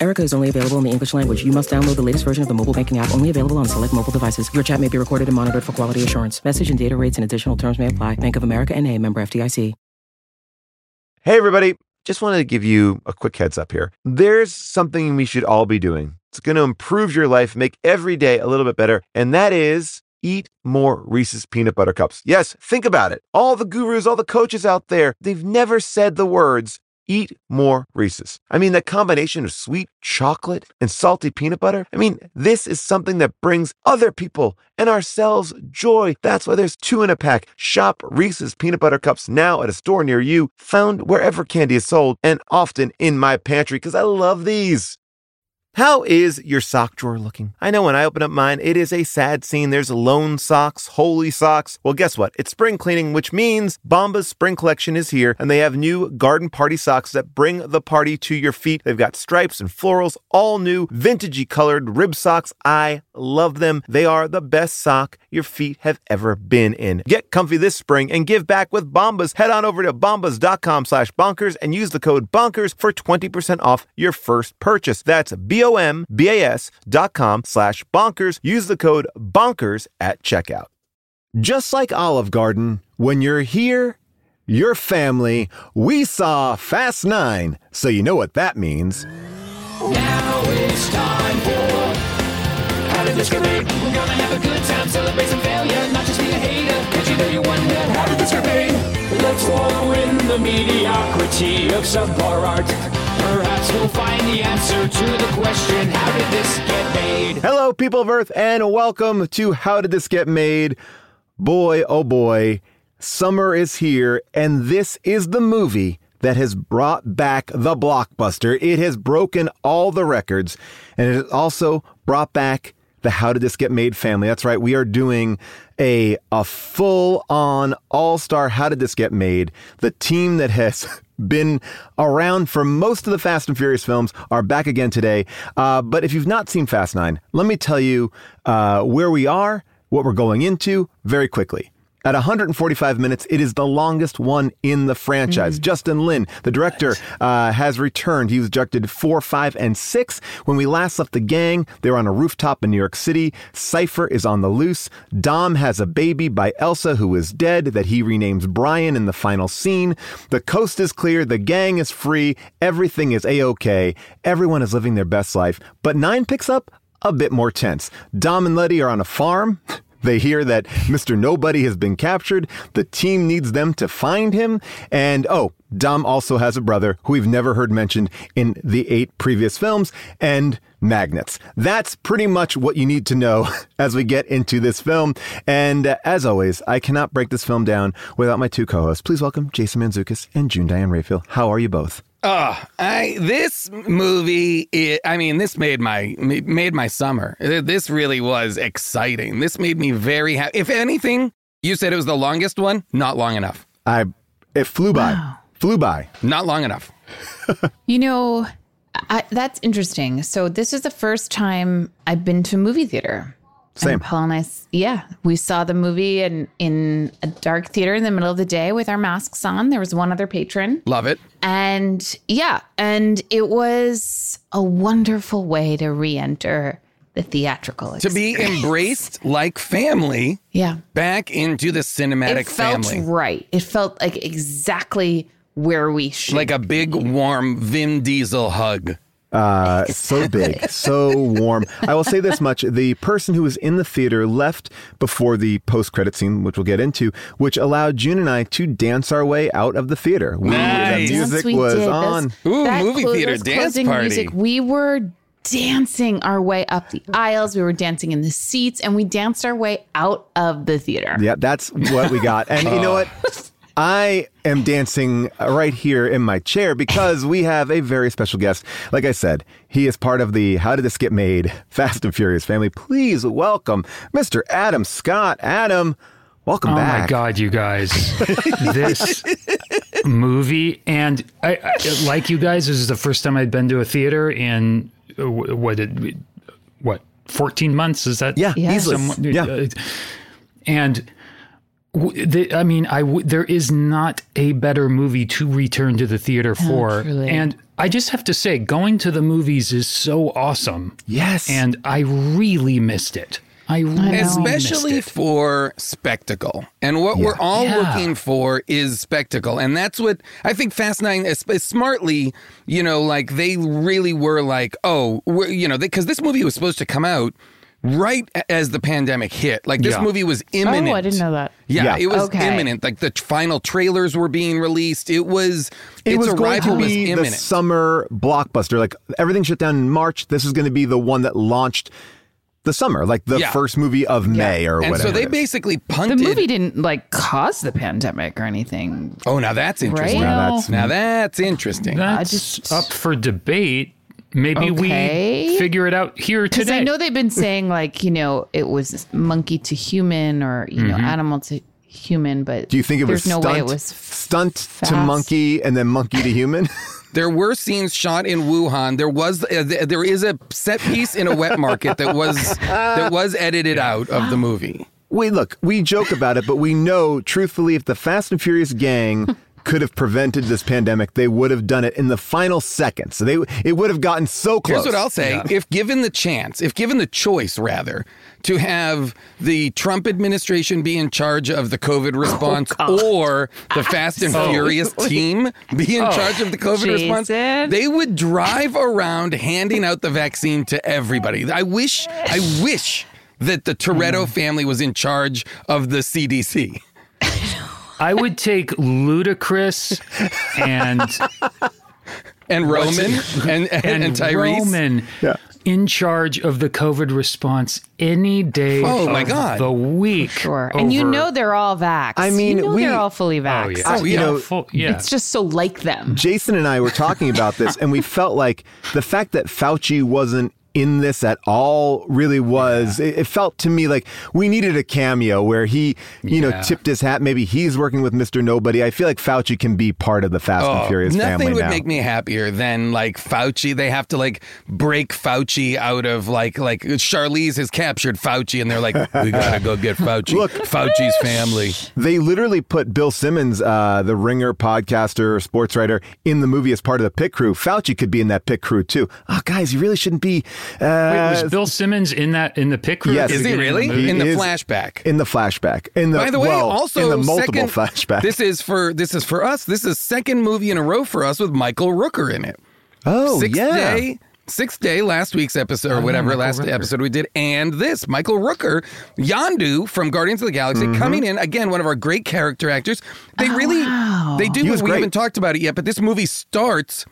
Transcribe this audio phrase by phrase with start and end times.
[0.00, 1.44] Erica is only available in the English language.
[1.44, 3.92] You must download the latest version of the mobile banking app, only available on select
[3.92, 4.52] mobile devices.
[4.54, 6.44] Your chat may be recorded and monitored for quality assurance.
[6.44, 8.14] Message and data rates and additional terms may apply.
[8.16, 9.74] Bank of America and a member FDIC.
[11.22, 11.74] Hey, everybody.
[12.04, 13.92] Just wanted to give you a quick heads up here.
[14.04, 16.14] There's something we should all be doing.
[16.30, 19.52] It's going to improve your life, make every day a little bit better, and that
[19.52, 22.22] is eat more Reese's peanut butter cups.
[22.24, 23.22] Yes, think about it.
[23.34, 27.86] All the gurus, all the coaches out there, they've never said the words eat more
[27.94, 28.38] Reese's.
[28.50, 32.80] I mean, that combination of sweet chocolate and salty peanut butter, I mean, this is
[32.80, 36.14] something that brings other people and ourselves joy.
[36.22, 37.48] That's why there's two in a pack.
[37.56, 41.86] Shop Reese's peanut butter cups now at a store near you, found wherever candy is
[41.86, 44.98] sold, and often in my pantry because I love these.
[45.74, 47.54] How is your sock drawer looking?
[47.60, 49.70] I know when I open up mine, it is a sad scene.
[49.70, 51.78] There's lone socks, holy socks.
[51.84, 52.34] Well, guess what?
[52.36, 56.50] It's spring cleaning, which means Bomba's spring collection is here, and they have new garden
[56.50, 58.82] party socks that bring the party to your feet.
[58.84, 62.52] They've got stripes and florals, all new, vintagey colored rib socks.
[62.64, 63.82] I love them.
[63.88, 67.02] They are the best sock your feet have ever been in.
[67.06, 69.36] Get comfy this spring and give back with Bombas.
[69.36, 73.86] Head on over to bombas.com slash bonkers and use the code bonkers for 20% off
[73.96, 75.02] your first purchase.
[75.02, 78.38] That's B-O-M-B-A-S dot com slash bonkers.
[78.42, 80.66] Use the code bonkers at checkout.
[81.38, 83.98] Just like Olive Garden, when you're here,
[84.46, 89.04] your family, we saw Fast Nine, so you know what that means.
[89.78, 91.27] Now it's time
[93.18, 93.32] this?
[93.32, 97.10] We're gonna have a good time, celebrate some failure, not just be a hater.
[97.10, 98.32] You know you wonder, how did this?
[99.22, 102.66] Let's wallow in the mediocrity of subpar art.
[102.66, 107.36] Perhaps we'll find the answer to the question, how did this get made?
[107.38, 110.76] Hello, people of Earth, and welcome to How Did This Get Made?
[111.38, 112.60] Boy, oh boy,
[113.00, 118.56] summer is here, and this is the movie that has brought back the blockbuster.
[118.60, 120.56] It has broken all the records,
[120.96, 124.28] and it has also brought back the How Did This Get Made family.
[124.28, 125.38] That's right, we are doing
[125.80, 129.52] a, a full on all star How Did This Get Made?
[129.78, 131.60] The team that has been
[131.98, 135.26] around for most of the Fast and Furious films are back again today.
[135.56, 138.12] Uh, but if you've not seen Fast Nine, let me tell you
[138.46, 141.72] uh, where we are, what we're going into very quickly.
[142.04, 145.58] At 145 minutes, it is the longest one in the franchise.
[145.58, 148.30] Justin Lin, the director, uh, has returned.
[148.30, 150.20] He was directed four, five, and six.
[150.44, 153.34] When we last left the gang, they were on a rooftop in New York City.
[153.52, 154.88] Cipher is on the loose.
[155.20, 159.12] Dom has a baby by Elsa, who is dead, that he renames Brian in the
[159.12, 159.96] final scene.
[160.30, 161.24] The coast is clear.
[161.24, 162.36] The gang is free.
[162.62, 163.96] Everything is A OK.
[164.22, 165.58] Everyone is living their best life.
[165.82, 166.70] But nine picks up
[167.02, 167.90] a bit more tense.
[168.16, 169.60] Dom and Letty are on a farm.
[170.02, 171.18] They hear that Mr.
[171.18, 172.48] Nobody has been captured.
[172.74, 174.60] The team needs them to find him.
[174.90, 179.16] And oh, Dom also has a brother who we've never heard mentioned in the eight
[179.18, 181.38] previous films and magnets.
[181.56, 183.48] That's pretty much what you need to know
[183.78, 185.14] as we get into this film.
[185.46, 189.02] And uh, as always, I cannot break this film down without my two co-hosts.
[189.02, 191.24] Please welcome Jason Mantzoukas and June Diane Raphael.
[191.28, 192.02] How are you both?
[192.22, 194.68] Oh, I this movie.
[194.72, 197.36] It, I mean, this made my made my summer.
[197.38, 199.40] This really was exciting.
[199.40, 200.58] This made me very happy.
[200.58, 202.84] If anything, you said it was the longest one.
[202.92, 203.66] Not long enough.
[203.86, 204.06] I
[204.54, 205.36] it flew by.
[205.54, 206.08] Flew by.
[206.22, 206.90] Not long enough.
[207.86, 208.46] You know,
[209.08, 210.22] I, that's interesting.
[210.22, 213.34] So this is the first time I've been to a movie theater.
[213.80, 213.94] Same.
[213.94, 218.02] And Paul and I, yeah, we saw the movie in in a dark theater in
[218.04, 219.70] the middle of the day with our masks on.
[219.70, 221.18] There was one other patron, Love it.
[221.42, 226.80] and yeah, and it was a wonderful way to re-enter
[227.14, 227.98] the theatrical.
[227.98, 233.00] To be embraced like family yeah, back into the cinematic it felt family.
[233.10, 233.46] right.
[233.52, 236.34] It felt like exactly where we should.
[236.36, 238.96] Like a big warm Vin Diesel hug.
[239.30, 241.64] Uh, so big, so warm.
[241.82, 245.58] I will say this much: the person who was in the theater left before the
[245.60, 249.50] post-credit scene, which we'll get into, which allowed June and I to dance our way
[249.52, 250.36] out of the theater.
[250.38, 251.08] We, Nice.
[251.10, 251.88] The Yes, music we was did.
[251.88, 252.22] on.
[252.42, 254.00] Those- Ooh, movie clo- theater dance party.
[254.08, 255.00] Music, we were
[255.44, 257.54] dancing our way up the aisles.
[257.56, 261.16] We were dancing in the seats, and we danced our way out of the theater.
[261.20, 262.50] Yeah, that's what we got.
[262.50, 263.47] And you know what?
[263.80, 268.64] I am dancing right here in my chair because we have a very special guest.
[268.90, 272.12] Like I said, he is part of the How Did This Get Made Fast and
[272.12, 272.70] Furious family.
[272.70, 274.40] Please welcome Mr.
[274.50, 275.38] Adam Scott.
[275.44, 275.94] Adam,
[276.44, 276.88] welcome back.
[276.88, 277.00] Oh back.
[277.02, 277.90] my god, you guys.
[278.74, 279.22] this
[280.04, 282.66] movie, and I, I like you guys.
[282.66, 284.90] This is the first time I'd been to a theater in
[285.20, 286.20] uh, what did
[286.82, 288.08] what fourteen months?
[288.08, 288.74] Is that Yeah, Yeah.
[288.74, 289.30] easily.
[289.32, 289.44] Yeah.
[289.44, 289.66] uh,
[290.66, 291.12] and w- the,
[292.52, 296.52] I mean, I w- there is not a better movie to return to the theater
[296.60, 297.28] oh, for, truly.
[297.30, 301.48] and I just have to say, going to the movies is so awesome, yes.
[301.48, 303.40] and I really missed it.
[303.70, 305.12] I really especially missed it.
[305.12, 306.64] for spectacle.
[306.80, 307.76] And what we're all Yeah.
[307.76, 309.58] looking for is spectacle.
[309.58, 312.32] And that's what I think Fast Nine, is, is smartly,
[312.64, 316.54] you know, like they really were like, oh, we're, you know, because this movie was
[316.54, 317.34] supposed to come out
[317.82, 319.66] right as the pandemic hit.
[319.66, 320.00] Like this Yeah.
[320.02, 320.88] movie was imminent.
[320.88, 321.52] Oh, I didn't know that.
[321.68, 321.96] Yeah, Yeah.
[321.98, 322.48] it was Okay.
[322.48, 322.82] imminent.
[322.82, 325.10] Like the final trailers were being released.
[325.10, 325.70] It was
[326.04, 327.34] it its was going arrival to was be the imminent.
[327.34, 328.78] summer blockbuster.
[328.78, 330.26] Like everything shut down in March.
[330.28, 331.90] This is going to be the one that launched
[332.64, 333.50] the summer, like the Yeah.
[333.52, 335.08] first movie of May or and whatever.
[335.08, 335.30] so they it is.
[335.30, 336.20] basically The punted.
[336.20, 339.16] movie didn't like cause the pandemic or anything.
[339.24, 340.20] oh, now that's interesting.
[340.20, 340.26] Right?
[340.26, 341.96] Now that's- Now that's interesting.
[341.96, 343.94] That's just- up for debate.
[344.34, 345.48] Maybe Okay.
[345.50, 346.78] we figure it out here Because today.
[346.78, 350.82] I know they've been saying like you know it was monkey to human or you
[350.82, 352.68] know animal to human, but Mm-hmm.
[352.68, 354.54] Do you think it there's was no stunt, way it was stunt
[354.84, 356.68] to monkey and then monkey to human?
[357.14, 358.98] There were scenes shot in Wuhan.
[358.98, 362.36] There was uh, th- there is a set piece in a wet market that was
[362.58, 364.86] that was edited out of the movie.
[365.08, 368.74] we look, we joke about it, but we know truthfully if the Fast and Furious
[368.74, 369.34] gang
[369.68, 373.16] could have prevented this pandemic, they would have done it in the final seconds.
[373.16, 374.84] So they it would have gotten so close.
[374.84, 378.06] Here's what I'll say: if given the chance, if given the choice, rather,
[378.44, 384.22] to have the Trump administration be in charge of the COVID response or the Fast
[384.22, 389.84] and Furious team be in charge of the COVID response, they would drive around handing
[389.84, 391.50] out the vaccine to everybody.
[391.50, 393.06] I wish, I wish
[393.40, 396.80] that the Toretto family was in charge of the CDC.
[398.00, 400.00] I would take Ludacris
[400.58, 401.00] and
[402.50, 403.12] And Roman
[403.48, 404.60] and, and, and, and Tyrese.
[404.60, 405.02] Roman
[405.66, 409.60] in charge of the COVID response any day Oh, of my God.
[409.60, 410.30] the week.
[410.30, 410.72] sure.
[410.74, 412.14] And you know they're all vaxxed.
[412.16, 414.14] I mean, you know we- they're all fully oh yeah, Oh, yeah.
[414.14, 414.92] yeah, know, full- yeah.
[414.94, 416.14] It's just so like them.
[416.14, 420.02] Jason and I were talking about this, and we felt like the fact that Fauci
[420.02, 423.00] wasn't in this at all really was.
[423.00, 426.86] It, it felt to me like we needed a cameo where he, you know, tipped
[426.86, 427.20] his hat.
[427.22, 428.82] Maybe he's working with Mister Nobody.
[428.84, 431.52] I feel like Fauci can be part of the Fast and Furious Oh, Nothing family
[431.54, 431.70] would now.
[431.70, 433.74] make me happier than like Fauci.
[433.74, 438.70] They have to like break Fauci out of like like Charlize has captured Fauci, and
[438.70, 440.34] they're like, we gotta go get Fauci.
[440.34, 441.72] Look- Fauci's family.
[441.96, 446.80] They literally put Bill Simmons, uh, the ringer podcaster, sports writer, in the movie as
[446.80, 447.54] part of the pit crew.
[447.54, 449.08] Fauci could be in that pit crew too.
[449.28, 450.44] Oh, guys, you really shouldn't be.
[450.80, 453.12] Uh, Wait, was Bill Simmons in that in the pit crew?
[453.12, 453.30] Yes.
[453.30, 455.02] Is he really the in the is flashback?
[455.02, 455.88] in the flashback?
[455.96, 458.22] In the By the way, well, also in the multiple second, flashbacks.
[458.22, 459.64] This is for this is for us.
[459.64, 462.56] This is second movie in a row for us with Michael Rooker in it.
[463.06, 463.74] oh Sixth yeah.
[463.94, 464.18] day.
[464.50, 466.72] Sixth day, last week's episode, or whatever Michael last Rooker.
[466.72, 468.82] episode we did, and this Michael Rooker,
[469.18, 470.98] Yondu from Guardians of the Galaxy, Mm-hmm.
[470.98, 473.02] coming in again, one of our great character actors.
[473.38, 473.82] They really,
[474.38, 474.62] they do.
[474.64, 474.94] He we great.
[474.94, 477.04] haven't talked about it yet, but this movie starts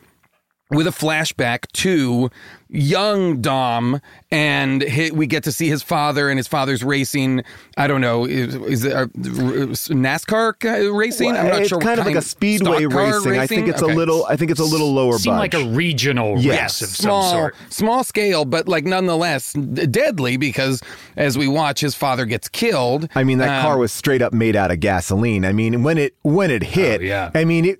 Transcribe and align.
with 0.69 0.85
a 0.87 0.91
flashback 0.91 1.71
to 1.73 2.29
young 2.69 3.39
Dom, 3.41 4.01
and 4.29 4.83
hi 4.87 5.09
we 5.13 5.25
get 5.27 5.43
to 5.45 5.51
see 5.51 5.69
his 5.69 5.81
father, 5.81 6.29
and 6.29 6.37
his 6.37 6.47
father's 6.47 6.83
racing. 6.83 7.43
I 7.77 7.87
don't 7.87 8.01
know, 8.01 8.25
is, 8.25 8.55
is 8.55 8.83
it 8.83 8.91
uh, 8.93 9.05
NASCAR 9.95 10.97
racing? 10.97 11.35
I'm 11.35 11.47
not 11.47 11.59
it's 11.61 11.69
sure. 11.69 11.77
what 11.77 11.85
kind 11.85 11.99
of 11.99 12.05
like 12.05 12.15
a 12.15 12.21
speedway 12.21 12.79
stock 12.81 12.91
car 12.91 13.05
racing. 13.21 13.39
I 13.39 13.47
think 13.47 13.67
it's 13.67 13.81
Okay. 13.81 13.93
a 13.93 13.95
little. 13.95 14.25
I 14.25 14.35
think 14.35 14.51
it's 14.51 14.59
a 14.59 14.65
little 14.65 14.91
lower. 14.93 15.17
Seemed 15.17 15.37
like 15.37 15.53
a 15.53 15.65
regional 15.69 16.37
Yes. 16.39 16.81
race 16.81 16.89
of 16.89 16.95
small, 16.95 17.23
some 17.23 17.31
sort. 17.39 17.55
small 17.69 18.03
scale, 18.03 18.45
but 18.45 18.67
like 18.67 18.85
nonetheless 18.85 19.53
deadly 19.53 20.37
because 20.37 20.81
as 21.15 21.37
we 21.37 21.47
watch, 21.47 21.79
his 21.79 21.95
father 21.95 22.25
gets 22.25 22.49
killed. 22.49 23.07
I 23.15 23.23
mean, 23.23 23.37
that 23.39 23.59
Um, 23.59 23.61
car 23.65 23.77
was 23.77 23.91
straight 23.91 24.21
up 24.21 24.33
made 24.33 24.55
out 24.55 24.71
of 24.71 24.79
gasoline. 24.79 25.45
I 25.45 25.53
mean, 25.53 25.83
when 25.83 25.97
it 25.97 26.15
when 26.23 26.51
it 26.51 26.63
hit, 26.63 27.01
Oh, 27.01 27.03
yeah. 27.05 27.31
I 27.33 27.45
mean 27.45 27.65
it 27.65 27.79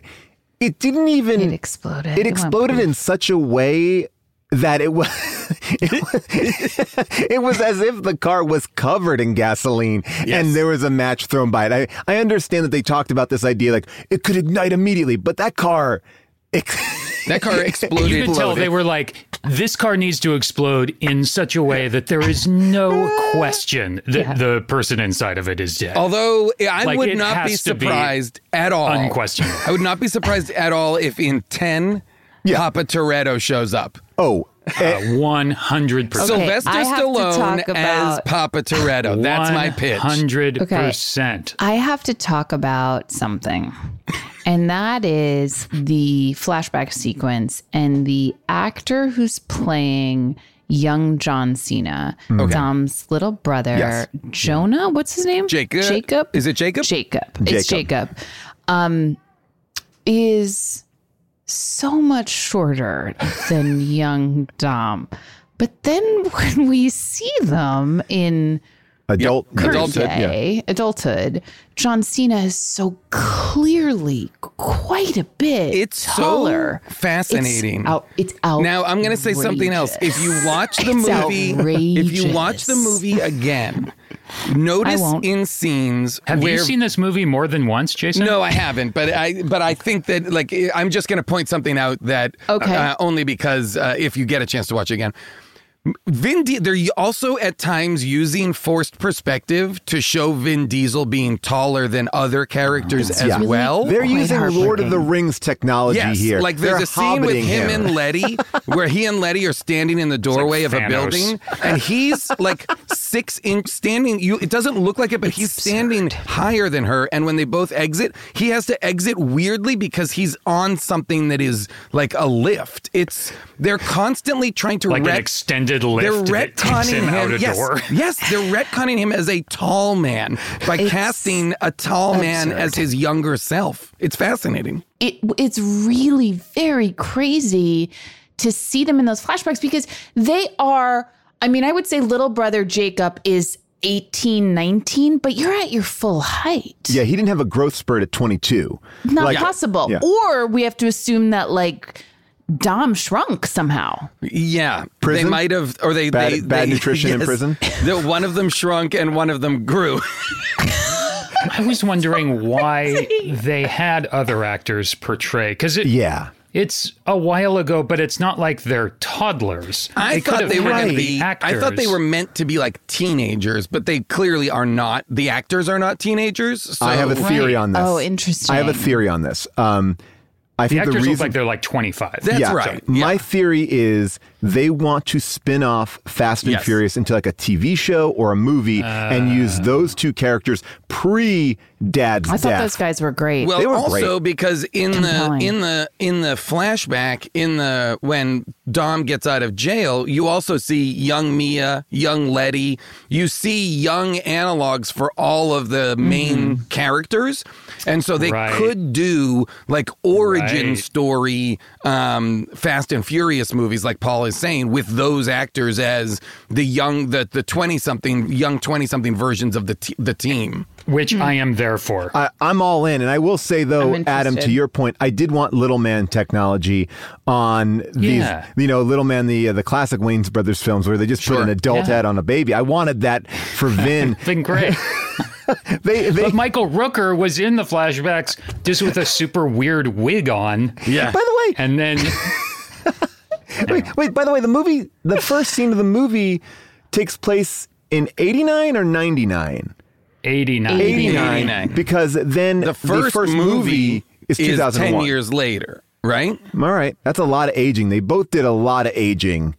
it 0.59 0.79
didn't 0.79 1.07
even 1.07 1.41
It 1.41 1.53
exploded. 1.53 2.17
It 2.17 2.25
It 2.25 2.27
exploded 2.27 2.79
in 2.79 2.93
such 2.93 3.29
a 3.29 3.37
way 3.37 4.07
that 4.51 4.79
it 4.79 4.93
was 4.93 5.07
it 5.81 5.91
was, 5.91 6.29
it 7.29 7.41
was 7.41 7.59
as 7.59 7.81
if 7.81 8.03
the 8.03 8.15
car 8.15 8.43
was 8.43 8.65
covered 8.65 9.19
in 9.19 9.33
gasoline 9.33 10.03
and 10.25 10.55
there 10.55 10.65
was 10.67 10.83
a 10.83 10.89
match 10.89 11.25
thrown 11.25 11.51
by 11.51 11.65
it. 11.65 11.89
I 12.07 12.13
I 12.13 12.17
understand 12.19 12.63
that 12.65 12.71
they 12.71 12.81
talked 12.81 13.11
about 13.11 13.29
this 13.29 13.43
idea 13.43 13.71
like 13.73 13.87
it 14.09 14.23
could 14.23 14.37
ignite 14.37 14.71
immediately, 14.71 15.17
but 15.17 15.37
that 15.37 15.57
car 15.57 16.01
ex- 16.01 16.05
that 16.53 17.39
car 17.41 17.61
exploded. 17.65 18.09
You 18.09 18.25
could 18.25 18.35
tell 18.35 18.55
they 18.55 18.69
were 18.69 18.83
like, 18.83 19.25
this 19.43 19.75
car 19.75 19.97
needs 19.97 20.19
to 20.21 20.33
explode 20.35 20.95
in 21.01 21.23
such 21.25 21.55
a 21.55 21.63
way 21.63 21.87
that 21.87 22.07
there 22.07 22.27
is 22.27 22.47
no 22.47 23.09
question 23.31 24.01
that 24.07 24.37
the 24.37 24.61
person 24.67 24.99
inside 24.99 25.37
of 25.37 25.47
it 25.49 25.59
is 25.59 25.75
dead. 25.77 25.95
Although 25.97 26.51
I 26.69 26.83
Like, 26.85 26.97
would 26.97 27.17
not 27.17 27.45
be 27.45 27.51
has 27.51 27.63
to 27.63 27.75
be 27.75 27.85
surprised 27.85 28.39
at 28.53 28.71
all. 28.71 28.87
unquestionable. 28.91 29.57
I 29.67 29.71
would 29.71 29.81
not 29.81 29.99
be 29.99 30.07
surprised 30.07 30.51
at 30.51 30.73
all 30.73 30.95
if 30.95 31.19
in 31.19 31.43
10, 31.49 32.01
Papa 32.53 32.83
Toretto 32.85 33.39
shows 33.41 33.73
up. 33.73 33.97
oh, 34.17 34.47
Uh, 34.81 34.99
One 35.15 35.51
hundred 35.51 36.11
percent. 36.11 36.27
Sylvester 36.27 36.69
I 36.69 36.83
have 36.83 36.97
to 36.99 37.05
Stallone 37.05 37.63
as 37.73 38.19
Papa 38.25 38.63
Toretto. 38.63 39.21
That's 39.23 39.49
my 39.51 39.69
pitch. 39.69 39.97
Hundred 39.99 40.61
Okay. 40.61 40.75
percent. 40.75 41.55
I 41.59 41.75
have 41.75 42.03
to 42.03 42.13
talk 42.13 42.51
about 42.51 43.09
something. 43.13 43.71
And 44.47 44.69
that 44.69 45.03
is 45.03 45.67
the 45.73 46.33
flashback 46.37 46.93
sequence 46.93 47.61
and 47.73 48.05
the 48.07 48.33
actor 48.47 49.09
who's 49.09 49.39
playing 49.39 50.37
young 50.69 51.17
John 51.17 51.55
Cena, 51.57 52.15
Dom's 52.29 53.11
little 53.11 53.33
brother, 53.33 53.77
Yes. 53.77 54.07
Jonah. 54.29 54.87
What's 54.89 55.15
his 55.15 55.25
name? 55.25 55.47
Jacob. 55.49 55.83
Jacob. 55.83 56.29
Is 56.33 56.47
it 56.47 56.55
Jacob? 56.55 56.83
Jacob. 56.85 57.27
It's 57.45 57.67
Jacob. 57.67 58.09
Jacob. 58.09 58.17
Um, 58.69 59.17
is 60.05 60.85
so 61.45 62.01
much 62.01 62.29
shorter 62.29 63.15
than 63.49 63.81
young 63.91 64.47
Dom. 64.57 65.09
But 65.57 65.83
then 65.83 66.03
when 66.31 66.67
we 66.69 66.87
see 66.87 67.31
them 67.41 68.01
in 68.07 68.61
Adult. 69.09 69.47
current 69.55 69.69
Adulthood, 69.75 70.03
yeah. 70.03 70.61
adulthood, 70.67 71.41
John 71.77 72.03
Cena 72.03 72.39
is 72.39 72.57
so 72.57 72.97
clearly 73.09 74.29
quite 74.41 75.15
a 75.15 75.23
bit 75.23 75.73
It's 75.73 76.05
taller. 76.05 76.81
so 76.89 76.93
fascinating. 76.93 77.81
It's 77.81 77.89
out. 77.89 78.07
It's 78.17 78.33
out. 78.43 78.61
Now 78.63 78.83
I'm 78.83 78.97
going 78.99 79.15
to 79.15 79.21
say 79.21 79.33
something 79.33 79.71
else. 79.71 79.95
If 80.01 80.21
you 80.21 80.31
watch 80.45 80.75
the 80.77 80.91
It's 80.91 81.07
movie, 81.07 81.99
if 81.99 82.11
you 82.11 82.33
watch 82.33 82.65
the 82.65 82.75
movie 82.75 83.19
again, 83.21 83.93
notice 84.55 85.01
in 85.23 85.45
scenes 85.45 86.19
Have 86.27 86.43
where 86.43 86.53
you 86.53 86.59
seen 86.59 86.79
this 86.79 86.97
movie 86.97 87.23
more 87.23 87.47
than 87.47 87.65
once, 87.65 87.95
Jason? 87.95 88.25
No, 88.25 88.41
I 88.41 88.51
haven't, 88.51 88.93
but 88.93 89.13
I 89.13 89.41
but 89.43 89.61
I 89.61 89.73
think 89.73 90.05
that 90.07 90.31
like 90.33 90.53
I'm 90.75 90.89
just 90.89 91.07
going 91.07 91.17
to 91.17 91.23
point 91.23 91.47
something 91.47 91.77
out 91.77 91.97
that 92.01 92.35
Okay. 92.49 92.75
uh, 92.75 92.95
only 92.99 93.23
because 93.23 93.77
uh, 93.77 93.95
if 93.97 94.17
you 94.17 94.25
get 94.25 94.41
a 94.41 94.45
chance 94.45 94.67
to 94.67 94.75
watch 94.75 94.91
it 94.91 94.95
again. 94.95 95.13
Vin 96.07 96.43
Di- 96.43 96.59
they're 96.59 96.75
also 96.97 97.37
at 97.37 97.57
times 97.57 98.03
using 98.05 98.53
forced 98.53 98.97
perspective 98.99 99.83
to 99.85 100.01
show 100.01 100.33
Vin 100.33 100.67
Diesel 100.67 101.05
being 101.05 101.37
taller 101.37 101.87
than 101.87 102.09
other 102.13 102.45
characters 102.45 103.09
as 103.09 103.27
Yeah. 103.27 103.41
well. 103.41 103.85
They're 103.85 103.99
Quite 104.01 104.09
using 104.11 104.41
Lord 104.49 104.79
of 104.79 104.89
the. 104.89 104.97
Rings 105.07 105.39
technology 105.39 105.99
Yes, 105.99 106.19
here. 106.19 106.39
like 106.41 106.57
there's 106.57 106.73
They're 106.75 106.83
a 106.83 106.85
scene 106.85 107.21
with 107.21 107.29
hobbiting 107.37 107.45
him, 107.45 107.69
and 107.69 107.95
Letty, 107.95 108.37
where 108.65 108.87
he 108.87 109.05
and 109.05 109.21
Letty 109.21 109.45
are 109.45 109.53
standing 109.53 109.99
in 109.99 110.09
the 110.09 110.17
doorway 110.17 110.63
of 110.63 110.73
a 110.73 110.85
building, 110.89 111.39
and 111.63 111.77
he's 111.81 112.29
like 112.39 112.65
six 112.93 113.39
inch 113.43 113.67
standing. 113.69 114.19
You, 114.19 114.37
it 114.39 114.49
doesn't 114.49 114.77
look 114.77 114.97
like 114.97 115.13
it, 115.13 115.21
but 115.21 115.29
he's 115.29 115.51
standing 115.53 116.09
higher 116.09 116.67
than 116.69 116.83
her. 116.85 117.07
And 117.13 117.25
when 117.25 117.35
they 117.37 117.45
both 117.45 117.71
exit, 117.71 118.15
he 118.33 118.49
has 118.49 118.65
to 118.65 118.85
exit 118.85 119.17
weirdly 119.17 119.75
because 119.77 120.11
he's 120.13 120.35
on 120.45 120.75
something 120.77 121.29
that 121.29 121.39
is 121.39 121.67
like 121.93 122.13
a 122.17 122.25
lift. 122.25 122.89
It's 122.93 123.31
they're 123.59 123.77
constantly 123.77 124.51
trying 124.51 124.79
to 124.79 124.89
Like 124.89 125.01
an 125.01 125.07
ret- 125.07 125.19
extended 125.19 125.76
they're 125.79 126.11
lift 126.11 126.27
that 126.31 126.57
takes 126.57 126.71
retconning 126.71 126.93
him 126.93 127.03
him. 127.07 127.13
out 127.13 127.31
a 127.31 127.39
yes, 127.39 127.57
door. 127.57 127.79
yes, 127.91 128.29
they're 128.29 128.51
retconning 128.53 128.97
him 128.97 129.11
as 129.11 129.29
a 129.29 129.41
tall 129.43 129.95
man 129.95 130.37
by 130.65 130.75
It's 130.77 130.91
casting 130.91 131.53
a 131.61 131.71
tall 131.71 132.15
man 132.15 132.51
as 132.51 132.75
his 132.75 132.93
younger 132.95 133.37
self. 133.37 133.93
It's 133.99 134.15
fascinating. 134.15 134.83
it, 134.99 135.15
it's 135.37 135.59
really 135.59 136.33
very 136.33 136.91
crazy 136.93 137.89
to 138.37 138.51
see 138.51 138.83
them 138.83 138.99
in 138.99 139.05
those 139.05 139.23
flashbacks 139.23 139.59
because 139.61 139.87
they 140.13 140.47
are 140.59 141.09
i 141.41 141.47
mean 141.47 141.63
i 141.63 141.71
would 141.71 141.87
say 141.87 142.01
little 142.01 142.29
brother 142.29 142.63
jacob 142.63 143.19
is 143.23 143.57
18 143.83 144.53
19 144.53 145.17
but 145.17 145.35
you're 145.35 145.53
at 145.53 145.71
your 145.71 145.81
full 145.83 146.21
height 146.21 146.75
Yeah, 146.89 147.03
he 147.03 147.15
didn't 147.15 147.29
have 147.29 147.39
a 147.39 147.45
growth 147.45 147.73
spurt 147.75 148.01
at 148.03 148.11
22. 148.11 148.79
not 149.05 149.25
Like- 149.25 149.37
possible 149.37 149.87
yeah. 149.89 149.99
or 150.03 150.45
we 150.47 150.63
have 150.63 150.77
to 150.77 150.87
assume 150.87 151.29
that 151.31 151.49
like 151.51 152.03
dom 152.55 152.93
shrunk 152.93 153.45
somehow 153.45 154.07
Yeah, 154.21 154.85
Prison? 155.01 155.25
they 155.25 155.29
might 155.29 155.51
have, 155.51 155.75
or 155.83 155.93
they 155.93 156.09
Bad- 156.09 156.31
they, 156.31 156.41
bad 156.41 156.67
they- 156.69 156.73
nutrition 156.73 157.11
in 157.11 157.19
prison? 157.25 157.57
The, 157.83 158.01
one 158.01 158.23
of 158.23 158.35
them 158.35 158.49
shrunk 158.49 158.93
and 158.95 159.15
one 159.15 159.29
of 159.29 159.41
them 159.41 159.65
grew. 159.65 159.99
I 160.59 161.63
was 161.65 161.83
wondering 161.83 162.45
why 162.47 163.07
they 163.41 163.63
had 163.63 164.05
other 164.07 164.43
actors 164.43 164.95
portray 164.95 165.51
because 165.51 165.77
it, 165.77 165.87
Yeah. 165.87 166.29
it's 166.53 166.93
a 167.05 167.15
while 167.17 167.57
ago, 167.57 167.83
but 167.83 167.99
it's 167.99 168.19
not 168.19 168.39
like 168.39 168.63
they're 168.63 168.89
toddlers. 168.99 169.89
I 169.95 170.15
They 170.15 170.19
thought 170.21 170.49
they 170.49 170.59
were 170.59 170.71
had 170.73 170.81
going 170.85 170.95
to 170.95 170.95
the 171.01 171.19
be. 171.19 171.21
I 171.23 171.59
thought 171.59 171.75
they 171.75 171.87
were 171.87 171.99
meant 171.99 172.35
to 172.35 172.45
be 172.45 172.57
like 172.57 172.85
teenagers, 172.87 173.67
but 173.67 173.85
they 173.85 174.01
clearly 174.01 174.49
are 174.49 174.65
not. 174.65 175.05
The 175.09 175.29
actors 175.29 175.69
are 175.69 175.79
not 175.79 175.99
teenagers. 175.99 176.63
So 176.77 176.85
I 176.85 176.95
have 176.95 177.11
a 177.11 177.15
theory 177.15 177.53
Right. 177.55 177.61
on 177.61 177.71
this. 177.73 177.81
Oh, 177.85 177.99
interesting. 177.99 178.53
I 178.53 178.57
have 178.57 178.67
a 178.67 178.73
theory 178.73 179.07
on 179.07 179.21
this. 179.21 179.47
Um, 179.57 179.97
I 180.59 180.67
The 180.67 180.69
think 180.69 180.85
the, 180.85 180.89
actors 180.89 180.95
reason 180.95 181.11
look 181.11 181.19
like 181.19 181.31
they're 181.33 181.45
like 181.45 181.61
25. 181.61 182.19
That's 182.23 182.39
yeah, 182.39 182.51
right. 182.51 182.87
My 182.87 183.17
theory 183.17 183.71
is 183.71 184.19
they 184.41 184.71
want 184.71 185.05
to 185.07 185.19
spin 185.19 185.61
off 185.61 185.99
Fast 186.05 186.43
and 186.43 186.53
Yes. 186.53 186.65
Furious 186.65 186.97
into 186.97 187.13
like 187.13 187.27
a 187.27 187.33
TV 187.33 187.77
show 187.77 188.11
or 188.11 188.31
a 188.31 188.35
movie 188.35 188.81
and 188.81 189.29
ah. 189.29 189.33
use 189.33 189.59
those 189.59 189.93
two 189.93 190.13
characters 190.13 190.63
pre 190.87 191.57
Dad's 191.91 192.27
i 192.29 192.37
thought 192.37 192.49
death. 192.49 192.61
those 192.61 192.75
guys 192.75 192.99
were 193.01 193.11
great 193.11 193.47
Well, 193.47 193.59
They 193.59 193.67
were 193.67 193.75
also 193.75 194.19
great. 194.19 194.23
because 194.23 194.63
in 194.73 194.93
Compelling. 194.93 195.39
the 195.39 195.45
in 195.45 195.61
the 195.61 195.89
in 195.99 196.21
the 196.21 196.29
flashback 196.35 197.29
in 197.35 197.57
the 197.57 197.97
when 198.01 198.45
Dom 198.69 199.03
gets 199.03 199.25
out 199.25 199.43
of 199.43 199.55
jail, 199.55 200.09
you 200.09 200.27
also 200.27 200.57
see 200.57 200.91
young 200.91 201.37
Mia, 201.37 201.85
young 201.89 202.29
Letty. 202.29 202.77
You 203.09 203.29
see 203.29 203.65
young 203.65 204.15
analogs 204.15 204.91
for 204.91 205.09
all 205.17 205.53
of 205.53 205.69
the 205.69 205.95
main 205.95 206.57
characters, 206.69 207.45
and 207.85 208.03
so 208.03 208.17
they 208.17 208.31
Right. 208.31 208.51
could 208.53 208.91
do 208.91 209.45
like 209.69 209.89
origin 210.03 210.69
Right. 210.69 210.77
story 210.77 211.59
um, 211.85 212.47
Fast 212.55 212.91
and 212.91 213.05
Furious 213.05 213.53
movies, 213.53 213.85
like 213.85 213.99
Paul 214.01 214.25
is 214.25 214.35
saying, 214.35 214.69
with 214.69 214.87
those 214.87 215.27
actors 215.29 215.79
as 215.79 216.19
the 216.49 216.65
young 216.65 217.11
the 217.11 217.29
the 217.31 217.43
twenty 217.43 217.77
something 217.77 218.29
young 218.31 218.59
twenty 218.59 218.85
something 218.87 219.15
versions 219.15 219.55
of 219.55 219.67
the 219.67 219.75
t- 219.75 219.95
the 219.97 220.13
team. 220.15 220.65
Which 220.87 221.13
I 221.13 221.33
am 221.33 221.55
there 221.55 221.77
for. 221.77 222.11
I, 222.15 222.29
I'm 222.39 222.61
all 222.61 222.85
in, 222.85 223.01
and 223.01 223.09
I 223.09 223.19
will 223.19 223.37
say 223.37 223.63
though, 223.63 223.95
Adam, 224.07 224.35
to 224.37 224.49
your 224.49 224.67
point, 224.67 224.95
I 225.01 225.09
did 225.09 225.31
want 225.31 225.53
Little 225.53 225.77
Man 225.79 226.07
technology 226.07 226.87
on 227.27 227.83
these. 227.93 228.19
Yeah. 228.19 228.45
You 228.55 228.67
know, 228.67 228.81
Little 228.81 229.03
Man, 229.03 229.27
the 229.27 229.49
uh, 229.49 229.53
the 229.53 229.63
classic 229.63 229.99
Wayans 229.99 230.31
Brothers 230.31 230.61
films 230.63 230.87
where 230.87 230.97
they 230.97 231.05
just 231.05 231.25
put 231.27 231.39
an 231.41 231.49
adult 231.49 231.79
Yeah. 231.79 231.85
head 231.95 232.05
on 232.05 232.17
a 232.17 232.23
baby. 232.23 232.53
I 232.53 232.61
wanted 232.61 233.01
that 233.01 233.29
for 233.29 233.67
Vin. 233.69 234.15
been 234.25 234.43
great. 234.43 234.75
they 235.83 236.09
they 236.09 236.23
But 236.23 236.33
Michael 236.33 236.69
Rooker 236.69 237.15
was 237.17 237.39
in 237.39 237.55
the 237.57 237.63
flashbacks 237.63 238.37
just 238.63 238.81
with 238.81 238.97
a 238.97 239.05
super 239.05 239.45
weird 239.47 239.87
wig 239.89 240.29
on. 240.29 240.73
Yeah. 240.87 241.11
by 241.11 241.19
the 241.19 241.35
way, 241.47 241.53
And 241.57 241.77
then 241.79 241.97
Wait, 243.69 243.85
wait, 243.97 244.13
by 244.13 244.23
the 244.25 244.31
way, 244.31 244.39
the 244.39 244.47
movie, 244.47 244.89
the 245.03 245.19
first 245.21 245.51
scene 245.51 245.71
of 245.71 245.77
the 245.77 245.83
movie 245.83 246.41
takes 246.91 247.17
place 247.17 247.67
in 247.89 248.09
89 248.17 248.77
or 248.77 248.83
99? 248.83 249.73
89. 250.27 250.81
89. 250.81 251.37
89. 251.37 251.67
Because 251.73 252.13
then 252.13 252.59
the 252.61 252.73
first, 252.73 253.15
movie, 253.15 254.03
is 254.27 254.39
is 254.39 254.47
2001. 254.47 254.91
10 254.93 255.01
years 255.05 255.33
later, 255.33 255.83
right? 256.03 256.39
All 256.53 256.71
right. 256.71 256.95
That's 257.03 257.19
a 257.19 257.23
lot 257.25 257.49
of 257.49 257.57
aging. 257.57 257.89
They 257.89 257.99
both 258.01 258.29
did 258.31 258.45
a 258.45 258.51
lot 258.51 258.85
of 258.87 258.93
aging 258.95 259.55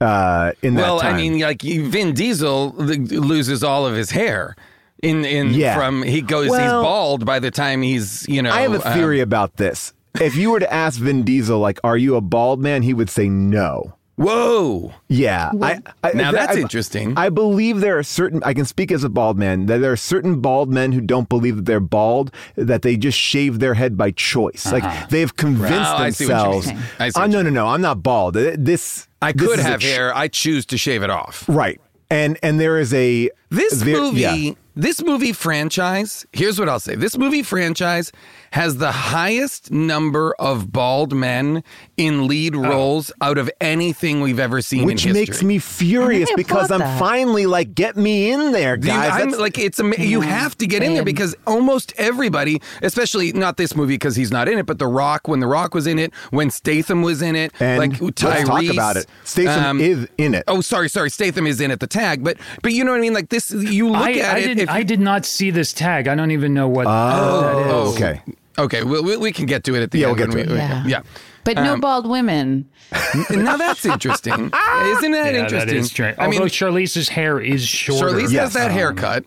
uh, 0.00 0.52
in 0.62 0.74
that 0.74 0.82
Well, 0.82 1.00
time. 1.00 1.14
I 1.14 1.16
mean, 1.16 1.38
like 1.40 1.62
Vin 1.62 2.14
Diesel 2.14 2.74
l- 2.78 2.84
loses 2.86 3.62
all 3.62 3.86
of 3.86 3.94
his 3.94 4.10
hair. 4.10 4.56
In 5.02 5.24
in 5.24 5.54
Yeah. 5.54 5.76
from 5.76 6.02
he 6.02 6.20
goes 6.20 6.46
he's 6.48 6.56
bald 6.58 7.24
by 7.24 7.38
the 7.38 7.50
time 7.50 7.80
he's 7.80 8.28
you 8.28 8.42
know 8.42 8.50
I 8.50 8.60
have 8.60 8.74
a 8.74 8.86
um, 8.86 8.92
theory 8.94 9.20
about 9.20 9.56
this. 9.56 9.94
If 10.20 10.36
you 10.36 10.50
were 10.50 10.60
to 10.60 10.70
ask 10.70 11.00
Vin 11.00 11.22
Diesel, 11.22 11.58
like, 11.58 11.78
are 11.84 11.96
you 11.96 12.16
a 12.16 12.20
bald 12.20 12.60
man? 12.60 12.82
He 12.82 12.92
would 12.92 13.08
say 13.08 13.28
no. 13.28 13.94
Whoa, 14.16 14.92
Yeah. 15.08 15.50
I, 15.62 15.80
I, 16.04 16.12
now 16.12 16.30
that's 16.32 16.56
I- 16.56 16.60
interesting. 16.60 17.14
I 17.16 17.28
believe 17.30 17.80
there 17.80 17.98
are 17.98 18.02
certain, 18.02 18.42
I 18.44 18.52
can 18.54 18.64
speak 18.64 18.92
as 18.92 19.02
a 19.04 19.08
bald 19.08 19.38
man, 19.38 19.66
that 19.66 19.78
there 19.78 19.92
are 19.92 19.96
certain 19.96 20.40
bald 20.40 20.70
men 20.70 20.92
who 20.92 21.00
don't 21.00 21.28
believe 21.28 21.56
that 21.56 21.64
they're 21.64 21.80
bald, 21.80 22.30
that 22.56 22.82
they 22.82 22.96
just 22.96 23.18
shave 23.18 23.58
their 23.60 23.74
head 23.74 23.96
by 23.96 24.10
choice. 24.10 24.70
Like 24.70 25.08
they've 25.08 25.34
convinced 25.34 25.72
Uh-huh. 25.72 26.02
I 26.04 26.10
see 26.10 26.26
what 26.26 26.30
you're 26.30 26.38
themselves. 26.52 26.66
saying. 26.66 26.78
I 26.98 27.08
see 27.10 27.20
Uh, 27.20 27.26
no, 27.26 27.42
no, 27.42 27.50
no. 27.50 27.66
I'm 27.68 27.80
not 27.80 28.02
bald. 28.02 28.36
Uh, 28.36 28.52
This, 28.58 29.08
I 29.22 29.32
this 29.32 29.46
could 29.48 29.58
is 29.60 29.64
have 29.64 29.80
ch- 29.80 29.84
hair. 29.84 30.14
I 30.14 30.28
choose 30.28 30.66
to 30.66 30.76
shave 30.78 31.02
it 31.02 31.10
off. 31.10 31.44
Right. 31.48 31.80
And, 32.10 32.38
and 32.42 32.58
there 32.60 32.78
is 32.78 32.92
a, 32.92 33.30
This 33.50 33.80
there- 33.80 33.96
movie, 34.00 34.20
yeah. 34.20 34.52
This 34.80 35.02
movie 35.02 35.32
franchise, 35.32 36.24
here's 36.32 36.58
what 36.58 36.68
I'll 36.68 36.80
say. 36.80 36.94
This 36.94 37.18
movie 37.18 37.42
franchise 37.42 38.12
has 38.52 38.78
the 38.78 38.90
highest 38.90 39.70
number 39.70 40.34
of 40.38 40.72
bald 40.72 41.14
men 41.14 41.62
in 41.96 42.26
lead 42.26 42.56
roles 42.56 43.12
out 43.20 43.38
of 43.38 43.50
anything 43.60 44.20
we've 44.22 44.40
ever 44.40 44.60
seen 44.62 44.84
Which 44.86 45.04
in 45.06 45.14
history. 45.14 45.20
makes 45.32 45.42
me 45.42 45.58
furious 45.58 46.30
because 46.34 46.70
I'm 46.70 46.80
that. 46.80 46.98
finally 46.98 47.46
like, 47.46 47.74
get 47.74 47.96
me 47.96 48.30
in 48.32 48.52
there, 48.52 48.76
Do 48.76 48.88
you- 48.88 48.92
guys. 48.94 49.10
I'm, 49.12 49.18
That's- 49.30 49.38
like 49.38 49.58
it's 49.58 49.78
ama- 49.78 49.96
you 49.98 50.20
have 50.22 50.56
to 50.58 50.66
get 50.66 50.82
in 50.82 50.94
there 50.94 51.04
because 51.04 51.36
almost 51.46 51.92
everybody, 51.98 52.60
especially 52.82 53.32
not 53.32 53.56
this 53.56 53.76
movie 53.76 53.94
because 53.94 54.16
he's 54.16 54.32
not 54.32 54.48
in 54.48 54.58
it, 54.58 54.66
but 54.66 54.78
The 54.78 54.86
Rock 54.88 55.28
when 55.28 55.40
The 55.40 55.46
Rock 55.46 55.74
was 55.74 55.86
in 55.86 55.98
it, 55.98 56.12
when 56.30 56.50
Statham 56.50 57.02
was 57.02 57.22
in 57.22 57.36
it, 57.36 57.52
and 57.60 57.78
like 57.78 58.00
let's 58.00 58.20
talk 58.20 58.64
about 58.70 58.96
it. 58.96 59.06
Statham 59.24 59.64
um, 59.64 59.80
is 59.80 60.08
in 60.18 60.34
it. 60.34 60.44
Oh, 60.48 60.60
sorry, 60.60 60.88
sorry. 60.88 61.10
Statham 61.10 61.46
is 61.46 61.60
in 61.60 61.70
at 61.70 61.80
the 61.80 61.86
tag, 61.86 62.24
but 62.24 62.36
but 62.62 62.72
you 62.72 62.82
know 62.82 62.92
what 62.92 62.98
I 62.98 63.02
mean. 63.02 63.12
Like 63.14 63.28
this, 63.28 63.50
you 63.52 63.88
look 63.90 64.00
I, 64.00 64.12
at 64.14 64.34
I 64.34 64.38
it. 64.38 64.46
didn't, 64.46 64.60
if- 64.62 64.69
I 64.70 64.82
did 64.82 65.00
not 65.00 65.24
see 65.24 65.50
this 65.50 65.72
tag. 65.72 66.08
I 66.08 66.14
don't 66.14 66.30
even 66.30 66.54
know 66.54 66.68
what 66.68 66.86
Oh, 66.86 67.40
that 67.40 67.58
is. 67.66 67.72
oh, 67.72 67.92
okay. 67.94 68.22
Okay, 68.58 68.82
we, 68.84 69.00
we, 69.00 69.16
we 69.16 69.32
can 69.32 69.46
get 69.46 69.64
to 69.64 69.74
it 69.74 69.82
at 69.82 69.90
the 69.90 69.98
Yeah, 70.00 70.08
end. 70.08 70.16
we'll 70.18 70.26
get 70.26 70.32
to 70.32 70.36
we- 70.36 70.42
it. 70.44 70.48
we- 70.50 70.56
Yeah. 70.56 70.84
yeah. 70.86 71.02
but 71.44 71.56
no 71.56 71.74
Um, 71.74 71.80
bald 71.80 72.08
women 72.08 72.68
now 73.30 73.56
that's 73.56 73.84
interesting. 73.86 74.32
Isn't 74.34 74.50
that 74.52 74.54
Yeah, 75.34 75.40
interesting? 75.42 75.58
that 75.58 75.68
is 75.70 75.86
strange. 75.88 76.16
I 76.18 76.26
mean, 76.26 76.40
Although 76.40 76.50
Charlize's 76.50 77.08
hair 77.08 77.40
is 77.40 77.62
short. 77.62 78.00
Charlize 78.12 78.30
Yes. 78.32 78.42
has 78.42 78.52
that 78.54 78.70
haircut, 78.72 79.24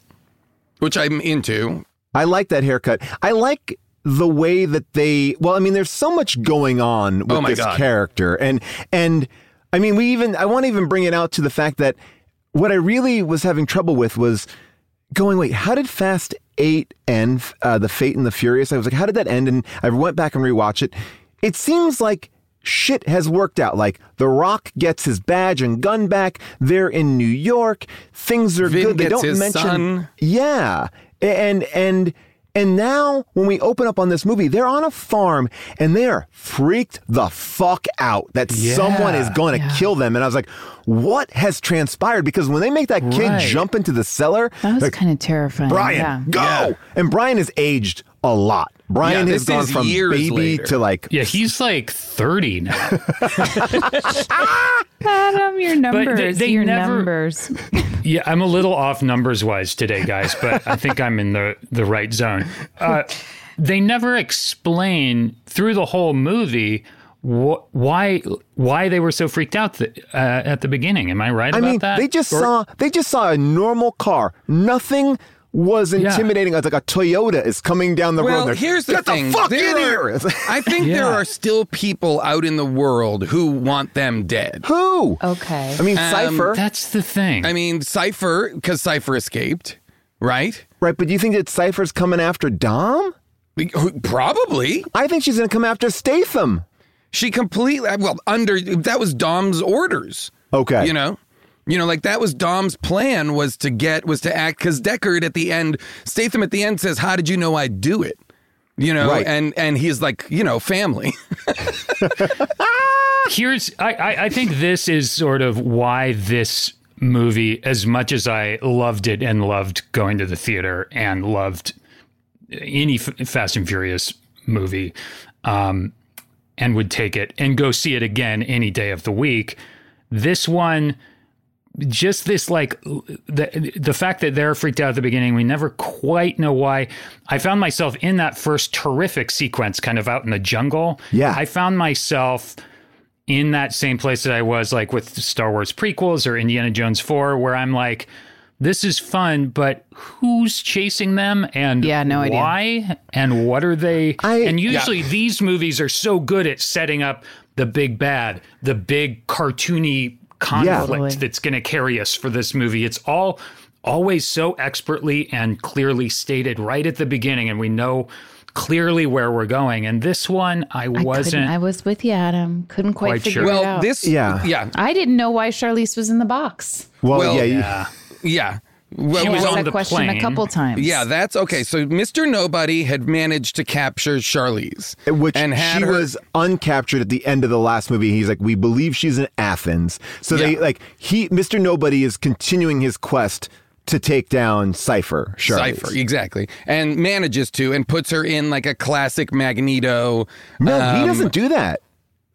which 0.79 0.97
I'm 0.97 1.19
into. 1.21 1.85
I 2.13 2.25
like 2.25 2.49
that 2.49 2.63
haircut. 2.63 3.01
I 3.21 3.31
like 3.31 3.79
the 4.03 4.27
way 4.27 4.65
that 4.65 4.91
they 4.93 5.35
well, 5.39 5.55
I 5.55 5.59
mean, 5.59 5.73
there's 5.73 5.89
so 5.89 6.13
much 6.13 6.41
going 6.43 6.81
on 6.81 7.19
with 7.19 7.31
Oh 7.31 7.41
my 7.41 7.49
this 7.51 7.59
God. 7.59 7.77
character. 7.77 8.35
And 8.35 8.61
and 8.91 9.27
I 9.71 9.79
mean 9.79 9.95
we 9.95 10.11
even 10.11 10.35
I 10.35 10.45
want 10.45 10.65
to 10.65 10.67
even 10.67 10.87
bring 10.89 11.05
it 11.05 11.13
out 11.13 11.31
to 11.33 11.41
the 11.41 11.49
fact 11.49 11.77
that 11.77 11.95
what 12.51 12.71
I 12.71 12.75
really 12.75 13.23
was 13.23 13.43
having 13.43 13.65
trouble 13.65 13.95
with 13.95 14.17
was 14.17 14.45
going, 15.13 15.37
wait, 15.37 15.51
how 15.53 15.75
did 15.75 15.87
Fast 15.89 16.35
Eight 16.57 16.93
end? 17.07 17.43
Uh, 17.61 17.77
the 17.77 17.89
Fate 17.89 18.15
and 18.15 18.25
the 18.25 18.31
Furious. 18.31 18.71
I 18.71 18.77
was 18.77 18.85
like, 18.85 18.93
how 18.93 19.05
did 19.05 19.15
that 19.15 19.27
end? 19.27 19.47
And 19.47 19.65
I 19.81 19.89
went 19.89 20.15
back 20.15 20.35
and 20.35 20.43
rewatched 20.43 20.81
it. 20.81 20.93
It 21.41 21.55
seems 21.55 21.99
like 22.01 22.29
shit 22.63 23.07
has 23.07 23.27
worked 23.27 23.59
out. 23.59 23.75
Like 23.77 23.99
The 24.17 24.27
Rock 24.27 24.71
gets 24.77 25.05
his 25.05 25.19
badge 25.19 25.61
and 25.61 25.81
gun 25.81 26.07
back. 26.07 26.39
They're 26.59 26.89
in 26.89 27.17
New 27.17 27.25
York. 27.25 27.85
Things 28.13 28.59
are 28.59 28.67
Vin 28.67 28.83
good. 28.83 28.97
They 28.97 29.09
don't 29.09 29.37
mention. 29.37 29.51
son. 29.51 30.09
Yeah, 30.19 30.87
and 31.21 31.63
and. 31.63 32.13
And 32.55 32.75
now, 32.75 33.25
when 33.33 33.47
we 33.47 33.59
open 33.61 33.87
up 33.87 33.97
on 33.97 34.09
this 34.09 34.25
movie, 34.25 34.47
they're 34.47 34.67
on 34.67 34.83
a 34.83 34.91
farm 34.91 35.49
and 35.79 35.95
they 35.95 36.05
are 36.05 36.27
freaked 36.29 36.99
the 37.07 37.29
fuck 37.29 37.87
out 37.97 38.29
that 38.33 38.51
someone 38.51 39.15
is 39.15 39.27
going 39.31 39.59
to 39.59 39.67
kill 39.75 39.95
them. 39.95 40.15
And 40.15 40.23
I 40.23 40.27
was 40.27 40.35
like, 40.35 40.47
what 40.85 41.31
has 41.31 41.59
transpired? 41.59 42.25
Because 42.25 42.47
when 42.49 42.61
they 42.61 42.69
make 42.69 42.89
that 42.89 43.01
kid 43.11 43.29
Right. 43.29 43.41
jump 43.41 43.73
into 43.73 43.91
the 43.91 44.03
cellar, 44.03 44.51
That 44.61 44.75
was 44.75 44.83
like, 44.83 44.93
kind 44.93 45.11
of 45.11 45.17
terrifying. 45.17 45.69
Brian, 45.69 45.97
yeah. 45.99 46.23
go! 46.29 46.41
Yeah. 46.41 46.73
And 46.95 47.09
Brian 47.09 47.39
is 47.39 47.51
aged 47.57 48.03
a 48.23 48.33
lot. 48.33 48.71
Brian 48.89 49.27
Yeah, 49.27 49.33
has 49.33 49.45
gone 49.45 49.63
is 49.63 49.71
from 49.71 49.87
years 49.87 50.11
baby 50.11 50.29
later. 50.29 50.63
to 50.65 50.77
like 50.77 51.07
Yeah, 51.11 51.23
he's 51.23 51.59
like 51.59 51.89
30 51.91 52.61
now. 52.61 52.89
Adam, 55.05 55.59
your 55.59 55.73
they- 55.75 55.79
numbers. 55.79 56.37
they 56.37 56.47
your 56.47 56.63
never- 56.63 56.97
numbers. 56.97 57.51
Yeah, 58.03 58.23
I'm 58.25 58.41
a 58.41 58.45
little 58.45 58.73
off 58.73 59.01
numbers 59.01 59.43
wise 59.43 59.75
today, 59.75 60.03
guys, 60.05 60.35
but 60.41 60.65
I 60.67 60.75
think 60.75 60.99
I'm 60.99 61.19
in 61.19 61.33
the, 61.33 61.55
the 61.71 61.85
right 61.85 62.11
zone. 62.13 62.45
Uh, 62.79 63.03
they 63.57 63.79
never 63.79 64.15
explain 64.17 65.35
through 65.45 65.73
the 65.75 65.85
whole 65.85 66.13
movie 66.13 66.83
wh- 67.21 67.63
why 67.73 68.21
why 68.55 68.89
they 68.89 68.99
were 68.99 69.11
so 69.11 69.27
freaked 69.27 69.55
out 69.55 69.75
th- 69.75 69.97
uh, 70.13 70.17
at 70.17 70.61
the 70.61 70.67
beginning. 70.67 71.11
Am 71.11 71.21
I 71.21 71.29
right 71.31 71.53
I 71.53 71.59
about 71.59 71.69
mean, 71.69 71.79
that? 71.79 71.97
they 71.97 72.07
just 72.07 72.33
Or- 72.33 72.39
saw 72.39 72.65
they 72.77 72.89
just 72.89 73.09
saw 73.09 73.29
a 73.31 73.37
normal 73.37 73.91
car. 73.93 74.33
Nothing 74.47 75.17
was 75.53 75.93
intimidating. 75.93 76.53
It's 76.55 76.65
like 76.65 76.73
a 76.73 76.81
Toyota 76.81 77.45
is 77.45 77.61
coming 77.61 77.93
down 77.95 78.15
the 78.15 78.23
road. 78.23 78.45
Well, 78.45 78.55
here's 78.55 78.85
the 78.85 78.93
Get 78.93 79.05
thing. 79.05 79.27
the 79.27 79.31
fuck 79.37 79.49
There 79.51 79.69
in 79.77 79.83
are- 79.83 80.09
here! 80.09 80.19
I 80.49 80.61
think 80.61 80.87
there 80.87 81.05
are 81.05 81.23
still 81.23 81.65
people 81.65 82.19
out 82.21 82.43
in 82.43 82.57
the 82.57 82.65
world 82.65 83.25
who 83.27 83.51
want 83.51 83.93
them 83.93 84.25
dead. 84.25 84.63
Who? 84.65 85.17
Okay. 85.23 85.75
I 85.79 85.81
mean, 85.83 85.97
Um, 85.97 86.11
Cipher, 86.11 86.53
That's 86.55 86.89
the 86.91 87.01
thing. 87.03 87.45
I 87.45 87.53
mean, 87.53 87.81
Cipher, 87.81 88.51
because 88.53 88.81
Cipher 88.81 89.15
escaped, 89.15 89.77
right? 90.19 90.65
right? 90.79 90.97
But 90.97 91.07
do 91.07 91.13
you 91.13 91.19
think 91.19 91.35
that 91.35 91.47
Cipher's 91.49 91.91
coming 91.91 92.19
after 92.19 92.49
Dom? 92.49 93.13
Probably. 94.01 94.83
I 94.95 95.07
think 95.07 95.23
she's 95.23 95.37
going 95.37 95.47
to 95.47 95.53
come 95.53 95.65
after 95.65 95.89
Statham. 95.89 96.63
She 97.11 97.29
completely, 97.29 97.87
well, 97.99 98.17
under, 98.25 98.59
that 98.59 98.99
was 98.99 99.13
Dom's 99.13 99.61
orders. 99.61 100.31
Okay. 100.51 100.87
You 100.87 100.93
know? 100.93 101.19
You 101.65 101.77
know, 101.77 101.85
like 101.85 102.01
that 102.01 102.19
was 102.19 102.33
Dom's 102.33 102.75
plan 102.75 103.33
was 103.33 103.55
to 103.57 103.69
get, 103.69 104.05
was 104.05 104.19
to 104.21 104.35
act, 104.35 104.57
because 104.57 104.81
Deckard 104.81 105.23
at 105.23 105.33
the 105.33 105.51
end, 105.51 105.77
Statham 106.03 106.43
at 106.43 106.51
the 106.51 106.63
end 106.63 106.81
says, 106.81 106.97
How 106.97 107.15
did 107.15 107.29
you 107.29 107.37
know 107.37 107.55
I'd 107.55 107.79
do 107.79 108.03
it? 108.03 108.19
You 108.75 108.93
know, 108.93 109.07
Right. 109.09 109.25
and 109.25 109.53
and 109.55 109.77
he's 109.77 110.01
like, 110.01 110.25
you 110.29 110.43
know, 110.43 110.59
family. 110.59 111.13
here's 113.29 113.71
I, 113.79 113.93
I 113.93 114.23
I 114.25 114.29
think 114.29 114.51
this 114.55 114.87
is 114.87 115.11
sort 115.11 115.41
of 115.41 115.59
why 115.59 116.13
this 116.13 116.73
movie, 116.99 117.63
as 117.63 117.85
much 117.85 118.11
as 118.11 118.27
I 118.27 118.59
loved 118.61 119.07
it 119.07 119.21
and 119.23 119.43
loved 119.45 119.81
going 119.91 120.17
to 120.19 120.25
the 120.25 120.35
theater 120.35 120.87
and 120.91 121.25
loved 121.25 121.73
any 122.51 122.95
F- 122.95 123.27
Fast 123.27 123.55
and 123.55 123.67
Furious 123.67 124.13
movie, 124.45 124.93
um, 125.43 125.91
and 126.57 126.75
would 126.75 126.91
take 126.91 127.15
it 127.15 127.33
and 127.37 127.57
go 127.57 127.71
see 127.71 127.95
it 127.95 128.03
again 128.03 128.43
any 128.43 128.71
day 128.71 128.91
of 128.91 129.03
the 129.03 129.11
week. 129.11 129.57
This 130.11 130.47
one, 130.47 130.95
just 131.79 132.25
this 132.25 132.49
like 132.49 132.79
the 132.81 133.71
the 133.75 133.93
fact 133.93 134.21
that 134.21 134.35
they're 134.35 134.53
freaked 134.55 134.79
out 134.79 134.89
at 134.89 134.95
the 134.95 135.01
beginning, 135.01 135.33
we 135.35 135.43
never 135.43 135.71
quite 135.71 136.37
know 136.39 136.53
why. 136.53 136.87
I 137.29 137.39
found 137.39 137.59
myself 137.59 137.95
in 137.97 138.17
that 138.17 138.37
first 138.37 138.73
terrific 138.73 139.31
sequence, 139.31 139.79
kind 139.79 139.97
of 139.97 140.07
out 140.07 140.23
in 140.23 140.29
the 140.29 140.39
jungle. 140.39 140.99
Yeah. 141.11 141.33
I 141.35 141.45
found 141.45 141.77
myself 141.77 142.55
in 143.25 143.51
that 143.51 143.73
same 143.73 143.97
place 143.97 144.23
that 144.23 144.33
I 144.33 144.41
was 144.41 144.71
like 144.73 144.91
with 144.93 145.09
Star 145.21 145.51
Wars 145.51 145.71
prequels 145.71 146.27
or 146.27 146.37
Indiana 146.37 146.69
Jones 146.69 146.99
4 146.99 147.37
where 147.37 147.55
I'm 147.55 147.71
like 147.73 148.07
this 148.59 148.83
is 148.83 148.99
fun 148.99 149.47
but 149.47 149.85
who's 149.95 150.61
chasing 150.61 151.15
them 151.15 151.47
and 151.53 151.85
Yeah, 151.85 152.03
no 152.03 152.19
idea. 152.19 152.37
why 152.37 152.97
and 153.13 153.47
what 153.47 153.63
are 153.63 153.77
they 153.77 154.17
I- 154.19 154.41
and 154.41 154.59
usually 154.59 155.03
these 155.03 155.41
movies 155.41 155.79
are 155.79 155.87
so 155.89 156.19
good 156.19 156.45
at 156.45 156.59
setting 156.59 157.01
up 157.01 157.23
the 157.55 157.65
big 157.65 157.97
bad 157.97 158.41
the 158.61 158.75
big 158.75 159.25
cartoony 159.27 160.17
conflict 160.43 160.87
Totally. 160.87 161.15
that's 161.15 161.39
going 161.39 161.53
to 161.53 161.61
carry 161.61 161.99
us 161.99 162.13
for 162.13 162.29
this 162.29 162.53
movie 162.53 162.85
it's 162.85 162.99
all 163.05 163.39
always 163.83 164.27
so 164.27 164.53
expertly 164.53 165.31
and 165.33 165.61
clearly 165.61 166.09
stated 166.09 166.59
right 166.59 166.85
at 166.85 166.97
the 166.97 167.05
beginning 167.05 167.49
and 167.49 167.59
we 167.59 167.69
know 167.69 168.07
clearly 168.53 169.05
where 169.05 169.31
we're 169.31 169.47
going 169.47 169.85
and 169.85 170.01
this 170.01 170.29
one 170.29 170.65
I 170.71 170.85
I 170.85 170.87
wasn't 170.87 171.49
I 171.49 171.57
was 171.57 171.83
with 171.83 172.05
you, 172.05 172.11
Adam. 172.11 172.65
Couldn't 172.67 172.93
quite, 172.93 173.09
quite 173.09 173.21
figure 173.23 173.41
sure. 173.41 173.49
it 173.49 173.53
well, 173.53 173.65
out. 173.65 173.81
this, 173.81 174.05
Yeah. 174.05 174.43
yeah, 174.43 174.69
I 174.75 174.93
didn't 174.93 175.17
know 175.17 175.31
why 175.31 175.49
Charlize 175.49 175.97
was 175.97 176.09
in 176.09 176.19
the 176.19 176.25
box. 176.25 176.87
Well, 177.01 177.19
Well, 177.19 177.35
yeah, 177.35 177.43
yeah 177.43 177.87
yeah. 178.23 178.59
Well, 178.97 179.23
She 179.23 179.29
I 179.29 179.31
was 179.31 179.45
on 179.45 179.55
that 179.55 179.65
the 179.65 179.71
question 179.71 180.09
a 180.09 180.19
couple 180.19 180.47
times. 180.47 180.81
Yeah, 180.81 181.03
that's 181.03 181.35
okay. 181.35 181.63
So 181.63 181.85
Mr. 181.85 182.29
Nobody 182.29 182.83
had 182.83 183.07
managed 183.07 183.55
to 183.57 183.63
capture 183.63 184.17
Charlize, 184.17 184.95
which 185.07 185.35
and 185.35 185.53
had 185.53 185.79
she 185.79 185.85
her, 185.85 185.91
was 185.91 186.17
uncaptured 186.35 187.01
at 187.01 187.09
the 187.09 187.25
end 187.25 187.43
of 187.43 187.49
the 187.49 187.59
last 187.59 187.89
movie. 187.89 188.11
He's 188.11 188.29
like, 188.29 188.39
we 188.39 188.55
believe 188.55 188.95
she's 188.95 189.17
in 189.17 189.27
Athens. 189.37 189.99
So 190.21 190.37
they 190.37 190.55
like 190.57 190.79
he, 190.97 191.29
Mr. 191.29 191.59
Nobody, 191.59 192.03
is 192.03 192.17
continuing 192.17 192.81
his 192.81 192.97
quest 192.97 193.49
to 193.85 193.99
take 193.99 194.29
down 194.29 194.73
Cipher. 194.73 195.35
Charlize. 195.37 195.79
Cipher, 195.79 195.93
exactly, 195.93 196.47
and 196.65 196.95
manages 196.97 197.51
to, 197.51 197.73
and 197.73 197.87
puts 197.87 198.09
her 198.11 198.23
in 198.23 198.49
like 198.49 198.65
a 198.65 198.75
classic 198.75 199.33
Magneto. 199.33 200.27
No, 200.59 200.75
he 200.75 201.01
um, 201.01 201.07
doesn't 201.07 201.33
do 201.33 201.49
that. 201.49 201.81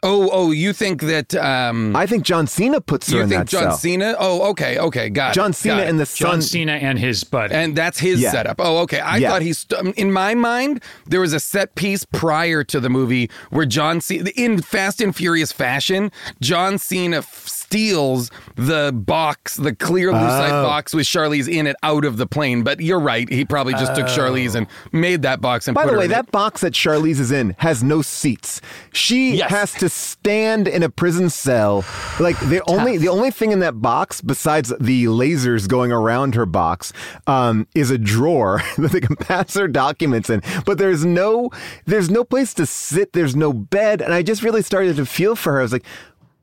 Oh, 0.03 0.29
oh, 0.33 0.51
you 0.53 0.73
think 0.73 1.03
that? 1.03 1.35
Um, 1.35 1.97
I 1.97 2.07
think 2.07 2.23
John 2.25 2.47
Cena 2.47 2.81
puts 2.81 3.11
her 3.11 3.17
you 3.17 3.23
in 3.25 3.29
think 3.29 3.41
that 3.41 3.49
John 3.49 3.63
cell. 3.65 3.77
Cena? 3.79 4.15
Oh, 4.19 4.51
okay, 4.51 4.79
okay, 4.79 5.09
got 5.11 5.33
it. 5.33 5.35
John 5.35 5.51
got 5.51 5.57
Cena 5.57 5.83
it. 5.83 5.89
and 5.89 5.99
the 5.99 6.05
John 6.05 6.41
son. 6.41 6.43
Cena 6.43 6.73
and 6.75 6.99
his 7.01 7.25
buddy. 7.25 7.53
And 7.53 7.75
that's 7.75 7.99
his 7.99 8.21
Yeah. 8.21 8.31
setup. 8.31 8.61
Oh, 8.61 8.79
okay. 8.79 9.01
I 9.01 9.17
Yeah. 9.17 9.31
thought 9.31 9.43
he's 9.43 9.67
in 9.97 10.13
my 10.13 10.35
mind. 10.37 10.83
There 11.07 11.21
was 11.21 11.33
a 11.33 11.41
set 11.41 11.75
piece 11.75 12.05
prior 12.05 12.63
to 12.63 12.79
the 12.79 12.89
movie 12.89 13.29
where 13.51 13.67
John 13.67 14.01
Cena, 14.01 14.31
in 14.37 14.63
Fast 14.63 15.01
and 15.01 15.15
Furious 15.17 15.51
fashion, 15.51 16.13
John 16.41 16.79
Cena 16.79 17.19
f- 17.19 17.58
steals 17.69 18.31
the 18.57 18.91
box, 18.95 19.57
the 19.57 19.75
clear 19.75 20.11
lucite 20.11 20.49
Oh. 20.51 20.63
box 20.65 20.95
with 20.95 21.05
Charlize 21.07 21.47
in 21.53 21.67
it, 21.67 21.77
out 21.83 22.07
of 22.07 22.17
the 22.17 22.27
plane. 22.27 22.63
But 22.63 22.81
you're 22.81 22.99
right. 22.99 23.29
He 23.31 23.45
probably 23.45 23.75
just 23.75 23.95
took 23.95 24.07
Charlize 24.07 24.55
and 24.55 24.67
made 24.91 25.21
that 25.23 25.43
box 25.43 25.69
and 25.69 25.75
By 25.75 25.85
the 25.87 25.97
way, 25.97 26.07
that 26.07 26.31
box 26.33 26.63
that 26.63 26.73
Charlize 26.73 27.21
is 27.21 27.31
in 27.31 27.55
has 27.59 27.83
no 27.85 28.01
seats. 28.01 28.63
She 28.95 29.37
Yes. 29.37 29.51
has 29.51 29.73
to 29.75 29.89
stand 29.91 30.67
in 30.67 30.83
a 30.83 30.89
prison 30.89 31.29
cell. 31.29 31.85
Like 32.19 32.39
the 32.41 32.63
only 32.69 32.97
the 32.97 33.09
only 33.09 33.31
thing 33.31 33.53
in 33.53 33.59
that 33.61 33.83
box 33.83 34.23
besides 34.23 34.73
the 34.81 35.05
lasers 35.05 35.69
going 35.69 35.93
around 35.93 36.35
her 36.37 36.47
box 36.47 36.93
um, 37.27 37.67
is 37.75 37.91
a 37.91 37.99
drawer 37.99 38.63
that 38.79 38.93
they 38.93 39.01
can 39.01 39.17
pass 39.17 39.55
her 39.55 39.69
documents 39.69 40.31
in. 40.31 40.41
But 40.65 40.79
there's 40.79 41.05
no 41.05 41.51
there's 41.85 42.09
no 42.09 42.25
place 42.25 42.55
to 42.55 42.65
sit. 42.65 43.13
There's 43.13 43.37
no 43.37 43.53
bed, 43.53 44.01
and 44.01 44.15
I 44.15 44.23
just 44.23 44.43
really 44.43 44.63
started 44.63 44.97
to 44.97 45.05
feel 45.05 45.37
for 45.37 45.53
her. 45.53 45.59
I 45.59 45.63
was 45.63 45.73
like. 45.73 45.85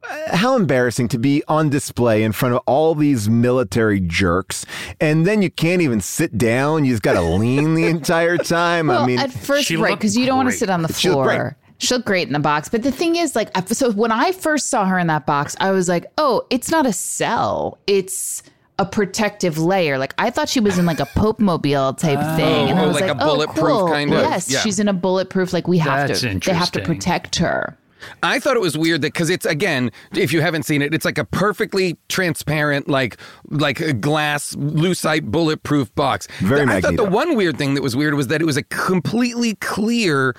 "Uh, 0.09 0.35
How 0.37 0.55
embarrassing 0.55 1.07
to 1.09 1.17
be 1.17 1.43
on 1.47 1.69
display 1.69 2.23
in 2.23 2.31
front 2.31 2.55
of 2.55 2.61
all 2.65 2.95
these 2.95 3.29
military 3.29 3.99
jerks, 3.99 4.65
and 4.99 5.25
then 5.25 5.41
you 5.41 5.49
can't 5.49 5.81
even 5.81 6.01
sit 6.01 6.37
down. 6.37 6.85
You 6.85 6.93
just 6.93 7.03
got 7.03 7.13
to 7.13 7.21
lean 7.21 7.75
the 7.75 7.85
entire 7.85 8.37
time. 8.37 8.87
Well, 8.87 9.03
I 9.03 9.05
mean, 9.05 9.19
at 9.19 9.31
first, 9.31 9.69
right? 9.71 9.95
Because 9.97 10.15
you 10.17 10.25
don't 10.25 10.37
want 10.37 10.49
to 10.49 10.55
sit 10.57 10.69
on 10.69 10.81
the 10.81 10.93
She 10.93 11.09
looked 11.09 11.23
great. 11.23 11.35
floor. 11.35 11.57
She 11.77 11.93
looked 11.93 12.05
great 12.05 12.27
in 12.27 12.33
the 12.33 12.39
box. 12.39 12.69
But 12.69 12.83
the 12.83 12.91
thing 12.91 13.17
is, 13.17 13.35
like, 13.35 13.49
so 13.67 13.91
when 13.91 14.11
I 14.11 14.31
first 14.31 14.69
saw 14.69 14.85
her 14.85 14.97
in 14.97 15.07
that 15.07 15.25
box, 15.25 15.57
I 15.59 15.71
was 15.71 15.89
like, 15.89 16.05
oh, 16.17 16.43
it's 16.49 16.71
not 16.71 16.85
a 16.85 16.93
cell. 16.93 17.77
It's 17.85 18.43
a 18.79 18.85
protective 18.85 19.57
layer. 19.57 19.97
Like 19.97 20.13
I 20.17 20.29
thought 20.29 20.49
she 20.49 20.59
was 20.59 20.77
in 20.77 20.85
like 20.85 20.99
a 20.99 21.05
Pope 21.15 21.39
mobile 21.39 21.93
type 21.93 22.19
thing, 22.37 22.69
and 22.69 22.77
I 22.79 22.83
Oh, 22.83 22.87
was 22.87 22.95
like 22.95 23.03
like, 23.03 23.11
a 23.11 23.15
bulletproof 23.15 23.59
oh, 23.65 23.79
cool. 23.79 23.87
kind 23.89 24.13
of- 24.13 24.19
Yes, 24.21 24.49
yeah. 24.51 24.59
she's 24.59 24.79
in 24.79 24.87
a 24.89 24.93
bulletproof. 24.93 25.53
Like 25.53 25.67
we 25.67 25.77
have 25.79 26.07
That's 26.09 26.21
to. 26.21 26.39
They 26.39 26.53
have 26.53 26.71
to 26.71 26.81
protect 26.81 27.37
her. 27.37 27.77
I 28.23 28.39
thought 28.39 28.55
it 28.55 28.61
was 28.61 28.77
weird 28.77 29.01
that 29.01 29.13
because 29.13 29.29
it's 29.29 29.45
again, 29.45 29.91
if 30.13 30.33
you 30.33 30.41
haven't 30.41 30.63
seen 30.63 30.81
it, 30.81 30.93
it's 30.93 31.05
like 31.05 31.17
a 31.17 31.25
perfectly 31.25 31.97
transparent, 32.09 32.87
like 32.87 33.17
like 33.49 33.79
a 33.79 33.93
glass 33.93 34.55
lucite 34.55 35.31
bulletproof 35.31 35.93
box. 35.95 36.27
Very 36.39 36.69
I 36.69 36.81
thought 36.81 36.95
the 36.95 37.03
one 37.03 37.35
weird 37.35 37.57
thing 37.57 37.73
that 37.75 37.83
was 37.83 37.95
weird 37.95 38.13
was 38.13 38.27
that 38.27 38.41
it 38.41 38.45
was 38.45 38.57
a 38.57 38.63
completely 38.63 39.55
clear, 39.55 40.35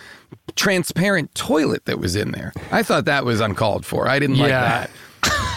transparent 0.54 1.34
toilet 1.34 1.84
that 1.86 1.98
was 1.98 2.16
in 2.16 2.32
there. 2.32 2.52
I 2.70 2.82
thought 2.82 3.04
that 3.06 3.24
was 3.24 3.40
uncalled 3.40 3.86
for. 3.86 4.08
I 4.08 4.18
didn't 4.18 4.38
like 4.38 4.50
that. 4.50 4.90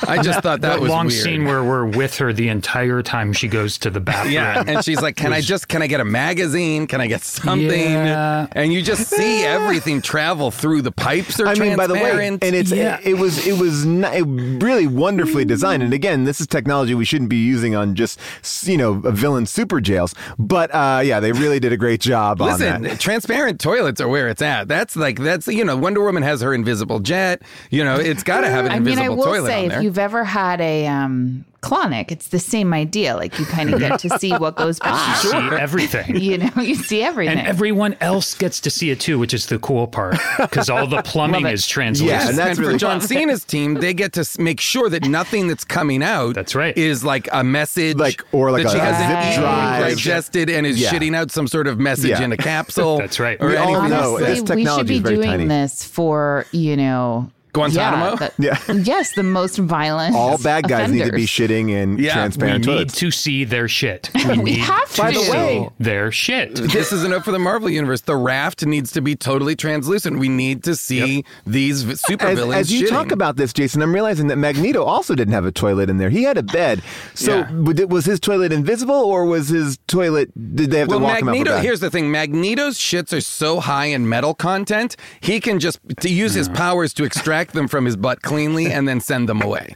I 0.07 0.21
just 0.21 0.41
thought 0.41 0.61
that, 0.61 0.73
that 0.73 0.79
was 0.81 0.89
long 0.89 1.07
weird. 1.07 1.21
scene 1.21 1.45
where 1.45 1.63
we're 1.63 1.85
with 1.85 2.17
her 2.17 2.31
the 2.33 2.49
entire 2.49 3.01
time 3.01 3.33
she 3.33 3.47
goes 3.47 3.77
to 3.79 3.89
the 3.89 3.99
bathroom. 3.99 4.33
Yeah, 4.33 4.63
and 4.65 4.83
she's 4.83 5.01
like, 5.01 5.15
"Can 5.15 5.33
I 5.33 5.41
just 5.41 5.67
can 5.67 5.81
I 5.81 5.87
get 5.87 5.99
a 5.99 6.05
magazine? 6.05 6.87
Can 6.87 7.01
I 7.01 7.07
get 7.07 7.21
something?" 7.21 7.69
Yeah. 7.69 8.47
And 8.53 8.73
you 8.73 8.81
just 8.81 9.07
see 9.09 9.43
everything 9.43 10.01
travel 10.01 10.51
through 10.51 10.81
the 10.81 10.91
pipes 10.91 11.39
are 11.39 11.47
I 11.47 11.55
mean, 11.55 11.75
by 11.75 11.87
the 11.87 11.93
way, 11.95 12.27
and 12.27 12.41
it's 12.43 12.71
Yeah. 12.71 12.99
it, 13.03 13.15
was 13.15 13.45
it 13.45 13.57
was 13.59 13.85
not, 13.85 14.13
it 14.15 14.23
really 14.25 14.87
wonderfully 14.87 15.45
designed. 15.45 15.83
And 15.83 15.93
again, 15.93 16.23
this 16.23 16.39
is 16.41 16.47
technology 16.47 16.93
we 16.95 17.05
shouldn't 17.05 17.29
be 17.29 17.37
using 17.37 17.75
on 17.75 17.95
just 17.95 18.19
you 18.67 18.77
know 18.77 18.93
villain 18.93 19.45
super 19.45 19.81
jails. 19.81 20.15
But 20.37 20.73
uh, 20.73 21.01
yeah, 21.03 21.19
they 21.19 21.31
really 21.31 21.59
did 21.59 21.73
a 21.73 21.77
great 21.77 22.01
job 22.01 22.41
on 22.41 22.49
Listen, 22.51 22.83
that. 22.83 22.99
transparent 22.99 23.59
toilets 23.59 23.99
are 24.01 24.07
where 24.07 24.27
it's 24.29 24.41
at. 24.41 24.67
That's 24.67 24.95
like 24.95 25.19
that's 25.19 25.47
you 25.47 25.63
know 25.65 25.75
Wonder 25.77 26.03
Woman 26.03 26.23
has 26.23 26.41
her 26.41 26.53
invisible 26.53 26.99
jet. 26.99 27.41
You 27.69 27.83
know, 27.83 27.95
it's 27.95 28.23
got 28.23 28.41
to 28.41 28.49
have 28.49 28.65
an 28.65 28.71
I 28.71 28.79
mean, 28.79 28.93
invisible 28.93 29.13
I 29.13 29.15
will 29.17 29.23
toilet 29.25 29.47
say, 29.47 29.59
on 29.59 29.65
if 29.65 29.71
there. 29.71 29.81
You've 29.89 29.97
ever 29.97 30.23
had 30.23 30.61
a 30.61 30.85
um, 30.85 31.45
colonic, 31.63 32.11
it's 32.11 32.27
the 32.27 32.37
same 32.37 32.75
idea. 32.75 33.15
Like 33.15 33.39
you 33.39 33.45
kind 33.47 33.73
of 33.73 33.79
get 33.79 33.97
to 34.01 34.09
see 34.19 34.31
what 34.37 34.55
goes 34.55 34.77
by. 34.83 35.15
See 35.19 35.35
everything. 35.35 36.15
You 36.19 36.37
know, 36.37 36.51
you 36.61 36.75
see 36.75 37.01
everything. 37.01 37.39
And 37.39 37.47
everyone 37.47 37.95
else 38.01 38.35
gets 38.35 38.59
to 38.61 38.69
see 38.69 38.91
it 38.91 38.99
too, 38.99 39.17
which 39.17 39.33
is 39.33 39.47
the 39.47 39.57
cool 39.57 39.87
part 39.87 40.17
because 40.39 40.69
all 40.69 40.85
the 40.85 41.01
plumbing 41.05 41.47
is 41.47 41.51
it. 41.51 41.53
is 41.55 41.67
translated. 41.67 42.13
Yeah, 42.21 42.29
and 42.29 42.37
that's 42.37 42.59
for 42.59 42.65
really 42.67 42.77
John 42.77 43.01
Cena's 43.01 43.43
team. 43.43 43.73
They 43.75 43.95
get 43.95 44.13
to 44.13 44.27
make 44.39 44.59
sure 44.61 44.89
that 44.91 45.05
nothing 45.05 45.47
that's 45.47 45.63
coming 45.65 46.03
out 46.03 46.35
That's 46.35 46.53
right. 46.53 46.77
is 46.77 47.03
like 47.03 47.27
a 47.31 47.43
message, 47.43 47.97
Like- 47.97 48.21
or 48.31 48.51
like 48.51 48.65
that 48.65 48.69
a 48.69 48.73
she 48.73 48.79
hasn't 48.79 49.09
zip 49.09 49.31
eaten, 49.31 49.41
drive. 49.41 49.89
digested, 49.89 50.49
and 50.51 50.67
is 50.67 50.79
Yeah. 50.79 50.91
shitting 50.91 51.15
out 51.15 51.31
some 51.31 51.47
sort 51.47 51.65
of 51.65 51.79
message 51.79 52.11
Yeah. 52.11 52.21
in 52.21 52.31
a 52.31 52.37
capsule. 52.37 52.99
That's 52.99 53.19
right. 53.19 53.37
Or 53.41 53.47
We 53.47 53.55
all 53.57 53.69
anything. 53.75 53.89
know 53.89 54.17
Honestly, 54.17 54.23
this 54.25 54.55
we 54.55 54.65
should 54.65 54.87
be 54.87 54.95
is 54.97 54.99
very 55.01 55.15
doing 55.15 55.29
tiny. 55.29 55.47
this 55.47 55.83
for 55.83 56.45
you 56.51 56.77
know 56.77 57.31
Guantanamo? 57.53 58.17
Yeah, 58.19 58.29
the- 58.37 58.43
Yeah. 58.43 58.73
yes, 58.83 59.13
the 59.13 59.23
most 59.23 59.57
violent. 59.57 60.15
All 60.15 60.37
bad 60.37 60.67
guys 60.67 60.91
need 60.91 61.05
to 61.05 61.11
be 61.11 61.25
shitting 61.25 61.69
in 61.69 61.97
Yeah, 61.97 62.09
we 62.09 62.11
transparent 62.13 62.65
need 62.65 62.71
toilets. 62.73 62.95
to 62.99 63.11
see 63.11 63.43
their 63.43 63.67
shit. 63.67 64.09
We, 64.29 64.37
We 64.37 64.43
need 64.51 64.59
have 64.59 64.91
to 64.95 65.01
By 65.01 65.11
the 65.11 65.19
see 65.19 65.31
way- 65.31 65.69
their 65.79 66.11
shit. 66.11 66.55
this 66.55 66.91
is 66.91 67.03
enough 67.03 67.25
for 67.25 67.31
the 67.31 67.39
Marvel 67.39 67.69
universe. 67.69 68.01
The 68.01 68.15
raft 68.15 68.65
needs 68.65 68.91
to 68.91 69.01
be 69.01 69.15
totally 69.15 69.55
translucent. 69.55 70.19
We 70.19 70.29
need 70.29 70.63
to 70.65 70.75
see 70.75 71.23
these 71.47 71.83
v- 71.83 71.91
As, 71.93 72.01
supervillains. 72.01 72.53
as 72.55 72.71
you 72.73 72.85
shitting. 72.85 72.89
talk 72.89 73.11
about 73.11 73.35
this, 73.37 73.53
Jason, 73.53 73.81
I'm 73.81 73.93
realizing 73.93 74.27
that 74.27 74.35
Magneto 74.37 74.83
also 74.83 75.15
didn't 75.15 75.33
have 75.33 75.45
a 75.45 75.51
toilet 75.51 75.89
in 75.89 75.97
there. 75.97 76.09
He 76.09 76.23
had 76.23 76.37
a 76.37 76.43
bed. 76.43 76.81
So 77.15 77.39
Yeah. 77.39 77.85
was 77.85 78.05
his 78.05 78.19
toilet 78.19 78.51
invisible, 78.51 78.93
or 78.95 79.25
was 79.25 79.49
his 79.49 79.79
toilet? 79.87 80.29
Did 80.55 80.71
they 80.71 80.79
have 80.79 80.89
well, 80.89 80.99
to 80.99 81.05
walk 81.05 81.19
him 81.19 81.25
Magneto. 81.27 81.51
out 81.51 81.55
the 81.57 81.61
Here's 81.61 81.79
the 81.79 81.89
thing: 81.89 82.11
Magneto's 82.11 82.77
shits 82.77 83.11
are 83.15 83.21
so 83.21 83.59
high 83.59 83.85
in 83.85 84.07
metal 84.07 84.33
content, 84.33 84.95
he 85.21 85.39
can 85.39 85.59
just 85.59 85.79
to 86.01 86.09
use 86.09 86.33
his 86.33 86.49
powers 86.49 86.93
to 86.95 87.03
extract 87.03 87.38
them 87.47 87.67
from 87.67 87.85
his 87.85 87.95
butt 87.95 88.21
cleanly 88.21 88.71
and 88.71 88.87
then 88.87 88.99
send 88.99 89.27
them 89.29 89.41
away. 89.41 89.75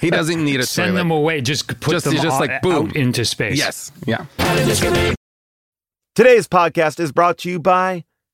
He 0.00 0.10
doesn't 0.10 0.44
need 0.44 0.60
a 0.60 0.64
Send 0.66 0.88
toilet. 0.90 0.98
them 0.98 1.10
away. 1.10 1.40
Just 1.40 1.66
put 1.80 1.92
Just- 1.92 2.04
them 2.04 2.14
just 2.14 2.26
out, 2.26 2.40
like, 2.40 2.62
boom. 2.62 2.88
out 2.90 2.96
into 2.96 3.24
space. 3.24 3.56
Yes. 3.56 3.90
Yeah. 4.06 4.26
Today's 6.14 6.46
podcast 6.48 7.00
is 7.00 7.12
brought 7.12 7.38
to 7.38 7.50
you 7.50 7.58
by 7.58 8.04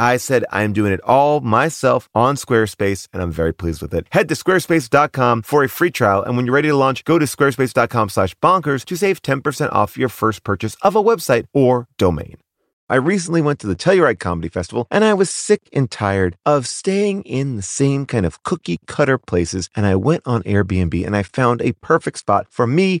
I 0.00 0.16
said 0.16 0.46
I 0.50 0.62
am 0.62 0.72
doing 0.72 0.94
it 0.94 1.00
all 1.02 1.42
myself 1.42 2.08
on 2.14 2.36
Squarespace, 2.36 3.06
and 3.12 3.22
I'm 3.22 3.30
very 3.30 3.52
pleased 3.52 3.82
with 3.82 3.92
it. 3.92 4.06
Head 4.10 4.30
to 4.30 4.34
squarespace.com 4.34 5.42
for 5.42 5.62
a 5.62 5.68
free 5.68 5.90
trial, 5.90 6.22
and 6.22 6.38
when 6.38 6.46
you're 6.46 6.54
ready 6.54 6.68
to 6.68 6.74
launch, 6.74 7.04
go 7.04 7.18
to 7.18 7.26
squarespace.com 7.26 8.08
slash 8.08 8.34
bonkers 8.36 8.86
to 8.86 8.96
save 8.96 9.20
10% 9.20 9.70
off 9.72 9.98
your 9.98 10.08
first 10.08 10.42
purchase 10.42 10.74
of 10.80 10.96
a 10.96 11.02
website 11.02 11.44
or 11.52 11.86
domain. 11.98 12.38
I 12.90 12.96
recently 12.96 13.40
went 13.40 13.60
to 13.60 13.68
the 13.68 13.76
Telluride 13.76 14.18
Comedy 14.18 14.48
Festival 14.48 14.88
and 14.90 15.04
I 15.04 15.14
was 15.14 15.30
sick 15.30 15.68
and 15.72 15.88
tired 15.88 16.36
of 16.44 16.66
staying 16.66 17.22
in 17.22 17.54
the 17.54 17.62
same 17.62 18.04
kind 18.04 18.26
of 18.26 18.42
cookie 18.42 18.80
cutter 18.88 19.16
places. 19.16 19.70
And 19.76 19.86
I 19.86 19.94
went 19.94 20.26
on 20.26 20.42
Airbnb 20.42 21.06
and 21.06 21.16
I 21.16 21.22
found 21.22 21.62
a 21.62 21.70
perfect 21.74 22.18
spot 22.18 22.48
for 22.50 22.66
me 22.66 23.00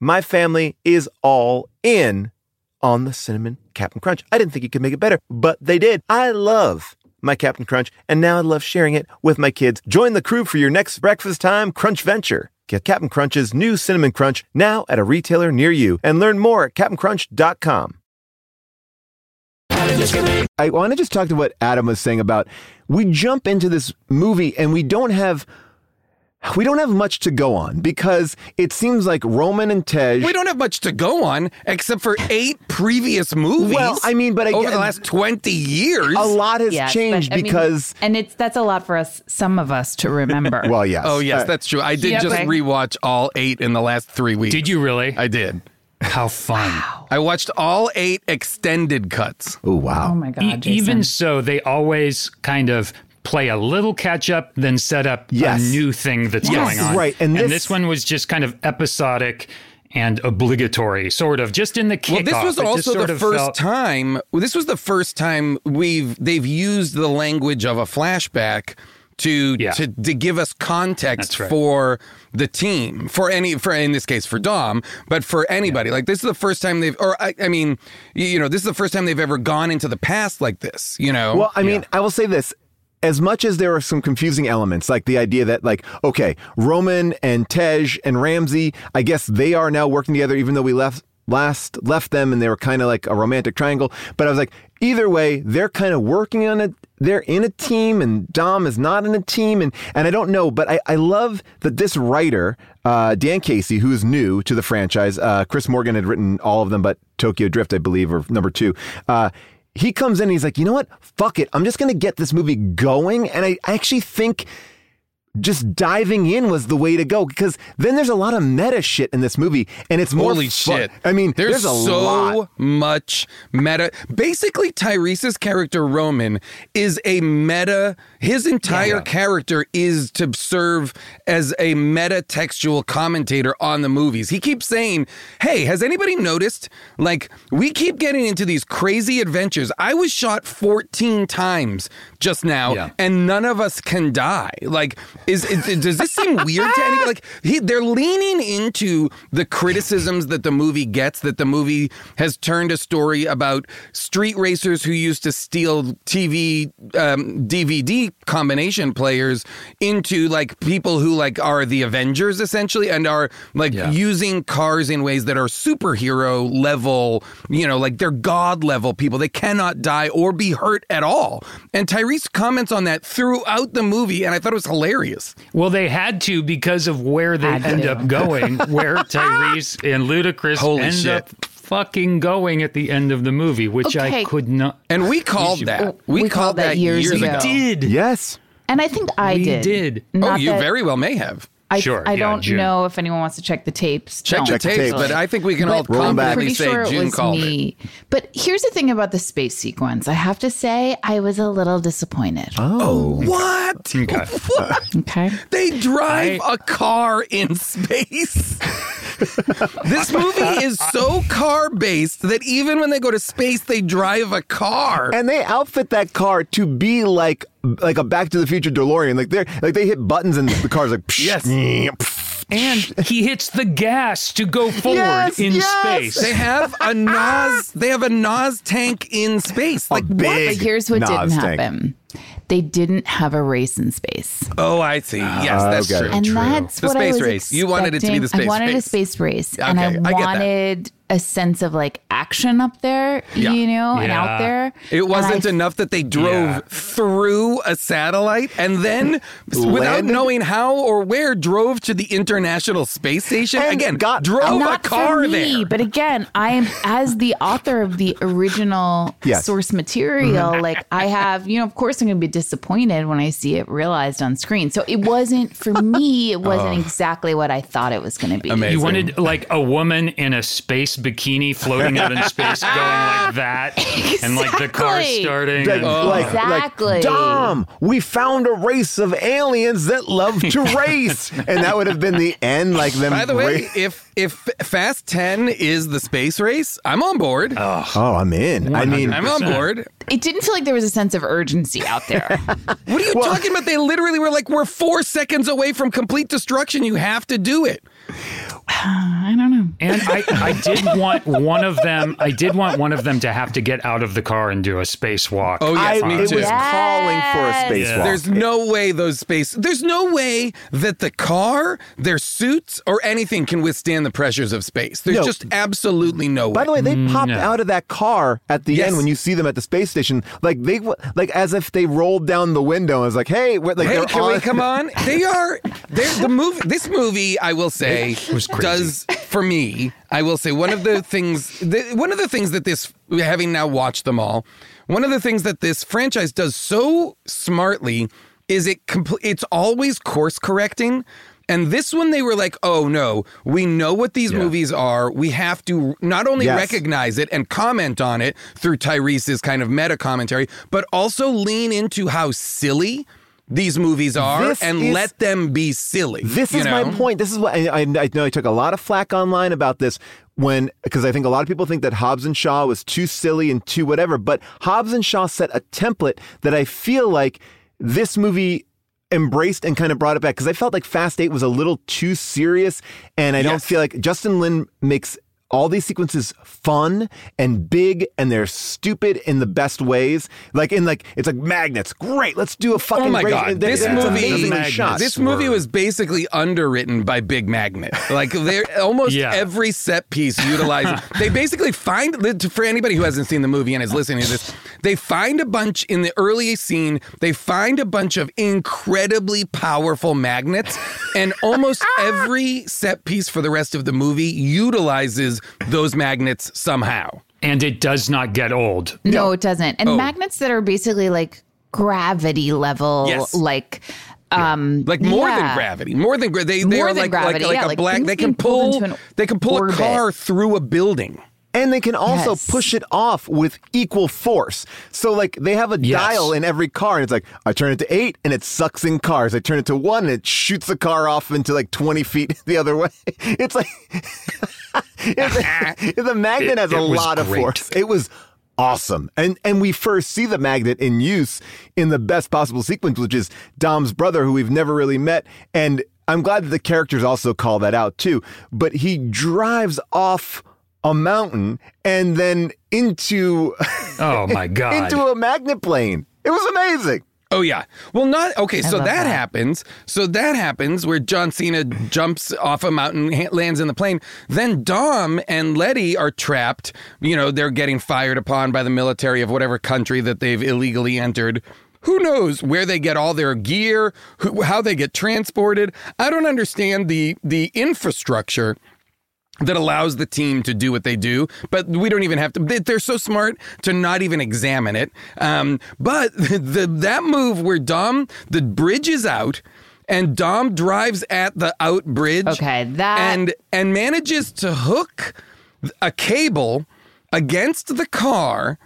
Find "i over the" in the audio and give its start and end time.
34.46-34.78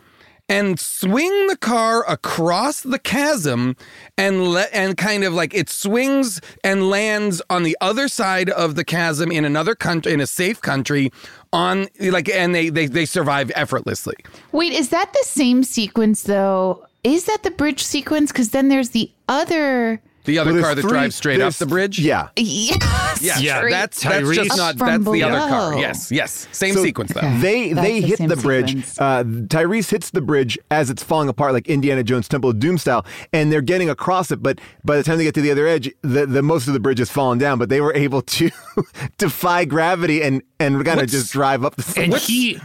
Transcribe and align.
and 0.52 0.78
swing 0.78 1.46
the 1.46 1.56
car 1.56 2.04
across 2.10 2.82
the 2.82 2.98
chasm 2.98 3.74
and 4.18 4.48
let 4.48 4.68
and 4.72 4.96
kind 4.96 5.24
of 5.24 5.32
like 5.32 5.54
it 5.54 5.68
swings 5.68 6.40
and 6.62 6.90
lands 6.90 7.40
on 7.48 7.62
the 7.62 7.76
other 7.80 8.08
side 8.08 8.50
of 8.50 8.74
the 8.74 8.84
chasm 8.84 9.32
in 9.32 9.44
another 9.44 9.74
country 9.74 10.12
in 10.12 10.20
a 10.20 10.26
safe 10.26 10.60
country 10.60 11.10
on 11.52 11.88
like 12.00 12.28
and 12.28 12.54
they 12.54 12.68
they, 12.68 12.86
they 12.86 13.06
survive 13.06 13.50
effortlessly 13.54 14.14
Wait, 14.52 14.72
is 14.72 14.90
that 14.90 15.12
the 15.12 15.24
same 15.24 15.64
sequence 15.64 16.24
though? 16.24 16.84
Is 17.04 17.24
that 17.24 17.42
the 17.42 17.50
bridge 17.50 17.82
sequence? 17.82 18.30
Because 18.30 18.50
then 18.50 18.68
there's 18.68 18.90
the 18.90 19.10
other. 19.28 20.00
The 20.24 20.38
other 20.38 20.60
car 20.60 20.74
that 20.74 20.82
three- 20.82 20.90
drives 20.90 21.16
straight 21.16 21.38
there's- 21.38 21.54
off 21.54 21.58
the 21.58 21.66
bridge 21.66 21.98
Yeah. 21.98 22.28
Yes. 22.36 23.20
yeah, 23.20 23.38
Yeah, 23.38 23.56
straight 23.58 23.70
that's 23.72 24.02
that's 24.02 24.30
just 24.34 24.56
not 24.56 24.76
that's 24.78 25.04
the 25.04 25.22
other 25.22 25.38
car 25.38 25.78
yes 25.78 26.10
yes 26.12 26.46
same 26.52 26.74
So 26.74 26.82
sequence 26.82 27.12
though 27.12 27.20
They 27.40 27.72
That's 27.72 27.86
they 27.86 28.00
the 28.00 28.06
hit 28.06 28.18
same 28.18 28.28
the 28.28 28.36
bridge. 28.36 28.74
Uh, 28.98 29.24
Tyrese 29.24 29.90
hits 29.90 30.10
the 30.10 30.20
bridge 30.20 30.58
as 30.70 30.90
it's 30.90 31.02
falling 31.02 31.28
apart, 31.28 31.52
like 31.52 31.68
Indiana 31.68 32.02
Jones 32.04 32.28
Temple 32.28 32.50
of 32.50 32.58
Doom 32.58 32.78
style, 32.78 33.04
and 33.32 33.50
they're 33.52 33.60
getting 33.62 33.90
across 33.90 34.30
it. 34.30 34.42
But 34.42 34.60
by 34.84 34.96
the 34.96 35.02
time 35.02 35.18
they 35.18 35.24
get 35.24 35.34
to 35.34 35.40
the 35.40 35.50
other 35.50 35.66
edge, 35.66 35.90
the, 36.02 36.26
the 36.26 36.42
most 36.42 36.66
of 36.68 36.74
the 36.74 36.80
bridge 36.80 36.98
has 36.98 37.10
fallen 37.10 37.38
down. 37.38 37.58
But 37.58 37.68
they 37.68 37.80
were 37.80 37.94
able 37.94 38.22
to 38.22 38.50
defy 39.18 39.64
gravity 39.64 40.22
and 40.22 40.42
and 40.60 40.76
kind 40.84 40.88
of 41.00 41.04
What's- 41.04 41.12
just 41.12 41.32
drive 41.32 41.64
up 41.64 41.76
the. 41.76 42.00
and 42.00 42.14
he 42.14 42.58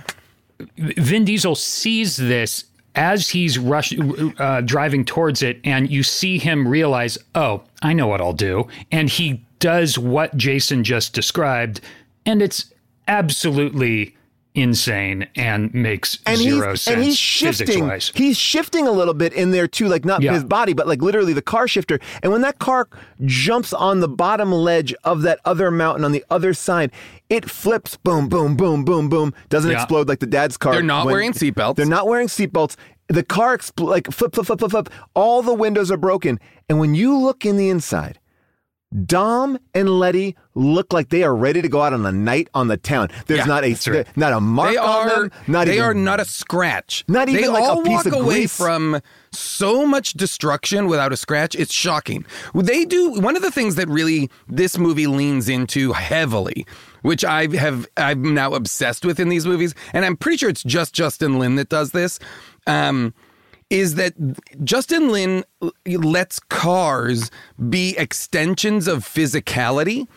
Vin 0.78 1.26
Diesel 1.26 1.56
sees 1.56 2.18
this 2.18 2.66
as 2.98 3.30
he's 3.30 3.58
rush 3.58 3.94
uh, 4.40 4.62
driving 4.62 5.06
towards 5.06 5.44
it, 5.44 5.62
and 5.64 5.90
you 5.90 6.04
see 6.04 6.38
him 6.40 6.68
realize, 6.68 7.18
"Oh, 7.36 7.64
I 7.82 7.94
know 7.94 8.08
what 8.08 8.20
I'll 8.20 8.34
do," 8.34 8.68
and 8.92 9.10
he 9.10 9.46
does 9.60 9.98
what 9.98 10.36
Jason 10.36 10.84
just 10.84 11.14
described, 11.14 11.80
and 12.26 12.42
it's 12.42 12.74
absolutely 13.08 14.17
insane 14.58 15.28
and 15.36 15.74
makes 15.74 16.18
and 16.26 16.38
zero 16.38 16.72
he's, 16.72 16.82
sense 16.82 16.96
and 16.96 17.04
he's 17.06 17.18
shifting. 17.18 17.68
physics-wise. 17.68 18.12
He's 18.16 18.38
shifting 18.38 18.88
a 18.88 18.92
little 18.92 19.14
bit 19.14 19.32
in 19.34 19.52
there 19.52 19.68
too, 19.68 19.88
like 19.88 20.04
not 20.04 20.22
Yeah. 20.22 20.34
his 20.34 20.44
body, 20.44 20.74
but 20.74 20.88
like 20.88 21.02
literally 21.02 21.34
the 21.34 21.42
car 21.42 21.68
shifter. 21.68 22.00
And 22.24 22.32
when 22.32 22.42
that 22.42 22.60
car 22.60 22.88
jumps 23.26 23.72
on 23.72 24.00
the 24.00 24.08
bottom 24.08 24.52
ledge 24.52 24.94
of 25.04 25.22
that 25.22 25.40
other 25.46 25.70
mountain 25.72 26.04
on 26.04 26.12
the 26.12 26.26
other 26.30 26.54
side, 26.54 26.92
it 27.30 27.50
flips. 27.50 27.98
Boom, 27.98 28.28
boom, 28.30 28.56
boom, 28.58 28.84
boom, 28.84 29.10
boom. 29.10 29.34
Doesn't 29.50 29.70
Yeah. 29.72 29.78
explode 29.78 30.10
like 30.10 30.20
the 30.20 30.26
dad's 30.26 30.58
car. 30.58 30.74
They're 30.74 30.82
not 30.82 31.06
when- 31.06 31.14
wearing 31.14 31.34
seatbelts. 31.34 31.76
They're 31.76 31.86
not 31.86 32.08
wearing 32.08 32.28
seatbelts. 32.28 32.76
The 33.10 33.24
car 33.24 33.58
expl- 33.58 33.88
like 33.88 34.12
flip, 34.12 34.34
flip, 34.34 34.48
flip, 34.48 34.60
flip, 34.60 34.72
flip. 34.72 34.90
All 35.14 35.42
the 35.42 35.54
windows 35.54 35.92
are 35.92 35.98
broken. 35.98 36.40
And 36.68 36.80
when 36.80 36.96
you 36.96 37.18
look 37.18 37.46
in 37.46 37.56
the 37.58 37.70
inside, 37.70 38.20
Dom 39.06 39.58
and 39.74 39.90
Letty 39.90 40.36
look 40.56 40.94
like 40.94 41.10
they 41.10 41.24
are 41.24 41.36
ready 41.36 41.62
to 41.62 41.68
go 41.68 41.82
out 41.82 41.92
on 41.94 42.06
a 42.06 42.12
night 42.12 42.48
on 42.54 42.68
the 42.70 42.78
town. 42.78 43.10
There's 43.26 43.40
Yeah, 43.40 43.46
not 43.46 43.64
a 43.66 43.76
right. 43.92 44.08
not 44.18 44.32
a 44.34 44.40
mark 44.40 44.72
they 44.72 44.78
on 44.78 44.86
are 44.86 45.10
them. 45.24 45.32
Not 45.46 45.66
they 45.68 45.74
even 45.74 45.84
are 45.86 45.94
not 45.94 46.20
a 46.22 46.26
scratch. 46.26 47.04
Not 47.08 47.28
even 47.28 47.42
they 47.42 47.48
like 47.50 47.64
a 47.64 47.68
all 47.68 47.84
piece 47.84 47.92
walk 47.92 48.06
of 48.06 48.14
away 48.14 48.36
grease. 48.36 48.56
from 48.58 49.02
so 49.34 49.86
much 49.86 50.14
destruction 50.14 50.88
without 50.88 51.12
a 51.12 51.18
scratch. 51.18 51.54
It's 51.56 51.74
shocking. 51.74 52.26
They 52.56 52.86
do 52.86 53.12
one 53.20 53.36
of 53.36 53.42
the 53.42 53.52
things 53.52 53.76
that 53.76 53.90
really 53.90 54.30
this 54.48 54.78
movie 54.78 55.08
leans 55.08 55.50
into 55.50 55.92
heavily, 55.92 56.66
which 57.02 57.26
I 57.26 57.54
have 57.58 57.88
I'm 57.98 58.34
now 58.34 58.54
obsessed 58.54 59.04
with 59.04 59.20
in 59.20 59.28
these 59.28 59.46
movies, 59.46 59.76
and 59.92 60.06
I'm 60.06 60.16
pretty 60.16 60.38
sure 60.38 60.50
it's 60.50 60.64
just 60.64 60.94
Justin 60.94 61.40
Lin 61.40 61.56
that 61.56 61.68
does 61.68 61.92
this. 61.92 62.20
Um, 62.68 63.14
is 63.70 63.96
that 63.96 64.14
Justin 64.64 65.12
Lin 65.12 65.44
lets 65.86 66.40
cars 66.40 67.32
be 67.70 67.96
extensions 67.98 68.88
of 68.88 69.04
physicality? 69.04 70.08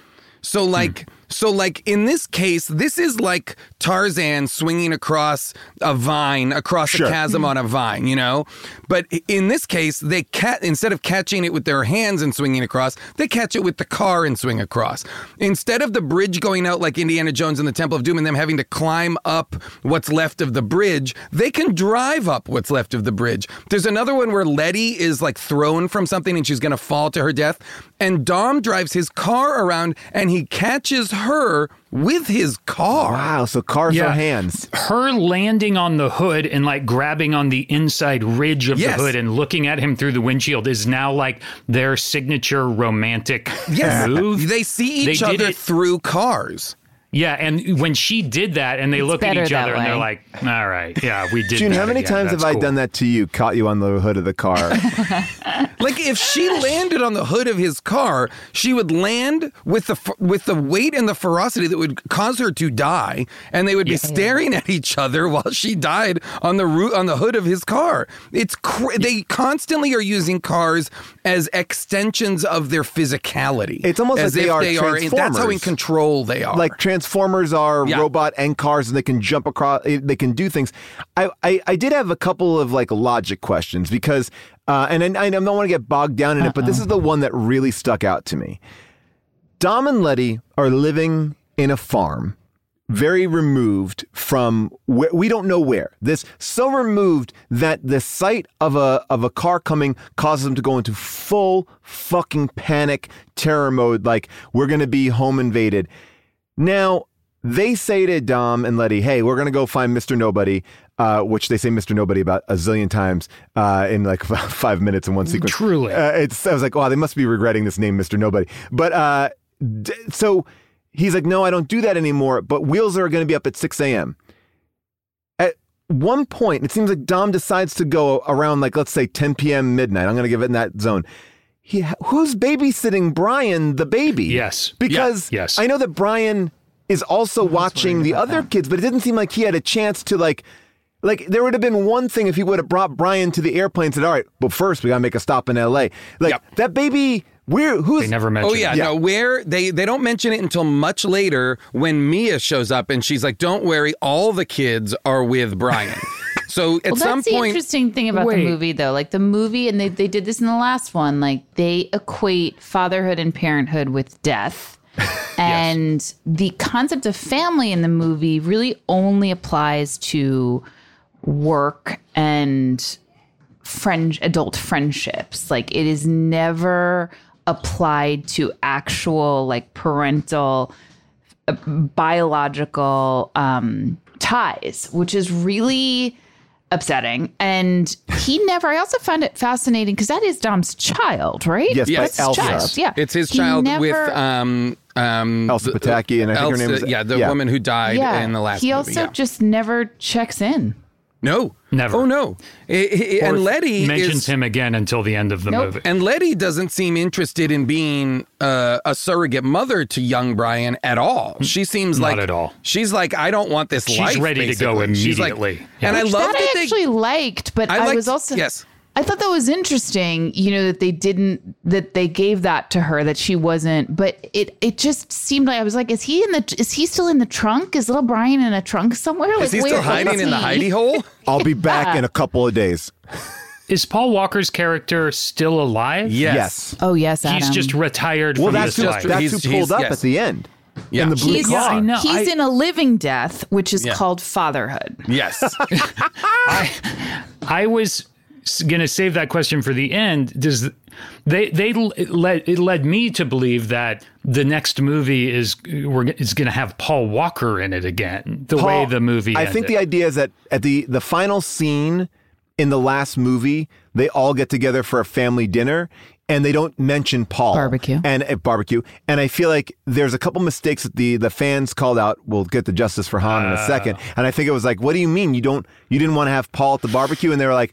So, 0.42 0.64
like, 0.64 1.08
So, 1.30 1.50
like 1.50 1.82
in 1.86 2.04
this 2.04 2.26
case, 2.26 2.66
this 2.66 2.98
is 2.98 3.20
like 3.20 3.56
Tarzan 3.78 4.48
swinging 4.48 4.92
across 4.92 5.54
a 5.80 5.94
vine, 5.94 6.52
across 6.52 6.90
Sure. 6.90 7.06
a 7.06 7.10
chasm 7.10 7.44
on 7.44 7.56
a 7.56 7.62
vine, 7.62 8.06
you 8.06 8.16
know. 8.16 8.44
But 8.88 9.06
in 9.28 9.48
this 9.48 9.64
case, 9.64 10.00
they 10.00 10.24
cat 10.24 10.62
instead 10.62 10.92
of 10.92 11.02
catching 11.02 11.44
it 11.44 11.52
with 11.52 11.64
their 11.64 11.84
hands 11.84 12.20
and 12.20 12.34
swinging 12.34 12.62
across, 12.62 12.96
they 13.16 13.28
catch 13.28 13.54
it 13.54 13.62
with 13.62 13.76
the 13.76 13.84
car 13.84 14.24
and 14.24 14.38
swing 14.38 14.60
across. 14.60 15.04
Instead 15.38 15.82
of 15.82 15.92
the 15.92 16.00
bridge 16.02 16.40
going 16.40 16.66
out 16.66 16.80
like 16.80 16.98
Indiana 16.98 17.32
Jones 17.32 17.58
and 17.58 17.68
the 17.68 17.72
Temple 17.72 17.96
of 17.96 18.02
Doom 18.02 18.18
and 18.18 18.26
them 18.26 18.34
having 18.34 18.56
to 18.56 18.64
climb 18.64 19.16
up 19.24 19.54
what's 19.82 20.10
left 20.10 20.40
of 20.40 20.52
the 20.52 20.62
bridge, 20.62 21.14
they 21.30 21.50
can 21.50 21.74
drive 21.74 22.28
up 22.28 22.48
what's 22.48 22.70
left 22.70 22.92
of 22.92 23.04
the 23.04 23.12
bridge. 23.12 23.46
There's 23.70 23.86
another 23.86 24.14
one 24.14 24.32
where 24.32 24.44
Letty 24.44 24.98
is 24.98 25.22
like 25.22 25.38
thrown 25.38 25.86
from 25.88 26.06
something 26.06 26.36
and 26.36 26.46
she's 26.46 26.60
going 26.60 26.70
to 26.72 26.76
fall 26.76 27.10
to 27.12 27.22
her 27.22 27.32
death. 27.32 27.58
And 28.00 28.24
Dom 28.24 28.60
drives 28.62 28.92
his 28.94 29.08
car 29.08 29.64
around 29.64 29.96
and 30.12 30.30
he 30.30 30.46
catches 30.46 31.10
her 31.20 31.68
with 31.90 32.26
his 32.28 32.56
car. 32.58 33.12
Wow, 33.12 33.44
so 33.46 33.62
cars 33.62 33.94
Yeah. 33.96 34.06
are 34.06 34.10
hands. 34.12 34.68
Her 34.72 35.12
landing 35.12 35.76
on 35.76 35.96
the 35.96 36.10
hood 36.10 36.46
and 36.46 36.64
like 36.64 36.86
grabbing 36.86 37.34
on 37.34 37.48
the 37.48 37.60
inside 37.72 38.22
ridge 38.22 38.68
of 38.68 38.78
Yes. 38.78 38.96
the 38.96 39.02
hood 39.02 39.16
and 39.16 39.34
looking 39.34 39.66
at 39.66 39.78
him 39.78 39.96
through 39.96 40.12
the 40.12 40.20
windshield 40.20 40.66
is 40.68 40.86
now 40.86 41.12
like 41.12 41.42
their 41.68 41.96
signature 41.96 42.68
romantic 42.68 43.50
Yes, 43.70 44.08
move. 44.08 44.48
they 44.48 44.62
see 44.62 45.04
each 45.04 45.20
They 45.20 45.26
other 45.26 45.52
through 45.52 46.00
cars. 46.00 46.76
Yeah, 47.12 47.34
and 47.34 47.80
when 47.80 47.94
she 47.94 48.22
did 48.22 48.54
that, 48.54 48.78
and 48.78 48.92
they 48.92 49.02
look 49.02 49.24
at 49.24 49.36
each 49.36 49.48
that 49.50 49.64
other 49.64 49.74
and 49.74 49.84
they're 49.84 49.96
like, 49.96 50.22
"All 50.42 50.68
right, 50.68 50.96
yeah, 51.02 51.26
we 51.32 51.42
did." 51.42 51.58
June, 51.58 51.72
that 51.72 51.78
how 51.78 51.86
many 51.86 52.00
again. 52.00 52.12
times 52.12 52.30
have 52.30 52.40
That's 52.40 52.56
I 52.56 52.60
done 52.60 52.76
that 52.76 52.92
to 52.94 53.06
you? 53.06 53.26
Caught 53.26 53.56
you 53.56 53.66
on 53.66 53.80
the 53.80 53.98
hood 53.98 54.16
of 54.16 54.24
the 54.24 54.34
car. 54.34 54.72
Like 55.80 55.98
if 55.98 56.18
she 56.18 56.48
landed 56.50 57.00
on 57.00 57.14
the 57.14 57.24
hood 57.24 57.48
of 57.48 57.56
his 57.56 57.80
car, 57.80 58.28
she 58.52 58.74
would 58.74 58.90
land 58.90 59.50
with 59.64 59.86
the 59.86 60.14
with 60.18 60.44
the 60.44 60.54
weight 60.54 60.94
and 60.94 61.08
the 61.08 61.14
ferocity 61.14 61.66
that 61.68 61.78
would 61.78 62.06
cause 62.10 62.38
her 62.38 62.52
to 62.52 62.70
die, 62.70 63.24
and 63.50 63.66
they 63.66 63.74
would 63.74 63.86
be 63.86 63.96
staring 63.96 64.52
at 64.54 64.68
each 64.68 64.98
other 64.98 65.26
while 65.26 65.50
she 65.52 65.74
died 65.74 66.20
on 66.42 66.58
the 66.58 66.66
root 66.66 66.92
on 66.92 67.06
the 67.06 67.16
hood 67.16 67.34
of 67.34 67.46
his 67.46 67.64
car. 67.64 68.06
It's 68.30 68.54
cr- 68.56 68.98
they 68.98 69.22
constantly 69.22 69.94
are 69.94 70.02
using 70.02 70.38
cars 70.40 70.90
as 71.24 71.48
extensions 71.54 72.44
of 72.44 72.68
their 72.68 72.82
physicality. 72.82 73.80
It's 73.82 74.00
almost 74.00 74.20
as 74.20 74.36
like 74.36 74.42
they 74.42 74.48
if 74.48 74.52
are 74.54 74.62
they 74.62 74.76
are. 74.76 74.96
in- 74.98 75.08
That's 75.10 75.38
how 75.38 75.48
in 75.48 75.58
control 75.60 76.24
they 76.26 76.42
are. 76.44 76.56
like 76.58 76.76
Transformers 77.00 77.54
are 77.54 77.86
Yeah. 77.86 77.98
robot 77.98 78.34
and 78.36 78.58
cars, 78.58 78.88
and 78.88 78.96
they 78.96 79.02
can 79.02 79.22
jump 79.22 79.46
across. 79.46 79.80
eh, 79.86 79.98
They 80.02 80.16
can 80.16 80.32
do 80.32 80.50
things. 80.50 80.70
I, 81.16 81.30
I, 81.42 81.60
I 81.66 81.76
did 81.76 81.92
have 81.92 82.10
a 82.10 82.16
couple 82.16 82.60
of 82.60 82.72
like 82.72 82.90
logic 82.90 83.40
questions 83.40 83.88
because, 83.90 84.30
uh, 84.68 84.86
and 84.90 85.16
I, 85.16 85.24
I 85.26 85.30
don't 85.30 85.44
want 85.46 85.64
to 85.64 85.68
get 85.68 85.88
bogged 85.88 86.16
down 86.16 86.36
in 86.36 86.44
it, 86.44 86.52
but 86.54 86.66
this 86.66 86.78
is 86.78 86.86
the 86.88 86.98
one 86.98 87.20
that 87.20 87.32
really 87.32 87.70
stuck 87.70 88.04
out 88.04 88.26
to 88.26 88.36
me. 88.36 88.60
Dom 89.60 89.86
and 89.86 90.02
Letty 90.02 90.40
are 90.58 90.68
living 90.68 91.36
in 91.56 91.70
a 91.70 91.76
farm, 91.78 92.36
very 92.90 93.26
removed 93.26 94.04
from 94.12 94.70
where 94.86 95.10
we 95.12 95.28
don't 95.28 95.46
know 95.48 95.60
where. 95.60 95.92
This 96.02 96.24
so 96.38 96.68
removed 96.70 97.32
that 97.50 97.80
the 97.82 98.00
sight 98.00 98.46
of 98.60 98.76
a 98.76 99.04
of 99.08 99.24
a 99.24 99.30
car 99.30 99.58
coming 99.58 99.96
causes 100.16 100.44
them 100.44 100.54
to 100.54 100.62
go 100.62 100.76
into 100.78 100.92
full 100.94 101.66
fucking 101.82 102.48
panic, 102.56 103.08
terror 103.36 103.70
mode. 103.70 104.04
Like 104.04 104.28
we're 104.52 104.66
gonna 104.66 104.86
be 104.86 105.08
home 105.08 105.38
invaded. 105.38 105.88
Now, 106.56 107.06
they 107.42 107.74
say 107.74 108.04
to 108.06 108.20
Dom 108.20 108.64
and 108.64 108.76
Letty, 108.76 109.00
hey, 109.00 109.22
we're 109.22 109.34
going 109.34 109.46
to 109.46 109.52
go 109.52 109.64
find 109.64 109.96
Mr. 109.96 110.16
Nobody, 110.16 110.62
uh, 110.98 111.22
which 111.22 111.48
they 111.48 111.56
say 111.56 111.70
Mr. 111.70 111.94
Nobody 111.94 112.20
about 112.20 112.42
a 112.48 112.54
zillion 112.54 112.90
times 112.90 113.28
uh, 113.56 113.88
in 113.90 114.04
like 114.04 114.22
five 114.24 114.82
minutes 114.82 115.08
in 115.08 115.14
one 115.14 115.26
sequence. 115.26 115.52
Truly. 115.52 115.92
Uh, 115.92 116.12
it's, 116.12 116.46
I 116.46 116.52
was 116.52 116.62
like, 116.62 116.74
wow, 116.74 116.88
they 116.88 116.96
must 116.96 117.16
be 117.16 117.24
regretting 117.24 117.64
this 117.64 117.78
name, 117.78 117.96
Mr. 117.96 118.18
Nobody. 118.18 118.46
But 118.70 118.92
uh, 118.92 119.30
d- 119.82 119.94
so 120.10 120.44
he's 120.92 121.14
like, 121.14 121.24
no, 121.24 121.44
I 121.44 121.50
don't 121.50 121.68
do 121.68 121.80
that 121.80 121.96
anymore, 121.96 122.42
but 122.42 122.62
wheels 122.62 122.98
are 122.98 123.08
going 123.08 123.22
to 123.22 123.26
be 123.26 123.34
up 123.34 123.46
at 123.46 123.56
6 123.56 123.80
a.m. 123.80 124.16
At 125.38 125.54
one 125.88 126.26
point, 126.26 126.62
it 126.64 126.72
seems 126.72 126.90
like 126.90 127.04
Dom 127.06 127.30
decides 127.30 127.74
to 127.76 127.86
go 127.86 128.22
around 128.28 128.60
like, 128.60 128.76
let's 128.76 128.92
say 128.92 129.06
10 129.06 129.34
p.m. 129.34 129.76
midnight. 129.76 130.06
I'm 130.06 130.12
going 130.14 130.24
to 130.24 130.28
give 130.28 130.42
it 130.42 130.46
in 130.46 130.52
that 130.52 130.78
zone. 130.78 131.04
He, 131.70 131.84
who's 132.06 132.34
babysitting 132.34 133.14
Brian, 133.14 133.76
the 133.76 133.86
baby? 133.86 134.24
Yes. 134.24 134.72
Because 134.78 135.30
Yeah. 135.30 135.42
Yes. 135.42 135.58
I 135.58 135.66
know 135.68 135.78
that 135.78 135.88
Brian 135.94 136.50
is 136.88 137.00
also 137.02 137.44
watching 137.44 138.02
the 138.02 138.12
other 138.14 138.42
kids, 138.42 138.68
but 138.68 138.80
it 138.80 138.82
didn't 138.82 139.00
seem 139.00 139.14
like 139.14 139.30
he 139.30 139.42
had 139.42 139.54
a 139.54 139.60
chance 139.60 140.02
to 140.04 140.18
like. 140.18 140.42
Like 141.02 141.26
there 141.28 141.42
would 141.44 141.54
have 141.54 141.60
been 141.62 141.86
one 141.86 142.08
thing 142.10 142.26
if 142.26 142.34
he 142.36 142.42
would 142.42 142.58
have 142.58 142.68
brought 142.68 142.96
Brian 142.96 143.30
to 143.32 143.40
the 143.40 143.54
airplane 143.54 143.86
and 143.86 143.94
said, 143.94 144.04
"All 144.04 144.10
right, 144.12 144.26
but 144.40 144.52
first 144.52 144.82
we 144.84 144.88
gotta 144.88 145.00
make 145.00 145.14
a 145.14 145.20
stop 145.20 145.48
in 145.48 145.56
L.A." 145.56 145.90
Like 146.18 146.32
Yep. 146.32 146.56
that 146.56 146.74
baby, 146.74 147.24
where 147.46 147.80
who's 147.80 148.02
They 148.02 148.08
never 148.08 148.30
mentioned. 148.30 148.50
Oh 148.50 148.54
yeah, 148.54 148.72
it. 148.72 148.76
Yeah. 148.78 148.84
no. 148.84 148.96
Where 148.96 149.42
they 149.44 149.70
they 149.70 149.86
don't 149.86 150.02
mention 150.02 150.32
it 150.34 150.40
until 150.40 150.64
much 150.64 151.04
later 151.06 151.56
when 151.72 152.10
Mia 152.10 152.38
shows 152.38 152.70
up 152.70 152.90
and 152.90 153.02
she's 153.02 153.24
like, 153.24 153.38
"Don't 153.38 153.64
worry, 153.64 153.94
all 154.02 154.32
the 154.34 154.44
kids 154.44 154.94
are 155.06 155.24
with 155.24 155.56
Brian." 155.58 155.98
so 156.50 156.78
at 156.78 156.92
Well, 156.92 156.96
some 156.96 157.18
that's 157.18 157.26
the 157.26 157.32
point, 157.32 157.48
interesting 157.48 157.92
thing 157.92 158.08
about 158.08 158.26
Wait. 158.26 158.42
the 158.44 158.50
movie, 158.50 158.72
though. 158.72 158.92
Like 158.92 159.10
the 159.10 159.18
movie, 159.18 159.68
and 159.68 159.80
they, 159.80 159.88
they 159.88 160.08
did 160.08 160.24
this 160.24 160.40
in 160.40 160.46
the 160.46 160.56
last 160.56 160.94
one, 160.94 161.20
like 161.20 161.42
they 161.54 161.88
equate 161.92 162.60
fatherhood 162.60 163.18
and 163.18 163.34
parenthood 163.34 163.90
with 163.90 164.20
death. 164.22 164.78
And 165.38 166.12
the 166.26 166.50
concept 166.58 167.06
of 167.06 167.16
family 167.16 167.72
in 167.72 167.80
the 167.80 167.88
movie 167.88 168.40
really 168.40 168.76
only 168.90 169.30
applies 169.30 169.96
to 169.98 170.62
work 171.24 171.98
and 172.14 172.98
friend 173.62 174.18
adult 174.20 174.54
friendships. 174.54 175.50
Like 175.50 175.74
it 175.74 175.86
is 175.86 176.06
never 176.06 177.10
applied 177.46 178.28
to 178.28 178.52
actual 178.62 179.46
like 179.46 179.72
parental 179.72 180.74
uh, 181.48 181.52
biological 181.52 183.30
um 183.34 183.96
ties, 184.18 184.90
which 184.92 185.14
is 185.14 185.32
really 185.32 186.18
upsetting. 186.70 187.32
And 187.40 187.94
he 188.16 188.38
never 188.44 188.68
I 188.68 188.76
also 188.78 188.98
found 188.98 189.24
it 189.24 189.36
fascinating 189.36 189.94
because 189.94 190.06
that 190.08 190.22
is 190.22 190.38
Dom's 190.38 190.74
child, 190.74 191.46
right? 191.46 191.74
Yes, 191.74 191.88
Yes. 191.88 192.16
by 192.16 192.22
Elsa. 192.22 192.40
Child, 192.40 192.76
yeah. 192.76 192.92
it's 192.96 193.12
his 193.12 193.30
He 193.30 193.38
child 193.38 193.66
with 193.78 193.96
um 194.10 194.76
um 194.96 195.48
Elsa 195.50 195.72
Pataky, 195.72 196.22
and 196.22 196.30
I 196.30 196.36
think 196.36 196.50
her 196.52 196.56
name 196.56 196.70
is 196.70 196.84
yeah, 196.86 197.02
the 197.02 197.18
woman 197.18 197.48
who 197.48 197.58
died 197.58 197.96
yeah. 197.96 198.20
in 198.20 198.32
the 198.32 198.40
last 198.40 198.60
he 198.60 198.68
movie. 198.68 198.72
also 198.76 199.00
yeah. 199.02 199.06
just 199.08 199.42
never 199.42 199.86
checks 199.98 200.40
in. 200.40 200.74
No, 201.22 201.54
Never. 201.72 201.98
Oh 201.98 202.04
no, 202.04 202.36
I- 202.68 203.20
I- 203.22 203.26
and 203.28 203.44
Letty 203.44 203.86
mentions 203.86 204.14
is, 204.22 204.26
him 204.26 204.42
again 204.42 204.74
until 204.74 205.02
the 205.02 205.14
end 205.14 205.30
of 205.32 205.44
the 205.44 205.50
Nope. 205.52 205.64
movie. 205.66 205.80
And 205.84 206.02
Letty 206.02 206.34
doesn't 206.34 206.72
seem 206.72 206.96
interested 206.96 207.52
in 207.52 207.64
being 207.66 208.26
uh, 208.40 208.78
a 208.84 208.94
surrogate 208.94 209.44
mother 209.44 209.84
to 209.84 210.00
young 210.00 210.34
Brian 210.34 210.76
at 210.82 210.98
all. 210.98 211.36
She 211.42 211.64
seems 211.64 212.00
Not 212.00 212.12
like 212.12 212.18
at 212.18 212.30
all. 212.30 212.54
She's 212.62 212.92
like, 212.92 213.14
I 213.16 213.30
don't 213.30 213.50
want 213.50 213.70
this 213.70 213.84
She's 213.86 213.98
life. 213.98 214.18
ready 214.20 214.46
to 214.52 214.54
go 214.56 214.74
basically. 214.76 214.94
She's 214.96 215.18
like- 215.18 215.32
immediately. 215.34 215.66
and 215.80 215.96
I 215.96 216.02
Which 216.04 216.12
love 216.12 216.22
that 216.22 216.32
that 216.32 216.42
I 216.50 216.50
they 216.54 216.62
actually 216.62 216.86
liked, 216.86 217.54
but 217.54 217.70
I 217.70 217.90
I, 217.90 217.94
was 217.94 218.08
also 218.08 218.34
yes. 218.34 218.64
I 218.96 219.02
thought 219.04 219.18
that 219.20 219.28
was 219.30 219.48
interesting, 219.48 220.34
you 220.34 220.50
know, 220.50 220.64
that 220.66 220.80
they 220.80 220.90
didn't 220.92 221.54
that 221.64 221.94
they 221.94 222.08
gave 222.08 222.42
that 222.42 222.70
to 222.72 222.80
her 222.80 223.04
that 223.04 223.16
she 223.16 223.36
wasn't, 223.36 223.94
but 223.94 224.28
it 224.32 224.56
it 224.60 224.78
just 224.78 225.12
seemed 225.12 225.46
like 225.46 225.58
I 225.60 225.62
was 225.62 225.74
like, 225.74 225.90
is 225.90 226.02
he 226.02 226.22
in 226.24 226.32
the 226.32 226.54
is 226.58 226.72
he 226.72 226.86
still 226.86 227.06
in 227.08 227.18
the 227.18 227.26
trunk? 227.26 227.76
Is 227.76 227.88
little 227.88 228.02
Brian 228.02 228.40
in 228.42 228.52
a 228.52 228.60
trunk 228.60 228.94
somewhere? 228.96 229.28
Like 229.36 229.44
Is 229.44 229.52
he 229.52 229.60
where 229.60 229.68
still 229.70 229.82
hiding 229.82 230.14
is 230.14 230.20
in 230.22 230.30
the 230.30 230.36
hidey 230.36 230.70
hole? 230.72 231.02
I'll 231.28 231.42
be 231.44 231.54
back 231.54 231.96
in 231.96 232.04
a 232.04 232.08
couple 232.08 232.46
of 232.46 232.52
days. 232.52 232.90
Is 233.68 233.84
Paul 233.86 234.10
Walker's 234.10 234.50
character 234.50 235.12
still 235.12 235.60
alive? 235.60 236.10
Yes. 236.10 236.34
yes. 236.34 236.76
Oh 236.80 236.94
yes, 236.94 237.24
Adam. 237.24 237.36
He's 237.38 237.50
just 237.50 237.72
retired 237.72 238.38
Well, 238.38 238.48
from 238.48 238.54
that's 238.54 238.74
this 238.74 238.84
who, 238.84 238.90
life. 238.90 239.02
that's 239.04 239.20
He's- 239.20 239.32
who 239.32 239.38
pulled 239.50 239.54
he's- 239.54 239.70
up 239.70 239.80
yes. 239.82 239.92
at 239.92 240.00
the 240.00 240.18
end 240.18 240.48
Yeah. 240.90 241.04
in 241.04 241.10
the 241.10 241.16
blue 241.16 241.34
He's, 241.34 241.46
car. 241.46 241.52
Yeah, 241.72 241.76
I 241.76 241.80
know. 241.80 241.98
he's 242.00 242.28
I- 242.28 242.32
in 242.32 242.40
a 242.40 242.48
living 242.48 242.96
death, 242.96 243.44
which 243.50 243.72
is 243.72 243.86
Yeah. 243.86 243.94
called 243.94 244.20
fatherhood. 244.20 244.96
Yes. 245.06 245.42
I 247.48 247.66
was 247.68 248.06
going 248.66 248.80
to 248.80 248.88
save 248.88 249.14
that 249.14 249.28
question 249.28 249.62
for 249.62 249.72
the 249.72 249.92
end. 249.92 250.38
Does 250.40 250.70
they 251.26 251.50
they 251.50 251.70
it 251.70 252.10
led 252.10 252.48
it 252.48 252.58
led 252.58 252.84
me 252.84 253.10
to 253.10 253.24
believe 253.24 253.68
that 253.68 254.04
the 254.24 254.44
next 254.44 254.80
movie 254.80 255.30
is 255.30 255.56
we're 255.64 256.08
is 256.08 256.34
going 256.34 256.46
to 256.46 256.52
have 256.52 256.76
Paul 256.78 257.08
Walker 257.08 257.60
in 257.60 257.72
it 257.72 257.84
again. 257.84 258.46
The 258.48 258.56
way 258.56 258.84
the 258.86 259.00
movie. 259.00 259.36
I 259.36 259.46
think 259.46 259.66
the 259.66 259.78
idea 259.78 260.06
is 260.06 260.14
that 260.16 260.30
at 260.50 260.62
the 260.62 260.86
the 260.88 261.00
final 261.00 261.40
scene 261.40 262.08
in 262.58 262.70
the 262.70 262.78
last 262.78 263.16
movie, 263.16 263.68
they 263.94 264.08
all 264.10 264.34
get 264.34 264.48
together 264.50 264.82
for 264.82 265.00
a 265.00 265.04
family 265.04 265.46
dinner. 265.46 265.88
And 266.28 266.44
they 266.44 266.52
don't 266.52 266.78
mention 266.78 267.26
Paul 267.26 267.54
Barbecue. 267.54 268.00
and 268.04 268.22
uh, 268.22 268.36
barbecue, 268.36 268.82
and 269.08 269.18
I 269.18 269.26
feel 269.26 269.48
like 269.48 269.76
there's 269.84 270.14
a 270.14 270.18
couple 270.18 270.40
mistakes 270.40 270.84
that 270.84 270.94
the 270.94 271.16
the 271.16 271.28
fans 271.28 271.74
called 271.74 271.98
out. 271.98 272.20
We'll 272.24 272.44
get 272.44 272.66
the 272.66 272.72
justice 272.72 273.08
for 273.08 273.18
Han 273.18 273.46
in 273.46 273.52
a 273.54 273.66
second, 273.66 273.98
and 274.16 274.28
I 274.28 274.30
think 274.30 274.46
it 274.46 274.52
was 274.52 274.64
like, 274.64 274.80
"What 274.80 274.92
do 274.92 275.00
you 275.00 275.08
mean 275.08 275.34
you 275.34 275.40
don't 275.40 275.66
you 275.88 275.98
didn't 275.98 276.14
want 276.14 276.28
to 276.28 276.30
have 276.30 276.52
Paul 276.52 276.74
at 276.74 276.82
the 276.82 276.88
barbecue?" 276.88 277.32
And 277.32 277.40
they 277.40 277.46
were 277.46 277.52
like, 277.52 277.72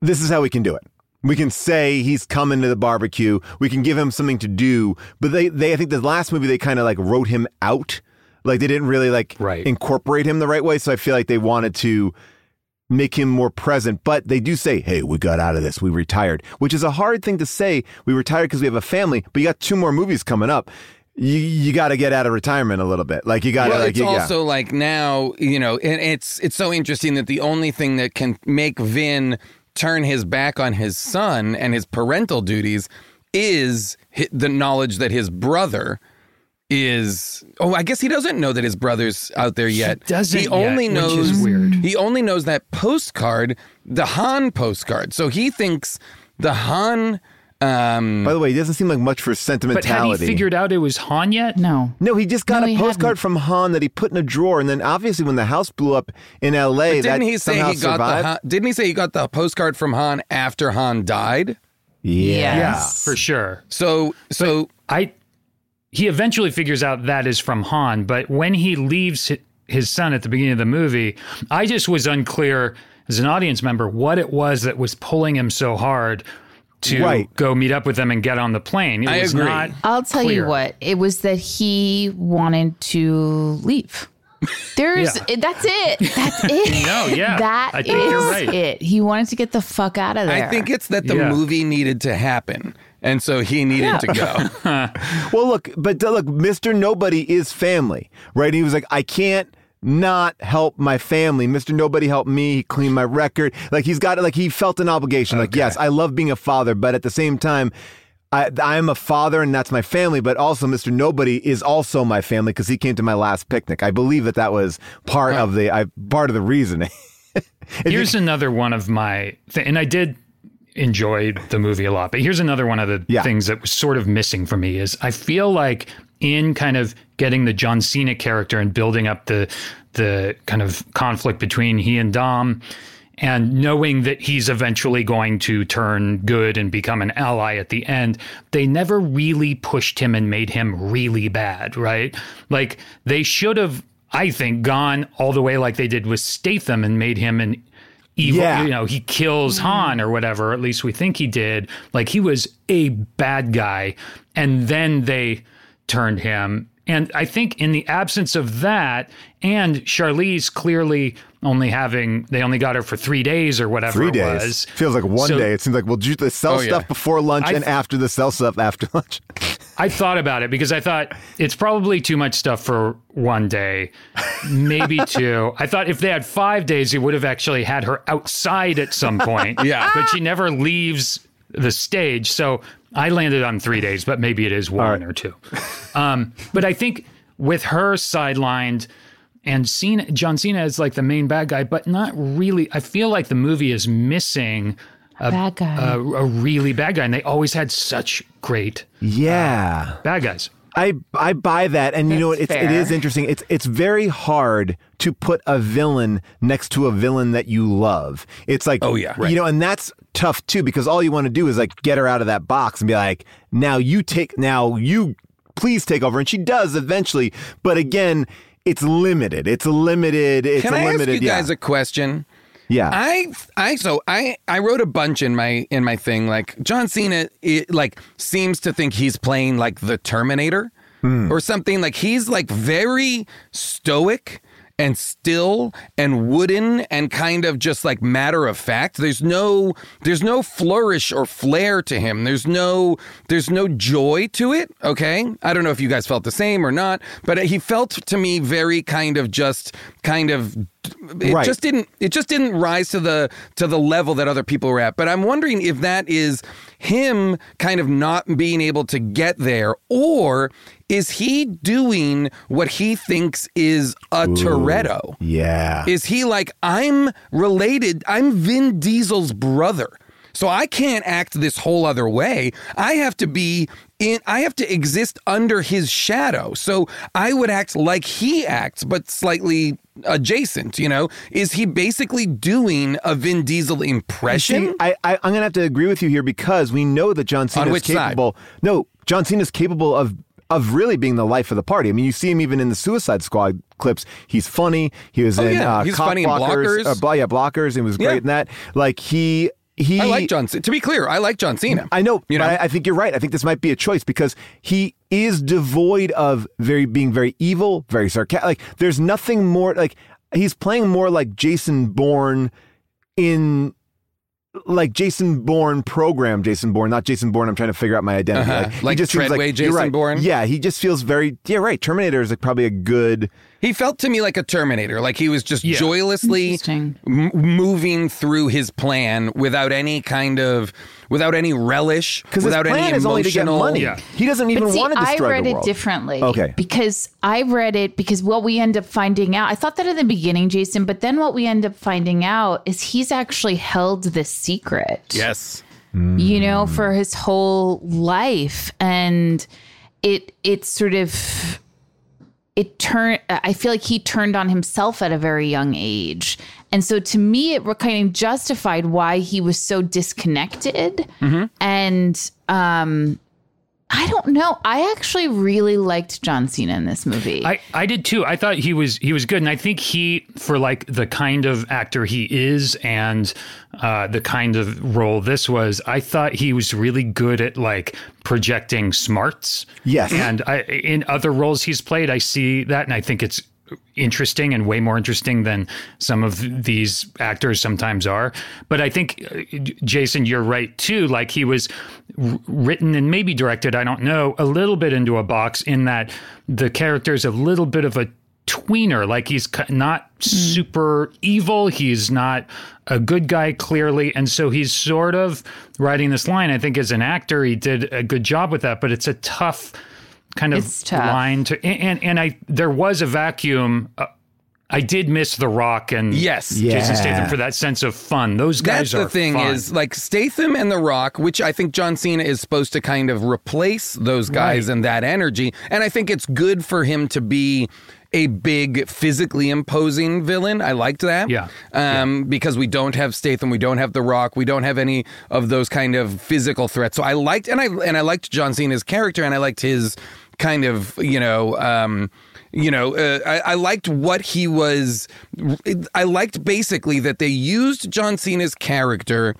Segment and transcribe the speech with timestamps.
[0.00, 0.82] "This is how we can do it.
[1.22, 3.40] We can say he's coming to the barbecue.
[3.58, 6.46] We can give him something to do." But they they I think the last movie
[6.46, 8.00] they kind of like wrote him out,
[8.44, 9.66] like they didn't really like Right.
[9.66, 10.78] incorporate him the right way.
[10.78, 12.12] So I feel like they wanted to
[12.88, 14.00] make him more present.
[14.02, 15.80] But they do say, hey, we got out of this.
[15.80, 17.84] We retired, which is a hard thing to say.
[18.04, 20.70] We retired because we have a family, but you got two more movies coming up.
[21.16, 23.26] you you got to get out of retirement a little bit.
[23.26, 24.22] Like you got to Well, like it's you, yeah.
[24.22, 28.14] also like now, you know, and it's it's so interesting that the only thing that
[28.14, 29.36] can make Vin
[29.74, 32.88] turn his back on his son and his parental duties
[33.32, 33.96] is
[34.32, 36.00] the knowledge that his brother
[36.68, 40.06] is oh I guess he doesn't know that his brother's out there yet.
[40.06, 41.74] doesn't He yet, only which knows is weird.
[41.74, 45.12] He only knows that postcard, the Han postcard.
[45.12, 45.98] So he thinks
[46.38, 47.20] the Han
[47.62, 50.24] um By the way, he doesn't seem like much for But had sentimentality.
[50.24, 51.56] he figured out it was Han yet?
[51.58, 51.92] No.
[52.00, 53.16] no, he just got No, a he postcard hadn't.
[53.18, 55.94] from Han that he put in a drawer, and then obviously when the house blew
[55.94, 58.24] up in L.A., didn't that he say somehow he got survived.
[58.24, 61.56] the Han, didn't he say he got the postcard from Han after Han died?
[62.02, 62.56] yeah.
[62.56, 63.04] Yes.
[63.04, 63.62] For sure.
[63.68, 65.12] So so I
[65.92, 70.14] he eventually figures out that is from Han, but when he leaves hi- his son
[70.14, 71.16] at the beginning of the movie,
[71.50, 72.74] I just was unclear
[73.08, 76.22] as an audience member what it was that was pulling him so hard
[76.82, 77.34] to Right.
[77.34, 79.02] go meet up with them and get on the plane.
[79.04, 79.44] It I was agree.
[79.46, 80.42] not I'll tell clear.
[80.44, 80.76] you what.
[80.80, 83.14] It was that he wanted to
[83.62, 84.08] leave.
[84.76, 85.36] There's Yeah.
[85.36, 85.98] that's it.
[86.16, 86.86] That's it.
[86.86, 87.36] No, yeah.
[87.36, 88.48] That I think you're right.
[88.54, 88.80] it.
[88.82, 90.46] He wanted to get the fuck out of there.
[90.46, 91.28] I think it's that the Yeah.
[91.28, 92.74] movie needed to happen.
[93.02, 94.48] And so he needed to go.
[95.32, 96.74] Well, look, but uh, look, Mr.
[96.74, 98.52] Nobody is family, right?
[98.54, 101.46] He was like, I can't not help my family.
[101.46, 101.74] Mr.
[101.74, 102.56] Nobody helped me.
[102.56, 103.54] He cleaned my record.
[103.72, 105.38] Like he's got like he felt an obligation.
[105.38, 107.72] Like, yes, I love being a father, but at the same time,
[108.32, 110.92] I, I'm a father and that's my family, but also Mr.
[110.92, 113.82] Nobody is also my family because he came to my last picnic.
[113.82, 116.90] I believe that that was part of the I, part of the reasoning.
[117.86, 120.16] Here's another one of my th- and I did
[120.76, 123.22] enjoy the movie a lot, but here's another one of the Yeah.
[123.22, 125.86] things that was sort of missing for me is I feel like
[126.20, 129.48] in kind of getting the John Cena character and building up the
[129.94, 132.60] the kind of conflict between he and Dom
[133.20, 137.84] and knowing that he's eventually going to turn good and become an ally at the
[137.86, 138.16] end,
[138.52, 142.16] they never really pushed him and made him really bad, right?
[142.48, 146.82] Like they should have, I think, gone all the way like they did with Statham
[146.82, 147.62] and made him an
[148.16, 148.62] evil, Yeah.
[148.62, 149.66] you know, he kills mm-hmm.
[149.66, 151.68] Han or whatever, at least we think he did.
[151.92, 153.96] Like he was a bad guy.
[154.34, 155.44] And then they
[155.90, 156.68] turned him.
[156.86, 159.10] And I think in the absence of that,
[159.42, 164.08] and Charlize clearly only having, they only got her for three days or whatever Three
[164.08, 164.64] it days was.
[164.74, 165.52] feels like one So- day.
[165.52, 166.68] It seems like well, do the sell Oh, yeah.
[166.68, 169.20] stuff before lunch I and after the sell stuff after lunch.
[169.78, 173.92] I thought about it because I thought it's probably too much stuff for one day,
[174.50, 175.52] maybe two.
[175.58, 178.92] I thought if they had five days, they would have actually had her outside at
[178.94, 179.58] some point.
[179.64, 179.90] Yeah.
[179.94, 181.20] But she never leaves
[181.52, 182.30] the stage.
[182.32, 182.60] So
[182.94, 185.34] I landed on three days, but maybe it is one or two.
[185.94, 187.06] Um, but I think
[187.38, 188.86] with her sidelined
[189.44, 192.68] and Cena, John Cena is like the main bad guy, but not really.
[192.72, 194.76] I feel like the movie is missing
[195.18, 195.92] a bad guy.
[195.92, 199.96] a, a really bad guy, and they always had such great yeah.
[200.04, 200.50] bad guys.
[200.76, 202.38] I I buy that, and you know what?
[202.38, 203.24] That's It's it is interesting.
[203.24, 208.26] It's it's very hard to put a villain next to a villain that you love.
[208.46, 209.20] It's like Oh, yeah.
[209.26, 211.98] you know, and that's tough too because all you want to do is like get
[211.98, 215.16] her out of that box and be like, now you take now you
[215.56, 217.32] please take over, and she does eventually,
[217.62, 218.26] but again.
[218.66, 219.48] It's limited.
[219.48, 220.44] It's limited.
[220.44, 221.22] It's Can a I ask limited.
[221.22, 221.38] you yeah.
[221.38, 222.26] guys a question?
[222.70, 222.88] yeah.
[222.92, 226.86] I I so I I wrote a bunch in my in my thing like John
[226.86, 231.30] Cena it, like seems to think he's playing like the Terminator hmm.
[231.32, 234.40] or something like he's like very stoic
[234.80, 238.96] and still and wooden and kind of just like matter of fact.
[238.96, 242.24] There's no there's no flourish or flair to him.
[242.24, 242.96] There's no
[243.28, 245.34] there's no joy to it okay?
[245.42, 248.16] I don't know if you guys felt the same or not but he felt to
[248.16, 250.56] me very kind of just kind of
[251.20, 251.44] it Right.
[251.44, 254.80] just didn't it just didn't rise to the to the level that other people were
[254.80, 256.42] at but i'm wondering if that is
[256.78, 260.50] him kind of not being able to get there or
[260.88, 265.84] is he doing what he thinks is a Toretto yeah.
[265.86, 269.90] is he like i'm related i'm vin diesel's brother
[270.32, 273.68] so i can't act this whole other way i have to be
[274.00, 278.82] in i have to exist under his shadow so i would act like he acts
[278.82, 284.94] but slightly adjacent you know is he basically doing a vin diesel impression See, I,
[285.04, 287.66] I I'm gonna have to agree with you here because we know that John Cena
[287.66, 288.10] is which side?
[288.10, 288.34] capable.
[288.62, 290.14] No, John Cena is capable of
[290.48, 291.90] of really being the life of the party.
[291.90, 294.04] I mean, you see him even in the Suicide Squad clips.
[294.26, 294.90] He's funny.
[295.12, 295.78] He was Oh, in yeah.
[295.78, 296.82] uh, He's Cop funny in blockers.
[296.84, 297.04] Blockers.
[297.04, 297.76] Uh, yeah, blockers.
[297.76, 298.16] And was great Yeah.
[298.16, 298.48] in that.
[298.74, 300.00] Like he he.
[300.00, 302.44] i like john cena to be clear i like john cena I know, you know
[302.44, 303.14] but I, I think you're right.
[303.14, 307.34] I think this might be a choice because he is devoid of very being very
[307.38, 308.44] evil, very sarcastic.
[308.44, 309.96] Like there's nothing more like
[310.32, 312.50] he's playing more like Jason Bourne
[313.16, 313.74] in
[314.66, 317.48] like Jason Bourne program Jason Bourne, not Jason Bourne.
[317.48, 318.50] I'm trying to figure out my identity.
[318.50, 318.68] Uh-huh.
[318.68, 319.92] he Like just Treadway you're Jason right.
[319.92, 320.18] Bourne?
[320.20, 321.80] Yeah, he just feels very yeah right.
[321.80, 323.30] Terminator is like probably a good.
[323.60, 325.76] He felt to me like a Terminator, like he was just Yeah.
[325.78, 330.72] joylessly m- moving through his plan without any kind of,
[331.10, 333.80] without any relish, Because his without plan any is only to get money.
[333.82, 333.98] Yeah.
[334.16, 336.22] He doesn't even But see, want to I read the it differently.
[336.22, 336.54] Okay.
[336.56, 339.96] Because I read it because what we end up finding out, I thought that at
[339.96, 344.04] the beginning, Jason, but then what we end up finding out is he's actually held
[344.04, 345.02] this secret.
[345.12, 345.62] Yes.
[345.92, 348.70] you know, for his whole life.
[348.80, 349.44] And
[350.04, 351.58] it it sort of
[352.60, 356.38] it turned I feel like he turned on himself at a very young age.
[356.70, 361.08] And so to me it kind of justified why he was so disconnected.
[361.60, 363.18] And um
[363.92, 364.58] I don't know.
[364.64, 367.44] I actually really liked John Cena in this movie.
[367.44, 368.24] I, I did too.
[368.24, 371.44] I thought he was he was good, and I think he for like the kind
[371.44, 373.32] of actor he is and
[373.82, 375.80] uh, the kind of role this was.
[375.86, 379.66] I thought he was really good at like projecting smarts.
[379.84, 380.12] Yes.
[380.12, 383.42] and I, in other roles he's played, I see that, and I think it's
[383.96, 385.68] interesting and way more interesting than
[385.98, 388.32] some of these actors sometimes are.
[388.68, 391.06] But I think uh, Jason, you're right too.
[391.08, 391.68] Like he was
[392.16, 396.12] written and maybe directed, I don't know, a little bit into a box in that
[396.48, 398.08] the character's a little bit of a
[398.46, 399.06] tweener.
[399.06, 401.68] Like he's not super evil.
[401.68, 402.46] He's not
[402.88, 404.14] a good guy, clearly.
[404.16, 405.42] And so he's sort of
[405.78, 406.50] writing this line.
[406.50, 409.14] I think as an actor, he did a good job with that, but it's a
[409.14, 409.72] tough
[410.36, 413.88] kind of line to and, and and I there was a vacuum.
[413.98, 414.06] Uh,
[414.72, 416.52] I did miss The Rock and Yes.
[416.56, 416.78] Yeah.
[416.78, 418.36] Jason Statham for that sense of fun.
[418.36, 419.52] Those guys That's are the thing fun.
[419.52, 423.10] is like Statham and The Rock, which I think John Cena is supposed to kind
[423.10, 424.72] of replace those guys Right.
[424.74, 425.52] and that energy.
[425.70, 427.68] And I think it's good for him to be
[428.12, 430.62] a big physically imposing villain.
[430.62, 431.30] I liked that.
[431.30, 431.48] Yeah.
[431.72, 435.04] Um, because we don't have Statham, we don't have The Rock, we don't have any
[435.32, 436.96] of those kind of physical threats.
[436.96, 439.96] So I liked and I and I liked John Cena's character and I liked his
[440.40, 442.10] kind of, you know, um,
[442.52, 445.06] you know, uh, I, I liked what he was.
[445.94, 449.36] I liked basically that they used John Cena's character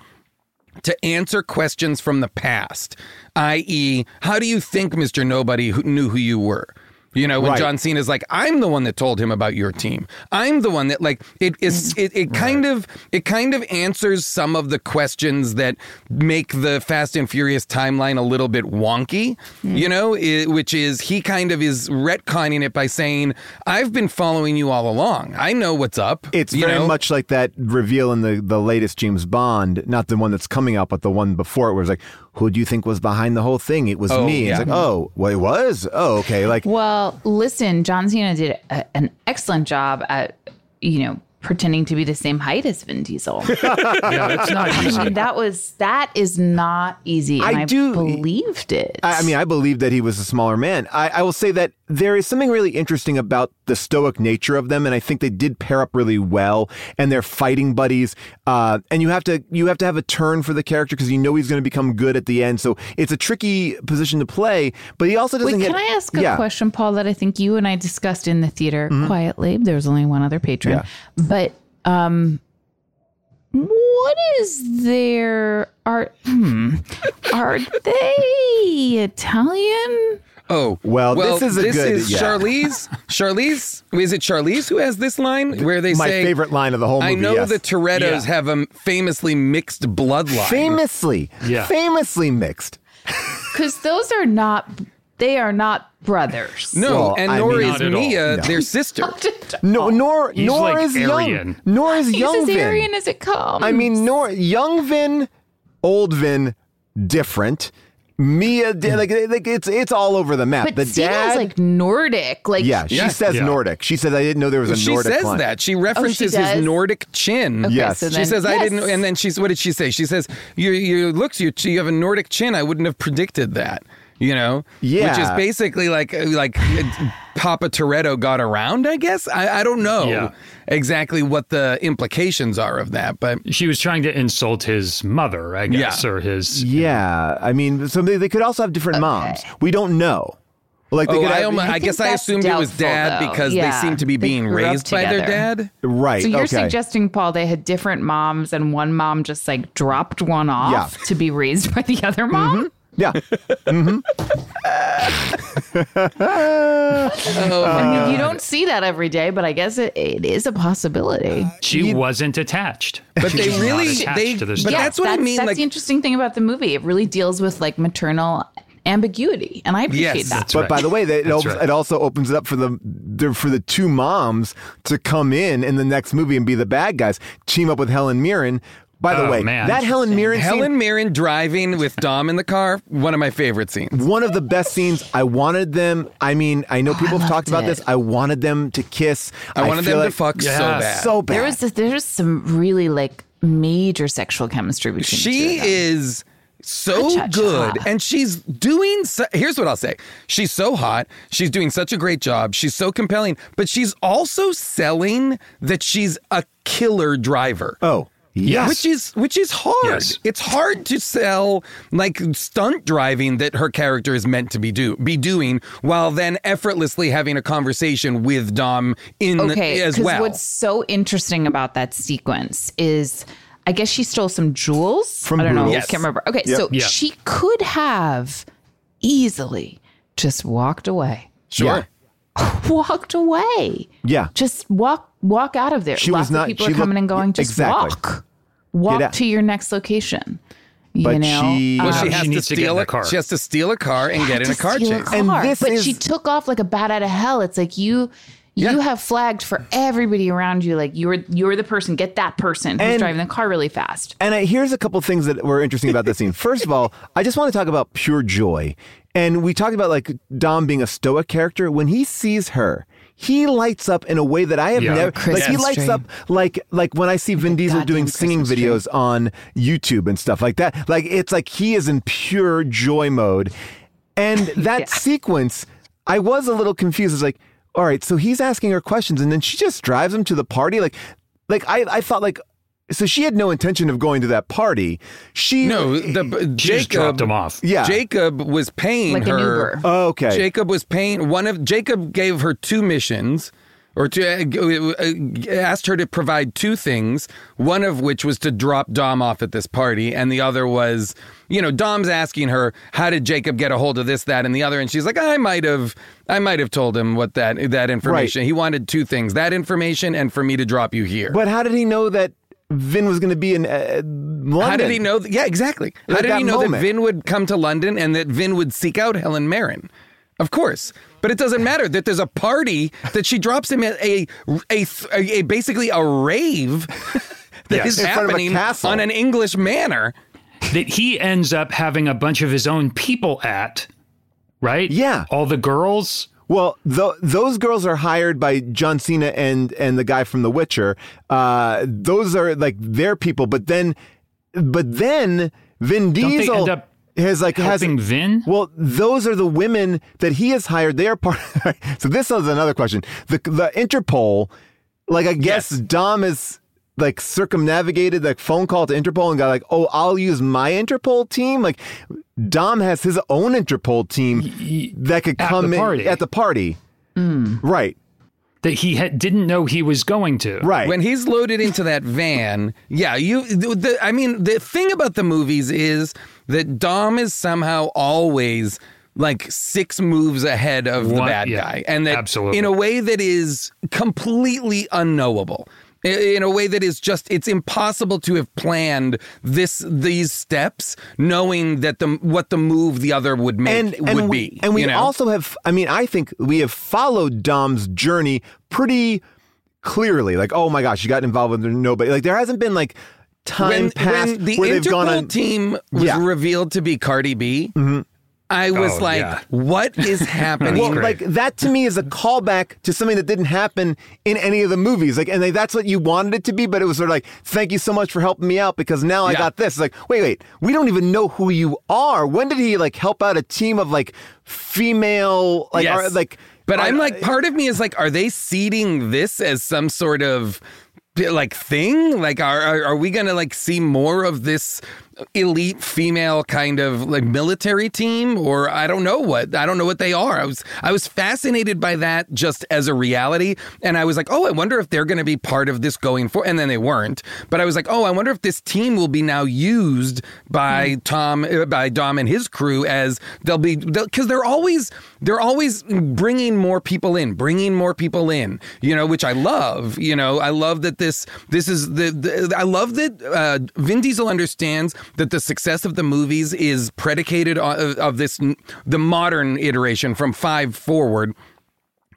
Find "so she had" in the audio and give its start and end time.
282.91-283.35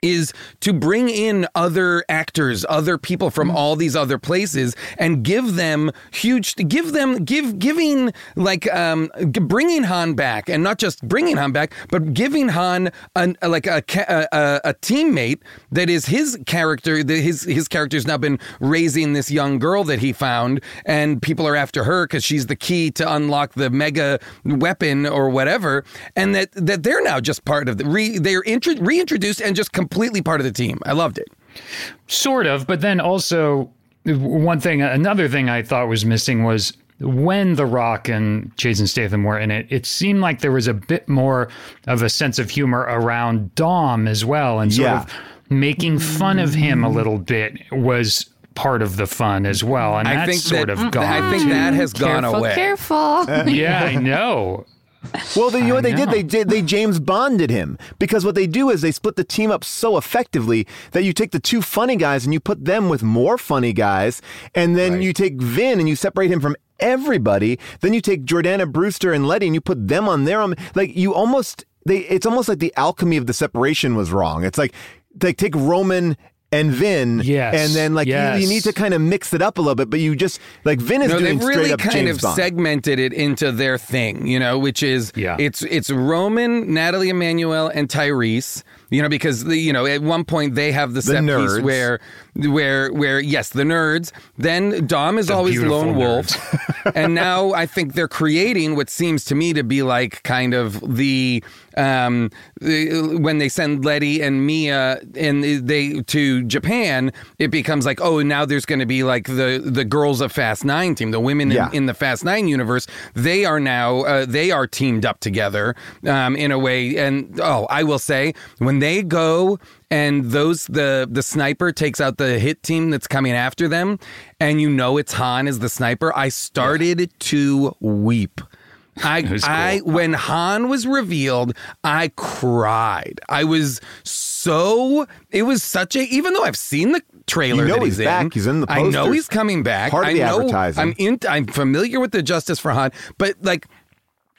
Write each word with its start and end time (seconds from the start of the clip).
is 0.04 0.32
to 0.60 0.72
bring 0.72 1.08
in 1.08 1.48
other 1.54 2.04
actors, 2.08 2.64
other 2.68 2.98
people 2.98 3.30
from 3.30 3.50
all 3.50 3.74
these 3.74 3.96
other 3.96 4.18
places, 4.18 4.76
and 4.98 5.24
give 5.24 5.54
them 5.54 5.90
huge, 6.12 6.54
give 6.56 6.92
them, 6.92 7.24
give, 7.24 7.58
giving 7.58 8.12
like, 8.36 8.72
um, 8.72 9.10
bringing 9.32 9.84
Han 9.84 10.14
back, 10.14 10.48
and 10.48 10.62
not 10.62 10.78
just 10.78 11.02
bringing 11.08 11.36
Han 11.38 11.52
back, 11.52 11.72
but 11.88 12.12
giving 12.12 12.50
Han 12.50 12.90
an, 13.16 13.36
like 13.42 13.66
a, 13.66 13.82
a, 13.96 14.28
a, 14.30 14.60
a 14.64 14.74
teammate 14.74 15.40
that 15.72 15.88
is 15.88 16.06
his 16.06 16.38
character. 16.46 17.02
That 17.02 17.20
his 17.20 17.42
his 17.42 17.66
character's 17.66 18.06
now 18.06 18.18
been 18.18 18.38
raising 18.60 19.14
this 19.14 19.30
young 19.30 19.58
girl 19.58 19.84
that 19.84 20.00
he 20.00 20.12
found, 20.12 20.60
and 20.84 21.22
people 21.22 21.48
are 21.48 21.56
after 21.56 21.84
her 21.84 22.06
because 22.06 22.22
she's 22.22 22.46
the 22.46 22.56
key 22.56 22.90
to 22.92 23.14
unlock 23.14 23.54
the 23.54 23.70
mega 23.70 24.20
weapon 24.44 25.06
or 25.06 25.30
whatever, 25.30 25.84
and 26.14 26.34
that 26.34 26.52
that 26.52 26.82
they're 26.82 27.02
now 27.02 27.20
just 27.20 27.44
part 27.44 27.68
of 27.68 27.78
the 27.78 27.84
re, 27.86 28.18
they're 28.18 28.42
intro, 28.42 28.74
reintroduced 28.74 29.40
and 29.40 29.56
just 29.56 29.72
completely 29.72 29.93
part 30.22 30.40
of 30.40 30.44
the 30.44 30.52
team. 30.52 30.78
I 30.84 30.92
loved 30.92 31.18
it. 31.18 31.28
Sort 32.06 32.46
of, 32.46 32.66
but 32.66 32.80
then 32.80 33.00
also 33.00 33.70
one 34.06 34.60
thing, 34.60 34.82
another 34.82 35.28
thing 35.28 35.48
I 35.48 35.62
thought 35.62 35.88
was 35.88 36.04
missing 36.04 36.44
was 36.44 36.72
when 37.00 37.54
The 37.54 37.66
Rock 37.66 38.08
and 38.08 38.56
Jason 38.56 38.86
Statham 38.86 39.24
were 39.24 39.38
in 39.38 39.50
it, 39.50 39.66
it 39.70 39.86
seemed 39.86 40.20
like 40.20 40.40
there 40.40 40.52
was 40.52 40.66
a 40.68 40.74
bit 40.74 41.08
more 41.08 41.48
of 41.86 42.02
a 42.02 42.08
sense 42.08 42.38
of 42.38 42.50
humor 42.50 42.80
around 42.80 43.54
Dom 43.54 44.06
as 44.06 44.24
well, 44.24 44.60
and 44.60 44.72
sort 44.72 44.86
Yeah. 44.86 45.00
of 45.02 45.12
making 45.50 45.98
fun 45.98 46.38
of 46.38 46.54
him 46.54 46.84
a 46.84 46.88
little 46.88 47.18
bit 47.18 47.58
was 47.72 48.30
part 48.54 48.82
of 48.82 48.96
the 48.96 49.06
fun 49.06 49.46
as 49.46 49.64
well, 49.64 49.98
and 49.98 50.06
I 50.06 50.14
that's 50.14 50.28
think 50.30 50.40
sort 50.42 50.66
that, 50.68 50.78
of 50.84 50.90
gone. 50.92 51.04
I 51.04 51.30
think 51.30 51.50
that 51.50 51.74
has 51.74 51.92
gone 51.92 52.22
careful, 52.22 52.38
away. 52.38 52.54
careful. 52.54 53.24
yeah, 53.48 53.84
I 53.84 53.96
know. 53.96 54.64
Well, 55.36 55.50
they, 55.50 55.60
you 55.60 55.68
know 55.68 55.74
what 55.74 55.84
they 55.84 55.94
did? 55.94 56.10
They 56.10 56.22
did. 56.22 56.48
They 56.48 56.62
James 56.62 56.98
Bonded 56.98 57.50
him 57.50 57.78
because 57.98 58.24
what 58.24 58.34
they 58.34 58.46
do 58.46 58.70
is 58.70 58.80
they 58.80 58.92
split 58.92 59.16
the 59.16 59.24
team 59.24 59.50
up 59.50 59.64
so 59.64 59.96
effectively 59.96 60.66
that 60.92 61.04
you 61.04 61.12
take 61.12 61.30
the 61.32 61.40
two 61.40 61.62
funny 61.62 61.96
guys 61.96 62.24
and 62.24 62.32
you 62.32 62.40
put 62.40 62.64
them 62.64 62.88
with 62.88 63.02
more 63.02 63.38
funny 63.38 63.72
guys, 63.72 64.22
and 64.54 64.76
then 64.76 65.02
you 65.02 65.12
take 65.12 65.40
Vin 65.40 65.78
and 65.80 65.88
you 65.88 65.96
separate 65.96 66.30
him 66.30 66.40
from 66.40 66.56
everybody. 66.80 67.58
Then 67.80 67.94
you 67.94 68.00
take 68.00 68.24
Jordana 68.24 68.70
Brewster 68.70 69.12
and 69.12 69.26
Letty 69.26 69.46
and 69.46 69.54
you 69.54 69.60
put 69.60 69.88
them 69.88 70.08
on 70.08 70.24
their 70.24 70.40
own. 70.40 70.54
Like 70.74 70.96
you 70.96 71.14
almost 71.14 71.64
they. 71.86 71.98
It's 71.98 72.26
almost 72.26 72.48
like 72.48 72.58
the 72.58 72.74
alchemy 72.76 73.16
of 73.16 73.26
the 73.26 73.34
separation 73.34 73.96
was 73.96 74.12
wrong. 74.12 74.44
It's 74.44 74.58
like 74.58 74.74
like 75.22 75.36
take 75.36 75.54
Roman. 75.54 76.16
And 76.54 76.70
Vin, 76.70 77.20
Yes, 77.24 77.54
and 77.54 77.74
then 77.74 77.94
like 77.94 78.06
you, 78.06 78.14
you 78.14 78.48
need 78.48 78.62
to 78.64 78.72
kind 78.72 78.94
of 78.94 79.00
mix 79.00 79.32
it 79.34 79.42
up 79.42 79.58
a 79.58 79.60
little 79.60 79.74
bit, 79.74 79.90
but 79.90 80.00
you 80.00 80.14
just 80.16 80.40
like 80.64 80.78
Vin 80.80 81.02
is 81.02 81.08
No, 81.10 81.18
doing 81.18 81.38
they've 81.38 81.48
really 81.48 81.72
up 81.72 81.80
kind 81.80 81.92
James 81.92 82.16
of 82.16 82.22
Bond. 82.22 82.36
segmented 82.36 82.98
it 82.98 83.12
into 83.12 83.52
their 83.52 83.78
thing, 83.78 84.26
you 84.26 84.38
know, 84.38 84.58
which 84.58 84.82
is 84.82 85.12
Yeah. 85.16 85.36
it's 85.38 85.62
it's 85.62 85.90
Roman, 85.90 86.72
Nathalie 86.72 87.10
Emmanuel, 87.10 87.68
and 87.74 87.88
Tyrese. 87.88 88.62
You 88.90 89.02
know, 89.02 89.08
because 89.08 89.44
the, 89.44 89.56
you 89.56 89.72
know 89.72 89.86
at 89.86 90.02
one 90.02 90.24
point 90.24 90.54
they 90.54 90.72
have 90.72 90.94
the, 90.94 91.02
set 91.02 91.22
nerds. 91.22 91.56
piece 91.56 91.64
where 91.64 92.00
where 92.36 92.92
where 92.92 93.20
yes, 93.20 93.48
the 93.50 93.62
nerds. 93.62 94.12
Then 94.38 94.86
Dom 94.86 95.18
is 95.18 95.30
always 95.30 95.54
beautiful 95.54 95.78
lone 95.78 95.96
wolf, 95.96 96.28
and 96.94 97.14
now 97.14 97.52
I 97.52 97.66
think 97.66 97.94
they're 97.94 98.08
creating 98.08 98.76
what 98.76 98.90
seems 98.90 99.24
to 99.26 99.34
me 99.34 99.52
to 99.54 99.62
be 99.64 99.82
like 99.82 100.22
kind 100.22 100.54
of 100.54 100.96
the 100.96 101.42
um 101.76 102.30
the- 102.60 103.16
when 103.18 103.38
they 103.38 103.48
send 103.48 103.84
Letty 103.84 104.20
and 104.22 104.46
Mia 104.46 105.00
and 105.16 105.42
they 105.44 106.00
to 106.02 106.44
Japan, 106.44 107.12
it 107.38 107.48
becomes 107.48 107.86
like 107.86 108.00
oh 108.00 108.20
now 108.22 108.44
there's 108.44 108.66
going 108.66 108.78
to 108.80 108.86
be 108.86 109.02
like 109.02 109.26
the 109.26 109.60
the 109.64 109.84
girls 109.84 110.20
of 110.20 110.30
Fast 110.30 110.64
Nine 110.64 110.94
team, 110.94 111.10
the 111.10 111.20
women 111.20 111.50
Yeah. 111.50 111.68
in, 111.70 111.74
in 111.74 111.86
the 111.86 111.94
Fast 111.94 112.24
Nine 112.24 112.48
universe. 112.48 112.86
They 113.14 113.44
are 113.44 113.58
now 113.60 114.00
uh, 114.02 114.26
they 114.26 114.50
are 114.50 114.66
teamed 114.66 115.04
up 115.06 115.20
together 115.20 115.74
um, 116.06 116.36
in 116.36 116.52
a 116.52 116.58
way. 116.58 116.96
And 116.96 117.40
oh, 117.40 117.66
I 117.70 117.82
will 117.82 117.98
say 117.98 118.34
when 118.58 118.73
they 118.80 119.02
go 119.02 119.58
and 119.90 120.26
those 120.26 120.66
the 120.66 121.08
the 121.10 121.22
sniper 121.22 121.72
takes 121.72 122.00
out 122.00 122.18
the 122.18 122.38
hit 122.38 122.62
team 122.62 122.90
that's 122.90 123.06
coming 123.06 123.32
after 123.32 123.68
them, 123.68 123.98
and 124.40 124.60
you 124.60 124.70
know 124.70 124.96
it's 124.98 125.12
Han 125.14 125.46
as 125.48 125.58
the 125.60 125.68
sniper. 125.68 126.12
I 126.16 126.28
started 126.28 127.12
to 127.20 127.76
weep. 127.80 128.40
I, 129.02 129.22
cool. 129.24 129.38
I 129.42 129.80
when 129.84 130.12
Han 130.12 130.68
was 130.68 130.86
revealed, 130.86 131.56
I 131.82 132.12
cried. 132.16 133.20
I 133.28 133.44
was 133.44 133.80
so 134.02 135.06
it 135.30 135.42
was 135.44 135.62
such 135.62 135.96
a 135.96 136.02
even 136.02 136.32
though 136.34 136.44
I've 136.44 136.56
seen 136.56 136.92
the 136.92 137.02
trailer 137.26 137.62
You 137.62 137.68
know 137.68 137.74
that 137.76 137.84
he's 137.84 137.96
he's, 137.96 138.06
back. 138.06 138.24
in. 138.26 138.30
He's 138.30 138.46
in 138.46 138.60
the 138.60 138.66
I 138.70 138.82
know 138.82 139.10
he's 139.10 139.28
coming 139.28 139.62
back. 139.62 139.90
Part 139.90 140.04
of 140.04 140.10
I 140.10 140.12
the 140.14 140.18
know 140.20 140.40
advertising. 140.40 140.82
I'm 140.82 140.94
in, 140.98 141.18
I'm 141.28 141.46
familiar 141.46 141.98
with 142.00 142.12
the 142.12 142.22
Justice 142.22 142.58
for 142.58 142.70
Han, 142.72 142.92
but 143.18 143.34
like 143.42 143.66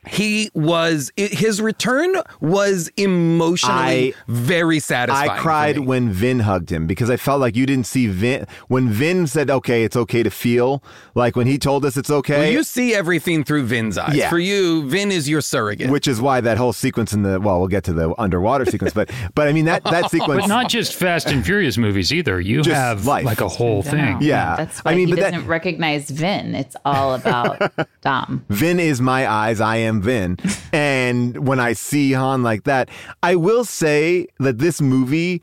he 0.08 0.50
was 0.54 1.12
his 1.16 1.62
return 1.62 2.14
was 2.42 2.90
emotionally 2.98 4.14
I- 4.14 4.14
very 4.28 4.80
satisfying. 4.80 5.30
I 5.30 5.38
cried 5.38 5.80
when 5.80 6.10
Vin 6.12 6.40
hugged 6.40 6.72
him 6.72 6.88
because 6.88 7.10
I 7.10 7.18
felt 7.18 7.40
like 7.42 7.56
you 7.56 7.66
didn't 7.66 7.86
see 7.88 8.08
Vin 8.08 8.46
when 8.68 8.90
Vin 8.90 9.28
said, 9.28 9.50
"Okay, 9.50 9.84
it's 9.84 9.96
okay 9.96 10.24
to 10.24 10.30
feel." 10.30 10.84
Like 11.16 11.36
when 11.36 11.48
he 11.48 11.58
told 11.58 11.86
us 11.86 11.98
it's 11.98 12.10
okay, 12.10 12.40
Well, 12.40 12.52
you 12.52 12.64
see 12.64 12.94
everything 12.94 13.44
through 13.44 13.64
Vin's 13.64 13.98
eyes. 13.98 14.16
Yeah. 14.16 14.30
For 14.30 14.38
you, 14.40 14.88
Vin 14.90 15.12
is 15.12 15.30
your 15.30 15.42
surrogate. 15.42 15.90
which 15.90 16.08
is 16.08 16.20
why 16.22 16.42
that 16.42 16.58
whole 16.58 16.74
sequence 16.74 17.14
in 17.14 17.24
the 17.24 17.40
well, 17.40 17.60
we'll 17.60 17.68
get 17.68 17.84
to 17.86 17.94
the 17.94 18.14
underwater 18.20 18.66
sequence, 18.66 18.94
but 18.94 19.10
but 19.34 19.48
I 19.48 19.54
mean 19.54 19.66
that 19.66 19.84
that 19.86 20.12
sequence. 20.12 20.42
But 20.42 20.48
not 20.48 20.70
just 20.70 20.94
Fast 20.94 21.28
and 21.28 21.46
Furious 21.46 21.78
movies 21.78 22.14
either. 22.14 22.40
You 22.40 22.62
Just 22.62 22.76
have 22.76 23.06
life. 23.06 23.26
like 23.26 23.42
a 23.42 23.48
whole 23.50 23.82
thing. 23.84 24.18
Yeah. 24.22 24.56
That's 24.56 24.80
I 24.86 24.92
why 24.92 24.96
mean, 24.96 25.08
he 25.08 25.14
but 25.16 25.22
doesn't 25.22 25.48
recognize 25.48 26.10
Vin. 26.10 26.56
It's 26.56 26.76
all 26.86 27.14
about 27.16 27.72
Dom. 28.02 28.46
Vin 28.50 28.80
is 28.80 29.02
my 29.02 29.28
eyes, 29.30 29.60
I 29.62 29.78
am 29.78 29.95
Vin. 30.02 30.38
and 30.74 31.48
when 31.48 31.60
I 31.60 31.74
see 31.74 32.14
Han 32.14 32.44
like 32.44 32.64
that, 32.64 32.90
I 33.24 33.36
will 33.36 33.66
say 33.66 34.28
that 34.40 34.58
this 34.58 34.82
movie, 34.82 35.42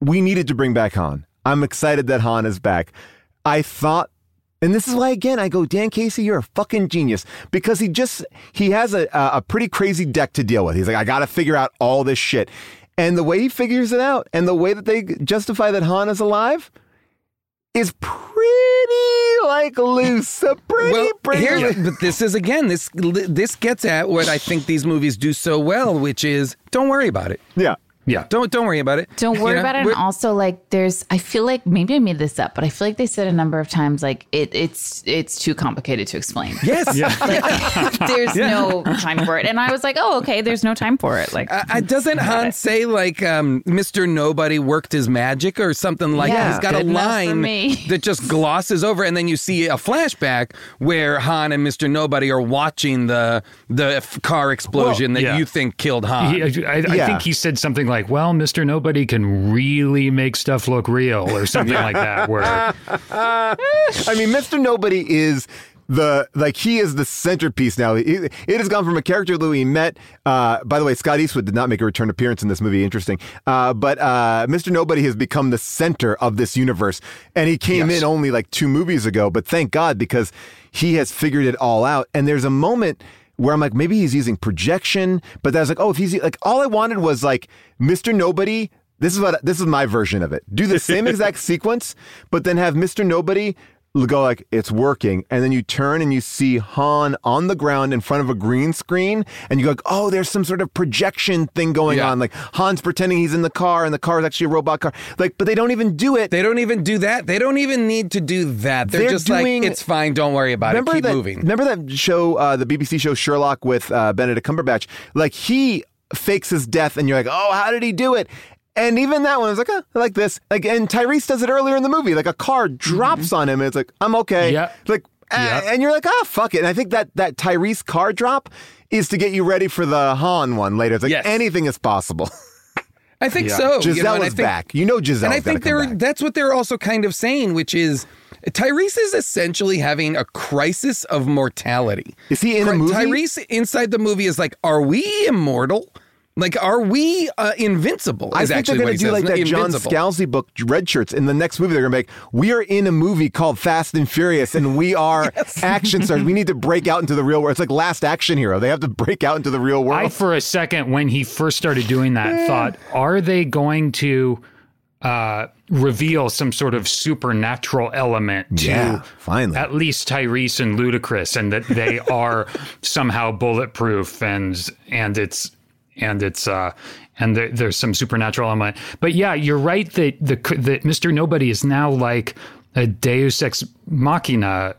we 0.00 0.20
needed 0.20 0.48
to 0.48 0.54
bring 0.54 0.74
back 0.74 0.94
Han. 0.94 1.26
I'm 1.44 1.62
excited 1.62 2.06
that 2.06 2.20
Han 2.20 2.46
is 2.46 2.58
back. 2.58 2.92
I 3.44 3.62
thought, 3.62 4.10
and 4.60 4.72
this 4.72 4.86
is 4.86 4.94
why, 4.94 5.10
again, 5.10 5.40
I 5.40 5.48
go, 5.48 5.66
Dan 5.66 5.90
Casey, 5.90 6.22
you're 6.22 6.38
a 6.38 6.42
fucking 6.42 6.88
genius 6.88 7.24
because 7.50 7.80
he 7.80 7.88
just, 7.88 8.24
he 8.52 8.70
has 8.70 8.94
a, 8.94 9.08
a 9.12 9.38
a 9.38 9.42
pretty 9.42 9.66
crazy 9.68 10.04
deck 10.04 10.32
to 10.34 10.44
deal 10.44 10.64
with. 10.64 10.76
He's 10.76 10.86
like, 10.86 10.96
I 10.96 11.02
got 11.02 11.18
to 11.18 11.26
figure 11.26 11.56
out 11.56 11.72
all 11.80 12.04
this 12.04 12.18
shit. 12.18 12.48
And 12.96 13.18
the 13.18 13.24
way 13.24 13.40
he 13.40 13.48
figures 13.48 13.90
it 13.90 14.00
out 14.00 14.28
and 14.32 14.46
the 14.46 14.54
way 14.54 14.74
that 14.74 14.84
they 14.84 15.02
justify 15.02 15.70
that 15.72 15.82
Han 15.82 16.08
is 16.08 16.20
alive 16.20 16.70
is 17.74 17.92
pretty 18.00 18.22
like 19.44 19.78
loose. 19.78 20.42
A 20.42 20.56
pretty, 20.68 20.92
well, 20.92 21.12
pretty 21.22 21.42
here, 21.42 21.72
but 21.72 22.00
this 22.00 22.20
is 22.20 22.34
again 22.34 22.68
this 22.68 22.90
this 22.94 23.56
gets 23.56 23.84
at 23.84 24.08
what 24.08 24.28
I 24.28 24.38
think 24.38 24.66
these 24.66 24.84
movies 24.86 25.16
do 25.16 25.32
so 25.32 25.58
well, 25.58 25.98
which 25.98 26.24
is 26.24 26.56
don't 26.70 26.88
worry 26.88 27.08
about 27.08 27.30
it. 27.30 27.40
Yeah. 27.56 27.76
Yeah. 28.06 28.26
Don't 28.28 28.50
don't 28.50 28.66
worry 28.66 28.80
about 28.80 28.98
it. 28.98 29.08
Don't 29.16 29.38
worry 29.40 29.50
You 29.50 29.54
know, 29.56 29.60
about 29.60 29.74
it. 29.76 29.78
And 29.78 29.86
we're- 29.86 29.96
also, 29.96 30.32
like, 30.34 30.70
there's, 30.70 31.04
I 31.10 31.18
feel 31.18 31.44
like 31.44 31.64
maybe 31.66 31.94
I 31.94 31.98
made 32.00 32.18
this 32.18 32.38
up, 32.38 32.54
but 32.54 32.64
I 32.64 32.68
feel 32.68 32.88
like 32.88 32.96
they 32.96 33.06
said 33.06 33.28
a 33.28 33.32
number 33.32 33.60
of 33.60 33.68
times, 33.68 34.02
like, 34.02 34.26
it, 34.32 34.52
it's 34.54 35.02
it's 35.06 35.38
too 35.38 35.54
complicated 35.54 36.08
to 36.08 36.16
explain. 36.16 36.56
Yes. 36.62 36.98
Like, 37.22 37.98
there's 38.08 38.34
no 38.34 38.82
time 38.84 39.24
for 39.24 39.38
it. 39.38 39.46
And 39.46 39.58
I 39.60 39.70
was 39.70 39.84
like, 39.84 39.96
oh, 39.98 40.18
okay, 40.18 40.40
there's 40.40 40.64
no 40.64 40.74
time 40.74 40.98
for 40.98 41.18
it. 41.18 41.32
Like, 41.32 41.50
Uh, 41.52 41.62
uh, 41.70 41.80
doesn't 41.80 42.18
Han 42.18 42.52
say 42.52 42.86
like 42.86 43.22
um, 43.22 43.62
Mr. 43.66 44.08
Nobody 44.08 44.58
worked 44.58 44.92
his 44.92 45.08
magic 45.08 45.60
or 45.60 45.72
something 45.74 46.12
like 46.16 46.30
that? 46.32 46.36
Yeah, 46.36 46.48
He's 46.50 46.58
got 46.58 46.74
a 46.74 46.78
good 46.78 46.86
enough 46.88 47.04
line 47.06 47.40
me. 47.40 47.84
that 47.88 48.02
just 48.02 48.28
glosses 48.28 48.82
over, 48.84 49.04
and 49.04 49.16
then 49.16 49.28
you 49.28 49.36
see 49.36 49.66
a 49.66 49.74
flashback 49.76 50.54
where 50.78 51.18
Han 51.20 51.52
and 51.52 51.64
Mr. 51.66 51.88
Nobody 51.90 52.30
are 52.30 52.40
watching 52.40 53.06
the 53.06 53.42
the 53.70 53.96
f- 53.96 54.20
car 54.22 54.50
explosion 54.52 55.12
that 55.14 55.22
yeah. 55.22 55.36
you 55.38 55.44
think 55.44 55.76
killed 55.76 56.04
Han. 56.04 56.34
He, 56.34 56.64
I, 56.64 56.72
I 56.74 56.76
Yeah. 56.94 57.06
think 57.06 57.22
he 57.22 57.32
said 57.32 57.58
something 57.58 57.86
like, 57.86 57.91
"Well, 58.08 58.32
Mister 58.32 58.64
Nobody 58.64 59.06
can 59.06 59.52
really 59.52 60.10
make 60.10 60.36
stuff 60.36 60.66
look 60.68 60.88
real," 60.88 61.28
or 61.30 61.46
something 61.46 61.74
like 61.74 61.94
that. 61.96 62.28
Where 62.28 62.42
I 63.10 63.56
mean, 64.16 64.30
Mr. 64.30 64.60
Nobody 64.60 65.08
is 65.10 65.46
the 65.88 66.26
like 66.34 66.56
he 66.56 66.78
is 66.78 66.94
the 66.94 67.04
centerpiece 67.04 67.76
now. 67.76 67.94
It, 67.94 68.32
it 68.46 68.58
has 68.58 68.68
gone 68.68 68.84
from 68.84 68.96
a 68.96 69.02
character 69.02 69.36
that 69.36 69.48
we 69.48 69.64
met. 69.64 69.98
Uh, 70.24 70.62
by 70.64 70.78
the 70.78 70.84
way, 70.84 70.94
Scott 70.94 71.20
Eastwood 71.20 71.44
did 71.44 71.54
not 71.54 71.68
make 71.68 71.80
a 71.80 71.84
return 71.84 72.08
appearance 72.08 72.42
in 72.42 72.48
this 72.48 72.60
movie. 72.60 72.84
Interesting, 72.84 73.18
uh, 73.46 73.74
but 73.74 73.98
uh, 73.98 74.46
Mr. 74.48 74.70
Nobody 74.70 75.02
has 75.02 75.16
become 75.16 75.50
the 75.50 75.58
center 75.58 76.14
of 76.16 76.36
this 76.36 76.56
universe, 76.56 77.00
and 77.34 77.48
he 77.48 77.58
came 77.58 77.90
Yes. 77.90 77.98
in 77.98 78.04
only 78.04 78.30
like 78.30 78.50
two 78.50 78.68
movies 78.68 79.04
ago. 79.06 79.28
But 79.28 79.46
thank 79.46 79.70
God 79.70 79.98
because 79.98 80.32
he 80.70 80.94
has 80.94 81.12
figured 81.12 81.44
it 81.44 81.56
all 81.56 81.84
out. 81.84 82.08
And 82.14 82.26
there's 82.26 82.44
a 82.44 82.50
moment 82.50 83.02
where 83.36 83.54
I'm 83.54 83.60
like, 83.60 83.74
maybe 83.74 83.98
he's 83.98 84.14
using 84.14 84.36
projection, 84.36 85.22
but 85.42 85.52
then 85.52 85.60
I 85.60 85.62
was 85.62 85.68
like, 85.68 85.80
oh, 85.80 85.90
if 85.90 85.96
he's 85.96 86.14
like, 86.22 86.38
all 86.42 86.60
I 86.60 86.66
wanted 86.66 86.98
was 86.98 87.24
like 87.24 87.48
Mr. 87.80 88.14
Nobody. 88.14 88.70
This 88.98 89.14
is 89.14 89.20
what 89.20 89.44
this 89.44 89.58
is 89.58 89.66
my 89.66 89.84
version 89.84 90.22
of 90.22 90.32
it. 90.32 90.44
Do 90.54 90.68
the 90.68 90.78
same 90.78 91.06
exact 91.08 91.38
sequence, 91.38 91.96
but 92.30 92.44
then 92.44 92.56
have 92.56 92.74
Mr. 92.74 93.04
Nobody 93.04 93.56
go 93.94 94.22
like 94.22 94.46
it's 94.50 94.72
working, 94.72 95.24
and 95.30 95.42
then 95.44 95.52
you 95.52 95.60
turn 95.62 96.00
and 96.00 96.14
you 96.14 96.20
see 96.22 96.56
Han 96.58 97.14
on 97.24 97.48
the 97.48 97.54
ground 97.54 97.92
in 97.92 98.00
front 98.00 98.22
of 98.22 98.30
a 98.30 98.34
green 98.34 98.72
screen, 98.72 99.24
and 99.50 99.60
you 99.60 99.66
go, 99.66 99.70
like, 99.72 99.82
oh, 99.84 100.08
there's 100.08 100.30
some 100.30 100.44
sort 100.44 100.62
of 100.62 100.72
projection 100.72 101.46
thing 101.48 101.72
going 101.74 101.98
Yeah. 101.98 102.10
on. 102.10 102.18
Like 102.18 102.32
Han's 102.54 102.80
pretending 102.80 103.18
he's 103.18 103.34
in 103.34 103.42
the 103.42 103.50
car, 103.50 103.84
and 103.84 103.92
the 103.92 103.98
car 103.98 104.18
is 104.18 104.24
actually 104.24 104.46
a 104.46 104.48
robot 104.48 104.80
car. 104.80 104.92
Like, 105.18 105.34
but 105.36 105.46
they 105.46 105.54
don't 105.54 105.72
even 105.72 105.94
do 105.96 106.16
it. 106.16 106.30
They 106.30 106.40
don't 106.42 106.58
even 106.58 106.82
do 106.82 106.98
that. 106.98 107.26
They 107.26 107.38
don't 107.38 107.58
even 107.58 107.86
need 107.86 108.10
to 108.12 108.20
do 108.20 108.46
that. 108.54 108.90
They're, 108.90 109.02
They're 109.02 109.10
just 109.10 109.26
doing- 109.26 109.62
like, 109.62 109.70
it's 109.72 109.82
fine. 109.82 110.14
Don't 110.14 110.32
worry 110.32 110.54
about 110.54 110.74
it. 110.74 110.86
Keep 110.86 111.02
that, 111.04 111.14
moving. 111.14 111.38
Remember 111.40 111.64
that 111.64 111.90
show, 111.92 112.36
uh, 112.36 112.56
the 112.56 112.66
BBC 112.66 112.98
show 112.98 113.12
Sherlock 113.14 113.64
with 113.64 113.92
uh, 113.92 114.12
Benedict 114.14 114.46
Cumberbatch? 114.46 114.86
Like 115.14 115.34
he 115.34 115.84
fakes 116.14 116.50
his 116.50 116.66
death, 116.66 116.96
and 116.96 117.08
you're 117.08 117.16
like, 117.18 117.26
oh, 117.30 117.52
how 117.52 117.70
did 117.70 117.82
he 117.82 117.92
do 117.92 118.14
it? 118.14 118.28
And 118.74 118.98
even 118.98 119.22
that 119.24 119.38
one, 119.38 119.48
I 119.48 119.50
was 119.50 119.58
like, 119.58 119.68
oh, 119.70 119.82
I 119.94 119.98
like 119.98 120.14
this. 120.14 120.40
Like, 120.50 120.64
and 120.64 120.88
Tyrese 120.88 121.26
does 121.26 121.42
it 121.42 121.50
earlier 121.50 121.76
in 121.76 121.82
the 121.82 121.88
movie. 121.90 122.14
Like 122.14 122.26
a 122.26 122.32
car 122.32 122.68
drops 122.68 123.32
on 123.32 123.48
him, 123.48 123.60
and 123.60 123.66
it's 123.68 123.76
like, 123.76 123.92
I'm 124.00 124.14
okay. 124.16 124.52
Yeah. 124.52 124.72
Like, 124.88 125.04
ah, 125.30 125.62
and 125.66 125.82
you're 125.82 125.92
like, 125.92 126.06
ah, 126.06 126.22
fuck 126.24 126.54
it. 126.54 126.58
And 126.58 126.66
I 126.66 126.72
think 126.72 126.90
that 126.90 127.10
that 127.16 127.36
Tyrese 127.36 127.84
car 127.84 128.12
drop 128.14 128.48
is 128.90 129.08
to 129.10 129.18
get 129.18 129.32
you 129.32 129.44
ready 129.44 129.68
for 129.68 129.84
the 129.84 130.14
Han 130.14 130.56
one 130.56 130.78
later. 130.78 130.94
It's 130.94 131.02
like 131.02 131.10
Yes. 131.10 131.26
anything 131.26 131.66
is 131.66 131.76
possible. 131.78 132.30
I 133.20 133.28
think 133.28 133.50
so. 133.50 133.80
Giselle 133.80 133.94
you 133.96 134.02
know, 134.02 134.14
is 134.26 134.34
think- 134.34 134.46
back. 134.46 134.74
You 134.74 134.84
know 134.84 135.00
Giselle. 135.02 135.26
and 135.30 135.34
I 135.34 135.40
think 135.40 135.62
they're 135.62 135.94
that's 135.94 136.20
what 136.22 136.34
they're 136.34 136.52
also 136.52 136.76
kind 136.78 137.04
of 137.04 137.14
saying, 137.14 137.54
which 137.54 137.72
is 137.74 138.04
Tyrese 138.48 138.98
is 138.98 139.14
essentially 139.14 139.78
having 139.78 140.16
a 140.16 140.24
crisis 140.24 141.04
of 141.04 141.28
mortality. 141.28 142.14
Is 142.30 142.40
he 142.40 142.58
in 142.58 142.66
a 142.68 142.74
movie? 142.74 142.92
Tyrese 142.94 143.44
inside 143.48 143.90
the 143.92 143.98
movie 144.00 144.26
is 144.26 144.38
like, 144.38 144.56
are 144.64 144.82
we 144.82 145.04
immortal? 145.28 145.88
Like, 146.34 146.60
are 146.62 146.80
we 146.80 147.30
uh, 147.36 147.52
invincible? 147.58 148.30
I 148.34 148.46
think 148.46 148.64
they're 148.66 148.76
going 148.76 148.88
to 148.92 148.96
do 148.96 149.06
says, 149.06 149.12
like 149.12 149.24
that 149.26 149.44
John 149.44 149.66
invincible. 149.66 149.92
Scalzi 149.92 150.30
book, 150.30 150.48
Red 150.64 150.88
Shirts. 150.88 151.12
In 151.12 151.26
the 151.26 151.34
next 151.34 151.60
movie, 151.60 151.74
they're 151.74 151.82
going 151.82 151.92
to 151.92 151.98
make, 151.98 152.08
we 152.32 152.52
are 152.52 152.62
in 152.62 152.86
a 152.86 152.92
movie 152.92 153.28
called 153.28 153.58
Fast 153.58 153.92
and 153.94 154.08
Furious, 154.10 154.54
and 154.54 154.76
we 154.76 154.94
are 154.94 155.30
action 155.62 156.02
stars. 156.02 156.22
We 156.22 156.32
need 156.32 156.46
to 156.46 156.54
break 156.54 156.88
out 156.88 157.00
into 157.00 157.14
the 157.14 157.22
real 157.22 157.42
world. 157.42 157.50
It's 157.50 157.60
like 157.60 157.70
Last 157.70 158.02
Action 158.02 158.38
Hero. 158.38 158.58
They 158.58 158.68
have 158.68 158.80
to 158.80 158.88
break 158.88 159.22
out 159.22 159.36
into 159.36 159.50
the 159.50 159.60
real 159.60 159.84
world. 159.84 160.06
I, 160.06 160.08
for 160.08 160.34
a 160.34 160.40
second, 160.40 160.90
when 160.90 161.08
he 161.08 161.22
first 161.22 161.58
started 161.58 161.86
doing 161.86 162.14
that, 162.14 162.46
thought, 162.46 162.76
are 162.94 163.20
they 163.20 163.44
going 163.44 163.92
to 163.92 164.40
uh, 165.02 165.48
reveal 165.68 166.30
some 166.30 166.50
sort 166.52 166.72
of 166.74 166.88
supernatural 166.88 167.90
element 167.92 168.46
to 168.58 168.66
Yeah, 168.68 169.02
finally. 169.18 169.58
at 169.58 169.74
least 169.74 170.08
Tyrese 170.08 170.60
and 170.60 170.78
Ludacris, 170.78 171.36
and 171.36 171.52
that 171.52 171.66
they 171.66 171.98
are 171.98 172.46
somehow 172.82 173.32
bulletproof 173.32 174.22
and 174.22 174.56
and 174.88 175.18
it's 175.18 175.50
and 175.96 176.22
it's 176.22 176.46
uh 176.48 176.72
and 177.18 177.36
there, 177.36 177.50
there's 177.50 177.76
some 177.76 177.94
supernatural 177.94 178.48
element. 178.48 178.76
But 179.00 179.14
yeah, 179.14 179.34
you're 179.34 179.58
right 179.58 179.90
that 179.92 180.16
the 180.20 180.36
that 180.36 180.82
Mr. 180.82 181.12
Nobody 181.12 181.50
is 181.50 181.64
now 181.64 181.90
like 181.90 182.36
a 182.74 182.86
Deus 182.86 183.42
ex 183.42 183.64
machina 183.86 184.74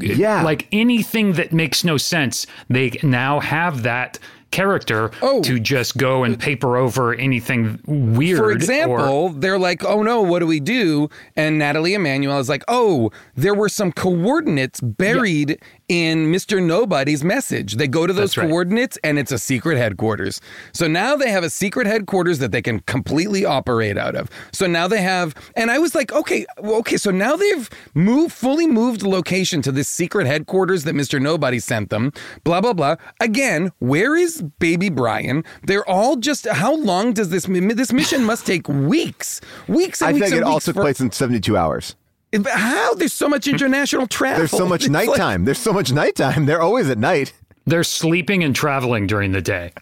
yeah. 0.00 0.42
like 0.42 0.66
anything 0.72 1.34
that 1.34 1.52
makes 1.52 1.84
no 1.84 1.96
sense, 1.96 2.46
they 2.70 2.98
now 3.02 3.40
have 3.40 3.82
that 3.82 4.18
character 4.50 5.10
Oh. 5.20 5.42
to 5.42 5.58
just 5.58 5.96
go 5.96 6.22
and 6.22 6.38
paper 6.38 6.76
over 6.76 7.12
anything 7.12 7.80
weird. 7.86 8.38
For 8.38 8.44
or- 8.46 8.52
example, 8.52 9.28
they're 9.30 9.58
like, 9.58 9.84
oh 9.84 10.02
no, 10.02 10.22
what 10.22 10.38
do 10.38 10.46
we 10.46 10.60
do? 10.60 11.10
And 11.36 11.58
Nathalie 11.58 11.94
Emmanuel 11.94 12.38
is 12.38 12.48
like, 12.48 12.62
oh, 12.68 13.10
there 13.34 13.54
were 13.54 13.68
some 13.68 13.90
coordinates 13.90 14.80
buried 14.80 15.60
in 15.88 16.32
Mr. 16.32 16.62
Nobody's 16.62 17.22
message. 17.24 17.74
They 17.74 17.88
go 17.88 18.06
to 18.06 18.12
those 18.12 18.36
right. 18.36 18.48
coordinates 18.48 18.98
and 19.04 19.18
it's 19.18 19.32
a 19.32 19.38
secret 19.38 19.76
headquarters. 19.76 20.40
So 20.72 20.86
now 20.86 21.16
they 21.16 21.30
have 21.30 21.44
a 21.44 21.50
secret 21.50 21.86
headquarters 21.86 22.38
that 22.38 22.52
they 22.52 22.62
can 22.62 22.80
completely 22.80 23.44
operate 23.44 23.98
out 23.98 24.14
of. 24.14 24.30
So 24.52 24.66
now 24.66 24.88
they 24.88 25.02
have, 25.02 25.34
and 25.56 25.70
I 25.70 25.78
was 25.78 25.94
like, 25.94 26.12
okay, 26.12 26.46
okay, 26.58 26.96
so 26.96 27.10
now 27.10 27.36
they've 27.36 27.68
moved, 27.94 28.32
fully 28.34 28.66
moved 28.66 29.02
location 29.02 29.62
to 29.62 29.72
this 29.72 29.88
secret 29.88 30.26
headquarters 30.26 30.84
that 30.84 30.94
Mr. 30.94 31.20
Nobody 31.20 31.58
sent 31.58 31.90
them, 31.90 32.12
blah, 32.44 32.60
blah, 32.60 32.72
blah. 32.72 32.96
Again, 33.20 33.72
where 33.78 34.16
is 34.16 34.42
baby 34.58 34.88
Brian? 34.88 35.44
They're 35.64 35.88
all 35.88 36.16
just, 36.16 36.46
how 36.48 36.74
long 36.74 37.12
does 37.12 37.30
this, 37.30 37.46
this 37.46 37.92
mission 37.92 38.24
must 38.24 38.46
take 38.46 38.68
weeks, 38.68 39.40
weeks 39.68 40.00
and 40.00 40.16
I 40.16 40.18
think 40.18 40.34
it 40.34 40.42
all 40.42 40.60
took 40.60 40.74
for- 40.76 40.82
place 40.82 41.00
in 41.00 41.10
72 41.10 41.56
hours. 41.56 41.96
How? 42.44 42.94
There's 42.94 43.12
so 43.12 43.28
much 43.28 43.44
hmm. 43.46 43.52
international 43.52 44.06
travel. 44.06 44.38
There's 44.38 44.50
so 44.50 44.66
much 44.66 44.84
It's 44.84 44.90
like- 44.92 45.06
nighttime. 45.08 45.44
There's 45.44 45.58
so 45.58 45.72
much 45.72 45.92
nighttime. 45.92 46.46
They're 46.46 46.60
always 46.62 46.88
at 46.90 46.98
night. 46.98 47.32
they're 47.66 47.82
sleeping 47.84 48.44
and 48.44 48.54
traveling 48.54 49.06
during 49.06 49.32
the 49.32 49.40
day. 49.40 49.72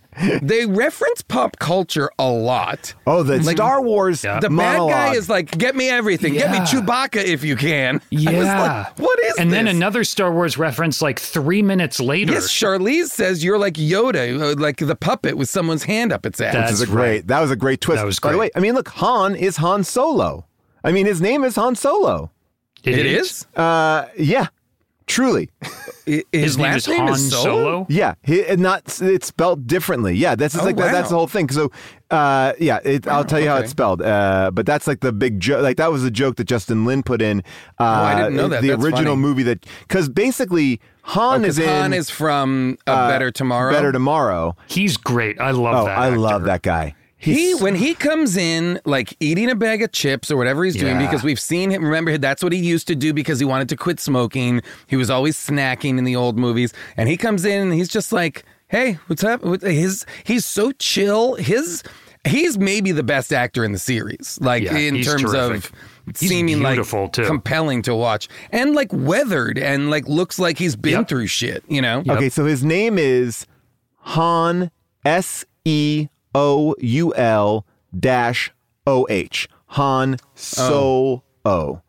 they 0.41 0.67
reference 0.67 1.21
pop 1.23 1.59
culture 1.59 2.09
a 2.17 2.29
lot. 2.31 2.95
Oh, 3.09 3.25
the 3.25 3.39
Like, 3.43 3.57
Star 3.57 3.83
Wars 3.83 4.23
Yeah. 4.23 4.39
The 4.39 4.51
monologue. 4.51 4.91
bad 4.91 5.13
guy 5.13 5.17
is 5.17 5.29
like, 5.29 5.51
get 5.59 5.75
me 5.75 5.89
everything. 5.89 6.35
Get 6.35 6.53
me 6.53 6.59
Chewbacca 6.59 7.25
if 7.25 7.43
you 7.43 7.57
can. 7.57 7.97
I 8.13 8.15
was 8.15 8.23
Yeah. 8.23 8.85
like, 8.87 8.99
what 9.01 9.19
is 9.25 9.35
And 9.39 9.53
then 9.53 9.67
another 9.67 10.05
Star 10.05 10.31
Wars 10.33 10.57
reference 10.59 11.03
like 11.03 11.19
three 11.19 11.61
minutes 11.63 11.99
later. 11.99 12.35
Yes, 12.35 12.49
Charlize 12.53 13.07
says 13.09 13.43
you're 13.43 13.59
like 13.59 13.75
Yoda, 13.75 14.57
like 14.61 14.77
the 14.77 14.95
puppet 14.95 15.37
with 15.37 15.49
someone's 15.51 15.83
hand 15.83 16.13
up 16.13 16.25
its 16.25 16.41
ass. 16.41 16.55
That's 16.55 16.71
This 16.73 16.83
is 16.83 16.89
a 16.89 16.93
great. 16.93 17.09
right. 17.11 17.27
That 17.27 17.41
was 17.41 17.51
a 17.51 17.57
great 17.57 17.81
twist. 17.81 17.99
That 17.99 18.07
was 18.07 18.21
great. 18.21 18.29
By 18.31 18.33
the 18.35 18.39
way. 18.39 18.51
I 18.55 18.61
mean, 18.61 18.75
look, 18.75 18.91
Han 18.91 19.35
is 19.35 19.57
Han 19.57 19.83
Solo. 19.83 20.47
I 20.85 20.93
mean, 20.93 21.07
his 21.07 21.21
name 21.21 21.43
is 21.43 21.57
Han 21.57 21.75
Solo. 21.75 22.31
It 22.85 23.07
is? 23.07 23.47
Uh, 23.57 24.07
yeah, 24.17 24.47
truly. 25.07 25.51
I- 25.63 25.69
His, 26.05 26.25
His 26.33 26.59
name 26.59 26.65
last 26.65 26.77
is 26.79 26.89
name 26.89 26.99
Han 27.07 27.13
is 27.15 27.31
Solo? 27.31 27.43
Solo. 27.45 27.87
Yeah, 27.89 28.15
he, 28.25 28.45
and 28.45 28.61
not 28.61 29.01
it's 29.01 29.29
spelled 29.29 29.69
differently. 29.69 30.17
Yeah, 30.17 30.35
that's 30.35 30.53
just 30.55 30.65
Oh, 30.65 30.67
like 30.67 30.77
that, 30.77 30.91
that's 30.91 31.11
the 31.11 31.15
whole 31.17 31.29
thing. 31.29 31.49
So, 31.49 31.71
uh, 32.11 32.55
yeah, 32.59 32.81
it, 32.85 33.07
I'll 33.07 33.25
tell 33.25 33.39
you 33.39 33.49
how 33.49 33.59
it's 33.59 33.71
spelled. 33.71 34.03
Uh, 34.03 34.51
but 34.53 34.67
that's 34.67 34.89
like 34.89 34.99
the 34.99 35.13
big 35.13 35.39
joke. 35.39 35.63
Like 35.63 35.77
that 35.77 35.93
was 35.93 36.03
a 36.03 36.11
joke 36.11 36.37
that 36.37 36.45
Justin 36.45 36.85
Lin 36.85 37.05
put 37.05 37.23
in. 37.23 37.45
Uh, 37.79 37.85
I 37.85 38.15
didn't 38.17 38.35
know 38.35 38.49
that. 38.49 38.63
The 38.63 38.71
That's 38.71 38.83
original 38.83 39.13
funny. 39.13 39.17
movie 39.23 39.43
that 39.45 39.65
because 39.87 40.09
basically 40.09 40.81
Han 41.03 41.45
is 41.45 41.57
in 41.61 41.69
Han 41.69 41.93
is 41.93 42.11
from 42.11 42.77
A 42.89 42.91
uh, 42.91 43.09
Better 43.09 43.31
Tomorrow. 43.31 43.73
Better 43.73 43.93
Tomorrow. 43.93 44.57
He's 44.67 44.97
great. 44.97 45.41
I 45.41 45.53
love 45.53 45.83
Oh, 45.83 45.85
that. 45.87 45.97
I 45.99 46.09
love 46.11 46.43
that 46.45 46.63
guy. 46.63 46.97
He 47.23 47.35
He's- 47.35 47.61
when 47.61 47.77
he 47.77 47.95
comes 47.95 48.37
in 48.37 48.81
like 48.85 49.15
eating 49.21 49.49
a 49.49 49.55
bag 49.55 49.81
of 49.83 49.93
chips 49.93 50.29
or 50.31 50.37
whatever 50.37 50.65
he's 50.65 50.75
doing 50.75 50.99
Yeah. 51.01 51.07
because 51.07 51.23
we've 51.23 51.39
seen 51.39 51.71
him 51.71 51.85
remember 51.85 52.19
that's 52.19 52.43
what 52.43 52.53
he 52.53 52.59
used 52.59 52.89
to 52.89 52.97
do 52.97 53.13
because 53.13 53.39
he 53.39 53.45
wanted 53.45 53.69
to 53.69 53.77
quit 53.77 54.01
smoking 54.01 54.61
he 54.89 54.97
was 54.97 55.09
always 55.09 55.37
snacking 55.37 55.99
in 55.99 56.05
the 56.05 56.17
old 56.17 56.37
movies 56.37 56.73
and 56.97 57.09
he 57.09 57.17
comes 57.17 57.45
in 57.45 57.61
and 57.63 57.73
he's 57.73 57.89
just 57.89 58.13
like 58.13 58.45
hey 58.69 58.99
what's 59.07 59.23
up 59.23 59.45
What- 59.45 59.63
his 59.63 60.05
he's 60.25 60.45
so 60.45 60.73
chill 60.73 61.35
his 61.37 61.85
he's 62.27 62.59
maybe 62.59 62.91
the 62.91 63.05
best 63.05 63.33
actor 63.33 63.65
in 63.65 63.71
the 63.71 63.79
series 63.79 64.39
like 64.43 64.65
Yeah, 64.65 64.77
in 64.79 65.01
terms 65.03 65.23
terrific. 65.23 65.57
of 65.67 65.73
seeming 66.17 66.61
like 66.61 66.81
too. 67.13 67.25
compelling 67.25 67.83
to 67.83 67.95
watch 67.95 68.29
and 68.51 68.75
like 68.75 68.89
weathered 68.93 69.59
and 69.59 69.91
like 69.91 70.09
looks 70.09 70.41
like 70.41 70.59
he's 70.59 70.75
been 70.75 70.93
Yep. 71.01 71.09
through 71.09 71.27
shit 71.29 71.63
you 71.69 71.81
know 71.83 72.03
Okay, 72.09 72.29
so 72.31 72.45
his 72.47 72.65
name 72.65 72.99
is 72.99 73.47
Han 73.99 74.73
S 75.05 75.45
E 75.65 76.09
O 76.35 76.75
U 76.81 77.15
L 77.15 77.67
dash 77.99 78.53
O 78.87 79.07
H. 79.11 79.49
Han 79.67 80.17
So 80.35 81.23
O. 81.45 81.81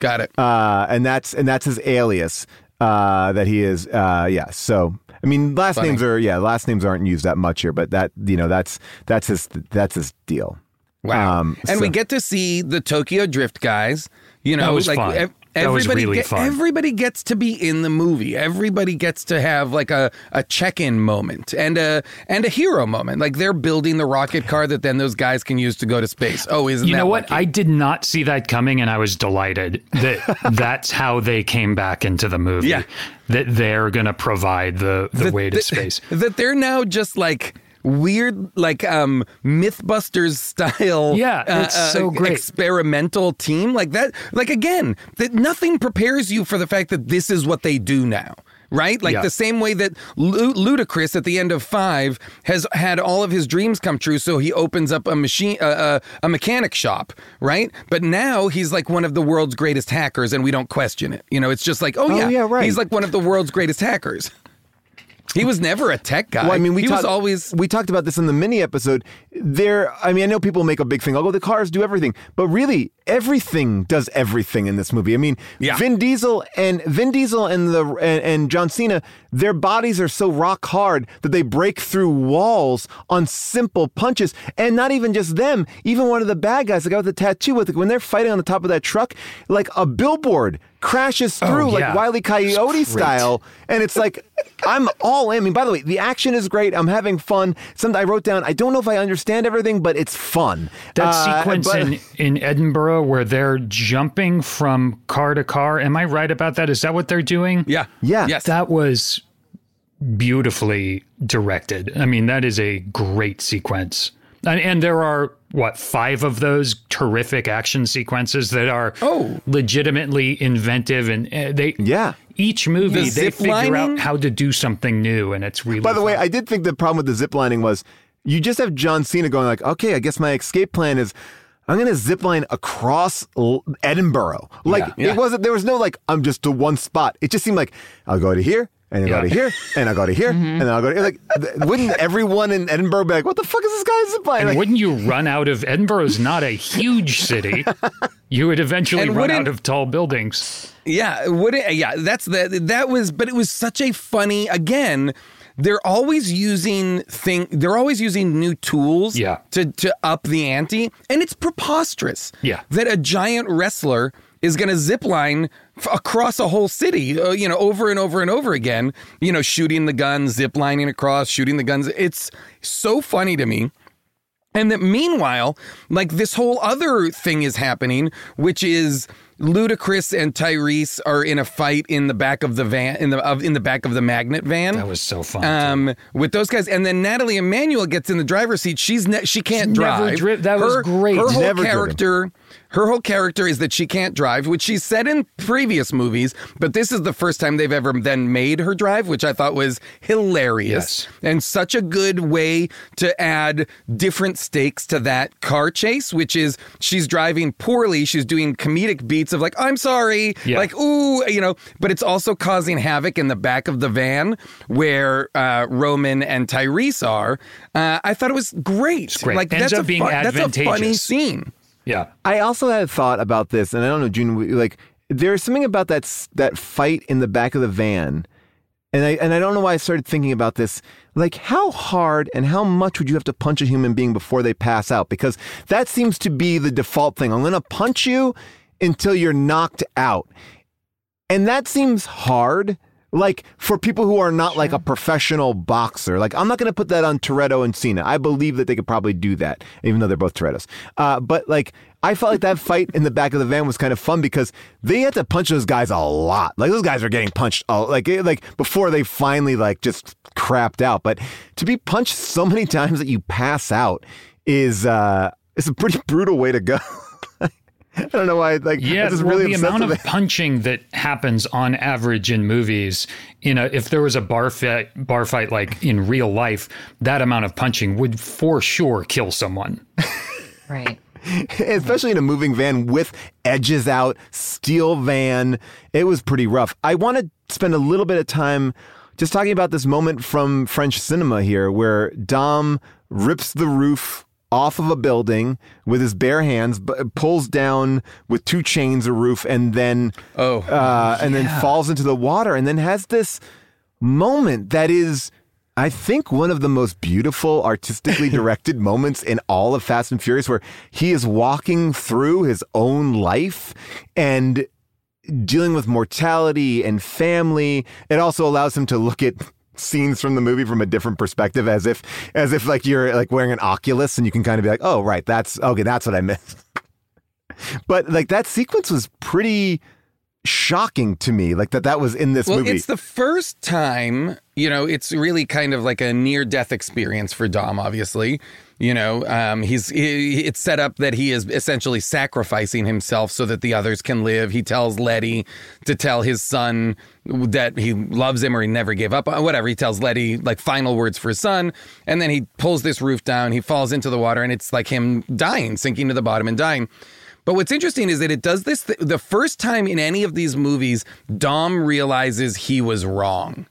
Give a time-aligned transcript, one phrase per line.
[0.00, 2.46] got it Uh, and that's and that's his alias.
[2.80, 3.86] Uh, that he is.
[3.88, 4.50] Uh, yeah.
[4.50, 5.88] So I mean, last Funny.
[5.88, 8.78] names are yeah, last names aren't used that much here, but that you know that's
[9.06, 10.58] that's his that's his deal.
[11.02, 11.40] Wow.
[11.40, 14.08] Um, and we get to see the Tokyo Drift guys.
[14.44, 15.34] You know, That was like fun.
[15.54, 16.46] Ev- That was everybody really get- fun.
[16.46, 18.36] everybody gets to be in the movie.
[18.36, 23.20] Everybody gets to have like a, a check-in moment and a and a hero moment.
[23.20, 26.08] Like they're building the rocket car that then those guys can use to go to
[26.08, 26.46] space.
[26.50, 27.22] Oh, isn't You that know what?
[27.30, 27.34] lucky?
[27.34, 31.74] I did not see that coming, and I was delighted that that's how they came
[31.74, 32.68] back into the movie.
[32.68, 32.82] Yeah.
[33.28, 36.00] That they're going to provide the, the That- way to that- space.
[36.10, 41.14] That they're now just like weird, like um MythBusters style.
[41.18, 42.32] Yeah, uh, it's so great.
[42.32, 44.14] Experimental team like that.
[44.32, 48.06] Like again, that nothing prepares you for the fact that this is what they do
[48.06, 48.34] now.
[48.70, 49.02] Right?
[49.02, 49.22] Like Yeah.
[49.22, 53.30] the same way that Lu- Ludacris at the end of five has had all of
[53.30, 54.18] his dreams come true.
[54.18, 57.70] So he opens up a machine, uh, uh, a mechanic shop, right?
[57.88, 61.24] But now he's like one of the world's greatest hackers and we don't question it.
[61.30, 62.64] You know, it's just like, oh, Oh, yeah, yeah, right.
[62.64, 64.30] He's like one of the world's greatest hackers.
[65.34, 66.44] He was never a tech guy.
[66.44, 68.62] Well, I mean, we he talked, was always we talked about this in the mini
[68.62, 69.04] episode.
[69.32, 71.16] There, I mean, I know people make a big thing.
[71.16, 75.14] Oh, the cars do everything, but really, everything does everything in this movie.
[75.14, 75.76] I mean, Yeah.
[75.76, 80.30] Vin Diesel and Vin Diesel and the and, and John Cena, their bodies are so
[80.30, 85.66] rock hard that they break through walls on simple punches, and not even just them.
[85.84, 88.32] Even one of the bad guys, the guy with the tattoo, with when they're fighting
[88.32, 89.14] on the top of that truck,
[89.48, 91.88] like a billboard crashes through, yeah.
[91.88, 94.24] like Wiley Coyote style, and it's like
[94.66, 95.38] I'm all in.
[95.38, 96.74] I mean, by the way, the action is great.
[96.74, 97.56] I'm having fun.
[97.74, 98.44] Something I wrote down.
[98.44, 100.70] I don't know if I understand everything, but it's fun.
[100.94, 105.80] That Uh, sequence but- in, in Edinburgh where they're jumping from car to car.
[105.80, 106.70] Am I right about that?
[106.70, 107.64] Is that what they're doing?
[107.66, 108.26] yeah, Yeah.
[108.28, 108.44] yes.
[108.44, 109.20] That was
[110.16, 111.92] beautifully directed.
[111.96, 114.12] I mean, that is a great sequence.
[114.48, 119.40] And, and there are, what, five of those terrific action sequences that are Oh.
[119.46, 121.08] legitimately inventive.
[121.08, 122.14] And uh, they, Yeah.
[122.36, 123.74] each movie, The they figure lining?
[123.74, 125.32] out how to do something new.
[125.32, 126.16] And it's really By the way.
[126.16, 127.84] I did think the problem with the zip lining was
[128.24, 131.14] you just have John Cena going like, okay, I guess my escape plan is
[131.68, 134.48] I'm to zip line across L- Edinburgh.
[134.64, 134.94] Like Yeah.
[134.96, 135.12] Yeah.
[135.12, 137.16] it wasn't, there was no like, I'm just to one spot.
[137.20, 137.72] It just seemed like
[138.06, 138.70] I'll go to here.
[138.90, 139.20] And I Yeah.
[139.20, 141.20] go to here, and I'll go to here, and then I'll go to like.
[141.56, 144.48] Wouldn't everyone in Edinburgh be like, "What the fuck is this guy zip lining?" And
[144.50, 147.64] Like, wouldn't you run out of Edinburgh is not a huge city.
[148.30, 150.70] You would eventually And run out of tall buildings.
[150.84, 154.48] Yeah, would it, yeah, that's the that was, but it was such a funny.
[154.48, 155.14] Again,
[155.56, 157.46] they're always using thing.
[157.50, 159.18] They're always using new tools.
[159.18, 159.38] Yeah.
[159.52, 162.32] To to up the ante, and it's preposterous.
[162.42, 162.60] Yeah.
[162.70, 164.12] That a giant wrestler
[164.42, 167.98] is going to zip line f- across a whole city, uh, you know, over and
[167.98, 168.92] over and over again.
[169.20, 171.88] You know, shooting the guns, zip lining across, shooting the guns.
[171.88, 172.30] It's
[172.60, 173.70] so funny to me.
[174.54, 175.56] And that meanwhile,
[175.90, 179.06] like this whole other thing is happening, which is
[179.38, 183.18] Ludacris and Tyrese are in a fight in the back of the van in the
[183.18, 184.74] of, in the back of the magnet van.
[184.74, 185.44] That was so fun.
[185.44, 188.78] um, with those guys, and then Nathalie Emmanuel gets in the driver's seat.
[188.78, 190.16] She's ne- she can't She's drive.
[190.18, 191.16] dri- that was her, great.
[191.18, 192.32] Her whole Never driven.
[192.70, 196.34] Her whole character is that she can't drive, which she said in previous movies.
[196.58, 199.54] But this is the first time they've ever then made her drive, which I thought
[199.54, 201.08] was hilarious Yes.
[201.22, 203.66] and such a good way to add
[203.96, 208.04] different stakes to that car chase, which is she's driving poorly.
[208.04, 210.58] She's doing comedic beats of like, I'm sorry, Yeah.
[210.58, 214.36] like, ooh, you know, but it's also causing havoc in the back of the van
[214.66, 217.38] where uh, Roman and Tyrese are.
[217.74, 219.16] Uh, I thought it was great.
[219.22, 219.36] great.
[219.36, 221.52] Like, Ends that's up a being fun- That's a funny scene.
[221.88, 222.08] Yeah.
[222.26, 224.58] I also had thought about this, and I don't know, June.
[224.58, 224.76] Like,
[225.08, 228.26] there's something about that that fight in the back of the van,
[228.92, 230.82] and I and I don't know why I started thinking about this.
[231.14, 234.42] Like, how hard and how much would you have to punch a human being before
[234.42, 235.08] they pass out?
[235.08, 237.32] Because that seems to be the default thing.
[237.32, 238.34] I'm going to punch you
[238.82, 240.28] until you're knocked out,
[241.30, 242.76] and that seems hard.
[243.10, 246.74] Like for people who are not like a professional boxer, like I'm not going to
[246.74, 248.02] put that on Toretto and Cena.
[248.04, 250.66] I believe that they could probably do that, even though they're both Torettos.
[250.98, 253.78] Uh, but like, I felt like that fight in the back of the van was
[253.78, 254.52] kind of fun because
[254.82, 256.52] they had to punch those guys a lot.
[256.58, 260.14] Like those guys are getting punched, all, like eh, like before they finally like just
[260.36, 261.02] crapped out.
[261.02, 261.18] But
[261.56, 264.04] to be punched so many times that you pass out
[264.46, 266.78] is uh, is a pretty brutal way to go.
[267.98, 268.56] I don't know why.
[268.56, 273.06] Like, Yeah, I'm well, really the amount of punching that happens on average in movies,
[273.42, 276.68] you know, if there was a bar fight, bar fight like in real life,
[277.00, 279.84] that amount of punching would for sure kill someone.
[280.68, 280.98] Right.
[281.58, 283.12] especially in a moving van with
[283.44, 285.58] edges out, steel van.
[285.92, 286.74] It was pretty rough.
[286.84, 288.74] I want to spend a little bit of time
[289.16, 292.80] just talking about this moment from French cinema here where Dom
[293.10, 298.44] rips the roof off of a building with his bare hands, but pulls down with
[298.44, 302.66] two chains a roof and then Oh, uh, and then falls into the water and
[302.66, 303.40] then has this
[304.00, 305.30] moment that is
[305.76, 310.20] I think one of the most beautiful artistically directed moments in all of Fast and
[310.20, 313.74] Furious where he is walking through his own life
[314.16, 314.66] and
[315.44, 317.86] dealing with mortality and family.
[318.08, 319.34] It also allows him to look at
[319.80, 322.02] scenes from the movie from a different perspective as if
[322.34, 324.80] as if like you're like wearing an Oculus and you can kind of be like,
[324.82, 326.58] "Oh, right, that's okay, that's what I missed."
[327.86, 329.80] but like that sequence was pretty
[330.44, 334.38] shocking to me like that that was in this well, movie it's the first time
[334.58, 338.40] you know, it's really kind of like a near death experience for Dom, obviously.
[338.78, 343.44] You know, um, he's he, it's set up that he is essentially sacrificing himself so
[343.46, 344.52] that the others can live.
[344.52, 345.46] He tells Letty
[345.86, 349.26] to tell his son that he loves him or he never gave up.
[349.26, 351.72] uh, Whatever he tells Letty, like final words for his son,
[352.06, 353.50] and then he pulls this roof down.
[353.50, 356.56] He falls into the water, and it's like him dying, sinking to the bottom and
[356.56, 356.88] dying.
[357.44, 360.36] But what's interesting is that it does this th- the first time in any of
[360.36, 361.04] these movies,
[361.36, 363.66] Dom realizes he was wrong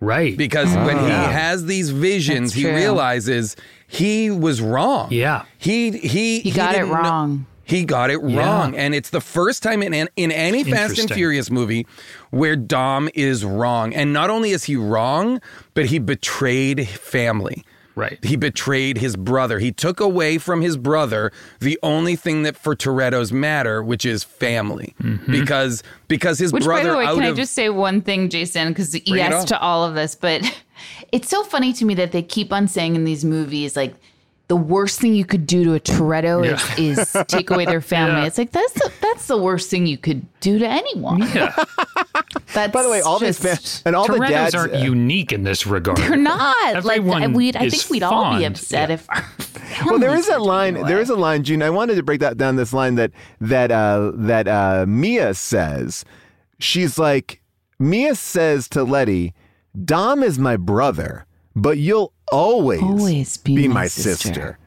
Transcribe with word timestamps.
Right. 0.00 0.36
because 0.36 0.68
when 0.74 0.96
he 0.98 1.10
ah. 1.12 1.30
has 1.30 1.66
these 1.66 1.90
visions, 1.90 2.52
he 2.54 2.70
realizes 2.70 3.56
he 3.86 4.30
was 4.30 4.60
wrong. 4.60 5.08
Yeah. 5.10 5.42
he 5.58 5.90
he 5.98 6.40
He 6.40 6.50
got 6.50 6.74
it 6.74 6.78
didn't 6.78 6.88
know- 6.90 6.94
wrong. 6.94 7.46
he 7.64 7.84
got 7.84 8.10
it 8.10 8.20
Yeah. 8.24 8.38
wrong, 8.38 8.76
and 8.76 8.94
it's 8.94 9.10
the 9.10 9.20
first 9.20 9.62
time 9.62 9.82
in 9.82 10.08
in 10.16 10.30
any 10.32 10.62
Fast 10.64 10.98
and 10.98 11.10
Furious 11.10 11.50
movie 11.50 11.86
where 12.30 12.54
Dom 12.56 13.08
is 13.14 13.44
wrong, 13.44 13.92
and 13.92 14.12
not 14.12 14.30
only 14.30 14.50
is 14.52 14.64
he 14.64 14.76
wrong, 14.76 15.40
but 15.74 15.86
he 15.86 15.98
betrayed 15.98 16.88
family. 16.88 17.64
Right. 17.98 18.24
He 18.24 18.36
betrayed 18.36 18.98
his 18.98 19.16
brother. 19.16 19.58
He 19.58 19.72
took 19.72 19.98
away 19.98 20.38
from 20.38 20.62
his 20.62 20.76
brother 20.76 21.32
the 21.58 21.76
only 21.82 22.14
thing 22.14 22.44
that 22.44 22.56
for 22.56 22.76
Toretto's 22.76 23.32
matter, 23.32 23.82
which 23.82 24.06
is 24.06 24.22
family, 24.22 24.94
mm-hmm. 25.02 25.32
because 25.32 25.82
because 26.06 26.38
his 26.38 26.52
Which, 26.52 26.62
brother 26.62 26.84
by 26.84 26.92
the 26.92 26.98
way, 26.98 27.04
out 27.06 27.14
can 27.16 27.24
I 27.24 27.32
just 27.32 27.54
say 27.54 27.70
one 27.70 28.00
thing, 28.00 28.28
Jason? 28.28 28.68
Because 28.68 28.94
yes 29.04 29.44
to 29.46 29.58
all 29.58 29.84
of 29.84 29.96
this, 29.96 30.14
but 30.14 30.42
it's 31.12 31.28
so 31.28 31.42
funny 31.42 31.72
to 31.72 31.84
me 31.84 31.94
that 31.96 32.12
they 32.12 32.22
keep 32.22 32.52
on 32.52 32.68
saying 32.68 32.94
in 32.94 33.02
these 33.02 33.24
movies, 33.24 33.74
like, 33.74 33.96
the 34.46 34.56
worst 34.56 35.00
thing 35.00 35.14
you 35.14 35.24
could 35.24 35.46
do 35.46 35.64
to 35.64 35.74
a 35.74 35.80
Toretto 35.80 36.46
is, 36.46 36.78
is 36.78 37.16
take 37.26 37.50
away 37.50 37.66
their 37.66 37.80
family. 37.82 38.22
Yeah. 38.22 38.26
It's 38.26 38.38
like 38.38 38.52
that's 38.52 38.72
the, 38.74 38.92
that's 39.00 39.26
the 39.26 39.36
worst 39.36 39.70
thing 39.70 39.86
you 39.86 39.98
could 39.98 40.24
do 40.40 40.58
to 40.58 40.66
anyone. 40.66 41.20
Yeah. 41.34 41.54
That's 42.54 42.72
By 42.72 42.82
the 42.82 42.88
way, 42.88 43.00
all 43.02 43.18
these 43.18 43.38
just- 43.38 43.82
fa- 43.82 43.88
and 43.88 43.94
all 43.94 44.06
the 44.06 44.14
Torettos 44.14 44.28
dads 44.28 44.54
aren't 44.54 44.74
unique 44.76 45.32
in 45.32 45.42
this 45.42 45.66
regard. 45.66 45.98
they're 45.98 46.16
not 46.16 46.56
Everyone 46.76 47.22
like 47.22 47.34
we'd. 47.34 47.56
I 47.56 47.64
is 47.64 47.74
think 47.82 47.90
we'd 47.90 48.02
all 48.02 48.30
be 48.36 48.42
fond. 48.42 48.44
upset 48.56 48.88
Yeah. 48.88 48.94
if. 48.94 49.10
Our 49.10 49.24
Well, 49.86 49.98
there 49.98 50.14
is 50.16 50.26
families 50.26 50.28
a 50.28 50.38
line. 50.48 50.74
taken 50.74 50.86
There 50.88 50.96
away. 50.96 51.02
is 51.02 51.10
a 51.10 51.16
line, 51.16 51.42
June. 51.44 51.62
I 51.62 51.70
wanted 51.70 51.96
to 51.96 52.02
break 52.02 52.20
that 52.20 52.36
down. 52.38 52.56
This 52.56 52.72
line 52.72 52.94
that 52.94 53.10
that 53.40 53.70
uh, 53.70 54.12
that 54.14 54.48
uh, 54.48 54.86
Mia 54.88 55.34
says. 55.34 56.04
She's 56.58 56.98
like, 56.98 57.42
Mia 57.78 58.14
says 58.14 58.66
to 58.70 58.82
Letty, 58.82 59.34
"Dom 59.84 60.22
is 60.22 60.38
my 60.38 60.56
brother, 60.56 61.26
but 61.54 61.76
you'll 61.78 62.12
always 62.32 62.82
Always 62.82 63.36
be 63.36 63.68
my, 63.68 63.74
my 63.74 63.86
sister." 63.88 64.58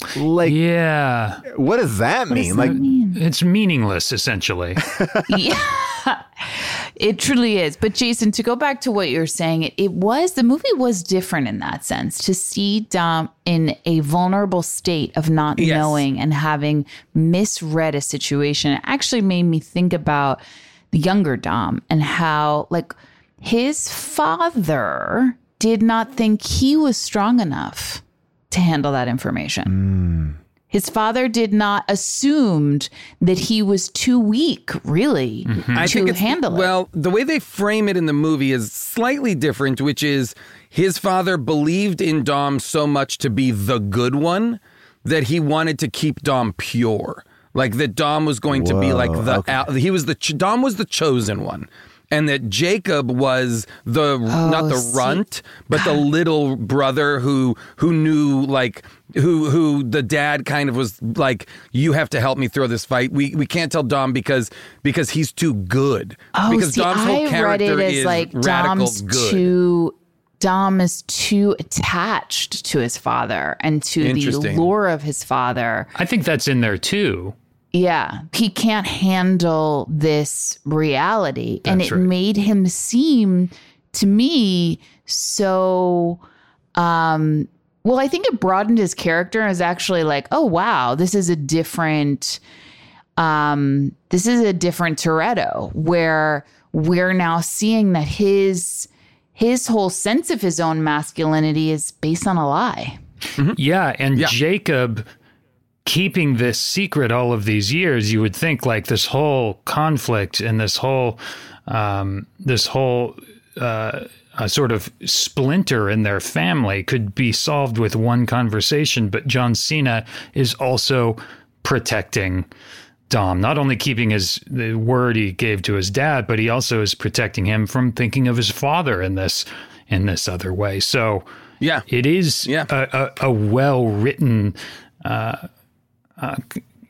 sister. 0.00 0.20
Like, 0.24 0.52
Yeah. 0.52 1.40
what 1.56 1.78
does 1.78 1.98
that 1.98 2.28
mean? 2.28 2.56
like, 2.56 2.70
It's 2.72 3.42
meaningless, 3.42 4.12
essentially. 4.12 4.76
yeah 5.28 5.58
it 6.94 7.18
truly 7.18 7.58
is. 7.58 7.76
But 7.76 7.94
jason 7.94 8.32
to 8.32 8.42
go 8.42 8.56
back 8.56 8.80
to 8.82 8.90
what 8.90 9.10
you're 9.10 9.26
saying 9.26 9.62
it, 9.64 9.74
it 9.76 9.92
was 9.92 10.32
the 10.32 10.42
movie 10.42 10.72
was 10.74 11.02
different 11.02 11.48
in 11.48 11.58
that 11.60 11.84
sense. 11.84 12.18
To 12.24 12.34
see 12.34 12.80
dom 12.80 13.30
in 13.44 13.76
a 13.84 14.00
vulnerable 14.00 14.62
state 14.62 15.16
of 15.16 15.30
not 15.30 15.58
Yes. 15.58 15.76
knowing 15.76 16.18
and 16.20 16.32
having 16.34 16.86
misread 17.14 17.94
a 17.94 18.00
situation 18.00 18.72
it 18.72 18.80
actually 18.84 19.22
made 19.22 19.44
me 19.44 19.60
think 19.60 19.92
about 19.92 20.40
the 20.90 20.98
younger 20.98 21.36
dom 21.36 21.82
and 21.90 22.02
how 22.02 22.66
like 22.70 22.94
his 23.40 23.88
father 23.88 25.36
did 25.58 25.82
not 25.82 26.14
think 26.14 26.42
he 26.42 26.76
was 26.76 26.96
strong 26.96 27.40
enough 27.40 28.02
to 28.50 28.60
handle 28.60 28.92
that 28.92 29.08
information 29.08 29.64
hmm. 29.64 30.37
His 30.68 30.90
father 30.90 31.28
did 31.28 31.52
not 31.52 31.84
assumed 31.88 32.90
that 33.20 33.38
he 33.38 33.62
was 33.62 33.88
too 33.88 34.20
weak, 34.20 34.70
really, 34.84 35.44
mm-hmm. 35.48 35.78
I 35.78 35.86
to 35.86 36.04
think 36.04 36.16
handle 36.16 36.54
it. 36.54 36.58
Well, 36.58 36.88
the 36.92 37.10
way 37.10 37.24
they 37.24 37.38
frame 37.38 37.88
it 37.88 37.96
in 37.96 38.06
the 38.06 38.12
movie 38.12 38.52
is 38.52 38.70
slightly 38.70 39.34
different, 39.34 39.80
which 39.80 40.02
is 40.02 40.34
his 40.68 40.98
father 40.98 41.38
believed 41.38 42.00
in 42.00 42.22
Dom 42.22 42.60
so 42.60 42.86
much 42.86 43.18
to 43.18 43.30
be 43.30 43.50
the 43.50 43.78
good 43.78 44.14
one 44.14 44.60
that 45.04 45.24
he 45.24 45.40
wanted 45.40 45.78
to 45.78 45.88
keep 45.88 46.20
Dom 46.20 46.52
pure. 46.52 47.24
Like 47.54 47.78
that 47.78 47.94
Dom 47.94 48.26
was 48.26 48.38
going 48.38 48.64
to 48.66 48.78
be 48.78 48.92
like 48.92 49.10
the 49.12 49.42
al- 49.48 49.72
he 49.72 49.90
was 49.90 50.04
the 50.04 50.14
ch- 50.14 50.36
Dom 50.36 50.60
was 50.62 50.76
the 50.76 50.84
chosen 50.84 51.42
one. 51.42 51.68
And 52.10 52.26
that 52.30 52.48
Jacob 52.48 53.10
was 53.10 53.66
the 53.84 54.14
oh, 54.14 54.18
not 54.18 54.68
the 54.68 54.76
Oh, 54.76 54.78
see- 54.78 54.96
runt, 54.96 55.42
but 55.68 55.84
the 55.84 55.92
little 55.92 56.56
brother 56.56 57.20
who 57.20 57.54
who 57.76 57.92
knew 57.92 58.46
like 58.46 58.82
who 59.14 59.50
who 59.50 59.82
the 59.84 60.02
dad 60.02 60.46
kind 60.46 60.70
of 60.70 60.76
was 60.76 61.00
like 61.02 61.46
you 61.72 61.92
have 61.92 62.08
to 62.10 62.20
help 62.20 62.38
me 62.38 62.48
throw 62.48 62.66
this 62.66 62.86
fight. 62.86 63.12
We 63.12 63.34
we 63.34 63.44
can't 63.46 63.70
tell 63.70 63.82
Dom 63.82 64.14
because 64.14 64.50
because 64.82 65.10
he's 65.10 65.32
too 65.32 65.52
good. 65.52 66.16
oh, 66.34 66.50
because 66.50 66.72
see, 66.74 66.80
Dom's 66.80 67.04
whole 67.04 67.28
I 67.28 67.42
read 67.42 67.60
it 67.60 67.78
as 67.78 67.92
is 67.92 68.04
like 68.06 68.30
radical 68.32 68.76
Dom's 68.86 69.02
good. 69.02 69.30
too. 69.30 69.94
Dom 70.40 70.80
is 70.80 71.02
too 71.08 71.56
attached 71.58 72.64
to 72.66 72.78
his 72.78 72.96
father 72.96 73.56
and 73.60 73.82
to 73.82 74.02
the 74.04 74.10
Interesting. 74.10 74.56
lore 74.56 74.86
of 74.88 75.02
his 75.02 75.24
father. 75.24 75.88
I 75.96 76.04
think 76.04 76.24
that's 76.24 76.46
in 76.48 76.60
there 76.60 76.78
too. 76.78 77.34
Yeah, 77.72 78.20
he 78.32 78.48
can't 78.48 78.86
handle 78.86 79.86
this 79.90 80.58
reality. 80.64 81.60
and 81.64 81.82
it 81.82 81.90
right. 81.90 82.00
made 82.00 82.36
him 82.36 82.66
seem 82.66 83.50
to 83.92 84.06
me 84.06 84.78
so 85.06 86.18
um 86.74 87.48
well, 87.84 87.98
I 87.98 88.08
think 88.08 88.26
it 88.26 88.38
broadened 88.40 88.76
his 88.76 88.92
character 88.92 89.40
and 89.40 89.48
was 89.48 89.62
actually 89.62 90.04
like, 90.04 90.28
oh 90.30 90.44
wow, 90.44 90.94
this 90.94 91.14
is 91.14 91.28
a 91.30 91.36
different 91.36 92.40
um 93.16 93.94
this 94.10 94.26
is 94.26 94.40
a 94.40 94.52
different 94.52 94.98
Toretto 94.98 95.74
where 95.74 96.44
we're 96.72 97.12
now 97.12 97.40
seeing 97.40 97.92
that 97.92 98.06
his 98.06 98.88
his 99.32 99.66
whole 99.66 99.90
sense 99.90 100.30
of 100.30 100.40
his 100.40 100.58
own 100.60 100.82
masculinity 100.82 101.70
is 101.70 101.92
based 101.92 102.26
on 102.26 102.36
a 102.36 102.48
lie. 102.48 102.98
Yeah, 103.56 103.94
and 103.98 104.18
Yeah. 104.18 104.26
Jacob 104.28 105.06
keeping 105.88 106.36
this 106.36 106.58
secret 106.60 107.10
all 107.10 107.32
of 107.32 107.46
these 107.46 107.72
years, 107.72 108.12
you 108.12 108.20
would 108.20 108.36
think 108.36 108.66
like 108.66 108.86
this 108.88 109.06
whole 109.06 109.54
conflict 109.64 110.38
and 110.40 110.60
this 110.60 110.76
whole 110.76 111.18
um, 111.66 112.26
this 112.38 112.66
whole 112.66 113.16
uh, 113.58 114.00
sort 114.46 114.70
of 114.70 114.92
splinter 115.06 115.88
in 115.88 116.02
their 116.02 116.20
family 116.20 116.82
could 116.82 117.14
be 117.14 117.32
solved 117.32 117.78
with 117.78 117.96
one 117.96 118.26
conversation. 118.26 119.08
But 119.08 119.26
John 119.26 119.54
Cena 119.54 120.04
is 120.34 120.52
also 120.54 121.16
protecting 121.62 122.44
Dom, 123.08 123.40
not 123.40 123.56
only 123.56 123.74
keeping 123.76 124.10
his 124.10 124.40
the 124.46 124.74
word 124.74 125.16
he 125.16 125.32
gave 125.32 125.62
to 125.62 125.72
his 125.72 125.90
dad, 125.90 126.26
but 126.26 126.38
he 126.38 126.50
also 126.50 126.82
is 126.82 126.94
protecting 126.94 127.46
him 127.46 127.66
from 127.66 127.92
thinking 127.92 128.28
of 128.28 128.36
his 128.36 128.50
father 128.50 129.00
in 129.00 129.14
this 129.14 129.46
in 129.88 130.04
this 130.04 130.28
other 130.28 130.52
way. 130.52 130.80
So 130.80 131.24
Yeah. 131.60 131.80
it 131.88 132.04
is 132.04 132.46
Yeah. 132.46 132.66
a, 132.68 133.10
a, 133.22 133.28
a 133.28 133.32
well 133.32 133.86
written, 133.86 134.54
uh, 135.06 135.48
uh, 136.20 136.36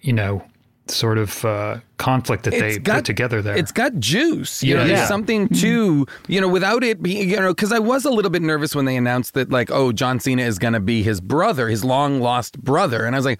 you 0.00 0.12
know, 0.12 0.42
sort 0.86 1.18
of 1.18 1.44
uh, 1.44 1.76
conflict 1.98 2.44
that 2.44 2.52
they 2.52 2.78
put 2.78 3.04
together 3.04 3.42
there. 3.42 3.54
It's 3.58 3.72
got 3.72 3.96
juice. 3.98 4.62
You 4.62 4.74
know, 4.74 4.86
there's 4.86 5.00
Yeah. 5.00 5.06
something 5.06 5.46
to, 5.48 6.06
you 6.28 6.40
know, 6.40 6.48
without 6.48 6.82
it 6.82 7.02
being, 7.02 7.28
you 7.28 7.36
know, 7.36 7.52
because 7.52 7.72
I 7.72 7.78
was 7.78 8.06
a 8.06 8.10
little 8.10 8.30
bit 8.30 8.40
nervous 8.40 8.74
when 8.74 8.86
they 8.86 8.96
announced 8.96 9.34
that, 9.34 9.50
like, 9.50 9.70
oh, 9.70 9.92
John 9.92 10.18
Cena 10.18 10.44
is 10.44 10.58
going 10.58 10.72
to 10.72 10.80
be 10.80 11.02
his 11.02 11.20
brother, 11.20 11.68
his 11.68 11.84
long 11.84 12.22
lost 12.22 12.58
brother. 12.64 13.04
And 13.04 13.14
I 13.14 13.18
was 13.18 13.26
like, 13.26 13.38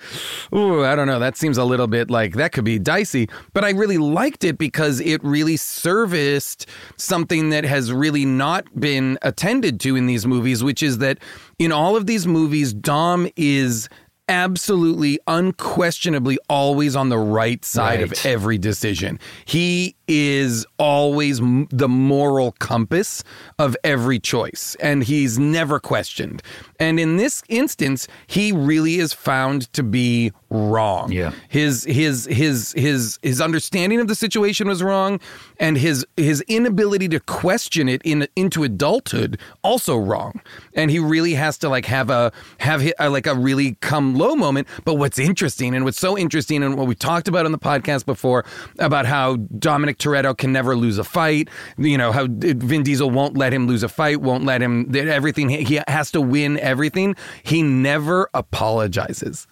ooh, 0.54 0.84
I 0.84 0.94
don't 0.94 1.06
know. 1.06 1.18
That 1.18 1.38
seems 1.38 1.56
a 1.56 1.64
little 1.64 1.86
bit 1.86 2.10
like 2.10 2.34
that 2.34 2.52
could 2.52 2.64
be 2.64 2.78
dicey. 2.78 3.30
But 3.54 3.64
I 3.64 3.70
really 3.70 3.96
liked 3.98 4.44
it 4.44 4.58
because 4.58 5.00
it 5.00 5.24
really 5.24 5.56
serviced 5.56 6.66
something 6.98 7.48
that 7.48 7.64
has 7.64 7.92
really 7.92 8.26
not 8.26 8.64
been 8.78 9.18
attended 9.22 9.80
to 9.80 9.96
in 9.96 10.04
these 10.04 10.26
movies, 10.26 10.62
which 10.62 10.82
is 10.82 10.98
that 10.98 11.18
in 11.58 11.72
all 11.72 11.96
of 11.96 12.06
these 12.06 12.26
movies, 12.26 12.74
Dom 12.74 13.26
is 13.36 13.88
absolutely 14.28 15.18
unquestionably 15.26 16.38
always 16.48 16.94
on 16.96 17.08
the 17.08 17.18
right 17.18 17.64
side 17.64 18.00
of 18.02 18.12
every 18.24 18.58
decision. 18.58 19.18
He 19.44 19.96
is 20.08 20.66
always 20.78 21.40
m- 21.40 21.68
the 21.70 21.88
moral 21.88 22.52
compass 22.52 23.22
of 23.58 23.76
every 23.84 24.18
choice, 24.18 24.76
and 24.80 25.04
he's 25.04 25.38
never 25.38 25.78
questioned. 25.78 26.42
And 26.80 26.98
in 26.98 27.16
this 27.16 27.42
instance, 27.48 28.08
he 28.26 28.50
really 28.50 28.96
is 28.96 29.12
found 29.12 29.72
to 29.74 29.82
be 29.82 30.32
wrong. 30.50 31.12
Yeah. 31.12 31.32
His 31.48 31.84
his 31.84 32.26
his 32.26 32.72
his 32.72 33.18
his 33.22 33.40
understanding 33.40 34.00
of 34.00 34.08
the 34.08 34.14
situation 34.14 34.68
was 34.68 34.82
wrong, 34.82 35.20
and 35.60 35.76
his 35.76 36.06
his 36.16 36.40
inability 36.42 37.08
to 37.08 37.20
question 37.20 37.88
it 37.88 38.00
in 38.04 38.26
into 38.34 38.64
adulthood 38.64 39.38
also 39.62 39.96
wrong. 39.96 40.40
And 40.74 40.90
he 40.90 40.98
really 40.98 41.34
has 41.34 41.58
to 41.58 41.68
like 41.68 41.84
have 41.86 42.10
a 42.10 42.32
have 42.58 42.82
like 42.98 43.26
a 43.26 43.34
really 43.34 43.76
come 43.80 44.16
low 44.16 44.34
moment. 44.34 44.68
But 44.84 44.94
what's 44.94 45.18
interesting 45.18 45.74
and 45.74 45.84
what's 45.84 46.00
so 46.00 46.16
interesting 46.16 46.62
and 46.62 46.76
what 46.76 46.86
we 46.86 46.94
talked 46.94 47.28
about 47.28 47.44
on 47.44 47.52
the 47.52 47.58
podcast 47.58 48.06
before 48.06 48.44
about 48.78 49.04
how 49.04 49.36
Dominic 49.36 49.97
Toretto 49.98 50.36
can 50.36 50.52
never 50.52 50.76
lose 50.76 50.98
a 50.98 51.04
fight, 51.04 51.48
you 51.76 51.98
know, 51.98 52.12
how 52.12 52.24
uh, 52.24 52.28
Vin 52.28 52.82
Diesel 52.82 53.10
won't 53.10 53.36
let 53.36 53.52
him 53.52 53.66
lose 53.66 53.82
a 53.82 53.88
fight, 53.88 54.20
won't 54.20 54.44
let 54.44 54.62
him 54.62 54.94
everything 54.94 55.48
he 55.48 55.80
has 55.88 56.10
to 56.12 56.20
win 56.20 56.58
everything. 56.60 57.16
He 57.42 57.62
never 57.62 58.30
apologizes. 58.34 59.46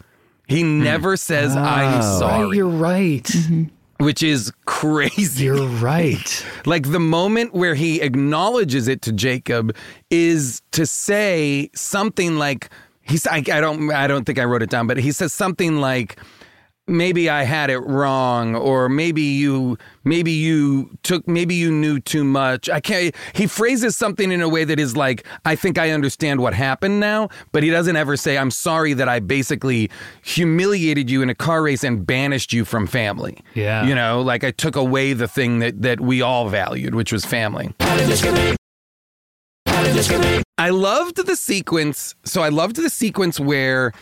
He 0.47 0.63
hmm. 0.63 0.83
never 0.83 1.17
says 1.17 1.57
I'm 1.57 2.01
ah. 2.01 2.19
sorry, 2.19 2.57
You're 2.57 2.69
right. 2.69 3.25
Mm-hmm. 3.25 4.05
which 4.05 4.23
is 4.23 4.53
crazy. 4.65 5.45
You're 5.45 5.67
right. 5.67 6.47
Like 6.67 6.91
the 6.91 7.01
moment 7.01 7.55
where 7.55 7.77
he 7.77 8.01
acknowledges 8.01 8.89
it 8.89 9.01
to 9.03 9.13
Jacob 9.13 9.75
is 10.11 10.61
to 10.73 10.85
say 10.85 11.71
something 11.77 12.39
like 12.39 12.71
he's 13.03 13.25
I, 13.27 13.37
I 13.37 13.61
don't 13.61 13.93
I 13.93 14.09
don't 14.09 14.25
think 14.25 14.41
I 14.41 14.45
wrote 14.45 14.63
it 14.63 14.71
down, 14.71 14.89
but 14.89 14.97
he 14.97 15.13
says 15.13 15.33
something 15.33 15.77
like 15.77 16.19
maybe 16.89 17.29
I 17.29 17.43
had 17.43 17.71
it 17.71 17.79
wrong 17.79 18.55
or 18.55 18.89
maybe 18.89 19.23
you 19.23 19.77
maybe 20.05 20.31
you 20.31 20.97
took 21.03 21.27
maybe 21.27 21.55
you 21.55 21.71
knew 21.71 22.01
too 22.01 22.25
much. 22.25 22.69
I 22.71 22.81
can't 22.81 23.15
he 23.35 23.47
phrases 23.47 23.97
something 23.97 24.31
in 24.31 24.41
a 24.41 24.49
way 24.49 24.65
that 24.65 24.79
is 24.79 24.97
like 24.97 25.27
I 25.45 25.57
think 25.57 25.79
I 25.79 25.91
understand 25.91 26.41
what 26.41 26.55
happened 26.55 27.01
now, 27.01 27.29
but 27.53 27.63
he 27.63 27.71
doesn't 27.71 27.97
ever 27.97 28.17
say 28.17 28.39
I'm 28.39 28.51
sorry 28.51 28.93
that 28.95 29.09
I 29.09 29.21
basically 29.21 29.91
humiliated 30.23 31.11
you 31.11 31.23
in 31.23 31.31
a 31.31 31.35
car 31.35 31.63
race 31.63 31.83
and 31.83 32.07
banished 32.07 32.53
you 32.53 32.65
from 32.65 32.87
family. 32.87 33.39
Yeah. 33.55 33.85
You 33.87 33.95
know, 33.95 34.21
like 34.23 34.45
I 34.45 34.51
took 34.51 34.77
away 34.77 35.13
the 35.13 35.29
thing 35.29 35.59
that 35.61 35.83
that 35.83 36.01
we 36.01 36.23
all 36.23 36.49
valued, 36.49 36.95
which 36.95 37.13
was 37.13 37.25
family. 37.25 37.75
I 40.59 40.71
loved 40.71 41.27
the 41.27 41.37
sequence. 41.37 42.15
So 42.25 42.43
I 42.43 42.49
loved 42.49 42.77
the 42.77 42.91
sequence 42.91 43.39
where 43.39 43.93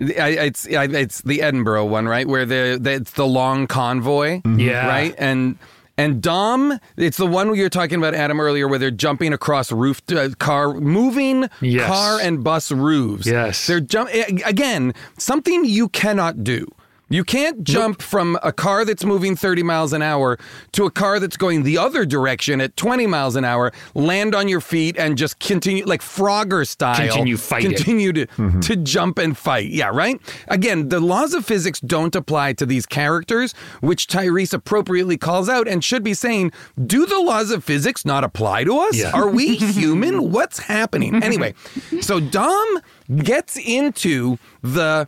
I, 0.00 0.28
it's 0.30 0.66
I, 0.66 0.84
it's 0.84 1.22
the 1.22 1.40
Edinburgh 1.42 1.86
one, 1.86 2.06
right? 2.06 2.26
Where 2.26 2.44
the, 2.46 2.78
the 2.80 2.92
it's 2.94 3.12
the 3.12 3.26
long 3.26 3.66
convoy, 3.66 4.40
Yeah. 4.44 4.86
right? 4.88 5.14
And 5.18 5.58
and 5.96 6.20
Dom, 6.20 6.80
it's 6.96 7.16
the 7.18 7.26
one 7.26 7.46
where 7.48 7.56
you're 7.56 7.68
talking 7.70 7.98
about 7.98 8.14
Adam 8.14 8.40
earlier, 8.40 8.66
where 8.66 8.80
they're 8.80 8.90
jumping 8.90 9.32
across 9.32 9.70
roof 9.70 10.02
uh, 10.10 10.30
car, 10.40 10.74
moving 10.74 11.48
Yes. 11.60 11.86
car 11.86 12.18
and 12.20 12.42
bus 12.42 12.72
roofs. 12.72 13.26
Yes. 13.26 13.66
they're 13.68 13.78
jump 13.80 14.10
again. 14.12 14.92
Something 15.18 15.64
you 15.64 15.88
cannot 15.90 16.42
do. 16.42 16.66
You 17.10 17.22
can't 17.22 17.64
jump 17.64 18.00
from 18.00 18.38
a 18.42 18.50
car 18.50 18.84
that's 18.84 19.04
moving 19.04 19.36
30 19.36 19.62
miles 19.62 19.92
an 19.92 20.00
hour 20.00 20.38
to 20.72 20.86
a 20.86 20.90
car 20.90 21.20
that's 21.20 21.36
going 21.36 21.62
the 21.62 21.76
other 21.76 22.06
direction 22.06 22.62
at 22.62 22.76
20 22.76 23.06
miles 23.06 23.36
an 23.36 23.44
hour, 23.44 23.72
land 23.94 24.34
on 24.34 24.48
your 24.48 24.60
feet 24.60 24.96
and 24.96 25.18
just 25.18 25.38
continue 25.38 25.84
like 25.84 26.00
Frogger 26.00 26.66
style. 26.66 26.96
Continue 26.96 27.36
fighting. 27.36 27.74
Continue 27.74 28.12
to, 28.14 28.26
mm-hmm. 28.26 28.60
to 28.60 28.76
jump 28.76 29.18
and 29.18 29.36
fight. 29.36 29.68
Yeah, 29.68 29.90
right? 29.92 30.18
Again, 30.48 30.88
the 30.88 30.98
laws 30.98 31.34
of 31.34 31.44
physics 31.44 31.78
don't 31.80 32.14
apply 32.16 32.54
to 32.54 32.66
these 32.66 32.86
characters, 32.86 33.52
which 33.80 34.06
Tyrese 34.06 34.54
appropriately 34.54 35.18
calls 35.18 35.48
out 35.48 35.68
and 35.68 35.84
should 35.84 36.04
be 36.04 36.14
saying, 36.14 36.52
do 36.86 37.04
the 37.04 37.20
laws 37.20 37.50
of 37.50 37.62
physics 37.62 38.06
not 38.06 38.24
apply 38.24 38.64
to 38.64 38.78
us? 38.78 38.96
Yeah. 38.96 39.10
Are 39.12 39.28
we 39.28 39.56
human? 39.56 40.32
What's 40.32 40.58
happening? 40.58 41.22
Anyway, 41.22 41.54
so 42.00 42.18
Dom 42.18 42.80
gets 43.14 43.58
into 43.58 44.38
the 44.62 45.06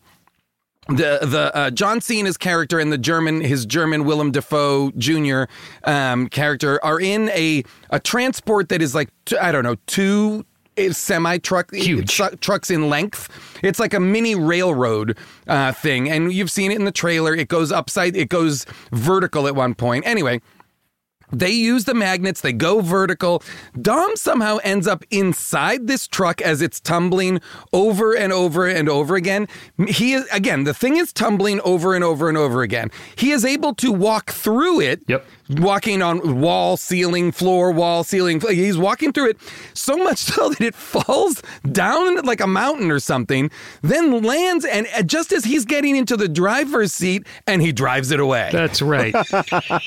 the 0.88 1.18
the 1.22 1.50
uh, 1.54 1.70
John 1.70 2.00
Cena's 2.00 2.36
character 2.36 2.78
and 2.78 2.92
the 2.92 2.98
German 2.98 3.40
his 3.40 3.66
German 3.66 4.04
Willem 4.04 4.30
Dafoe 4.30 4.92
Jr. 4.96 5.44
Um, 5.84 6.28
character 6.28 6.82
are 6.84 7.00
in 7.00 7.28
a 7.30 7.64
a 7.90 7.98
transport 8.00 8.68
that 8.68 8.80
is 8.82 8.94
like 8.94 9.08
t- 9.24 9.36
I 9.38 9.52
don't 9.52 9.64
know 9.64 9.76
two 9.86 10.44
semi 10.90 11.38
truck 11.38 11.74
Huge. 11.74 12.20
trucks 12.40 12.70
in 12.70 12.88
length. 12.88 13.28
It's 13.62 13.80
like 13.80 13.94
a 13.94 14.00
mini 14.00 14.34
railroad 14.34 15.16
uh, 15.46 15.72
thing, 15.72 16.10
and 16.10 16.32
you've 16.32 16.50
seen 16.50 16.70
it 16.70 16.78
in 16.78 16.84
the 16.84 16.92
trailer. 16.92 17.34
It 17.34 17.48
goes 17.48 17.72
upside, 17.72 18.16
it 18.16 18.28
goes 18.28 18.66
vertical 18.92 19.46
at 19.46 19.54
one 19.54 19.74
point. 19.74 20.06
Anyway. 20.06 20.40
They 21.32 21.50
use 21.50 21.84
the 21.84 21.94
magnets, 21.94 22.40
they 22.40 22.52
go 22.52 22.80
vertical. 22.80 23.42
Dom 23.80 24.16
somehow 24.16 24.58
ends 24.62 24.86
up 24.86 25.04
inside 25.10 25.86
this 25.86 26.06
truck 26.06 26.40
as 26.40 26.62
it's 26.62 26.80
tumbling 26.80 27.40
over 27.72 28.14
and 28.14 28.32
over 28.32 28.66
and 28.66 28.88
over 28.88 29.16
again. 29.16 29.48
He 29.88 30.12
is, 30.12 30.26
again, 30.32 30.64
the 30.64 30.74
thing 30.74 30.96
is 30.96 31.12
tumbling 31.12 31.60
over 31.62 31.94
and 31.94 32.04
over 32.04 32.28
and 32.28 32.38
over 32.38 32.62
again. 32.62 32.90
He 33.16 33.32
is 33.32 33.44
able 33.44 33.74
to 33.76 33.92
walk 33.92 34.30
through 34.30 34.80
it. 34.80 35.02
Yep. 35.08 35.26
Walking 35.48 36.02
on 36.02 36.40
wall, 36.40 36.76
ceiling, 36.76 37.32
floor, 37.32 37.70
wall, 37.70 38.02
ceiling. 38.04 38.40
He's 38.40 38.76
walking 38.76 39.12
through 39.12 39.30
it 39.30 39.38
so 39.74 39.96
much 39.96 40.18
so 40.26 40.48
that 40.50 40.60
it 40.60 40.74
falls 40.74 41.42
down 41.70 42.22
like 42.22 42.40
a 42.40 42.46
mountain 42.46 42.90
or 42.90 42.98
something, 42.98 43.50
then 43.82 44.22
lands, 44.22 44.64
and 44.64 44.86
uh, 44.96 45.02
just 45.02 45.32
as 45.32 45.44
he's 45.44 45.64
getting 45.64 45.96
into 45.96 46.16
the 46.16 46.28
driver's 46.28 46.92
seat, 46.92 47.26
and 47.46 47.62
he 47.62 47.72
drives 47.72 48.10
it 48.10 48.20
away. 48.20 48.50
That's 48.52 48.82
right. 48.82 49.12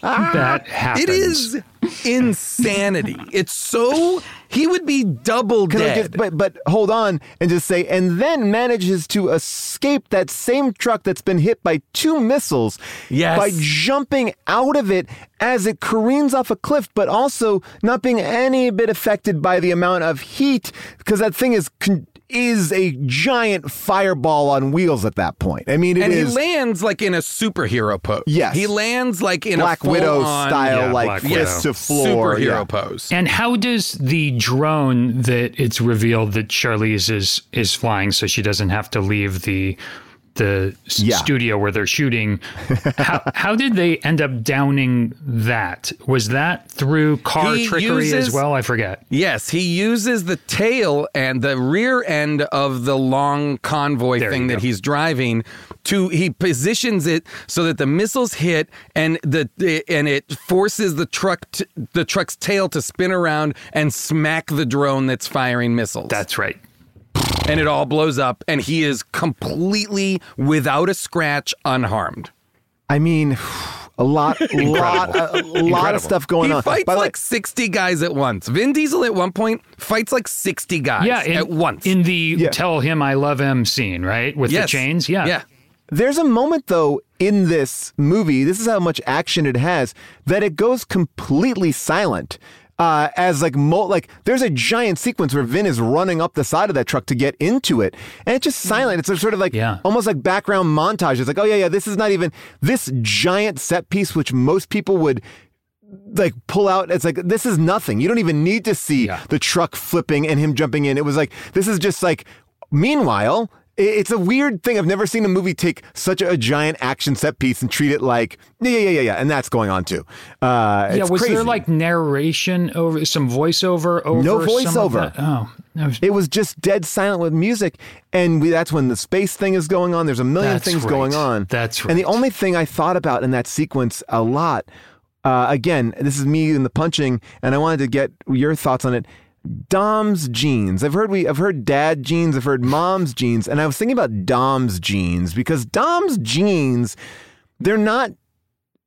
that 0.02 0.68
happens. 0.68 1.04
It 1.04 1.10
is 1.10 1.62
insanity. 2.06 3.18
It's 3.32 3.54
so 3.54 4.22
he 4.50 4.68
would 4.68 4.86
be 4.86 5.04
double 5.04 5.68
dead. 5.68 5.96
just, 5.96 6.12
but 6.12 6.38
but 6.38 6.58
hold 6.68 6.90
on 6.92 7.22
and 7.40 7.50
just 7.50 7.68
say, 7.68 7.86
and 7.88 8.20
then 8.20 8.52
manages 8.52 9.08
to 9.08 9.30
escape 9.30 10.10
that 10.10 10.30
same 10.30 10.74
truck 10.74 11.04
that's 11.04 11.22
been 11.22 11.38
hit 11.38 11.62
by 11.64 11.82
two 11.94 12.20
missiles 12.20 12.78
Yes. 13.10 13.38
by 13.38 13.52
jumping 13.56 14.34
out 14.48 14.76
of 14.76 14.92
it 14.92 15.08
as 15.40 15.66
it 15.66 15.80
careens 15.80 16.34
off 16.34 16.52
a 16.52 16.56
cliff, 16.56 16.90
but 16.96 17.08
also 17.08 17.62
not 17.84 18.02
being 18.02 18.20
any 18.20 18.72
bit 18.72 18.90
affected 18.90 19.42
by 19.42 19.60
the 19.62 19.72
amount 19.72 20.04
of 20.04 20.20
heat 20.20 20.72
because 20.98 21.20
that 21.20 21.34
thing 21.34 21.54
is 21.54 21.70
con- 21.80 22.06
is 22.30 22.72
a 22.72 22.92
giant 23.06 23.72
fireball 23.72 24.50
on 24.50 24.72
wheels 24.72 25.04
at 25.06 25.16
that 25.16 25.40
point. 25.40 25.64
I 25.68 25.78
mean, 25.78 25.98
it 25.98 26.04
and 26.04 26.14
is 26.14 26.30
he 26.30 26.36
lands 26.36 26.84
like 26.84 27.02
in 27.02 27.14
a 27.14 27.20
superhero 27.20 28.02
pose. 28.02 28.24
Yes. 28.28 28.56
he 28.56 28.68
lands 28.68 29.22
like 29.22 29.46
in 29.46 29.60
a 29.60 29.64
Black 29.64 29.84
a 29.84 29.90
Widow 29.90 30.16
full-on 30.22 30.50
style, 30.50 30.78
Yeah, 30.88 30.92
like 30.92 31.06
Black 31.08 31.22
fist 31.22 31.58
Widow. 31.58 31.62
to 31.62 31.74
floor. 31.74 32.36
superhero 32.36 32.46
yeah. 32.46 32.64
pose. 32.66 33.12
And 33.12 33.28
how 33.28 33.56
does 33.56 33.94
the 33.94 34.32
drone 34.38 35.22
that 35.24 35.60
it's 35.60 35.82
revealed 35.82 36.34
that 36.34 36.48
Charlize 36.50 37.10
is 37.10 37.42
is 37.52 37.74
flying, 37.74 38.12
so 38.12 38.28
she 38.28 38.42
doesn't 38.42 38.70
have 38.70 38.90
to 38.92 39.02
leave 39.02 39.42
the 39.42 39.78
the 40.40 40.76
Yeah. 40.98 41.18
studio 41.18 41.58
where 41.60 41.72
they're 41.72 41.86
shooting? 41.86 42.40
how, 42.98 43.22
how 43.36 43.56
did 43.56 43.76
they 43.76 43.98
end 44.00 44.20
up 44.22 44.42
downing 44.42 45.14
that? 45.22 45.92
Was 46.08 46.30
that 46.30 46.70
through 46.72 47.18
car 47.18 47.54
He 47.56 47.68
trickery 47.68 48.06
uses- 48.06 48.30
as 48.30 48.34
well? 48.34 48.54
I 48.54 48.64
forget. 48.64 49.06
Yes, 49.10 49.50
he 49.50 49.60
uses 49.62 50.24
the 50.24 50.38
tail 50.38 51.08
and 51.14 51.42
the 51.44 51.58
rear 51.58 52.04
end 52.08 52.42
of 52.44 52.86
the 52.86 52.98
long 52.98 53.60
convoy 53.60 54.20
There 54.20 54.32
thing 54.32 54.48
that 54.48 54.56
go. 54.56 54.60
he's 54.62 54.82
driving 54.82 55.44
to 55.86 56.10
he 56.10 56.30
positions 56.32 57.06
it 57.08 57.26
so 57.48 57.64
that 57.64 57.78
the 57.78 57.86
missiles 57.86 58.34
hit 58.34 58.70
and 58.96 59.20
the 59.24 59.50
and 59.88 60.08
it 60.08 60.32
forces 60.34 60.96
the 60.96 61.06
truck 61.06 61.50
to, 61.52 61.68
the 61.94 62.04
truck's 62.06 62.36
tail 62.36 62.68
to 62.70 62.82
spin 62.82 63.12
around 63.12 63.56
and 63.74 63.94
smack 63.94 64.48
the 64.48 64.66
drone 64.66 65.06
that's 65.08 65.28
firing 65.28 65.76
missiles. 65.76 66.10
That's 66.10 66.38
right. 66.38 66.58
And 67.50 67.60
it 67.60 67.68
all 67.68 67.86
blows 67.86 68.20
up 68.20 68.44
and 68.48 68.62
he 68.62 68.84
is 68.84 69.04
completely 69.04 70.22
without 70.38 70.90
a 70.90 70.94
scratch 70.94 71.54
unharmed. 71.66 72.32
I 72.90 73.00
mean, 73.00 73.38
a 73.98 74.04
lot, 74.04 74.38
lot, 74.54 75.16
uh, 75.16 75.30
a, 75.34 75.38
a 75.42 75.62
lot 75.64 75.94
of 75.96 76.02
stuff 76.02 76.26
going 76.28 76.50
he 76.50 76.54
on. 76.56 76.62
He 76.62 76.66
fights 76.66 76.84
By 76.86 76.94
the 76.96 77.00
way- 77.00 77.06
like 77.08 77.18
60 77.18 77.68
guys 77.70 78.02
at 78.02 78.16
once. 78.16 78.48
Vin 78.48 78.74
Diesel 78.74 79.04
at 79.06 79.14
one 79.14 79.32
point 79.32 79.62
fights 79.78 80.12
like 80.12 80.28
60 80.28 80.80
guys 80.80 81.06
Yeah, 81.06 81.24
in, 81.24 81.34
at 81.38 81.50
once. 81.50 81.86
in 81.86 82.04
the 82.04 82.36
Yeah. 82.38 82.50
"Tell 82.50 82.80
him 82.80 83.02
I 83.02 83.14
love 83.16 83.40
him" 83.40 83.66
scene, 83.66 84.04
right, 84.04 84.36
with 84.36 84.52
yes. 84.52 84.64
the 84.64 84.68
chains. 84.78 85.10
Yeah, 85.10 85.26
Yeah. 85.26 85.42
There's 85.92 86.20
a 86.20 86.24
moment 86.24 86.68
though 86.68 87.02
in 87.18 87.50
this 87.50 87.94
movie, 87.98 88.44
this 88.44 88.60
is 88.60 88.68
how 88.68 88.80
much 88.80 89.02
action 89.08 89.46
it 89.48 89.58
has, 89.58 89.94
that 90.26 90.44
it 90.44 90.56
goes 90.56 90.86
completely 90.86 91.72
silent. 91.72 92.38
Uh, 92.80 93.10
as 93.18 93.42
like 93.42 93.56
mo- 93.58 93.86
like 93.86 94.08
there's 94.24 94.42
a 94.42 94.50
giant 94.50 94.98
sequence 94.98 95.34
where 95.34 95.44
Vin 95.44 95.66
is 95.66 95.82
running 95.82 96.22
up 96.22 96.36
the 96.36 96.46
side 96.46 96.70
of 96.70 96.76
that 96.76 96.88
truck 96.88 97.06
to 97.08 97.16
get 97.16 97.36
into 97.36 97.82
it, 97.82 97.94
and 98.26 98.36
it's 98.38 98.46
just 98.46 98.60
silent. 98.62 99.00
It's 99.00 99.10
a 99.10 99.18
sort 99.18 99.34
of 99.34 99.40
like 99.42 99.54
Yeah. 99.54 99.80
almost 99.84 100.08
like 100.08 100.24
background 100.24 100.70
montage. 100.70 101.20
It's 101.20 101.28
like, 101.28 101.38
oh 101.38 101.44
yeah, 101.44 101.56
yeah, 101.56 101.68
this 101.68 101.88
is 101.88 101.98
not 101.98 102.12
even 102.12 102.32
this 102.62 102.90
giant 103.02 103.60
set 103.60 103.90
piece, 103.90 104.16
which 104.16 104.32
most 104.32 104.70
people 104.70 104.96
would 104.98 105.22
like 106.16 106.34
pull 106.48 106.70
out. 106.70 106.90
It's 106.90 107.04
like 107.04 107.18
this 107.26 107.46
is 107.46 107.58
nothing. 107.58 108.00
You 108.00 108.08
don't 108.08 108.18
even 108.20 108.44
need 108.46 108.64
to 108.66 108.74
see 108.76 109.08
Yeah. 109.08 109.20
the 109.28 109.40
truck 109.40 109.76
flipping 109.76 110.26
and 110.26 110.40
him 110.40 110.56
jumping 110.56 110.86
in. 110.86 110.98
It 110.98 111.04
was 111.04 111.18
like 111.18 111.32
this 111.54 111.68
is 111.68 111.80
just 111.80 112.02
like. 112.02 112.26
Meanwhile, 112.72 113.50
it's 113.82 114.12
a 114.12 114.18
weird 114.18 114.62
thing. 114.64 114.78
I've 114.78 114.86
never 114.86 115.08
seen 115.08 115.24
a 115.26 115.28
movie 115.30 115.54
take 115.54 115.84
such 115.94 116.22
a 116.22 116.36
giant 116.38 116.78
action 116.82 117.16
set 117.16 117.40
piece 117.40 117.62
and 117.62 117.72
treat 117.72 117.92
it 117.92 118.02
like 118.02 118.38
yeah, 118.62 118.72
yeah, 118.72 118.78
yeah, 118.80 118.90
yeah, 118.90 119.02
yeah, 119.02 119.16
and 119.16 119.30
that's 119.32 119.50
going 119.50 119.70
on 119.70 119.86
too. 119.86 120.06
Uh, 120.42 120.90
yeah. 120.92 121.02
it's 121.02 121.10
Was 121.10 121.22
crazy. 121.22 121.36
there 121.36 121.44
like 121.44 121.68
narration 121.68 122.72
over 122.76 123.04
some 123.06 123.30
voiceover 123.30 124.04
over? 124.06 124.22
No 124.24 124.40
voiceover. 124.40 125.14
Oh, 125.18 125.52
was- 125.76 126.00
It 126.02 126.12
was 126.14 126.28
just 126.28 126.60
dead 126.60 126.86
silent 126.86 127.22
with 127.22 127.34
music, 127.34 127.78
and 128.14 128.42
we, 128.42 128.50
that's 128.50 128.72
when 128.74 128.88
the 128.90 128.96
space 128.96 129.36
thing 129.36 129.54
is 129.54 129.68
going 129.68 129.94
on. 129.96 130.06
There's 130.06 130.20
a 130.20 130.24
million 130.24 130.54
That's 130.54 130.66
things 130.66 130.84
right. 130.84 130.90
going 130.90 131.16
on. 131.16 131.46
That's 131.50 131.84
right. 131.86 131.90
And 131.92 131.98
the 132.00 132.06
only 132.06 132.30
thing 132.30 132.56
I 132.56 132.66
thought 132.66 132.98
about 132.98 133.24
in 133.24 133.32
that 133.32 133.48
sequence 133.48 134.04
a 134.10 134.22
lot, 134.22 134.66
uh, 135.24 135.48
again, 135.50 135.94
this 136.00 136.18
is 136.20 136.26
me 136.26 136.52
in 136.52 136.64
the 136.64 136.70
punching, 136.70 137.22
and 137.42 137.56
I 137.56 137.58
wanted 137.58 137.78
to 137.78 137.88
get 137.88 138.12
your 138.28 138.56
thoughts 138.56 138.84
on 138.86 138.94
it. 138.94 139.06
Dom's 139.70 140.30
jeans. 140.30 140.84
I've 140.84 140.94
heard 140.94 141.10
we 141.10 141.28
I've 141.28 141.38
heard 141.38 141.66
dad 141.66 142.04
jeans, 142.04 142.38
I've 142.38 142.44
heard 142.44 142.64
mom's 142.64 143.14
jeans, 143.14 143.48
and 143.48 143.60
I 143.60 143.66
was 143.66 143.78
thinking 143.78 143.98
about 143.98 144.26
Dom's 144.26 144.80
jeans 144.80 145.34
because 145.34 145.66
Dom's 145.66 146.18
jeans, 146.20 146.96
they're 147.60 147.78
not 147.78 148.12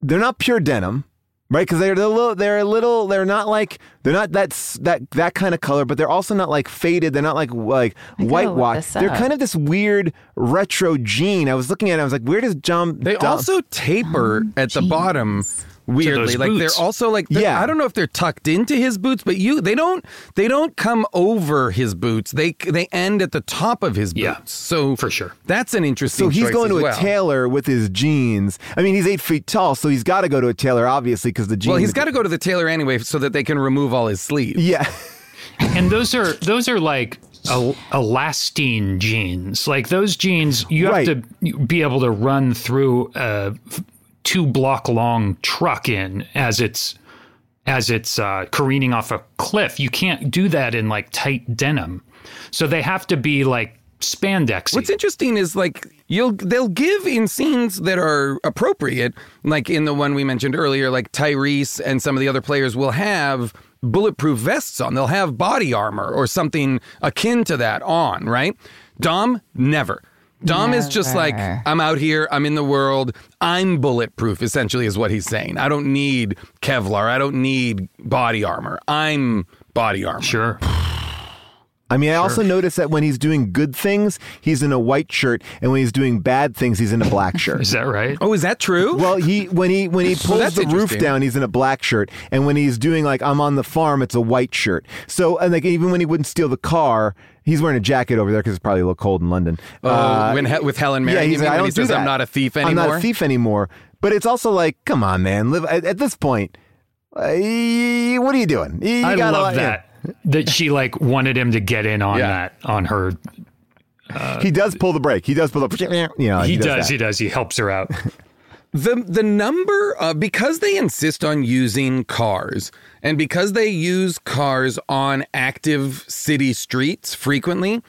they're 0.00 0.18
not 0.18 0.38
pure 0.38 0.60
denim. 0.60 1.04
Right, 1.50 1.66
because 1.66 1.80
they're 1.80 1.92
a 1.92 2.08
little, 2.08 2.34
they're 2.34 2.60
a 2.60 2.64
little, 2.64 3.06
they're 3.06 3.26
not 3.26 3.46
like, 3.46 3.78
they're 4.02 4.12
not 4.14 4.32
that 4.32 4.52
that 4.80 5.10
that 5.10 5.34
kind 5.34 5.54
of 5.54 5.60
color, 5.60 5.84
but 5.84 5.98
they're 5.98 6.08
also 6.08 6.34
not 6.34 6.48
like 6.48 6.66
faded. 6.66 7.12
They're 7.12 7.22
not 7.22 7.34
like 7.34 7.52
like 7.52 7.94
gotta 7.94 8.22
look 8.22 8.32
whitewash. 8.32 8.76
this 8.76 8.92
They're 8.94 9.10
kind 9.10 9.34
of 9.34 9.38
this 9.38 9.54
weird 9.54 10.14
retro 10.34 10.96
jean. 10.96 11.50
I 11.50 11.54
was 11.54 11.68
looking 11.68 11.90
at, 11.90 11.98
it, 11.98 12.00
I 12.00 12.04
was 12.04 12.12
like, 12.14 12.22
where 12.22 12.40
does 12.40 12.54
John? 12.54 13.00
They 13.00 13.16
Dom- 13.16 13.32
also 13.32 13.60
taper 13.70 14.44
at 14.56 14.72
the 14.72 14.80
bottom 14.80 15.42
weirdly. 15.86 16.26
those 16.26 16.36
Like 16.36 16.58
they're 16.58 16.70
also 16.84 17.10
like 17.10 17.28
they're- 17.28 17.42
Yeah. 17.42 17.60
I 17.60 17.66
don't 17.66 17.78
know 17.78 17.84
if 17.84 17.92
they're 17.92 18.06
tucked 18.06 18.48
into 18.48 18.76
his 18.76 18.98
boots, 18.98 19.22
but 19.24 19.36
you 19.36 19.60
they 19.60 19.74
don't 19.74 20.04
they 20.34 20.48
don't 20.48 20.76
come 20.76 21.06
over 21.12 21.70
his 21.70 21.94
boots. 21.94 22.30
They 22.32 22.52
they 22.52 22.86
end 22.92 23.22
at 23.22 23.32
the 23.32 23.40
top 23.42 23.82
of 23.82 23.96
his 23.96 24.12
boots. 24.14 24.22
Yeah, 24.22 24.36
so 24.44 24.96
for 24.96 25.10
sure. 25.10 25.32
That's 25.46 25.74
an 25.74 25.84
interesting 25.84 26.26
So 26.26 26.30
he's 26.30 26.50
going 26.50 26.68
to 26.70 26.82
well. 26.82 26.92
a 26.92 26.96
tailor 27.00 27.48
with 27.48 27.66
his 27.66 27.88
jeans. 27.88 28.58
I 28.76 28.82
mean, 28.82 28.94
he's 28.94 29.06
eight 29.06 29.20
feet 29.20 29.46
tall, 29.46 29.74
so 29.74 29.88
he's 29.88 30.02
got 30.04 30.20
to 30.22 30.28
go 30.28 30.40
to 30.40 30.48
a 30.48 30.54
tailor, 30.54 30.86
obviously, 30.86 31.30
because 31.30 31.48
the 31.48 31.56
jeans. 31.56 31.68
Well, 31.70 31.78
he's 31.78 31.92
got 31.92 32.04
to 32.04 32.12
go 32.12 32.22
to 32.22 32.28
the 32.28 32.38
tailor 32.38 32.68
anyway 32.68 32.98
so 32.98 33.18
that 33.18 33.32
they 33.32 33.42
can 33.44 33.58
remove 33.58 33.92
all 33.94 34.06
his 34.06 34.20
sleeves. 34.20 34.62
Yeah. 34.62 34.90
and 35.58 35.90
those 35.90 36.14
are 36.14 36.32
those 36.34 36.68
are 36.68 36.80
like 36.80 37.18
el- 37.50 37.74
elastine 37.92 38.98
jeans. 38.98 39.66
Like 39.66 39.88
those 39.88 40.16
jeans, 40.16 40.64
you 40.70 40.86
have 40.86 41.04
to 41.06 41.16
be 41.66 41.82
able 41.82 42.00
to 42.00 42.10
run 42.10 42.54
through 42.54 43.10
a 43.14 43.54
f- 43.70 43.82
two 44.24 44.46
block 44.46 44.88
long 44.88 45.36
truck 45.42 45.88
in 45.88 46.26
as 46.34 46.60
it's 46.60 46.94
as 47.66 47.90
it's 47.90 48.18
uh, 48.18 48.46
careening 48.50 48.92
off 48.92 49.10
a 49.10 49.22
cliff. 49.36 49.78
You 49.78 49.88
can't 49.88 50.30
do 50.30 50.48
that 50.48 50.74
in 50.74 50.88
like 50.88 51.10
tight 51.10 51.56
denim. 51.56 52.02
So 52.50 52.66
they 52.66 52.82
have 52.82 53.06
to 53.08 53.16
be 53.16 53.44
like 53.44 53.78
spandex. 54.00 54.74
What's 54.74 54.90
interesting 54.90 55.36
is 55.36 55.54
like 55.54 55.86
you'll 56.08 56.32
they'll 56.32 56.68
give 56.68 57.06
in 57.06 57.28
scenes 57.28 57.80
that 57.82 57.98
are 57.98 58.38
appropriate, 58.44 59.14
like 59.44 59.70
in 59.70 59.84
the 59.84 59.94
one 59.94 60.14
we 60.14 60.24
mentioned 60.24 60.54
earlier, 60.56 60.90
like 60.90 61.12
Tyrese 61.12 61.80
and 61.84 62.02
some 62.02 62.16
of 62.16 62.20
the 62.20 62.28
other 62.28 62.40
players 62.40 62.76
will 62.76 62.90
have 62.90 63.52
bulletproof 63.82 64.38
vests 64.38 64.80
on. 64.80 64.94
They'll 64.94 65.06
have 65.06 65.38
body 65.38 65.72
armor 65.72 66.08
or 66.08 66.26
something 66.26 66.80
akin 67.00 67.44
to 67.44 67.56
that 67.56 67.82
on, 67.82 68.26
right? 68.26 68.56
Dom 69.00 69.40
never. 69.54 70.02
Dom 70.44 70.74
is 70.74 70.88
just 70.88 71.14
like 71.14 71.34
I'm 71.66 71.80
out 71.80 71.98
here, 71.98 72.28
I'm 72.30 72.46
in 72.46 72.54
the 72.54 72.64
world, 72.64 73.16
I'm 73.40 73.80
bulletproof 73.80 74.42
essentially 74.42 74.86
is 74.86 74.98
what 74.98 75.10
he's 75.10 75.26
saying. 75.26 75.58
I 75.58 75.68
don't 75.68 75.92
need 75.92 76.36
Kevlar, 76.60 77.08
I 77.08 77.18
don't 77.18 77.42
need 77.42 77.88
body 77.98 78.44
armor. 78.44 78.78
I'm 78.88 79.46
body 79.74 80.04
armor. 80.04 80.22
Sure. 80.22 80.58
I 81.92 81.98
mean, 81.98 82.08
I 82.08 82.14
also 82.14 82.42
notice 82.42 82.76
that 82.76 82.88
when 82.88 83.02
he's 83.02 83.18
doing 83.18 83.52
good 83.52 83.76
things, 83.76 84.18
he's 84.40 84.62
in 84.62 84.72
a 84.72 84.78
white 84.78 85.12
shirt, 85.12 85.42
and 85.60 85.70
when 85.70 85.80
he's 85.80 85.92
doing 85.92 86.20
bad 86.20 86.56
things, 86.56 86.78
he's 86.78 86.90
in 86.90 87.02
a 87.02 87.10
black 87.10 87.38
shirt. 87.38 87.60
Is 87.60 87.72
that 87.72 87.86
right? 87.86 88.16
Oh, 88.22 88.32
is 88.32 88.40
that 88.40 88.58
true? 88.58 88.96
Well, 88.96 89.16
he 89.16 89.44
when 89.48 89.68
he 89.68 89.88
when 89.88 90.06
he 90.06 90.14
pulls 90.14 90.38
that's 90.38 90.54
the 90.54 90.66
roof 90.66 90.98
down, 90.98 91.20
he's 91.20 91.36
in 91.36 91.42
a 91.42 91.48
black 91.48 91.82
shirt, 91.82 92.10
and 92.30 92.46
when 92.46 92.56
he's 92.56 92.78
doing 92.78 93.04
like 93.04 93.20
I'm 93.20 93.42
on 93.42 93.56
the 93.56 93.62
farm, 93.62 94.00
it's 94.00 94.14
a 94.14 94.22
white 94.22 94.54
shirt. 94.54 94.86
So 95.06 95.36
and 95.36 95.52
like 95.52 95.66
even 95.66 95.90
when 95.90 96.00
he 96.00 96.06
wouldn't 96.06 96.26
steal 96.26 96.48
the 96.48 96.56
car, 96.56 97.14
he's 97.44 97.60
wearing 97.62 97.76
a 97.76 97.80
jacket 97.80 98.18
over 98.18 98.30
there 98.32 98.40
because 98.40 98.54
it's 98.54 98.62
probably 98.62 98.80
a 98.80 98.84
little 98.84 98.94
cold 98.94 99.20
in 99.22 99.30
London. 99.30 99.58
Oh, 99.82 100.34
when 100.34 100.46
he- 100.46 100.58
with 100.60 100.76
Helen 100.76 101.04
Mirren, 101.04 101.18
yeah, 101.18 101.22
you 101.24 101.30
he's 101.30 101.38
mean 101.40 101.44
like, 101.46 101.52
I 101.52 101.54
when 101.56 101.58
don't 101.60 101.66
he 101.66 101.72
do 101.72 101.82
says, 101.82 101.88
that. 101.88 101.98
"I'm 101.98 102.04
not 102.04 102.20
a 102.20 102.26
thief 102.26 102.56
anymore. 102.56 102.70
I'm 102.84 102.90
not 102.90 102.98
a 102.98 103.00
thief 103.00 103.22
anymore. 103.22 103.68
But 104.00 104.12
it's 104.12 104.26
also 104.26 104.50
like, 104.50 104.76
come 104.84 105.04
on, 105.04 105.22
man, 105.22 105.50
live 105.50 105.64
at, 105.66 105.84
at 105.84 105.98
this 105.98 106.14
point. 106.16 106.56
Uh, 107.14 107.20
y- 107.38 108.16
what 108.18 108.34
are 108.34 108.38
you 108.38 108.46
doing? 108.46 108.80
You 108.82 109.04
I 109.06 109.16
gotta 109.16 109.36
love 109.38 109.54
let- 109.54 109.86
that. 110.02 110.14
That 110.24 110.48
she 110.48 110.70
like 110.70 111.00
wanted 111.00 111.36
him 111.38 111.52
to 111.52 111.60
get 111.60 111.86
in 111.86 112.02
on 112.02 112.18
Yeah. 112.18 112.26
that 112.28 112.54
on 112.64 112.84
her. 112.86 113.12
He 114.40 114.50
does 114.50 114.74
pull 114.74 114.92
the 114.92 115.00
brake. 115.00 115.24
He 115.24 115.32
does 115.34 115.50
pull 115.50 115.66
the. 115.66 116.10
You 116.18 116.28
know, 116.28 116.40
He, 116.42 116.56
does. 116.56 116.64
that. 116.66 116.90
He 116.90 116.96
does. 116.96 117.18
He 117.18 117.28
helps 117.28 117.56
her 117.58 117.70
out. 117.70 117.90
The 118.74 119.04
the 119.06 119.22
number 119.22 119.96
uh, 120.00 120.14
because 120.14 120.60
they 120.60 120.78
insist 120.78 121.26
on 121.26 121.44
using 121.44 122.04
cars 122.04 122.72
and 123.02 123.18
because 123.18 123.52
they 123.52 123.68
use 123.68 124.18
cars 124.18 124.78
on 124.88 125.24
active 125.34 126.04
city 126.08 126.52
streets 126.52 127.14
frequently, 127.14 127.82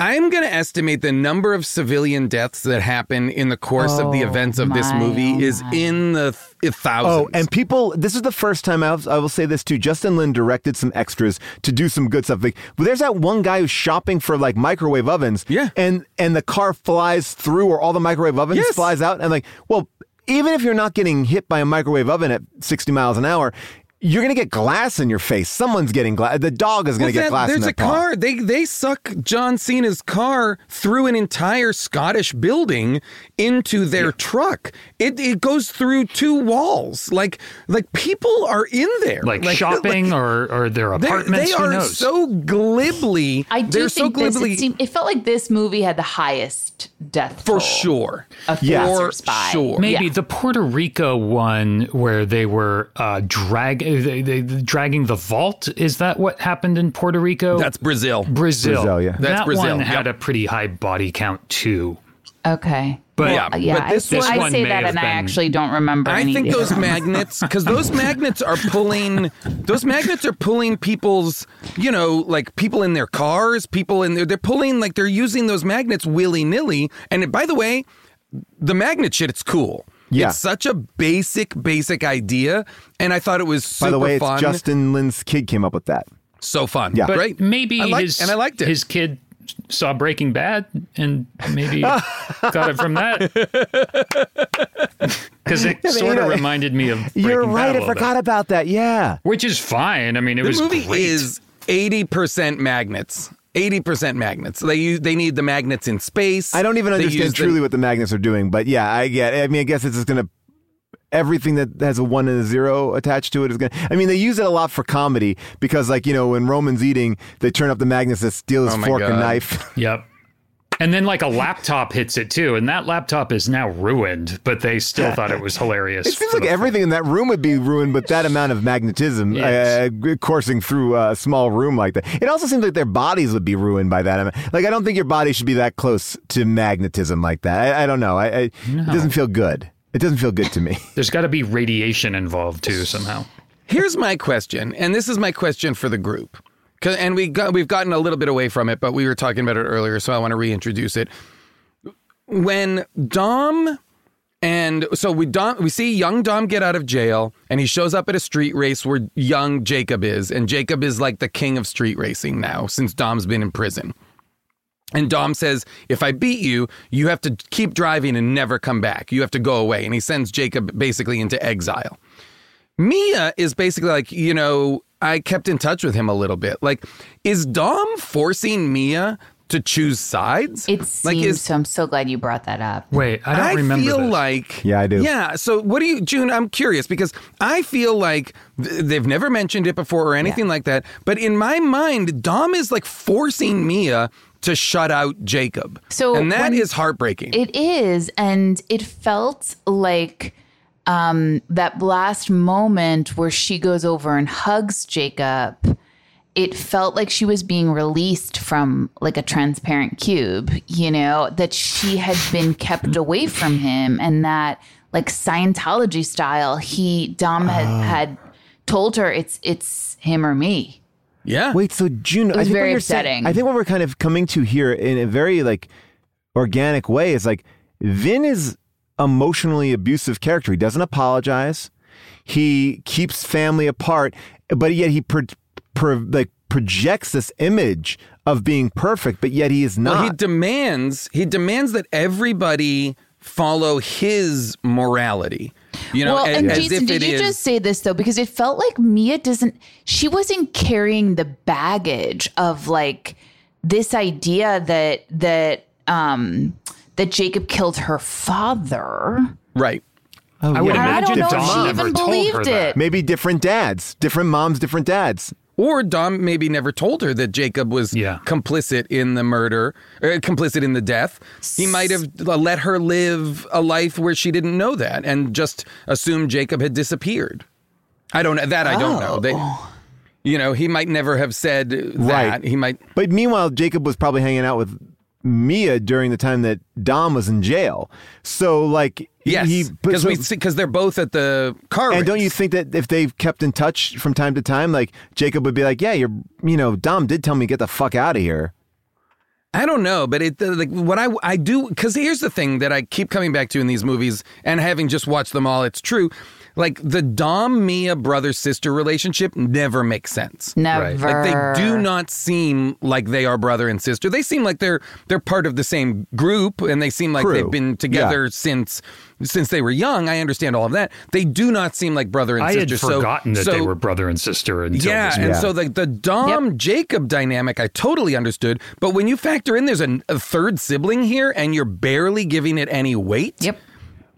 I'm 0.00 0.30
going 0.30 0.44
to 0.44 0.52
estimate 0.54 1.02
the 1.02 1.10
number 1.10 1.54
of 1.54 1.66
civilian 1.66 2.28
deaths 2.28 2.62
that 2.62 2.80
happen 2.82 3.30
in 3.30 3.48
the 3.48 3.56
course 3.56 3.98
of 3.98 4.12
the 4.12 4.22
Oh, 4.22 4.28
events 4.28 4.60
of 4.60 4.72
this 4.72 4.92
movie 4.92 5.34
oh, 5.34 5.40
is 5.40 5.60
my. 5.64 5.70
in 5.74 6.12
the 6.12 6.36
th- 6.62 6.72
thousands. 6.72 7.26
Oh, 7.26 7.30
and 7.36 7.50
people, 7.50 7.92
this 7.96 8.14
is 8.14 8.22
the 8.22 8.30
first 8.30 8.64
time 8.64 8.84
I'll, 8.84 9.00
I 9.10 9.18
will 9.18 9.28
say 9.28 9.44
this 9.44 9.64
too. 9.64 9.76
Justin 9.76 10.16
Lin 10.16 10.32
directed 10.32 10.76
some 10.76 10.92
extras 10.94 11.40
to 11.62 11.72
do 11.72 11.88
some 11.88 12.08
good 12.08 12.24
stuff. 12.24 12.44
Like, 12.44 12.56
but 12.76 12.84
there's 12.84 13.00
that 13.00 13.16
one 13.16 13.42
guy 13.42 13.58
who's 13.58 13.72
shopping 13.72 14.20
for 14.20 14.38
like 14.38 14.54
microwave 14.56 15.08
ovens. 15.08 15.44
Yeah. 15.48 15.70
And 15.76 16.06
and 16.16 16.36
the 16.36 16.42
car 16.42 16.74
flies 16.74 17.34
through, 17.34 17.66
or 17.66 17.80
all 17.80 17.92
the 17.92 17.98
microwave 17.98 18.38
ovens 18.38 18.58
Yes. 18.58 18.76
flies 18.76 19.02
out. 19.02 19.20
And 19.20 19.30
like, 19.32 19.46
well, 19.66 19.88
even 20.28 20.52
if 20.52 20.62
you're 20.62 20.74
not 20.74 20.94
getting 20.94 21.24
hit 21.24 21.48
by 21.48 21.58
a 21.58 21.64
microwave 21.64 22.08
oven 22.08 22.30
at 22.30 22.42
60 22.60 22.92
miles 22.92 23.18
an 23.18 23.24
hour. 23.24 23.52
You're 24.00 24.22
gonna 24.22 24.34
get 24.34 24.48
glass 24.48 25.00
in 25.00 25.10
your 25.10 25.18
face. 25.18 25.48
Someone's 25.48 25.90
getting 25.90 26.14
glass. 26.14 26.38
The 26.38 26.52
dog 26.52 26.86
is 26.88 26.98
gonna 26.98 27.06
Well, 27.06 27.12
get 27.14 27.20
that- 27.24 27.30
glass 27.30 27.48
There's 27.48 27.56
in 27.58 27.62
a 27.64 27.66
that 27.66 27.76
paw. 27.76 27.84
car. 27.94 28.16
They 28.16 28.34
they 28.34 28.64
suck 28.64 29.12
John 29.22 29.58
Cena's 29.58 30.02
car 30.02 30.56
through 30.68 31.06
an 31.06 31.16
entire 31.16 31.72
Scottish 31.72 32.32
building 32.32 33.00
into 33.38 33.84
their 33.86 34.12
truck. 34.12 34.70
It 35.00 35.18
it 35.18 35.40
goes 35.40 35.72
through 35.72 36.04
two 36.06 36.34
walls. 36.34 37.10
Like 37.10 37.38
like 37.66 37.90
people 37.92 38.46
are 38.48 38.66
in 38.70 38.88
there. 39.02 39.22
Like, 39.24 39.42
shopping 39.56 40.12
or 40.12 40.46
or 40.52 40.70
their 40.70 40.96
They're- 40.98 41.08
apartments. 41.10 41.50
They 41.50 41.56
are 41.56 41.72
knows? 41.72 41.96
so 41.96 42.26
glibly. 42.28 43.46
I 43.50 43.62
do 43.62 43.70
they're 43.80 43.88
think 43.88 44.16
so 44.16 44.22
this. 44.30 44.36
It, 44.36 44.58
seemed, 44.60 44.80
it 44.80 44.90
felt 44.90 45.06
like 45.06 45.24
this 45.24 45.50
movie 45.50 45.82
had 45.82 45.96
the 45.96 46.02
highest 46.02 46.90
death 47.10 47.40
for 47.44 47.58
toll 47.58 47.60
sure. 47.60 48.26
of 48.46 48.62
Yeah. 48.62 48.86
For 48.86 49.10
spy. 49.10 49.50
sure. 49.50 49.78
Maybe 49.80 50.04
Yeah. 50.04 50.12
the 50.12 50.22
Puerto 50.22 50.62
Rico 50.62 51.16
one 51.16 51.88
where 51.92 52.24
they 52.24 52.46
were 52.46 52.90
uh, 52.96 53.22
drag 53.26 53.82
they, 53.96 54.22
they, 54.22 54.42
dragging 54.42 55.06
the 55.06 55.14
vault. 55.16 55.68
Is 55.76 55.98
that 55.98 56.18
what 56.18 56.40
happened 56.40 56.78
in 56.78 56.92
Puerto 56.92 57.18
Rico? 57.20 57.58
That's 57.58 57.76
Brazil. 57.76 58.24
Brazil. 58.24 58.74
Brazil, 58.74 59.02
yeah. 59.02 59.12
that 59.12 59.20
That's 59.20 59.44
Brazil, 59.44 59.76
one 59.76 59.80
had 59.80 60.06
a 60.06 60.14
pretty 60.14 60.46
high 60.46 60.66
body 60.66 61.12
count 61.12 61.46
too. 61.48 61.98
Okay. 62.46 63.00
But- 63.16 63.32
Yeah, 63.32 63.48
Uh, 63.52 63.56
yeah, 63.56 63.78
but 63.80 63.88
this 63.88 64.12
I, 64.12 64.16
one- 64.16 64.24
I 64.24 64.30
This 64.30 64.38
one 64.38 64.52
say 64.52 64.64
that, 64.64 64.84
have 64.84 64.90
and 64.90 64.98
I 65.00 65.02
actually 65.02 65.48
don't 65.48 65.70
remember. 65.70 66.10
I 66.10 66.20
any 66.20 66.34
think 66.34 66.52
those 66.52 66.70
magnets, 66.76 67.40
because 67.40 67.64
those 67.64 67.90
magnets 67.90 68.40
are 68.40 68.56
pulling, 68.56 69.32
those 69.44 69.84
magnets 69.84 70.24
are 70.24 70.32
pulling 70.32 70.76
people's, 70.76 71.46
you 71.76 71.90
know, 71.90 72.18
like 72.28 72.54
people 72.54 72.84
in 72.84 72.92
their 72.92 73.08
cars, 73.08 73.66
people 73.66 74.04
in 74.04 74.14
there, 74.14 74.24
they're 74.24 74.38
pulling, 74.38 74.78
like 74.78 74.94
they're 74.94 75.06
using 75.08 75.48
those 75.48 75.64
magnets 75.64 76.06
willy 76.06 76.44
nilly. 76.44 76.90
And 77.10 77.30
by 77.32 77.44
the 77.44 77.56
way, 77.56 77.84
the 78.60 78.74
magnet 78.74 79.14
shit, 79.14 79.30
it's 79.30 79.42
cool. 79.42 79.84
Yeah. 80.10 80.28
It's 80.28 80.38
such 80.38 80.66
a 80.66 80.74
basic, 80.74 81.60
basic 81.62 82.02
idea. 82.04 82.64
And 83.00 83.12
I 83.12 83.18
thought 83.18 83.40
it 83.40 83.46
was 83.46 83.64
super 83.64 83.86
By 83.86 83.90
the 83.92 83.98
way, 83.98 84.14
it's 84.16 84.24
fun. 84.24 84.40
Justin 84.40 84.92
Lin's 84.92 85.22
kid 85.22 85.46
came 85.46 85.64
up 85.64 85.74
with 85.74 85.84
that. 85.86 86.06
so 86.40 86.66
fun. 86.66 86.94
Yeah. 86.96 87.06
But 87.06 87.16
Great. 87.16 87.40
maybe 87.40 87.80
I 87.80 87.84
liked- 87.86 88.02
his 88.02 88.20
and 88.20 88.30
I 88.30 88.34
liked 88.34 88.60
it. 88.62 88.68
His 88.68 88.84
kid 88.84 89.18
saw 89.70 89.92
Breaking 89.94 90.32
Bad 90.32 90.66
and 90.96 91.26
maybe 91.52 91.80
got 91.82 92.70
it 92.70 92.76
from 92.76 92.94
that. 92.94 93.30
Because 95.44 95.64
it 95.64 95.78
you 95.82 95.90
sort 95.92 96.18
of 96.18 96.24
know, 96.24 96.30
reminded 96.30 96.74
me 96.74 96.90
of 96.90 96.98
Breaking 96.98 97.22
You're 97.24 97.46
Bad 97.46 97.52
right. 97.54 97.62
a 97.62 97.68
I 97.68 97.72
little 97.72 97.86
bit. 97.88 97.94
forgot 97.94 98.16
about 98.18 98.48
that. 98.48 98.66
Yeah. 98.66 99.16
Which 99.22 99.44
is 99.44 99.58
fine. 99.58 100.16
I 100.18 100.20
mean, 100.20 100.38
it 100.38 100.42
the 100.42 100.48
was 100.48 100.60
movie 100.60 100.84
great. 100.84 101.00
is 101.00 101.40
80% 101.68 102.58
magnets. 102.58 103.30
80% 103.58 104.16
magnets. 104.16 104.60
They 104.60 104.74
use, 104.76 105.00
they 105.00 105.14
need 105.16 105.36
the 105.36 105.42
magnets 105.42 105.88
in 105.88 105.98
space. 106.00 106.54
I 106.54 106.62
don't 106.62 106.78
even 106.78 106.92
They 106.92 106.98
understand 107.00 107.24
use 107.24 107.32
the- 107.32 107.36
truly 107.44 107.60
what 107.60 107.70
the 107.70 107.78
magnets 107.78 108.12
are 108.12 108.18
doing, 108.18 108.50
but 108.50 108.66
yeah, 108.66 108.90
I 108.90 109.08
get. 109.08 109.34
I 109.34 109.46
mean, 109.48 109.60
I 109.60 109.64
guess 109.64 109.84
it's 109.84 109.96
just 109.96 110.06
gonna. 110.06 110.28
Everything 111.10 111.54
that 111.54 111.68
has 111.80 111.98
a 111.98 112.04
one 112.04 112.28
and 112.28 112.38
a 112.42 112.44
zero 112.44 112.94
attached 112.94 113.32
to 113.32 113.44
it 113.44 113.50
is 113.50 113.56
gonna. 113.56 113.70
I 113.90 113.94
mean, 113.96 114.08
they 114.08 114.14
use 114.16 114.38
it 114.38 114.44
a 114.44 114.50
lot 114.50 114.70
for 114.70 114.84
comedy 114.84 115.38
because, 115.58 115.88
like 115.88 116.06
you 116.06 116.12
know, 116.12 116.28
when 116.28 116.46
Roman's 116.46 116.84
eating, 116.84 117.16
they 117.40 117.50
turn 117.50 117.70
up 117.70 117.78
the 117.78 117.86
magnets 117.86 118.20
that 118.20 118.32
steal 118.32 118.64
his 118.66 118.74
Oh 118.74 118.76
my 118.76 118.86
fork 118.86 119.02
and 119.02 119.18
knife. 119.18 119.72
Yep. 119.76 120.04
And 120.80 120.94
then 120.94 121.04
like 121.04 121.22
a 121.22 121.26
laptop 121.28 121.92
hits 121.92 122.16
it 122.16 122.30
too, 122.30 122.54
and 122.54 122.68
that 122.68 122.86
laptop 122.86 123.32
is 123.32 123.48
now 123.48 123.68
ruined, 123.70 124.38
but 124.44 124.60
they 124.60 124.78
still 124.78 125.12
thought 125.12 125.30
it 125.32 125.40
was 125.40 125.56
hilarious. 125.56 126.06
It 126.06 126.14
seems 126.14 126.32
like 126.32 126.44
everything 126.44 126.82
in 126.82 126.88
that 126.90 127.04
room 127.04 127.28
would 127.28 127.42
be 127.42 127.58
ruined, 127.58 127.92
but 127.92 128.06
that 128.08 128.24
amount 128.26 128.52
of 128.52 128.62
magnetism 128.62 129.32
Yes. 129.32 129.90
uh, 129.90 130.14
coursing 130.20 130.60
through 130.60 130.96
a 130.96 131.16
small 131.16 131.50
room 131.50 131.76
like 131.76 131.94
that. 131.94 132.06
It 132.22 132.28
also 132.28 132.46
seems 132.46 132.62
like 132.62 132.74
their 132.74 132.84
bodies 132.84 133.32
would 133.32 133.44
be 133.44 133.56
ruined 133.56 133.90
by 133.90 134.02
that. 134.02 134.20
I 134.20 134.50
like, 134.52 134.64
I 134.64 134.70
don't 134.70 134.84
think 134.84 134.94
your 134.96 135.04
body 135.04 135.32
should 135.32 135.46
be 135.46 135.54
that 135.54 135.76
close 135.76 136.16
to 136.28 136.44
magnetism 136.44 137.20
like 137.22 137.42
that. 137.42 137.74
I, 137.76 137.82
I 137.82 137.86
don't 137.86 138.00
know. 138.00 138.16
I, 138.16 138.26
I, 138.26 138.40
It 138.66 138.86
doesn't 138.86 139.10
feel 139.10 139.26
good. 139.26 139.68
It 139.94 139.98
doesn't 140.00 140.18
feel 140.18 140.32
good 140.32 140.52
to 140.52 140.60
me. 140.60 140.76
There's 140.94 141.10
got 141.10 141.22
to 141.22 141.28
be 141.28 141.42
radiation 141.42 142.14
involved 142.14 142.62
too 142.62 142.84
somehow. 142.84 143.24
Here's 143.66 143.96
my 143.96 144.16
question, 144.16 144.74
and 144.76 144.94
this 144.94 145.08
is 145.08 145.18
my 145.18 145.32
question 145.32 145.74
for 145.74 145.88
the 145.88 145.98
group. 145.98 146.36
And 146.84 147.14
we 147.14 147.28
got 147.28 147.52
we've 147.52 147.68
gotten 147.68 147.92
a 147.92 147.98
little 147.98 148.18
bit 148.18 148.28
away 148.28 148.48
from 148.48 148.68
it, 148.68 148.80
but 148.80 148.92
we 148.92 149.06
were 149.06 149.14
talking 149.14 149.40
about 149.40 149.56
it 149.56 149.64
earlier, 149.64 149.98
so 150.00 150.12
I 150.12 150.18
want 150.18 150.32
to 150.32 150.36
reintroduce 150.36 150.96
it. 150.96 151.08
When 152.26 152.84
Dom 153.08 153.78
And 154.40 154.86
so 154.94 155.10
we 155.10 155.26
Dom, 155.26 155.56
we 155.60 155.68
see 155.68 155.92
young 155.92 156.22
Dom 156.22 156.46
get 156.46 156.62
out 156.62 156.76
of 156.76 156.86
jail, 156.86 157.34
and 157.50 157.58
he 157.58 157.66
shows 157.66 157.92
up 157.92 158.08
at 158.08 158.14
a 158.14 158.20
street 158.20 158.54
race 158.54 158.86
where 158.86 159.08
young 159.14 159.64
Jacob 159.64 160.04
is, 160.04 160.30
and 160.30 160.48
Jacob 160.48 160.84
is 160.84 161.00
like 161.00 161.18
the 161.18 161.28
king 161.28 161.58
of 161.58 161.66
street 161.66 161.98
racing 161.98 162.40
now 162.40 162.66
since 162.66 162.94
Dom's 162.94 163.26
been 163.26 163.42
in 163.42 163.50
prison. 163.50 163.92
And 164.94 165.10
Dom 165.10 165.34
says, 165.34 165.66
if 165.90 166.02
I 166.02 166.12
beat 166.12 166.40
you, 166.40 166.66
you 166.90 167.08
have 167.08 167.20
to 167.22 167.36
keep 167.50 167.74
driving 167.74 168.16
and 168.16 168.34
never 168.34 168.58
come 168.58 168.80
back. 168.80 169.12
You 169.12 169.20
have 169.20 169.30
to 169.32 169.38
go 169.38 169.56
away. 169.56 169.84
And 169.84 169.92
he 169.92 170.00
sends 170.00 170.32
Jacob 170.32 170.78
basically 170.78 171.20
into 171.20 171.42
exile. 171.44 171.98
Mia 172.78 173.34
is 173.36 173.52
basically 173.52 173.90
like, 173.90 174.10
you 174.10 174.32
know, 174.32 174.82
I 175.00 175.20
kept 175.20 175.48
in 175.48 175.58
touch 175.58 175.84
with 175.84 175.94
him 175.94 176.08
a 176.08 176.14
little 176.14 176.36
bit. 176.36 176.56
Like, 176.62 176.84
is 177.24 177.46
Dom 177.46 177.86
forcing 177.98 178.72
Mia 178.72 179.18
to 179.48 179.60
choose 179.60 179.98
sides? 180.00 180.68
It 180.68 180.80
like, 180.80 180.86
seems 181.14 181.24
is 181.26 181.40
so. 181.40 181.54
I'm 181.54 181.64
so 181.64 181.86
glad 181.86 182.10
you 182.10 182.18
brought 182.18 182.44
that 182.44 182.60
up. 182.60 182.92
Wait, 182.92 183.26
I 183.26 183.36
don't 183.36 183.46
I 183.46 183.52
remember 183.54 183.82
I 183.82 183.86
feel 183.86 183.98
this. 183.98 184.10
like 184.12 184.64
Yeah, 184.64 184.80
I 184.80 184.86
do. 184.86 185.02
Yeah. 185.02 185.36
So 185.36 185.60
what 185.62 185.78
do 185.80 185.86
you, 185.86 186.00
June? 186.00 186.30
I'm 186.30 186.48
curious 186.50 186.86
because 186.86 187.12
I 187.40 187.62
feel 187.62 187.96
like 187.96 188.34
th- 188.62 188.82
they've 188.84 189.06
never 189.06 189.30
mentioned 189.30 189.66
it 189.66 189.74
before 189.74 190.04
or 190.06 190.14
anything 190.16 190.48
like 190.48 190.64
that. 190.64 190.84
But 191.04 191.18
in 191.18 191.36
my 191.36 191.60
mind, 191.60 192.22
Dom 192.22 192.54
is 192.54 192.70
like 192.72 192.84
forcing 192.84 193.66
Mia 193.66 194.10
to 194.42 194.54
shut 194.54 194.90
out 194.90 195.16
Jacob. 195.24 195.80
So 195.88 196.14
and 196.16 196.30
that 196.32 196.50
when- 196.50 196.60
is 196.60 196.72
heartbreaking. 196.72 197.34
It 197.34 197.54
is, 197.56 198.10
and 198.18 198.60
it 198.68 198.82
felt 198.82 199.56
like 199.66 200.34
um, 200.88 201.40
that 201.50 201.80
last 201.80 202.28
moment 202.30 203.16
where 203.16 203.30
she 203.30 203.58
goes 203.58 203.84
over 203.84 204.16
and 204.18 204.28
hugs 204.28 204.84
Jacob. 204.86 205.78
It 206.34 206.54
felt 206.54 206.94
like 206.94 207.10
she 207.10 207.24
was 207.24 207.42
being 207.42 207.70
released 207.72 208.38
from 208.38 208.90
like 209.00 209.16
a 209.16 209.22
transparent 209.22 209.98
cube, 209.98 210.50
you 210.68 210.88
know, 210.90 211.30
that 211.36 211.52
she 211.52 211.96
had 211.96 212.16
been 212.30 212.54
kept 212.54 212.94
away 212.96 213.26
from 213.26 213.58
him, 213.58 213.98
and 214.00 214.24
that 214.24 214.62
like 214.92 215.06
Scientology 215.10 216.04
style, 216.04 216.56
he 216.56 217.08
Dom 217.08 217.48
had 217.48 217.66
Ah. 217.66 217.82
had 217.82 218.18
told 218.66 218.94
her 218.96 219.10
it's 219.12 219.40
it's 219.42 219.96
him 220.00 220.24
or 220.24 220.34
me. 220.34 220.80
yeah. 221.24 221.52
Wait, 221.52 221.72
so 221.72 221.88
June, 221.88 222.30
I 222.30 222.36
was 222.36 222.46
think 222.46 222.54
what 222.54 222.58
very 222.60 222.70
you're 222.70 222.80
saying- 222.80 223.26
I 223.26 223.32
think 223.32 223.44
what 223.44 223.54
we're 223.56 223.64
kind 223.64 223.82
of 223.82 223.98
coming 223.98 224.24
to 224.26 224.42
here 224.42 224.72
in 224.72 224.96
a 224.96 225.06
very 225.06 225.42
like 225.42 225.66
organic 226.36 226.88
way 226.88 227.14
is 227.14 227.26
like 227.26 227.44
Vin 227.80 228.24
is 228.24 228.56
emotionally 228.98 229.72
abusive 229.72 230.20
character. 230.20 230.52
He 230.52 230.56
doesn't 230.58 230.82
apologize. 230.82 231.70
He 232.24 232.82
keeps 232.84 233.24
family 233.24 233.66
apart, 233.66 234.14
but 234.48 234.74
yet 234.74 234.90
he 234.90 235.00
pro- 235.00 235.22
pro- 235.74 236.04
like 236.08 236.30
projects 236.48 237.12
this 237.12 237.32
image 237.38 237.98
of 238.26 238.44
being 238.44 238.70
perfect, 238.70 239.20
but 239.20 239.30
yet 239.30 239.50
he 239.50 239.64
is 239.64 239.78
not. 239.78 239.94
Well, 239.94 240.02
he 240.04 240.10
demands 240.10 241.08
he 241.12 241.24
demands 241.24 241.72
that 241.72 241.86
everybody 241.92 242.96
follow 243.18 243.78
his 243.78 244.56
morality. 244.62 245.52
You 245.92 246.04
know, 246.04 246.14
well, 246.14 246.26
as, 246.26 246.36
and 246.36 246.50
Jason, 246.50 246.86
did 246.86 247.02
you 247.02 247.14
is- 247.14 247.20
just 247.20 247.40
say 247.40 247.58
this 247.58 247.80
though? 247.80 247.94
Because 247.94 248.18
it 248.18 248.28
felt 248.28 248.58
like 248.58 248.78
Mia 248.78 249.18
doesn't. 249.18 249.56
She 249.84 250.08
wasn't 250.08 250.52
carrying 250.54 251.14
the 251.14 251.24
baggage 251.24 252.30
of 252.36 252.68
like 252.68 253.16
this 253.64 253.94
idea 253.94 254.60
that 254.60 255.04
that 255.10 255.64
um 255.86 256.57
that 256.98 257.10
Jacob 257.10 257.48
killed 257.48 257.76
her 257.78 257.98
father. 257.98 259.26
right. 259.54 259.82
Oh, 260.40 260.54
I 260.54 260.60
would 260.60 260.74
yeah. 260.76 260.98
I 260.98 261.00
don't 261.00 261.18
imagine 261.18 261.18
know 261.18 261.44
if 261.44 261.52
she 261.52 261.68
even 261.70 261.92
believed 261.92 262.46
it. 262.46 262.76
Maybe 262.76 263.02
different 263.02 263.42
dads, 263.42 263.96
different 263.96 264.30
moms, 264.30 264.60
different 264.60 264.86
dads. 264.86 265.34
Or 265.56 265.82
Dom 265.82 266.24
maybe 266.24 266.48
never 266.48 266.70
told 266.70 267.02
her 267.02 267.12
that 267.14 267.32
Jacob 267.32 267.72
was 267.72 267.92
Yeah. 267.92 268.20
complicit 268.24 268.86
in 268.88 269.14
the 269.14 269.24
murder, 269.24 269.74
or 270.00 270.10
complicit 270.20 270.62
in 270.62 270.74
the 270.74 270.80
death. 270.80 271.18
He 271.56 271.66
might 271.66 271.90
have 271.90 272.04
uh, 272.24 272.36
let 272.36 272.60
her 272.60 272.78
live 272.78 273.48
a 273.50 273.60
life 273.60 273.98
where 273.98 274.14
she 274.14 274.30
didn't 274.30 274.56
know 274.56 274.76
that 274.76 275.04
and 275.04 275.34
just 275.34 275.64
assumed 275.88 276.30
Jacob 276.30 276.60
had 276.60 276.74
disappeared. 276.74 277.44
I 278.12 278.22
don't 278.22 278.36
know. 278.36 278.46
That 278.46 278.68
I 278.68 278.78
don't 278.78 279.00
know. 279.00 279.18
They, 279.18 279.32
oh. 279.34 279.72
you 280.22 280.38
know, 280.38 280.52
he 280.52 280.68
might 280.68 280.86
never 280.86 281.18
have 281.18 281.34
said 281.34 281.70
that. 281.70 281.96
Right. 281.96 282.44
He 282.44 282.54
might. 282.54 282.78
But 282.94 283.10
meanwhile, 283.10 283.50
Jacob 283.50 283.84
was 283.84 283.96
probably 283.96 284.22
hanging 284.22 284.44
out 284.44 284.56
with 284.56 284.78
Mia 285.22 285.80
during 285.80 286.10
the 286.10 286.16
time 286.16 286.42
that 286.42 286.60
Dom 286.82 287.14
was 287.14 287.28
in 287.28 287.42
jail. 287.42 287.90
So, 288.22 288.64
like, 288.64 289.10
Yes, 289.24 289.46
he 289.48 289.64
because 289.82 290.02
so- 290.02 290.08
we 290.08 290.16
because 290.16 290.54
they're 290.54 290.66
both 290.66 290.98
at 290.98 291.12
the 291.12 291.54
car. 291.68 291.92
And 291.92 292.06
don't 292.06 292.20
you 292.20 292.30
think 292.30 292.52
that 292.52 292.74
if 292.74 292.88
they've 292.88 293.16
kept 293.18 293.42
in 293.42 293.52
touch 293.52 293.98
from 293.98 294.14
time 294.14 294.34
to 294.34 294.42
time, 294.42 294.72
like 294.72 294.92
Jacob 295.14 295.44
would 295.44 295.54
be 295.54 295.64
like, 295.64 295.82
"Yeah, 295.82 295.92
you're, 295.92 296.10
you 296.42 296.56
know, 296.56 296.76
Dom 296.76 297.06
did 297.06 297.22
tell 297.22 297.34
me 297.34 297.44
to 297.46 297.48
get 297.50 297.58
the 297.58 297.66
fuck 297.66 297.94
out 297.94 298.16
of 298.16 298.22
here." 298.22 298.54
I 299.54 299.66
don't 299.66 299.82
know, 299.82 300.06
but 300.06 300.22
it 300.22 300.40
uh, 300.40 300.54
like 300.54 300.70
what 300.70 300.98
I 300.98 301.08
I 301.22 301.36
do 301.36 301.68
because 301.68 301.94
here's 301.94 302.20
the 302.20 302.30
thing 302.30 302.58
that 302.60 302.72
I 302.72 302.82
keep 302.82 303.10
coming 303.10 303.32
back 303.32 303.48
to 303.50 303.60
in 303.60 303.66
these 303.66 303.84
movies, 303.84 304.24
and 304.44 304.60
having 304.60 304.88
just 304.88 305.06
watched 305.06 305.32
them 305.32 305.46
all, 305.46 305.62
it's 305.64 305.80
true. 305.80 306.10
Like 306.58 306.80
the 306.82 307.00
Dom 307.00 307.64
Mia 307.64 307.96
brother 307.96 308.32
sister 308.34 308.74
relationship 308.74 309.34
never 309.36 309.82
makes 309.82 310.10
sense. 310.12 310.54
Never. 310.56 310.94
Like 310.98 311.24
they 311.24 311.62
do 311.62 311.78
not 311.78 312.10
seem 312.10 312.76
like 312.82 313.06
they 313.06 313.24
are 313.24 313.38
brother 313.38 313.68
and 313.68 313.80
sister. 313.80 314.10
They 314.10 314.22
seem 314.22 314.42
like 314.44 314.58
they're 314.58 314.80
they're 315.06 315.20
part 315.20 315.46
of 315.46 315.56
the 315.56 315.64
same 315.64 316.06
group, 316.16 316.60
and 316.60 316.82
they 316.82 316.90
seem 316.90 317.12
like 317.12 317.24
Crew. 317.24 317.34
they've 317.34 317.50
been 317.50 317.76
together 317.76 318.24
Yeah. 318.24 318.30
since 318.32 318.82
since 319.22 319.48
they 319.48 319.62
were 319.62 319.70
young. 319.70 320.08
I 320.08 320.20
understand 320.20 320.54
all 320.56 320.64
of 320.66 320.72
that. 320.72 320.92
They 321.12 321.24
do 321.24 321.50
not 321.50 321.74
seem 321.74 321.94
like 321.94 322.10
brother 322.10 322.36
and 322.36 322.44
I 322.44 322.52
sister. 322.54 322.74
had 322.74 322.80
so- 322.80 322.88
forgotten 322.98 323.32
that 323.34 323.46
they 323.46 323.60
were 323.60 323.74
brother 323.74 324.08
and 324.08 324.20
sister 324.20 324.64
until 324.64 324.90
yeah, 324.92 325.06
this 325.10 325.16
and 325.16 325.26
movie. 325.28 325.38
so 325.40 325.52
the 325.52 325.68
the 325.68 325.86
Dom 325.86 326.58
Jacob 326.58 327.08
dynamic 327.08 327.60
I 327.60 327.68
totally 327.68 328.16
understood, 328.16 328.60
but 328.80 328.94
when 328.94 329.06
you 329.08 329.16
factor 329.16 329.56
in 329.56 329.66
there's 329.66 329.80
a, 329.80 330.00
a 330.08 330.18
third 330.18 330.58
sibling 330.58 331.04
here 331.04 331.32
and 331.36 331.54
you're 331.54 331.64
barely 331.64 332.24
giving 332.24 332.58
it 332.58 332.68
any 332.70 332.96
weight. 332.96 333.36
Yep. 333.40 333.58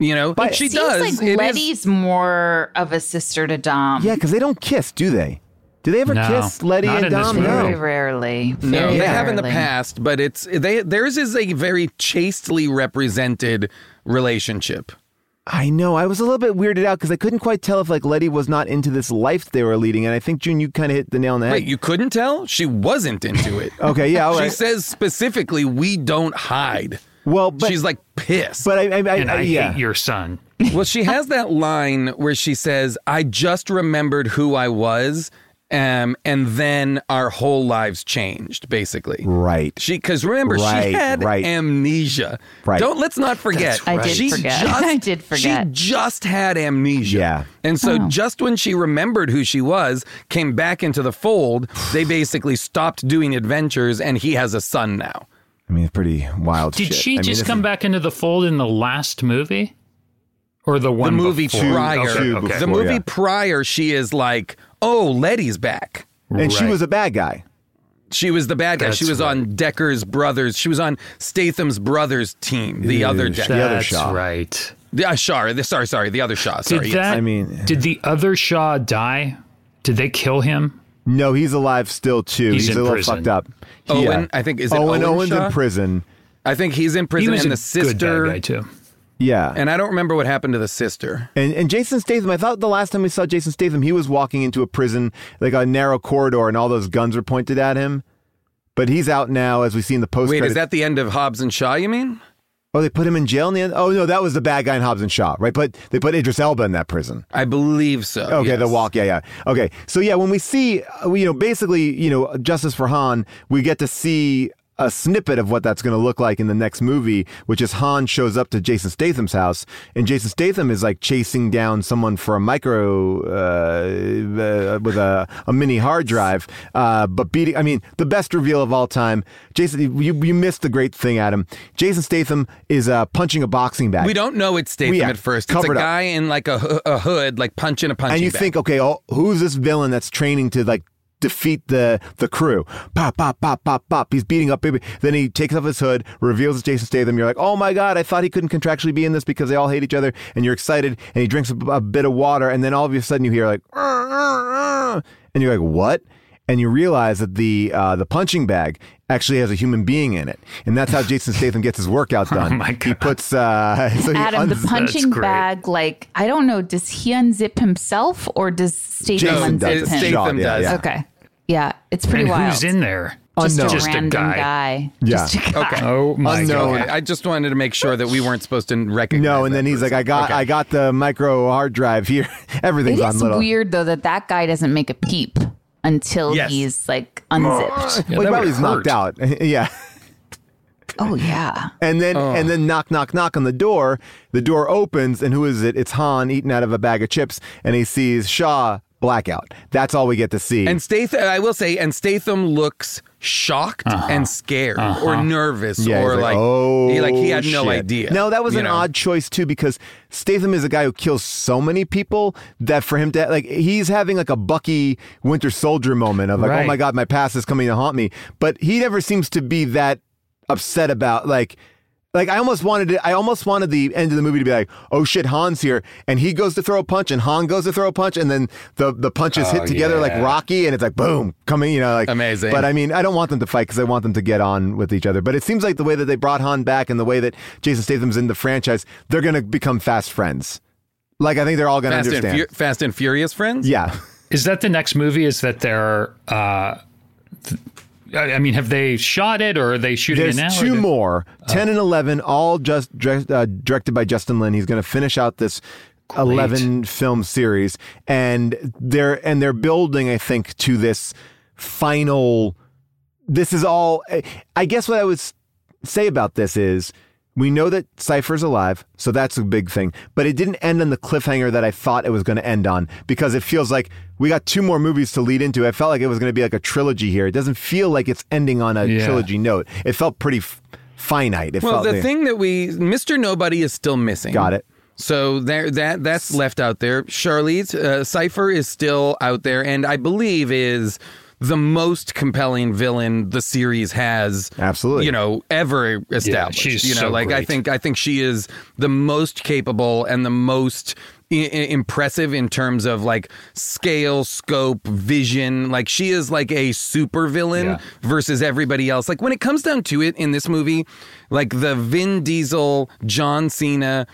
You 0.00 0.14
know, 0.16 0.34
But- 0.34 0.54
she 0.56 0.68
Seems 0.68 0.74
does. 0.74 1.00
like 1.02 1.22
It 1.22 1.32
is- 1.32 1.36
Letty's 1.36 1.86
more 1.86 2.70
of 2.74 2.92
a 2.92 2.98
sister 3.00 3.46
to 3.46 3.56
Dom. 3.58 4.02
Yeah, 4.02 4.14
because 4.14 4.30
they 4.32 4.38
don't 4.40 4.60
kiss, 4.60 4.90
do 4.90 5.10
they? 5.10 5.40
Do 5.82 5.92
they 5.92 6.00
ever 6.00 6.14
No, 6.14 6.26
kiss 6.26 6.62
Letty 6.62 6.88
not 6.88 6.96
and 6.96 7.06
in 7.06 7.12
this 7.12 7.26
Dom? 7.26 7.36
movie. 7.36 7.46
Very 7.48 7.72
No. 7.72 7.78
rarely. 7.78 8.56
no, 8.62 8.78
Very 8.80 8.98
they 8.98 9.06
have 9.06 9.28
in 9.28 9.36
the 9.36 9.42
past, 9.42 10.02
but 10.02 10.18
it's 10.20 10.46
they 10.52 10.82
theirs 10.82 11.16
is 11.16 11.34
a 11.36 11.52
very 11.54 11.88
chastely 11.98 12.66
represented 12.68 13.70
relationship. 14.04 14.92
I 15.46 15.70
know. 15.70 15.96
I 15.96 16.06
was 16.06 16.20
a 16.20 16.22
little 16.24 16.38
bit 16.38 16.52
weirded 16.54 16.84
out 16.84 16.98
because 16.98 17.10
I 17.10 17.16
couldn't 17.16 17.38
quite 17.38 17.62
tell 17.62 17.80
if 17.80 17.88
like 17.88 18.04
Letty 18.04 18.28
was 18.28 18.46
not 18.48 18.68
into 18.68 18.90
this 18.90 19.10
life 19.10 19.50
they 19.50 19.62
were 19.62 19.76
leading, 19.78 20.04
and 20.04 20.14
I 20.14 20.18
think 20.18 20.40
June, 20.40 20.60
you 20.60 20.70
kind 20.70 20.92
of 20.92 20.96
hit 20.96 21.10
the 21.10 21.18
nail 21.18 21.34
on 21.34 21.40
the 21.40 21.46
head. 21.46 21.52
Wait, 21.54 21.64
you 21.64 21.78
couldn't 21.78 22.10
tell? 22.10 22.46
She 22.46 22.66
wasn't 22.66 23.24
into 23.24 23.58
it. 23.58 23.72
okay, 23.80 24.08
yeah, 24.10 24.26
all 24.26 24.40
She 24.40 24.50
says 24.50 24.84
specifically, 24.84 25.64
"We 25.64 25.96
don't 25.96 26.34
hide." 26.36 27.00
Well, 27.24 27.50
but 27.50 27.68
She's 27.68 27.84
like 27.84 27.98
pissed. 28.16 28.64
but 28.64 28.78
I, 28.78 28.82
I, 28.88 28.96
I, 28.98 29.16
and 29.16 29.30
I 29.30 29.40
yeah. 29.42 29.72
hate 29.72 29.80
your 29.80 29.94
son. 29.94 30.38
Well, 30.74 30.84
she 30.84 31.04
has 31.04 31.28
that 31.28 31.50
line 31.50 32.08
where 32.08 32.34
she 32.34 32.54
says, 32.54 32.98
"I 33.06 33.22
just 33.22 33.70
remembered 33.70 34.26
who 34.26 34.54
I 34.54 34.68
was, 34.68 35.30
um, 35.70 36.16
and 36.26 36.48
then 36.48 37.00
our 37.08 37.30
whole 37.30 37.64
lives 37.66 38.04
changed." 38.04 38.68
Basically, 38.68 39.24
right. 39.26 39.72
She 39.78 39.94
because 39.94 40.22
remember 40.22 40.56
Right, 40.56 40.88
she 40.88 40.92
had 40.92 41.24
right. 41.24 41.42
amnesia. 41.42 42.38
Right. 42.66 42.78
Don't 42.78 42.98
let's 42.98 43.16
not 43.16 43.38
forget. 43.38 43.80
I 43.88 44.02
did 44.02 44.14
she 44.14 44.28
forget. 44.28 44.60
Just, 44.60 44.82
I 44.84 44.96
did 44.98 45.22
forget. 45.22 45.68
She 45.68 45.72
just 45.72 46.24
had 46.24 46.58
amnesia. 46.58 47.18
Yeah. 47.18 47.44
And 47.64 47.80
so 47.80 47.96
just 48.08 48.42
when 48.42 48.56
she 48.56 48.74
remembered 48.74 49.30
who 49.30 49.42
she 49.44 49.62
was, 49.62 50.04
came 50.28 50.54
back 50.54 50.82
into 50.82 51.02
the 51.02 51.12
fold, 51.12 51.70
they 51.94 52.04
basically 52.04 52.56
stopped 52.56 53.08
doing 53.08 53.34
adventures, 53.34 53.98
and 53.98 54.18
he 54.18 54.34
has 54.34 54.52
a 54.52 54.60
son 54.60 54.98
now. 54.98 55.26
I 55.70 55.72
mean, 55.72 55.84
it's 55.84 55.92
pretty 55.92 56.26
wild. 56.36 56.74
Did 56.74 56.88
shit. 56.88 56.96
she 56.96 57.12
I 57.12 57.14
mean, 57.16 57.22
just 57.22 57.40
this 57.42 57.46
come 57.46 57.60
is- 57.60 57.62
back 57.62 57.84
into 57.84 58.00
the 58.00 58.10
fold 58.10 58.44
in 58.44 58.58
the 58.58 58.66
last 58.66 59.22
movie? 59.22 59.76
Or 60.64 60.78
the 60.78 60.92
one 60.92 61.14
movie 61.14 61.46
before? 61.46 61.60
prior. 61.72 62.00
Okay, 62.10 62.18
Two 62.18 62.36
okay. 62.38 62.58
The 62.58 62.66
movie 62.66 62.94
yeah. 62.94 62.98
prior, 63.06 63.64
she 63.64 63.92
is 63.92 64.12
like, 64.12 64.56
"Oh, 64.82 65.10
Letty's 65.10 65.56
back." 65.58 66.06
And 66.28 66.52
she 66.52 66.64
was 66.64 66.82
a 66.82 66.86
bad 66.88 67.14
guy. 67.14 67.44
She 68.12 68.30
was 68.30 68.46
the 68.48 68.56
bad 68.56 68.80
guy. 68.80 68.90
she 68.90 69.04
That's 69.04 69.10
was 69.10 69.20
on 69.20 69.46
Deckard's 69.54 70.04
brothers. 70.04 70.58
She 70.58 70.68
was 70.68 70.78
on 70.80 70.98
Statham's 71.18 71.78
brothers 71.78 72.34
team. 72.40 72.82
The 72.82 73.04
other 73.04 73.28
Ew, 73.28 73.32
Decker. 73.34 73.54
the 73.54 73.62
other 73.62 73.74
That's 73.76 73.86
Shaw. 73.86 74.10
right. 74.10 74.74
The, 74.92 75.04
uh, 75.06 75.14
Shaw. 75.14 75.52
The, 75.52 75.62
sorry, 75.64 75.86
sorry. 75.86 76.10
The 76.10 76.20
other 76.20 76.34
Shaw. 76.36 76.60
Sorry. 76.60 76.80
Did 76.86 76.94
yes. 76.94 77.06
that? 77.06 77.16
I 77.16 77.20
mean- 77.20 77.62
did 77.64 77.82
the 77.82 78.00
other 78.02 78.34
Shaw 78.36 78.78
die? 78.78 79.36
Did 79.84 79.96
they 79.96 80.10
kill 80.10 80.40
him? 80.40 80.79
No, 81.06 81.32
he's 81.32 81.52
alive 81.52 81.90
still 81.90 82.22
too. 82.22 82.52
He's 82.52 82.66
He's, 82.66 82.76
in 82.76 82.80
a 82.80 82.84
little 82.84 82.94
prison. 82.96 83.16
fucked 83.16 83.28
up. 83.28 83.48
Owen, 83.88 84.28
I 84.32 84.42
think- 84.42 84.60
is 84.60 84.72
it 84.72 84.76
Owen? 84.78 85.02
Owen 85.02 85.04
Owen's 85.04 85.28
Shaw? 85.30 85.46
in 85.46 85.52
prison. 85.52 86.04
I 86.44 86.54
think 86.54 86.74
he's 86.74 86.94
in 86.94 87.04
He 87.04 87.08
prison, 87.08 87.32
was 87.32 87.42
and 87.44 87.52
a 87.52 87.54
the 87.54 87.56
sister. 87.56 87.94
good 87.94 88.24
bad 88.26 88.32
guy 88.34 88.38
too. 88.40 88.68
Yeah. 89.18 89.52
And 89.54 89.70
I 89.70 89.76
don't 89.76 89.90
remember 89.90 90.14
what 90.14 90.24
happened 90.26 90.54
to 90.54 90.58
the 90.58 90.68
sister. 90.68 91.28
And 91.36 91.52
and 91.52 91.68
Jason 91.68 92.00
Statham, 92.00 92.30
I 92.30 92.36
thought 92.38 92.60
the 92.60 92.68
last 92.68 92.90
time 92.90 93.02
we 93.02 93.08
saw 93.10 93.26
Jason 93.26 93.52
Statham, 93.52 93.82
he 93.82 93.92
was 93.92 94.08
walking 94.08 94.42
into 94.42 94.62
a 94.62 94.66
prison, 94.66 95.12
like 95.40 95.52
a 95.52 95.66
narrow 95.66 95.98
corridor, 95.98 96.48
and 96.48 96.56
all 96.56 96.68
those 96.68 96.88
guns 96.88 97.16
were 97.16 97.22
pointed 97.22 97.58
at 97.58 97.76
him. 97.76 98.02
But 98.76 98.88
he's 98.88 99.08
out 99.08 99.28
now, 99.28 99.62
as 99.62 99.74
we 99.74 99.82
see 99.82 99.94
in 99.94 100.00
the 100.00 100.06
post. 100.06 100.30
Wait, 100.30 100.38
credits. 100.38 100.52
is 100.52 100.54
that 100.54 100.70
the 100.70 100.82
end 100.84 100.98
of 100.98 101.12
Hobbs 101.12 101.40
and 101.42 101.52
Shaw? 101.52 101.74
You 101.74 101.88
mean? 101.90 102.20
Oh, 102.72 102.80
they 102.80 102.88
put 102.88 103.04
him 103.04 103.16
in 103.16 103.26
jail 103.26 103.48
in 103.48 103.54
the 103.54 103.62
end. 103.62 103.72
Oh 103.74 103.90
no, 103.90 104.06
that 104.06 104.22
was 104.22 104.34
the 104.34 104.40
bad 104.40 104.64
guy 104.64 104.76
in 104.76 104.82
Hobbs 104.82 105.02
and 105.02 105.10
Shaw, 105.10 105.34
right? 105.40 105.52
But 105.52 105.72
they 105.90 105.98
put 105.98 106.14
Idris 106.14 106.38
Elba 106.38 106.62
in 106.62 106.70
that 106.72 106.86
prison. 106.86 107.26
I 107.32 107.44
believe 107.44 108.06
so. 108.06 108.22
Okay, 108.22 108.54
the 108.54 108.66
yes. 108.66 108.72
walk, 108.72 108.94
yeah, 108.94 109.02
yeah. 109.02 109.20
Okay, 109.48 109.72
so 109.88 109.98
yeah, 109.98 110.14
when 110.14 110.30
we 110.30 110.38
see, 110.38 110.84
uh, 111.04 111.12
you 111.12 111.24
know, 111.24 111.34
basically, 111.34 111.92
you 112.00 112.10
know, 112.10 112.36
Justice 112.36 112.72
for 112.72 112.86
Han, 112.86 113.26
we 113.48 113.62
get 113.62 113.80
to 113.80 113.88
see 113.88 114.52
a 114.80 114.90
snippet 114.90 115.38
of 115.38 115.50
what 115.50 115.62
that's 115.62 115.82
going 115.82 115.92
to 115.92 116.02
look 116.02 116.18
like 116.18 116.40
in 116.40 116.48
the 116.48 116.54
next 116.54 116.80
movie, 116.80 117.26
which 117.46 117.60
is 117.60 117.72
Han 117.74 118.06
shows 118.06 118.36
up 118.36 118.50
to 118.50 118.60
Jason 118.60 118.90
Statham's 118.90 119.32
house, 119.32 119.64
and 119.94 120.06
Jason 120.06 120.30
Statham 120.30 120.70
is 120.70 120.82
like 120.82 121.00
chasing 121.00 121.50
down 121.50 121.82
someone 121.82 122.16
for 122.16 122.34
a 122.34 122.40
micro 122.40 123.20
uh, 123.22 124.74
uh, 124.74 124.78
with 124.80 124.96
a, 124.96 125.28
a 125.46 125.52
mini 125.52 125.78
hard 125.78 126.06
drive, 126.06 126.48
uh, 126.74 127.06
but 127.06 127.30
beating. 127.30 127.56
I 127.56 127.62
mean, 127.62 127.82
the 127.98 128.06
best 128.06 128.34
reveal 128.34 128.62
of 128.62 128.72
all 128.72 128.88
time. 128.88 129.22
Jason, 129.54 130.00
you 130.00 130.14
you 130.24 130.34
missed 130.34 130.62
the 130.62 130.68
great 130.68 130.94
thing, 130.94 131.18
Adam. 131.18 131.46
Jason 131.76 132.02
Statham 132.02 132.48
is 132.68 132.88
uh, 132.88 133.06
punching 133.06 133.42
a 133.42 133.46
boxing 133.46 133.90
bag. 133.90 134.06
We 134.06 134.14
don't 134.14 134.34
know 134.36 134.56
it's 134.56 134.72
Statham 134.72 134.94
Yeah, 134.94 135.10
at 135.10 135.18
first. 135.18 135.50
It's 135.50 135.64
a 135.64 135.70
up. 135.70 135.76
guy 135.76 136.02
in 136.02 136.28
like 136.28 136.48
a, 136.48 136.80
a 136.86 136.98
hood, 136.98 137.38
like 137.38 137.54
punching 137.56 137.90
a 137.90 137.94
punching 137.94 138.14
and 138.14 138.24
you 138.24 138.30
bag. 138.30 138.40
think, 138.40 138.56
okay, 138.56 138.80
oh, 138.80 139.02
who's 139.10 139.40
this 139.40 139.54
villain 139.54 139.90
that's 139.90 140.08
training 140.10 140.50
to 140.50 140.64
like 140.64 140.82
defeat 141.20 141.66
the 141.68 142.00
the 142.16 142.28
crew? 142.28 142.64
Pop, 142.94 143.16
pop, 143.16 143.40
pop, 143.40 143.62
pop, 143.64 143.84
pop. 143.88 144.12
He's 144.12 144.24
beating 144.24 144.50
up 144.50 144.60
baby. 144.60 144.80
Then 145.00 145.14
he 145.14 145.28
takes 145.28 145.54
off 145.54 145.64
his 145.64 145.78
hood, 145.80 146.04
reveals 146.20 146.56
it's 146.56 146.62
Jason 146.64 146.86
Statham. 146.86 147.16
You're 147.18 147.26
like, 147.26 147.38
oh 147.38 147.56
my 147.56 147.72
god, 147.72 147.96
I 147.98 148.02
thought 148.02 148.24
he 148.24 148.30
couldn't 148.30 148.50
contractually 148.50 148.94
be 148.94 149.04
in 149.04 149.12
this 149.12 149.24
because 149.24 149.48
they 149.50 149.56
all 149.56 149.68
hate 149.68 149.82
each 149.84 149.94
other. 149.94 150.12
And 150.34 150.44
you're 150.44 150.54
excited, 150.54 150.98
and 151.14 151.22
he 151.22 151.28
drinks 151.28 151.50
a, 151.50 151.56
a 151.66 151.80
bit 151.80 152.04
of 152.04 152.12
water, 152.12 152.48
and 152.48 152.64
then 152.64 152.74
all 152.74 152.84
of 152.84 152.94
a 152.94 153.02
sudden 153.02 153.24
you 153.24 153.30
hear 153.30 153.46
like, 153.46 153.60
and 155.34 155.42
you're 155.42 155.56
like, 155.56 155.72
what? 155.74 156.02
And 156.48 156.58
you 156.58 156.68
realize 156.68 157.20
that 157.20 157.36
the 157.36 157.70
uh, 157.72 157.94
the 157.94 158.04
punching 158.04 158.44
bag 158.48 158.80
actually 159.08 159.38
has 159.38 159.52
a 159.52 159.54
human 159.54 159.84
being 159.84 160.14
in 160.14 160.28
it, 160.28 160.40
and 160.66 160.76
that's 160.76 160.90
how 160.90 161.00
Jason 161.00 161.32
Statham 161.32 161.60
gets 161.60 161.76
his 161.76 161.88
workout 161.88 162.28
done. 162.30 162.58
my 162.58 162.76
He 162.82 162.92
puts 162.92 163.32
uh, 163.32 163.88
so 164.00 164.10
he 164.12 164.18
Adam, 164.18 164.48
the 164.48 164.56
punching 164.66 165.10
bag, 165.10 165.68
like, 165.68 166.08
I 166.16 166.26
don't 166.26 166.48
know, 166.48 166.60
does 166.60 166.88
he 166.88 167.12
unzip 167.12 167.60
himself 167.60 168.28
or 168.34 168.50
does 168.50 168.76
Statham 168.76 169.18
Jason 169.18 169.58
unzip 169.58 169.60
does. 169.60 169.88
him? 169.90 169.98
Statham 170.00 170.38
Yeah, 170.40 170.44
does. 170.56 170.62
yeah. 170.64 170.74
Okay. 170.74 171.04
Yeah, 171.50 171.72
it's 171.90 172.06
pretty 172.06 172.22
and 172.22 172.30
wild. 172.30 172.52
who's 172.52 172.62
in 172.62 172.78
there? 172.80 173.16
Just 173.40 173.58
Unknown. 173.58 173.66
a 173.66 173.70
Just 173.74 173.86
a 173.86 173.90
random 173.90 174.10
guy. 174.10 174.36
guy. 174.36 174.92
Yeah. 175.00 175.08
Just 175.16 175.34
a 175.34 175.38
guy. 175.38 175.60
Okay. 175.66 175.80
Oh 175.86 176.16
my 176.16 176.40
Unknown. 176.40 176.78
god! 176.78 176.88
I 176.90 177.00
just 177.00 177.26
wanted 177.26 177.48
to 177.48 177.54
make 177.56 177.74
sure 177.74 177.96
that 177.96 178.06
we 178.08 178.20
weren't 178.20 178.42
supposed 178.42 178.68
to 178.68 178.76
recognize. 178.84 179.24
No, 179.24 179.44
and 179.46 179.54
then 179.54 179.66
he's 179.66 179.82
like. 179.82 179.92
I 179.92 180.02
got, 180.04 180.24
Okay. 180.24 180.34
I 180.34 180.44
got 180.44 180.68
the 180.70 180.92
micro 180.92 181.48
hard 181.48 181.72
drive 181.72 182.06
here. 182.06 182.28
It 182.54 182.64
Everything's 182.64 183.00
on 183.00 183.14
is 183.16 183.22
little. 183.22 183.38
weird 183.38 183.72
though 183.72 183.84
that 183.84 184.02
that 184.04 184.28
guy 184.28 184.46
doesn't 184.46 184.72
make 184.72 184.90
a 184.90 184.94
peep 184.94 185.38
until 185.82 186.36
Yes. 186.36 186.50
he's 186.50 186.88
like 186.88 187.24
unzipped. 187.30 187.70
Yeah, 187.70 187.74
well, 187.80 187.92
that 187.96 188.08
he 188.08 188.26
probably 188.26 188.48
he's 188.48 188.60
knocked 188.60 188.86
out. 188.86 189.16
yeah, 189.40 189.68
oh 190.98 191.14
yeah. 191.14 191.70
and 191.80 192.00
then 192.00 192.16
oh. 192.16 192.32
and 192.34 192.48
then 192.48 192.66
knock, 192.66 192.90
knock, 192.90 193.14
knock 193.14 193.36
on 193.36 193.44
the 193.44 193.52
door. 193.52 193.98
The 194.32 194.42
door 194.42 194.68
opens, 194.68 195.22
and 195.22 195.32
who 195.32 195.44
is 195.46 195.62
it? 195.62 195.76
It's 195.76 195.92
Han 195.92 196.30
eating 196.30 196.52
out 196.52 196.62
of 196.62 196.72
a 196.72 196.78
bag 196.78 197.02
of 197.02 197.08
chips, 197.08 197.40
and 197.64 197.74
he 197.74 197.84
sees 197.84 198.28
Shaw 198.28 198.80
blackout. 199.00 199.52
That's 199.70 199.94
all 199.94 200.06
we 200.06 200.16
get 200.16 200.30
to 200.30 200.38
see. 200.38 200.66
And 200.66 200.80
Statham, 200.82 201.20
I 201.22 201.38
will 201.38 201.54
say, 201.54 201.76
and 201.78 201.94
Statham 201.94 202.46
looks 202.46 203.02
shocked 203.18 203.86
and 203.86 204.26
scared 204.28 204.78
or 204.78 205.22
nervous 205.22 205.78
Uh-huh. 205.78 205.90
yeah, 205.90 206.02
or 206.02 206.12
he's 206.12 206.22
like, 206.22 206.36
oh, 206.38 206.88
he, 206.88 207.00
like 207.00 207.14
he 207.14 207.28
had 207.30 207.44
no 207.44 207.68
idea. 207.68 208.10
No, 208.12 208.30
that 208.30 208.42
was 208.44 208.54
an 208.54 208.64
know? 208.64 208.74
odd 208.74 208.94
choice 208.94 209.28
too 209.28 209.44
because 209.46 209.78
Statham 210.10 210.54
is 210.54 210.64
a 210.64 210.68
guy 210.68 210.84
who 210.84 210.92
kills 210.92 211.22
so 211.22 211.60
many 211.60 211.84
people 211.84 212.34
that 212.60 212.84
for 212.84 212.96
him 212.98 213.12
to 213.12 213.26
like 213.28 213.44
he's 213.44 213.88
having 213.88 214.16
like 214.16 214.30
a 214.30 214.36
Bucky 214.36 214.98
Winter 215.22 215.50
Soldier 215.50 215.94
moment 215.94 216.30
of 216.30 216.40
like, 216.40 216.50
oh 216.50 216.66
my 216.66 216.76
god, 216.76 216.94
my 216.94 217.04
past 217.04 217.36
is 217.36 217.44
coming 217.44 217.66
to 217.66 217.74
haunt 217.74 217.96
me. 217.96 218.10
But 218.38 218.56
he 218.60 218.78
never 218.78 219.00
seems 219.00 219.28
to 219.30 219.42
be 219.42 219.64
that 219.66 220.00
upset 220.48 220.90
about 220.90 221.26
like. 221.26 221.56
Like 222.12 222.28
I 222.28 222.38
almost 222.38 222.64
wanted 222.64 222.90
it. 222.90 223.00
I 223.04 223.12
almost 223.12 223.46
wanted 223.46 223.70
the 223.70 223.94
end 223.94 224.10
of 224.10 224.16
the 224.16 224.22
movie 224.22 224.40
to 224.40 224.44
be 224.44 224.50
like, 224.50 224.68
"Oh 224.90 225.04
shit, 225.04 225.26
Han's 225.26 225.60
here," 225.62 225.84
and 226.08 226.18
he 226.18 226.32
goes 226.32 226.56
to 226.56 226.62
throw 226.62 226.80
a 226.80 226.84
punch, 226.84 227.12
and 227.12 227.22
Han 227.22 227.46
goes 227.46 227.64
to 227.66 227.72
throw 227.72 227.86
a 227.86 227.92
punch, 227.92 228.16
and 228.16 228.28
then 228.28 228.48
the 228.76 228.92
the 228.92 229.12
punches 229.12 229.48
hit 229.52 229.62
Oh, 229.62 229.66
together 229.66 230.00
like. 230.00 230.10
Rocky, 230.20 230.66
and 230.66 230.74
it's 230.74 230.82
like 230.82 230.96
boom, 230.96 231.36
coming, 231.46 231.72
you 231.72 231.78
know, 231.78 231.92
like 231.94 232.08
Amazing. 232.10 232.50
But 232.50 232.64
I 232.64 232.72
mean, 232.72 232.90
I 232.90 233.00
don't 233.02 233.14
want 233.14 233.30
them 233.30 233.38
to 233.38 233.46
fight 233.46 233.68
because 233.68 233.78
I 233.78 233.84
want 233.84 234.02
them 234.02 234.12
to 234.14 234.22
get 234.22 234.40
on 234.40 234.76
with 234.76 234.92
each 234.92 235.06
other. 235.06 235.20
But 235.22 235.36
it 235.36 235.44
seems 235.44 235.62
like 235.62 235.76
the 235.76 235.84
way 235.84 235.94
that 235.94 236.06
they 236.06 236.16
brought 236.16 236.40
Han 236.40 236.64
back 236.64 236.90
and 236.90 236.98
the 236.98 237.04
way 237.04 237.20
that 237.20 237.36
Jason 237.62 237.84
Statham's 237.84 238.16
in 238.16 238.26
the 238.26 238.34
franchise, 238.34 238.84
they're 239.08 239.20
going 239.20 239.36
to 239.36 239.42
become 239.42 239.78
fast 239.78 240.10
friends. 240.10 240.60
Like 241.20 241.38
I 241.38 241.44
think 241.44 241.58
they're 241.58 241.68
all 241.68 241.80
going 241.80 241.92
to 241.92 241.98
Fast 241.98 242.08
and, 242.08 242.16
understand. 242.24 242.48
Fu- 242.50 242.54
Fast 242.56 242.82
and 242.82 242.92
Furious 242.94 243.32
friends. 243.32 243.68
yeah, 243.68 243.94
Is 244.30 244.42
that 244.44 244.62
the 244.62 244.68
next 244.68 244.96
movie? 244.96 245.24
Is 245.26 245.42
that 245.42 245.60
they're? 245.60 246.12
Uh, 246.26 246.78
th- 247.44 247.60
I 248.14 248.38
mean, 248.38 248.54
have 248.54 248.68
they 248.68 248.96
shot 248.96 249.40
it 249.40 249.56
or 249.56 249.74
are 249.74 249.78
they 249.78 249.96
shooting 249.96 250.24
there's 250.24 250.38
it 250.38 250.42
now? 250.42 250.48
two 250.48 250.74
more, 250.74 251.26
ten 251.48 251.68
and 251.68 251.78
eleven, 251.78 252.20
all 252.20 252.58
just 252.58 252.90
uh, 253.06 253.46
directed 253.46 253.92
by 253.92 254.04
Justin 254.04 254.40
Lin. 254.40 254.54
He's 254.54 254.66
going 254.66 254.82
to 254.82 254.88
finish 254.88 255.18
out 255.18 255.36
this. 255.38 255.60
11 256.18 256.82
film 256.86 257.22
series 257.22 257.78
and 258.08 258.56
they're 258.80 259.24
and 259.24 259.40
they're 259.40 259.52
building 259.52 260.08
i 260.08 260.18
think 260.18 260.56
to 260.56 260.76
this 260.76 261.14
final 261.54 262.56
this 263.28 263.52
is 263.52 263.64
all 263.64 264.02
i 264.56 264.64
guess 264.64 264.88
what 264.88 264.98
i 264.98 265.04
would 265.04 265.20
say 265.84 266.08
about 266.08 266.34
this 266.34 266.56
is 266.56 266.92
we 267.36 267.50
know 267.50 267.70
that 267.70 267.86
Cipher's 267.98 268.42
alive, 268.42 268.84
so 268.96 269.12
that's 269.12 269.38
a 269.38 269.42
big 269.44 269.70
thing. 269.70 269.92
But 270.14 270.26
it 270.26 270.36
didn't 270.36 270.56
end 270.56 270.82
on 270.82 270.90
the 270.90 270.96
cliffhanger 270.96 271.50
that 271.52 271.64
I 271.64 271.70
thought 271.70 272.04
it 272.04 272.10
was 272.10 272.22
going 272.22 272.36
to 272.36 272.46
end 272.46 272.66
on 272.66 272.88
because 273.06 273.34
it 273.34 273.42
feels 273.42 273.70
like 273.70 273.88
we 274.18 274.28
got 274.28 274.44
two 274.46 274.62
more 274.62 274.78
movies 274.78 275.12
to 275.12 275.20
lead 275.20 275.40
into. 275.40 275.66
I 275.66 275.72
felt 275.72 275.90
like 275.90 276.00
it 276.02 276.08
was 276.08 276.18
going 276.18 276.28
to 276.28 276.34
be 276.34 276.42
like 276.42 276.54
a 276.54 276.58
trilogy 276.58 277.10
here. 277.10 277.26
It 277.26 277.32
doesn't 277.32 277.54
feel 277.56 277.88
like 277.90 278.08
it's 278.08 278.24
ending 278.30 278.60
on 278.60 278.76
a 278.76 278.84
Yeah. 278.84 279.04
trilogy 279.04 279.38
note. 279.38 279.66
It 279.86 279.92
felt 279.92 280.18
pretty 280.18 280.38
f- 280.38 280.60
finite. 280.96 281.54
It 281.56 281.62
Well, 281.62 281.82
the 281.82 281.92
like- 281.92 282.02
thing 282.02 282.24
that 282.24 282.36
we, 282.36 282.68
Mr. 282.68 283.18
Nobody 283.18 283.62
is 283.62 283.72
still 283.72 283.96
missing. 283.96 284.34
Got 284.34 284.52
it. 284.52 284.66
So 284.96 285.40
there, 285.40 285.70
that 285.70 286.02
that's 286.04 286.34
left 286.34 286.60
out 286.60 286.80
there. 286.80 287.04
Charlize 287.04 287.74
uh, 287.74 288.04
Cipher 288.04 288.50
is 288.50 288.68
still 288.68 289.16
out 289.22 289.44
there, 289.44 289.64
and 289.64 289.86
I 289.86 289.96
believe 289.96 290.52
is 290.52 290.98
the 291.40 291.56
most 291.56 292.14
compelling 292.14 292.72
villain 292.72 293.30
the 293.30 293.40
series 293.40 293.92
has. 293.92 294.50
Absolutely. 294.58 295.06
you 295.06 295.12
know, 295.12 295.42
ever 295.50 296.02
established. 296.10 296.60
she's 296.60 296.84
you 296.84 296.94
know, 296.94 297.02
so 297.02 297.08
like 297.08 297.32
I 297.32 297.44
think 297.44 297.66
I 297.66 297.78
think 297.78 297.96
she 297.96 298.20
is 298.20 298.46
the 298.76 298.88
most 298.88 299.42
capable 299.42 300.04
and 300.04 300.24
the 300.24 300.30
most. 300.30 300.94
I- 301.32 301.36
impressive 301.70 302.34
in 302.34 302.48
terms 302.48 302.84
of 302.84 303.02
like 303.04 303.30
scale, 303.54 304.24
scope, 304.24 304.86
vision. 304.86 305.70
Like 305.70 305.88
she 305.88 306.10
is 306.10 306.30
like 306.30 306.50
a 306.50 306.72
super 306.72 307.28
villain 307.28 307.66
Yeah. 307.66 307.78
versus 308.02 308.42
everybody 308.42 308.90
else. 308.90 309.08
Like 309.08 309.22
when 309.22 309.32
it 309.32 309.40
comes 309.40 309.62
down 309.62 309.82
to 309.84 310.02
it 310.02 310.16
in 310.16 310.32
this 310.32 310.48
movie, 310.48 310.86
like 311.30 311.50
the 311.60 311.76
Vin 311.76 312.24
Diesel, 312.24 312.90
John 313.06 313.48
Cena, 313.48 314.06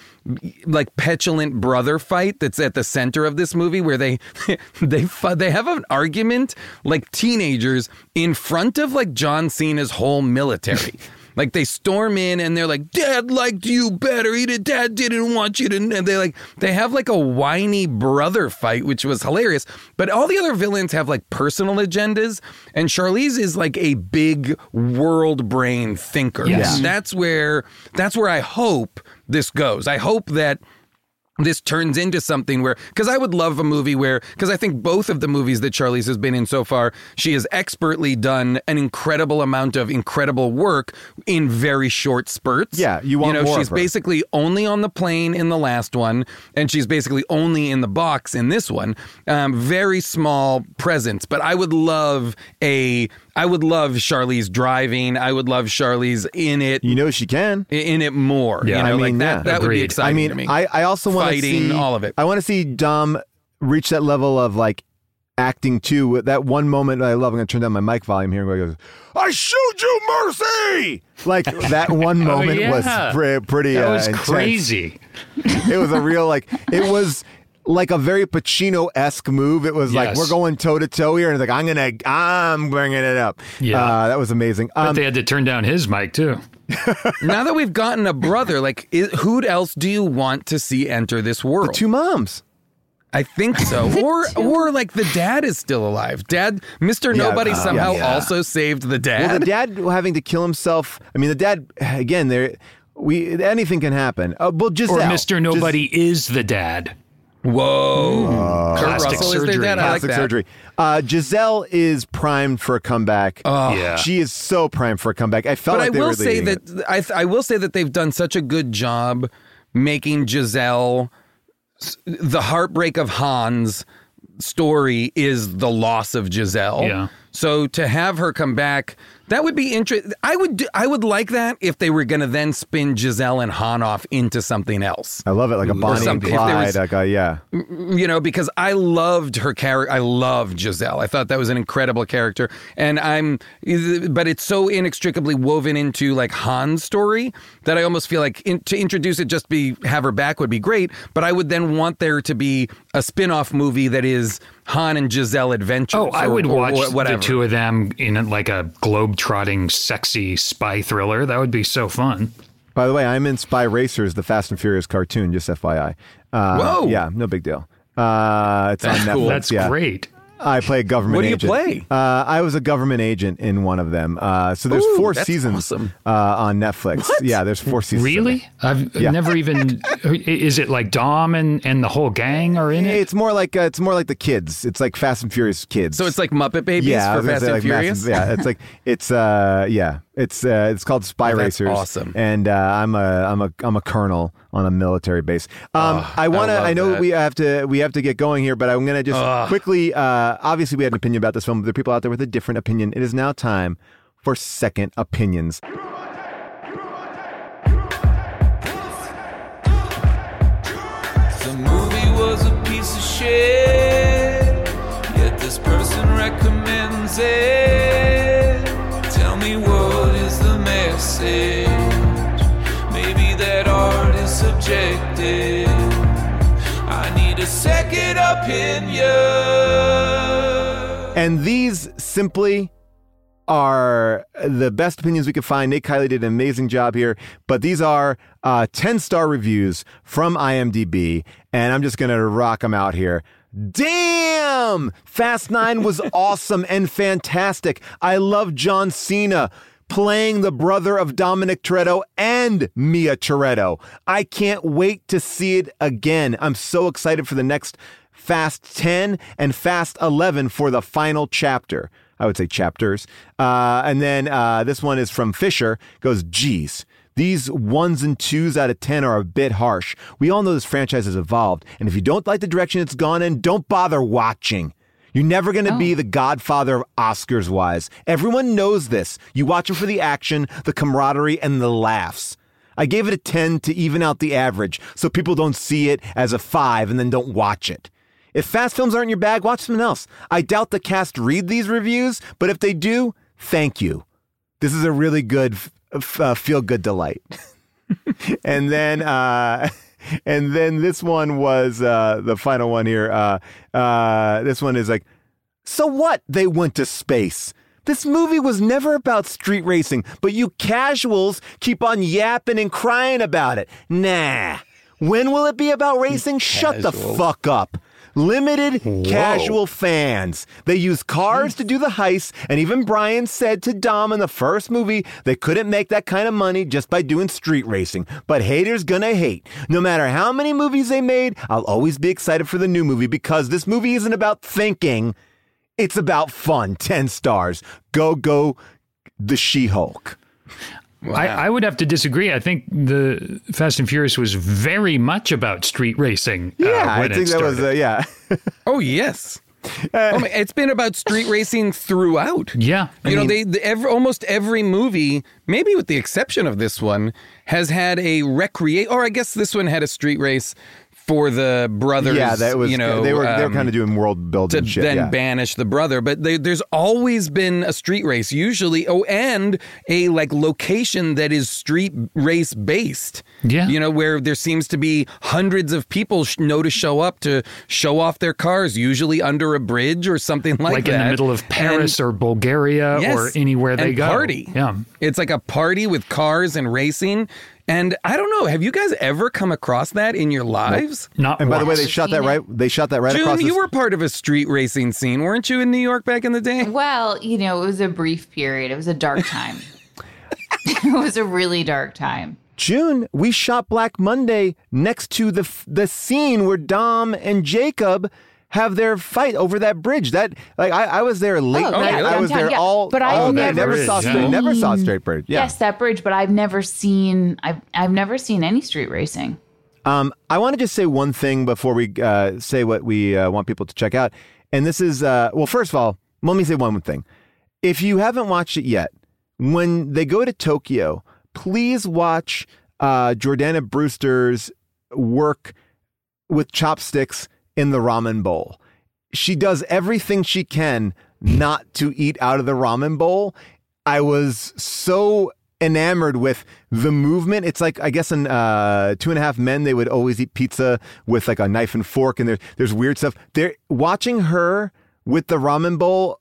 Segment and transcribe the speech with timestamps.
[0.67, 4.19] like petulant brother fight that's at the center of this movie where they
[4.83, 5.07] they
[5.37, 10.99] they have an argument like teenagers in front of like John Cena's whole military.
[11.37, 14.35] Like they storm in and they're like, "Dad liked you better.
[14.35, 14.65] He did.
[14.65, 18.85] Dad didn't want you to." And they like they have like a whiny brother fight,
[18.85, 19.67] which was hilarious.
[19.97, 22.41] But all the other villains have like personal agendas,
[22.75, 26.47] and Charlize is like a big world brain thinker.
[26.47, 26.77] Yes.
[26.77, 27.65] And that's where
[27.95, 29.87] that's where I hope this goes.
[29.87, 30.59] I hope that
[31.39, 34.83] this turns into something where because I would love a movie where because I think
[34.83, 38.61] both of the movies that Charlize has been in so far, she has expertly done
[38.67, 40.95] an incredible amount of incredible work
[41.27, 42.79] in very short spurts.
[42.79, 43.77] Yeah, you want you know more she's of her.
[43.77, 47.89] basically only on the plane in the last one, and she's basically only in the
[47.89, 48.97] box in this one.
[49.27, 55.17] Um, very small presence, but I would love a I would love Charlize driving.
[55.17, 56.83] I would love Charlize in it.
[56.83, 57.67] you know she can.
[57.71, 59.37] In it more, Yeah, you know, I mean, like that.
[59.37, 59.43] yeah.
[59.53, 59.83] That would be Agreed.
[59.85, 60.47] exciting I mean, to me.
[60.49, 62.15] I, I also want to see all of it.
[62.17, 63.19] I want to see Dom
[63.61, 64.83] reach that level of like
[65.39, 66.09] acting too.
[66.09, 67.35] With that one moment I love.
[67.35, 68.47] I'm going to turn down my mic volume here.
[68.47, 68.77] Where he goes,
[69.15, 72.71] "I showed you mercy." Like that one moment yeah.
[72.71, 73.75] was pre- pretty.
[73.75, 74.27] That uh, was intense.
[74.29, 74.99] crazy.
[75.37, 76.49] It was a real like.
[76.73, 77.23] It was.
[77.69, 79.67] Like a very Pacino esque move.
[79.67, 82.71] It was like we're going toe to toe here, and it's like I'm gonna, I'm
[82.71, 83.41] bringing it up.
[83.61, 83.83] Yeah.
[83.85, 84.71] uh, that was amazing.
[84.75, 86.39] But Um, they had to turn down his mic too.
[87.23, 90.89] now that we've gotten a brother, like i who else do you want to see
[90.89, 91.71] enter this world?
[91.71, 92.43] The two moms.
[93.13, 93.91] I think so.
[94.05, 96.25] or or like the dad is still alive.
[96.25, 97.17] Dad, Mr.
[97.17, 98.15] Yeah, Nobody uh, somehow yeah.
[98.15, 99.31] also saved the dad.
[99.31, 101.01] Well, the dad having to kill himself.
[101.15, 102.29] I mean, the dad again.
[102.29, 102.57] There,
[102.95, 104.35] we anything can happen.
[104.39, 105.37] Uh, well, just Or Mr.
[105.37, 106.95] Gis- Nobody is the dad.
[107.53, 108.77] Whoa.
[108.79, 109.65] Kurt Plastic Russell is their surgery.
[109.65, 109.79] dad.
[109.79, 110.47] I like plastic surgery.
[110.79, 113.41] Uh, Giselle is primed for a comeback.
[113.45, 113.97] Yeah.
[113.97, 115.47] She is so primed for a comeback.
[115.47, 116.85] I felt But like I they will were say that it.
[116.89, 119.31] I, th- I will say that they've done such a good job
[119.75, 121.11] making Giselle
[122.07, 123.85] the heartbreak of Han's
[124.39, 126.83] story is the loss of Giselle.
[126.85, 127.09] Yeah.
[127.37, 128.97] So to have her come back,
[129.29, 130.13] that would be interesting.
[130.23, 133.41] I would do- I would like that if they were going to then spin Giselle
[133.41, 135.23] and Han off into something else.
[135.27, 136.29] I love it, like a Bonnie and something.
[136.29, 136.67] If there Clyde.
[136.67, 139.93] was- like a, yeah, you know, because I loved her character.
[139.93, 141.01] I loved Giselle.
[141.01, 142.49] I thought that was an incredible character.
[142.77, 143.39] And I'm,
[144.11, 147.35] but it's so inextricably woven into like Han's story
[147.65, 150.51] that I almost feel like in, to introduce it, just be have her back would
[150.51, 150.91] be great.
[151.15, 154.97] But I would then want there to be a spin off movie that is Han
[154.97, 155.99] and Giselle adventures.
[155.99, 157.17] Oh, I or- would or watch wha- whatever.
[157.19, 161.25] the two of them in like a globe-trotting, sexy spy thriller.
[161.25, 162.33] That would be so fun.
[162.75, 165.33] By the way, I'm in Spy Racers, the Fast and Furious cartoon.
[165.33, 165.95] Just FYI.
[166.33, 166.87] Uh, Whoa.
[166.89, 167.67] Yeah, no big deal.
[167.97, 169.13] Uh, it's That's on Netflix.
[169.15, 169.29] cool.
[169.29, 169.69] That's yeah.
[169.69, 170.09] great.
[170.39, 171.51] I play a government What do you agent.
[171.51, 171.87] play?
[171.91, 174.19] Uh, I was a government agent in one of them.
[174.21, 175.93] Uh, so there's Ooh, four seasons awesome.
[176.05, 177.11] uh, on Netflix.
[177.23, 178.05] Yeah, there's four seasons.
[178.05, 178.47] Really?
[178.63, 179.11] I've Yeah.
[179.11, 179.81] never even.
[180.05, 182.95] Is it like Dom and, and the whole gang are in it?
[182.97, 184.65] It's more like uh, it's more like the kids.
[184.65, 185.97] It's like Fast and Furious kids.
[185.97, 188.05] So it's like Muppet Babies yeah, for Fast say, and like Furious.
[188.05, 191.77] massive- yeah, it's like it's uh yeah, it's uh it's called Spy Oh, that's Racers.
[191.77, 192.13] awesome.
[192.17, 195.47] And uh, I'm a I'm a I'm a colonel on a military base.
[195.75, 196.55] Um, I want to.
[196.55, 197.01] love I, know that.
[197.01, 199.93] we have to we have to get going here, but I'm gonna just quickly.
[199.93, 201.61] Uh, obviously, we had an opinion about this film.
[201.61, 202.93] But there are people out there with a different opinion.
[202.97, 203.77] It is now time
[204.23, 205.61] for second opinions.
[211.45, 214.67] The movie was a piece of shit,
[215.17, 217.76] yet this person recommends it.
[221.21, 221.69] Message?
[222.93, 225.69] Maybe that art is subjective.
[226.89, 229.05] I need a second opinion.
[231.17, 232.71] And these simply
[233.49, 235.71] are the best opinions we could find.
[235.71, 237.17] Nate Kiley did an amazing job here,
[237.47, 242.61] but these are uh, 10 star reviews from IMDb, and I'm just going to rock
[242.61, 243.23] them out here.
[243.71, 244.93] Damn!
[245.05, 247.81] Fast Nine was awesome and fantastic.
[248.03, 249.51] I love John Cena
[249.89, 253.81] playing the brother of Dominic Toretto and Mia Toretto.
[254.07, 256.37] I can't wait to see it again.
[256.41, 257.79] I'm so excited for the next
[258.13, 261.91] Fast 10 and Fast 11 for the final chapter.
[262.19, 263.07] I would say chapters.
[263.39, 265.79] Uh, and then uh, this one is from Fisher.
[266.01, 269.97] Goes, geez, these ones and twos out of 10 are a bit harsh.
[270.19, 271.65] We all know this franchise has evolved.
[271.79, 274.73] And if you don't like the direction it's gone in, don't bother watching.
[275.17, 277.89] You're never going to be the godfather of Oscars wise.
[278.07, 279.19] Everyone knows this.
[279.33, 282.37] You watch it for the action, the camaraderie, and the laughs.
[282.77, 286.03] I gave it a 10 to even out the average so people don't see it
[286.15, 287.89] as a 5 and then don't watch it.
[288.35, 290.07] If fast films aren't your bag, watch something else.
[290.31, 294.05] I doubt the cast read these reviews, but if they do, thank you.
[294.61, 295.55] This is a really good
[295.95, 297.23] f- uh, feel good delight.
[298.45, 299.71] and then uh
[300.27, 303.11] and then this one was uh the final one here.
[303.11, 303.39] Uh
[303.75, 305.05] uh this one is like
[305.65, 306.23] so what?
[306.29, 307.53] They went to space.
[307.85, 313.21] This movie was never about street racing, but you casuals keep on yapping and crying
[313.21, 313.69] about it.
[313.89, 314.59] Nah.
[314.99, 316.39] When will it be about racing?
[316.39, 317.79] Shut the fuck up.
[318.17, 320.47] Limited casual fans.
[320.65, 324.27] They use cars to do the heist, and even Brian said to Dom in the
[324.27, 328.07] first movie they couldn't make that kind of money just by doing street racing.
[328.27, 329.47] But haters gonna hate.
[329.69, 333.07] No matter how many movies they made, I'll always be excited for the new movie
[333.07, 335.15] because this movie isn't about thinking.
[335.77, 336.77] It's about fun.
[336.77, 337.63] 10 stars.
[337.93, 338.57] Go, go,
[339.19, 340.19] the She Hulk.
[341.05, 342.33] I, I would have to disagree.
[342.33, 346.53] I think the Fast and Furious was very much about street racing.
[346.61, 348.03] uh, Yeah, I think it that was, uh, yeah.
[348.67, 349.41] Oh yes.
[349.95, 352.55] oh, my, it's been about street racing throughout.
[352.55, 352.89] yeah.
[353.05, 356.59] I You know, mean, they the, every, almost every movie, maybe with the exception of
[356.59, 357.13] this one,
[357.47, 358.89] has had a recreate.
[358.91, 360.55] Or I guess this one had a street race
[361.07, 362.17] for the brothers.
[362.17, 364.65] yeah, that was, you know they were, they were um, kind of doing world building
[364.65, 364.83] to shit.
[364.83, 365.09] then yeah.
[365.09, 366.01] banish the brother.
[366.01, 368.87] But they, there's always been a street race, usually.
[368.89, 373.23] Oh, and a like location that is street race based.
[373.45, 373.69] Yeah.
[373.69, 377.21] you know where there seems to be hundreds of people sh- know to show up
[377.21, 380.93] to show off their cars, usually under a bridge or something like, like that.
[380.93, 384.09] Like in the middle of Paris And- or Bulgaria Yes, or anywhere they and go.
[384.09, 384.51] Party.
[384.55, 384.75] Yeah.
[385.01, 387.29] It's like a party with cars and racing.
[387.69, 391.09] And I don't know, have you guys ever come across that in your lives?
[391.17, 392.41] Not And by the way, they shot that right.
[392.49, 393.39] They shot that right across.
[393.39, 396.05] June, the- you were part of a street racing scene, weren't you, in New York
[396.05, 396.63] back in the day?
[396.65, 398.71] Well, you know, it was a brief period.
[398.71, 399.57] It was a dark time.
[400.65, 402.37] it was a really dark time.
[402.57, 408.11] June, we shot Black Monday next to the the scene where Dom and Jakob
[408.51, 410.13] have their fight over that bridge.
[410.13, 411.91] That like I, I was there late Oh, night.
[411.99, 412.59] yeah, I was downtown, there yeah.
[412.59, 412.89] all.
[412.91, 413.37] But I've all day.
[413.53, 414.29] never never saw straight.
[414.31, 415.25] Never saw straight bridge.
[415.29, 415.43] Yeah.
[415.43, 419.39] Yes, that bridge, but I've never seen I've I've never seen any street racing.
[419.85, 423.31] Um, I want to just say one thing before we uh, say what we uh,
[423.31, 424.13] want people to check out.
[424.53, 427.05] And this is, uh, well, first of all, let me say one thing.
[427.63, 428.91] If you haven't watched it yet,
[429.39, 431.05] when they go to Tokyo,
[431.35, 432.47] please watch
[432.81, 434.51] uh, Jordana Brewster's
[434.93, 435.53] work
[436.29, 438.61] with chopsticks in the ramen bowl.
[439.13, 443.35] She does everything she can not to eat out of the ramen bowl.
[443.85, 447.47] I was so enamored with the movement.
[447.47, 450.35] It's like I guess in uh, Two and a Half Men, they would always eat
[450.35, 453.15] pizza with like a knife and fork, and there's there's weird stuff.
[453.35, 454.73] They're watching her
[455.05, 456.21] with the ramen bowl.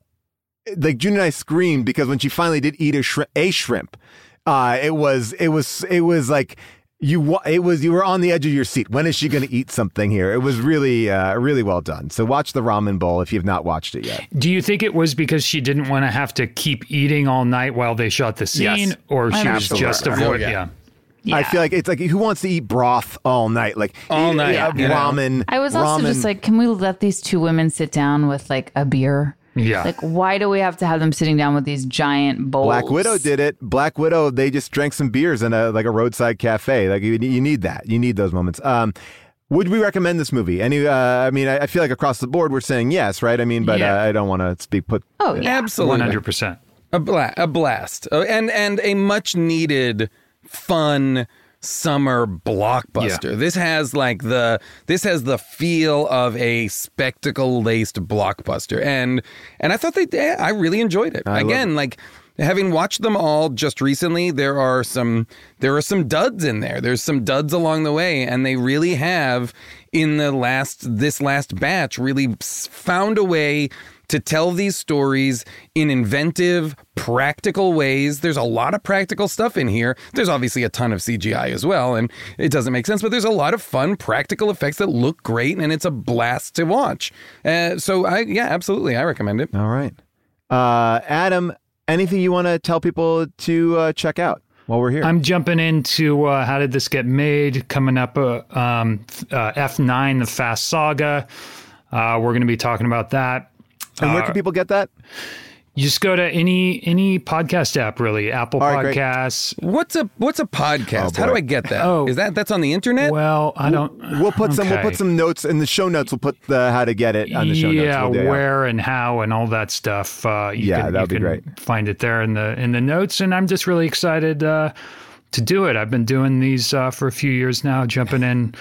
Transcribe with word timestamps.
Like 0.77 0.97
June 0.97 1.13
and 1.13 1.21
I 1.21 1.29
screamed 1.29 1.85
because 1.85 2.07
when 2.07 2.17
she 2.17 2.29
finally 2.29 2.59
did 2.59 2.75
eat 2.79 2.95
a 2.95 3.03
shrimp, 3.03 3.29
a 3.35 3.51
shrimp, 3.51 3.97
uh, 4.45 4.79
it 4.81 4.95
was 4.95 5.33
it 5.33 5.49
was 5.49 5.83
it 5.89 6.01
was 6.01 6.29
like 6.29 6.57
you 7.05 7.37
it 7.45 7.59
was 7.59 7.83
you 7.83 7.91
were 7.91 8.03
on 8.03 8.21
the 8.21 8.31
edge 8.31 8.45
of 8.45 8.51
your 8.53 8.63
seat. 8.65 8.89
When 8.89 9.05
is 9.05 9.15
she 9.15 9.29
going 9.29 9.45
to 9.47 9.53
eat 9.53 9.69
something 9.71 10.09
here? 10.11 10.33
It 10.33 10.39
was 10.39 10.59
really 10.59 11.09
uh, 11.09 11.35
really 11.35 11.63
well 11.63 11.81
done. 11.81 12.09
So 12.09 12.25
watch 12.25 12.53
the 12.53 12.61
ramen 12.61 12.97
bowl 12.99 13.21
if 13.21 13.31
you've 13.31 13.45
not 13.45 13.63
watched 13.63 13.95
it 13.95 14.05
yet. 14.05 14.25
Do 14.37 14.49
you 14.49 14.61
think 14.61 14.81
it 14.83 14.93
was 14.93 15.13
because 15.15 15.43
she 15.43 15.61
didn't 15.61 15.87
want 15.89 16.03
to 16.05 16.11
have 16.11 16.33
to 16.35 16.47
keep 16.47 16.89
eating 16.89 17.27
all 17.27 17.45
night 17.45 17.75
while 17.75 17.95
they 17.95 18.09
shot 18.09 18.37
the 18.37 18.47
scene, 18.47 18.89
Yes. 18.89 18.97
or 19.07 19.31
she 19.31 19.37
was 19.37 19.45
Absolutely. 19.47 19.87
just 19.87 20.07
Oh, 20.07 20.11
avoid? 20.13 20.41
yeah. 20.41 20.49
yeah. 20.49 20.67
Yeah. 21.23 21.37
I 21.37 21.43
feel 21.43 21.59
like 21.59 21.73
it's 21.73 21.87
like 21.89 21.99
who 21.99 22.19
wants 22.19 22.41
to 22.41 22.49
eat 22.49 22.67
broth 22.67 23.17
all 23.25 23.49
night? 23.49 23.77
Like 23.77 23.95
All 24.11 24.33
night, 24.33 24.53
yeah, 24.53 24.71
you 24.75 24.87
know? 24.87 24.93
ramen. 24.93 25.43
I 25.47 25.57
was 25.57 25.75
also 25.75 26.03
ramen. 26.03 26.07
just 26.07 26.23
like, 26.23 26.43
can 26.43 26.55
we 26.57 26.67
let 26.67 26.99
these 26.99 27.19
two 27.19 27.39
women 27.39 27.71
sit 27.71 27.91
down 27.91 28.27
with 28.27 28.47
like 28.49 28.71
a 28.75 28.85
beer? 28.85 29.35
Yeah. 29.55 29.83
Like, 29.83 29.99
why 30.01 30.37
do 30.37 30.49
we 30.49 30.59
have 30.59 30.75
to 30.77 30.85
have 30.85 30.99
them 30.99 31.11
sitting 31.13 31.37
down 31.37 31.55
with 31.55 31.63
these 31.65 31.85
giant 31.85 32.51
bowls? 32.51 32.65
Black 32.65 32.89
Widow 32.89 33.17
did 33.17 33.39
it. 33.39 33.57
Black 33.61 33.97
Widow, 33.97 34.29
they 34.29 34.49
just 34.51 34.71
drank 34.71 34.93
some 34.93 35.09
beers 35.09 35.41
in 35.41 35.53
a 35.53 35.71
like 35.71 35.85
a 35.85 35.91
roadside 35.91 36.39
cafe. 36.39 36.89
Like 36.89 37.03
you, 37.03 37.13
you 37.13 37.39
need 37.41 37.61
that. 37.61 37.87
You 37.89 37.97
need 37.97 38.17
those 38.17 38.33
moments. 38.33 38.59
Um, 38.65 38.93
would 39.49 39.69
we 39.69 39.79
recommend 39.79 40.19
this 40.19 40.31
movie? 40.33 40.61
Any? 40.61 40.85
Uh, 40.85 40.93
I 40.93 41.31
mean, 41.31 41.47
I, 41.47 41.59
I 41.59 41.67
feel 41.67 41.81
like 41.81 41.91
across 41.91 42.19
the 42.19 42.27
board 42.27 42.51
we're 42.51 42.59
saying 42.61 42.91
yes, 42.91 43.21
right? 43.21 43.39
I 43.39 43.45
mean, 43.45 43.63
but 43.63 43.79
Yeah. 43.79 43.95
uh, 43.95 44.03
I 44.03 44.11
don't 44.11 44.27
want 44.27 44.41
to 44.41 44.61
speak 44.61 44.87
put. 44.87 45.03
Oh 45.19 45.35
yeah. 45.35 45.57
Absolutely. 45.57 45.91
One 45.91 45.99
hundred 46.01 46.25
percent. 46.25 46.59
A, 46.91 46.99
bla- 46.99 47.33
a 47.37 47.47
blast. 47.47 48.07
Oh, 48.11 48.23
and 48.23 48.49
and 48.51 48.79
a 48.83 48.93
much 48.95 49.35
needed 49.35 50.09
fun 50.45 51.27
summer 51.65 52.25
blockbuster. 52.25 53.31
Yeah. 53.31 53.37
This 53.37 53.55
has 53.55 53.93
like 53.93 54.23
the 54.23 54.59
this 54.85 55.03
has 55.03 55.23
the 55.23 55.37
feel 55.37 56.07
of 56.07 56.35
a 56.37 56.67
spectacle 56.67 57.61
laced 57.63 58.07
blockbuster. 58.07 58.83
And 58.83 59.21
and 59.59 59.73
I 59.73 59.77
thought 59.77 59.95
they 59.95 60.07
eh, 60.11 60.35
I 60.39 60.49
really 60.49 60.81
enjoyed 60.81 61.15
it. 61.15 61.25
love 61.25 61.41
Again, 61.41 61.75
like 61.75 61.97
having 62.37 62.71
watched 62.71 63.01
them 63.01 63.15
all 63.15 63.49
just 63.49 63.81
recently, 63.81 64.31
there 64.31 64.59
are 64.59 64.83
some 64.83 65.27
there 65.59 65.75
are 65.75 65.81
some 65.81 66.07
duds 66.07 66.43
in 66.43 66.59
there. 66.59 66.81
There's 66.81 67.01
some 67.01 67.23
duds 67.23 67.53
along 67.53 67.83
the 67.83 67.93
way 67.93 68.23
and 68.23 68.45
they 68.45 68.55
really 68.55 68.95
have 68.95 69.53
in 69.91 70.17
the 70.17 70.31
last 70.31 70.97
this 70.97 71.21
last 71.21 71.55
batch 71.59 71.97
really 71.97 72.35
found 72.41 73.17
a 73.17 73.23
way 73.23 73.69
to 74.09 74.19
tell 74.19 74.51
these 74.51 74.75
stories 74.75 75.45
in 75.73 75.89
inventive, 75.89 76.75
practical 76.95 77.73
ways. 77.73 78.21
There's 78.21 78.37
a 78.37 78.43
lot 78.43 78.73
of 78.73 78.83
practical 78.83 79.27
stuff 79.27 79.57
in 79.57 79.67
here. 79.67 79.97
There's 80.13 80.29
obviously 80.29 80.63
a 80.63 80.69
ton 80.69 80.91
of 80.91 80.99
CGI 80.99 81.51
as 81.51 81.65
well, 81.65 81.95
and 81.95 82.11
it 82.37 82.51
doesn't 82.51 82.73
make 82.73 82.85
sense, 82.85 83.01
but 83.01 83.11
there's 83.11 83.25
a 83.25 83.29
lot 83.29 83.53
of 83.53 83.61
fun 83.61 83.95
practical 83.95 84.49
effects 84.49 84.77
that 84.77 84.89
look 84.89 85.23
great, 85.23 85.57
and 85.57 85.71
it's 85.71 85.85
a 85.85 85.91
blast 85.91 86.55
to 86.55 86.63
watch. 86.63 87.11
Uh, 87.43 87.77
so, 87.77 88.05
I 88.05 88.19
yeah, 88.21 88.47
absolutely, 88.47 88.95
I 88.95 89.03
recommend 89.03 89.41
it. 89.41 89.49
All 89.55 89.69
right, 89.69 89.93
uh, 90.49 91.01
Adam. 91.07 91.53
Anything 91.87 92.19
you 92.19 92.31
want 92.31 92.47
to 92.47 92.57
tell 92.57 92.81
people 92.81 93.27
to 93.27 93.77
uh, 93.77 93.93
check 93.93 94.17
out 94.17 94.41
while 94.65 94.79
we're 94.79 94.89
here? 94.89 95.03
I'm 95.03 95.21
jumping 95.21 95.59
into 95.59 96.25
uh, 96.25 96.43
how 96.43 96.57
did 96.57 96.71
this 96.71 96.87
get 96.87 97.05
made? 97.05 97.67
Coming 97.67 97.95
up, 97.95 98.17
uh, 98.17 98.41
um, 98.49 99.05
uh, 99.31 99.51
F9, 99.53 100.19
the 100.19 100.25
Fast 100.25 100.65
Saga. 100.67 101.27
Uh, 101.91 102.19
we're 102.19 102.31
going 102.31 102.41
to 102.41 102.47
be 102.47 102.57
talking 102.57 102.87
about 102.87 103.11
that. 103.11 103.51
And 104.01 104.13
where 104.13 104.23
uh, 104.23 104.25
can 104.25 104.33
people 104.33 104.51
get 104.51 104.67
that? 104.69 104.89
You 105.77 105.83
just 105.83 105.99
go 105.99 106.15
to 106.15 106.23
any 106.23 106.81
any 106.87 107.19
podcast 107.19 107.75
app, 107.75 107.99
really. 107.99 108.31
Apple 108.31 108.63
All 108.63 108.73
right, 108.73 108.81
great. 108.81 108.95
Podcasts. 108.95 109.61
What's 109.61 109.97
a 109.97 110.09
what's 110.15 110.39
a 110.39 110.45
podcast? 110.45 111.17
Oh, 111.17 111.21
How 111.21 111.25
do 111.25 111.31
boy. 111.33 111.37
I 111.39 111.41
get 111.41 111.67
that? 111.67 111.83
Oh. 111.85 112.07
Is 112.07 112.15
that 112.15 112.33
that's 112.33 112.49
on 112.49 112.61
the 112.61 112.71
internet? 112.71 113.11
Well, 113.11 113.51
I 113.57 113.69
don't. 113.71 113.91
We'll 114.21 114.31
put 114.31 114.53
some. 114.53 114.69
We'll 114.69 114.79
put 114.81 114.95
some 114.95 115.17
notes 115.17 115.43
in 115.43 115.59
the 115.59 115.65
show 115.65 115.89
notes. 115.89 116.13
We'll 116.13 116.19
put 116.19 116.41
the 116.43 116.71
how 116.71 116.85
to 116.85 116.93
get 116.93 117.17
it 117.17 117.33
on 117.33 117.49
the 117.49 117.55
show 117.55 117.71
yeah, 117.71 117.99
notes. 117.99 118.15
We'll 118.15 118.23
do- 118.23 118.29
where 118.29 118.63
and 118.63 118.79
how 118.79 119.19
and 119.19 119.33
all 119.33 119.47
that 119.47 119.69
stuff. 119.69 120.25
Uh, 120.25 120.51
you 120.55 120.63
Yeah, 120.69 120.83
can, 120.83 120.93
that'd 120.93 121.11
you 121.11 121.19
be 121.19 121.25
can 121.25 121.41
great. 121.43 121.59
Find 121.59 121.89
it 121.89 121.99
there 121.99 122.21
in 122.21 122.35
the 122.35 122.57
in 122.57 122.71
the 122.71 122.79
notes, 122.79 123.19
and 123.19 123.35
I'm 123.35 123.45
just 123.45 123.67
really 123.67 123.85
excited 123.85 124.45
uh, 124.45 124.71
to 125.31 125.41
do 125.41 125.65
it. 125.65 125.75
I've 125.75 125.91
been 125.91 126.05
doing 126.05 126.39
these 126.39 126.73
uh, 126.73 126.89
for 126.89 127.07
a 127.07 127.11
few 127.11 127.31
years 127.31 127.65
now, 127.65 127.85
jumping 127.85 128.23
in 128.23 128.55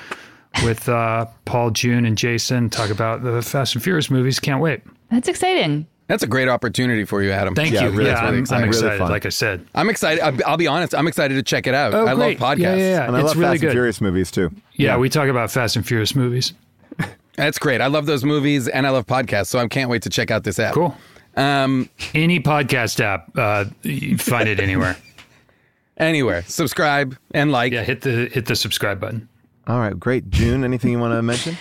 with 0.65 0.89
uh, 0.89 1.27
Paul, 1.45 1.71
June, 1.71 2.07
and 2.07 2.19
Jason. 2.19 2.71
Talk 2.71 2.91
about 2.91 3.23
the 3.23 3.41
Fast 3.41 3.77
and 3.77 3.85
Furious 3.85 4.11
movies. 4.11 4.41
Can't 4.41 4.61
wait. 4.61 4.81
That's 5.11 5.29
exciting. 5.29 5.87
That's 6.07 6.23
a 6.23 6.27
great 6.27 6.49
opportunity 6.49 7.05
for 7.05 7.23
you, 7.23 7.31
Adam. 7.31 7.55
Thank 7.55 7.73
Yeah, 7.73 7.85
you. 7.85 7.91
really, 7.91 8.07
yeah, 8.11 8.21
really 8.21 8.29
I'm, 8.37 8.39
exciting. 8.41 8.65
I'm 8.65 8.71
Really 8.71 8.79
excited. 8.83 8.99
fun. 8.99 9.11
like 9.11 9.25
I 9.25 9.31
said. 9.31 9.67
I'm 9.75 9.89
excited. 9.89 10.21
I'll, 10.23 10.37
I'll 10.47 10.57
be 10.59 10.67
honest. 10.67 10.95
I'm 10.95 11.07
excited 11.09 11.35
to 11.35 11.43
check 11.43 11.67
it 11.67 11.73
out. 11.75 11.95
Oh, 11.95 12.07
I 12.07 12.15
great. 12.15 12.39
love 12.41 12.57
podcasts. 12.59 12.61
Yeah, 12.61 12.75
yeah, 12.77 12.91
yeah. 12.91 13.07
And 13.07 13.17
I 13.17 13.21
it's 13.21 13.29
love 13.29 13.37
really 13.39 13.53
Fast 13.53 13.61
good. 13.63 13.67
and 13.69 13.75
Furious 13.75 14.01
movies 14.03 14.31
too. 14.31 14.51
Yeah, 14.75 14.97
we 14.99 15.09
talk 15.09 15.29
about 15.29 15.51
Fast 15.51 15.77
and 15.77 15.87
Furious 15.87 16.15
movies. 16.15 16.53
That's 17.37 17.59
great. 17.59 17.81
I 17.81 17.87
love 17.87 18.05
those 18.05 18.23
movies 18.23 18.69
and 18.69 18.87
I 18.87 18.91
love 18.91 19.07
podcasts, 19.07 19.47
so 19.47 19.59
I 19.59 19.67
can't 19.67 19.89
wait 19.89 20.03
to 20.03 20.11
check 20.11 20.31
out 20.31 20.45
this 20.45 20.59
app. 20.59 20.75
Cool. 20.75 20.95
Um, 21.37 21.89
Any 22.13 22.39
podcast 22.39 23.01
app, 23.01 23.31
uh, 23.39 23.65
you 23.83 24.19
find 24.19 24.47
it 24.49 24.61
anywhere. 24.61 24.97
anywhere, 25.97 26.43
subscribe 26.43 27.17
and 27.33 27.51
like. 27.51 27.73
yeah, 27.73 27.83
hit 27.83 28.03
the 28.03 28.27
hit 28.33 28.45
the 28.47 28.57
subscribe 28.57 29.01
button. 29.01 29.29
All 29.67 29.79
right, 29.81 29.99
great. 29.99 30.29
June, 30.31 30.65
anything 30.65 30.93
you 30.93 30.99
want 30.99 31.15
to 31.15 31.23
mention? 31.23 31.57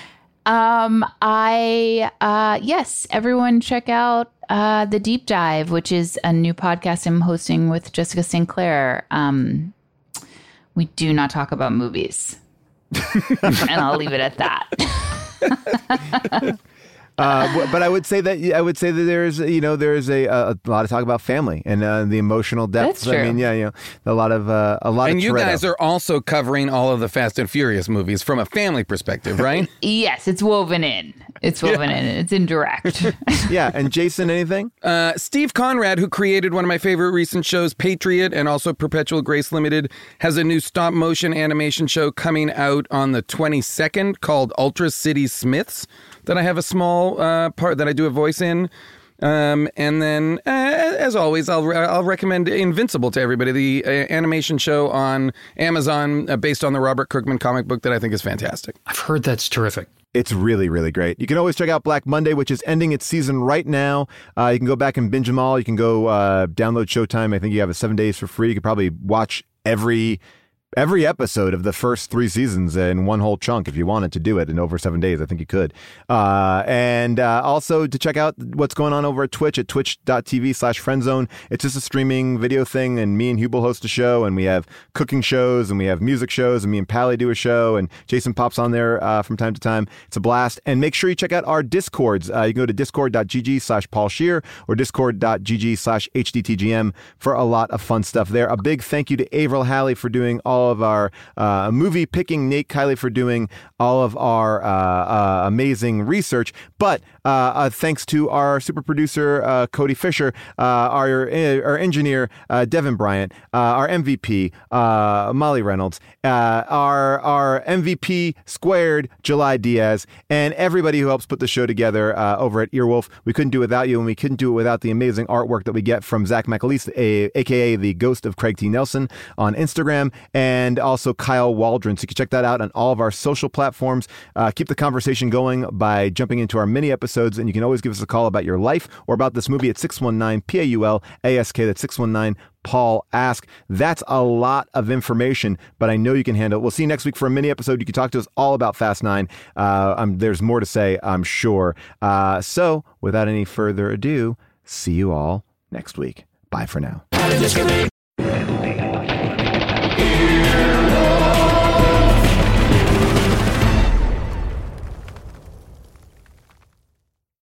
Um, 0.45 1.05
I 1.21 2.11
uh 2.21 2.59
yes, 2.61 3.07
everyone 3.09 3.61
check 3.61 3.89
out 3.89 4.31
uh 4.49 4.85
the 4.85 4.99
deep 4.99 5.25
dive, 5.25 5.71
which 5.71 5.91
is 5.91 6.19
a 6.23 6.33
new 6.33 6.53
podcast 6.53 7.07
I'm 7.07 7.21
hosting 7.21 7.69
with 7.69 7.91
Jessica 7.93 8.23
St. 8.23 8.47
Clair. 8.47 9.05
Um 9.11 9.73
we 10.75 10.85
do 10.85 11.13
not 11.13 11.29
talk 11.29 11.51
about 11.51 11.73
movies. 11.73 12.37
and 13.41 13.69
I'll 13.69 13.97
leave 13.97 14.13
it 14.13 14.19
at 14.19 14.37
that. 14.37 14.69
Uh, 17.17 17.67
but 17.71 17.83
I 17.83 17.89
would 17.89 18.05
say 18.05 18.21
that 18.21 18.53
I 18.55 18.61
would 18.61 18.77
say 18.77 18.89
that 18.89 19.03
there's 19.03 19.39
you 19.39 19.61
know 19.61 19.75
there's 19.75 20.09
a, 20.09 20.25
a 20.25 20.57
lot 20.65 20.83
of 20.83 20.89
talk 20.89 21.03
about 21.03 21.21
family 21.21 21.61
and 21.65 21.83
uh, 21.83 22.05
the 22.05 22.17
emotional 22.17 22.65
depths. 22.65 23.03
That's 23.03 23.17
I 23.17 23.23
mean, 23.23 23.37
yeah, 23.37 23.51
you 23.53 23.63
know, 23.65 23.71
a 24.05 24.13
lot 24.13 24.31
of 24.31 24.49
uh, 24.49 24.79
a 24.81 24.89
lot 24.89 25.09
And 25.09 25.19
of 25.19 25.23
you 25.23 25.33
Toretto. 25.33 25.37
guys 25.39 25.63
are 25.63 25.75
also 25.79 26.19
covering 26.19 26.69
all 26.69 26.91
of 26.91 26.99
the 26.99 27.09
Fast 27.09 27.37
and 27.37 27.49
Furious 27.49 27.87
movies 27.87 28.23
from 28.23 28.39
a 28.39 28.45
family 28.45 28.83
perspective, 28.83 29.39
right? 29.39 29.69
yes, 29.81 30.27
it's 30.27 30.41
woven 30.41 30.83
in. 30.83 31.13
It's 31.41 31.61
woven 31.61 31.89
in. 31.89 32.05
It's 32.05 32.31
indirect. 32.31 33.05
yeah. 33.49 33.69
And 33.73 33.91
Jason, 33.91 34.29
anything? 34.29 34.71
Uh, 34.81 35.13
Steve 35.17 35.53
Conrad, 35.53 35.99
who 35.99 36.07
created 36.07 36.53
one 36.53 36.63
of 36.63 36.69
my 36.69 36.77
favorite 36.77 37.11
recent 37.11 37.45
shows, 37.45 37.73
Patriot, 37.73 38.33
and 38.33 38.47
also 38.47 38.73
Perpetual 38.73 39.21
Grace 39.21 39.51
Limited, 39.51 39.91
has 40.19 40.37
a 40.37 40.43
new 40.43 40.59
stop 40.61 40.93
motion 40.93 41.33
animation 41.33 41.85
show 41.85 42.11
coming 42.11 42.49
out 42.51 42.87
on 42.89 43.11
the 43.11 43.21
22nd 43.21 44.21
called 44.21 44.53
Ultra 44.57 44.89
City 44.89 45.27
Smiths 45.27 45.85
that 46.25 46.37
I 46.37 46.41
have 46.41 46.57
a 46.57 46.61
small 46.61 47.19
uh, 47.19 47.49
part 47.51 47.77
that 47.77 47.87
I 47.87 47.93
do 47.93 48.05
a 48.05 48.09
voice 48.09 48.41
in. 48.41 48.69
Um, 49.21 49.69
and 49.77 50.01
then, 50.01 50.39
uh, 50.45 50.49
as 50.49 51.15
always, 51.15 51.47
I'll 51.47 51.71
I'll 51.71 52.03
recommend 52.03 52.49
Invincible 52.49 53.09
to 53.11 53.21
everybody, 53.21 53.51
the 53.51 53.83
uh, 53.85 53.89
animation 54.13 54.57
show 54.57 54.89
on 54.89 55.31
Amazon 55.57 56.29
uh, 56.29 56.35
based 56.35 56.63
on 56.63 56.73
the 56.73 56.81
Robert 56.81 57.09
Kirkman 57.09 57.37
comic 57.37 57.67
book 57.67 57.83
that 57.83 57.93
I 57.93 57.99
think 57.99 58.13
is 58.13 58.21
fantastic. 58.21 58.75
I've 58.85 58.99
heard 58.99 59.23
that's 59.23 59.47
terrific. 59.47 59.87
It's 60.13 60.31
really, 60.31 60.67
really 60.67 60.91
great. 60.91 61.19
You 61.19 61.25
can 61.25 61.37
always 61.37 61.55
check 61.55 61.69
out 61.69 61.83
Black 61.83 62.05
Monday, 62.05 62.33
which 62.33 62.51
is 62.51 62.61
ending 62.67 62.91
its 62.91 63.05
season 63.05 63.39
right 63.39 63.65
now. 63.65 64.07
Uh, 64.37 64.49
you 64.49 64.59
can 64.59 64.67
go 64.67 64.75
back 64.75 64.97
and 64.97 65.09
binge 65.09 65.27
them 65.27 65.39
all. 65.39 65.57
You 65.57 65.65
can 65.65 65.75
go 65.75 66.07
uh, 66.07 66.47
download 66.47 66.85
Showtime. 66.85 67.33
I 67.33 67.39
think 67.39 67.53
you 67.53 67.61
have 67.61 67.69
a 67.69 67.73
seven 67.73 67.95
days 67.95 68.17
for 68.17 68.27
free. 68.27 68.49
You 68.49 68.53
could 68.55 68.63
probably 68.63 68.89
watch 68.89 69.43
every 69.65 70.19
every 70.77 71.05
episode 71.05 71.53
of 71.53 71.63
the 71.63 71.73
first 71.73 72.09
three 72.09 72.27
seasons 72.27 72.75
in 72.75 73.05
one 73.05 73.19
whole 73.19 73.37
chunk 73.37 73.67
if 73.67 73.75
you 73.75 73.85
wanted 73.85 74.11
to 74.13 74.19
do 74.19 74.37
it 74.39 74.49
in 74.49 74.59
over 74.59 74.77
seven 74.77 74.99
days. 74.99 75.21
I 75.21 75.25
think 75.25 75.39
you 75.39 75.45
could. 75.45 75.73
Uh, 76.09 76.63
and 76.65 77.19
uh, 77.19 77.41
also 77.43 77.87
to 77.87 77.99
check 77.99 78.17
out 78.17 78.35
what's 78.37 78.73
going 78.73 78.93
on 78.93 79.05
over 79.05 79.23
at 79.23 79.31
Twitch 79.31 79.57
at 79.57 79.67
twitch.tv 79.67 80.55
slash 80.55 80.81
friendzone. 80.81 81.29
It's 81.49 81.63
just 81.63 81.75
a 81.75 81.81
streaming 81.81 82.39
video 82.39 82.65
thing, 82.65 82.99
and 82.99 83.17
me 83.17 83.29
and 83.29 83.39
Huebel 83.39 83.61
host 83.61 83.83
a 83.85 83.87
show, 83.87 84.25
and 84.25 84.35
we 84.35 84.45
have 84.45 84.67
cooking 84.93 85.21
shows, 85.21 85.69
and 85.69 85.77
we 85.77 85.85
have 85.85 86.01
music 86.01 86.29
shows, 86.29 86.63
and 86.63 86.71
me 86.71 86.77
and 86.77 86.87
Pally 86.87 87.17
do 87.17 87.29
a 87.29 87.35
show, 87.35 87.75
and 87.75 87.89
Jason 88.07 88.33
pops 88.33 88.57
on 88.57 88.71
there 88.71 89.03
uh, 89.03 89.21
from 89.21 89.37
time 89.37 89.53
to 89.53 89.59
time. 89.59 89.87
It's 90.07 90.17
a 90.17 90.21
blast. 90.21 90.59
And 90.65 90.79
make 90.79 90.95
sure 90.95 91.09
you 91.09 91.15
check 91.15 91.31
out 91.31 91.45
our 91.45 91.63
Discords. 91.63 92.29
Uh, 92.29 92.43
you 92.43 92.53
can 92.53 92.61
go 92.61 92.65
to 92.65 92.73
discord.gg 92.73 93.61
slash 93.61 93.89
Paul 93.91 94.09
Scheer 94.09 94.43
or 94.67 94.75
discord.gg 94.75 95.77
slash 95.77 96.09
HDTGM 96.15 96.93
for 97.17 97.33
a 97.33 97.43
lot 97.43 97.69
of 97.71 97.81
fun 97.81 98.03
stuff 98.03 98.29
there. 98.29 98.47
A 98.47 98.57
big 98.57 98.81
thank 98.81 99.09
you 99.09 99.17
to 99.17 99.35
Avril 99.35 99.63
Halley 99.63 99.95
for 99.95 100.09
doing 100.09 100.39
all 100.45 100.62
of 100.71 100.81
our 100.81 101.11
uh, 101.37 101.71
movie 101.71 102.05
picking, 102.05 102.49
Nate 102.49 102.67
Kiley 102.67 102.97
for 102.97 103.09
doing 103.09 103.49
all 103.79 104.03
of 104.03 104.15
our 104.17 104.63
uh, 104.63 104.67
uh, 104.67 105.43
amazing 105.45 106.03
research. 106.03 106.53
But 106.77 107.01
uh, 107.25 107.51
uh, 107.55 107.69
thanks 107.69 108.05
to 108.07 108.29
our 108.29 108.59
super 108.59 108.81
producer, 108.81 109.67
Cody 109.71 109.93
Fisher, 109.93 110.33
our, 110.57 111.29
our 111.29 111.77
engineer, 111.77 112.29
Devin 112.69 112.95
Bryant, 112.95 113.33
our 113.53 113.87
MVP, 113.87 114.51
Molly 115.33 115.61
Reynolds, 115.61 115.99
our, 116.23 117.19
our 117.21 117.61
MVP 117.67 118.35
squared, 118.45 119.09
July 119.21 119.57
Diaz, 119.57 120.05
and 120.29 120.53
everybody 120.55 120.99
who 120.99 121.07
helps 121.07 121.25
put 121.25 121.39
the 121.39 121.47
show 121.47 121.65
together 121.65 122.17
over 122.17 122.61
at 122.61 122.71
Earwolf. 122.71 123.09
We 123.25 123.33
couldn't 123.33 123.51
do 123.51 123.59
it 123.59 123.61
without 123.61 123.89
you, 123.89 123.97
and 123.97 124.05
we 124.05 124.15
couldn't 124.15 124.37
do 124.37 124.49
it 124.49 124.53
without 124.53 124.81
the 124.81 124.91
amazing 124.91 125.27
artwork 125.27 125.63
that 125.65 125.73
we 125.73 125.81
get 125.81 126.03
from 126.03 126.25
Zach 126.25 126.45
McAleese, 126.45 126.89
a, 126.97 127.37
aka 127.37 127.75
the 127.75 127.93
ghost 127.93 128.25
of 128.25 128.35
Craig 128.35 128.57
T. 128.57 128.69
Nelson 128.69 129.09
on 129.37 129.53
Instagram, 129.55 130.11
and 130.33 130.52
also 130.79 131.13
Kyle 131.13 131.53
Waldron. 131.53 131.97
So 131.97 132.03
you 132.03 132.07
can 132.07 132.15
check 132.15 132.29
that 132.31 132.45
out 132.45 132.61
on 132.61 132.71
all 132.75 132.91
of 132.91 132.99
our 132.99 133.11
social 133.11 133.49
platforms. 133.49 134.07
Uh, 134.35 134.51
keep 134.51 134.67
the 134.67 134.75
conversation 134.75 135.29
going 135.29 135.65
by 135.71 136.09
jumping 136.09 136.39
into 136.39 136.57
our 136.57 136.65
mini 136.65 136.91
episodes, 136.91 137.37
and 137.37 137.47
you 137.47 137.53
can 137.53 137.63
always 137.63 137.81
give 137.81 137.91
us 137.91 138.01
a 138.01 138.07
call 138.07 138.25
about 138.25 138.45
your 138.45 138.59
life 138.59 138.87
or 139.07 139.15
about 139.15 139.33
this 139.33 139.49
movie 139.49 139.69
at 139.69 139.77
619 139.77 140.41
P 140.41 140.59
A 140.59 140.63
U 140.63 140.85
L 140.85 141.03
A 141.23 141.37
S 141.37 141.51
K. 141.51 141.65
That's 141.65 141.81
619 141.81 142.41
Paul 142.63 143.05
Ask. 143.13 143.47
That's 143.69 144.03
a 144.07 144.21
lot 144.23 144.69
of 144.73 144.89
information, 144.89 145.57
but 145.79 145.89
I 145.89 145.97
know 145.97 146.13
you 146.13 146.23
can 146.23 146.35
handle 146.35 146.59
it. 146.59 146.61
We'll 146.61 146.71
see 146.71 146.83
you 146.83 146.87
next 146.87 147.05
week 147.05 147.15
for 147.15 147.27
a 147.27 147.29
mini 147.29 147.49
episode. 147.49 147.79
You 147.79 147.85
can 147.85 147.93
talk 147.93 148.11
to 148.11 148.19
us 148.19 148.27
all 148.35 148.53
about 148.53 148.75
Fast 148.75 149.03
Nine. 149.03 149.27
Uh, 149.55 149.95
um, 149.97 150.17
there's 150.17 150.41
more 150.41 150.59
to 150.59 150.65
say, 150.65 150.97
I'm 151.03 151.23
sure. 151.23 151.75
Uh, 152.01 152.41
so, 152.41 152.83
without 153.01 153.27
any 153.27 153.45
further 153.45 153.91
ado, 153.91 154.37
see 154.63 154.93
you 154.93 155.11
all 155.11 155.43
next 155.71 155.97
week. 155.97 156.25
Bye 156.49 156.65
for 156.65 156.79
now. 156.79 157.03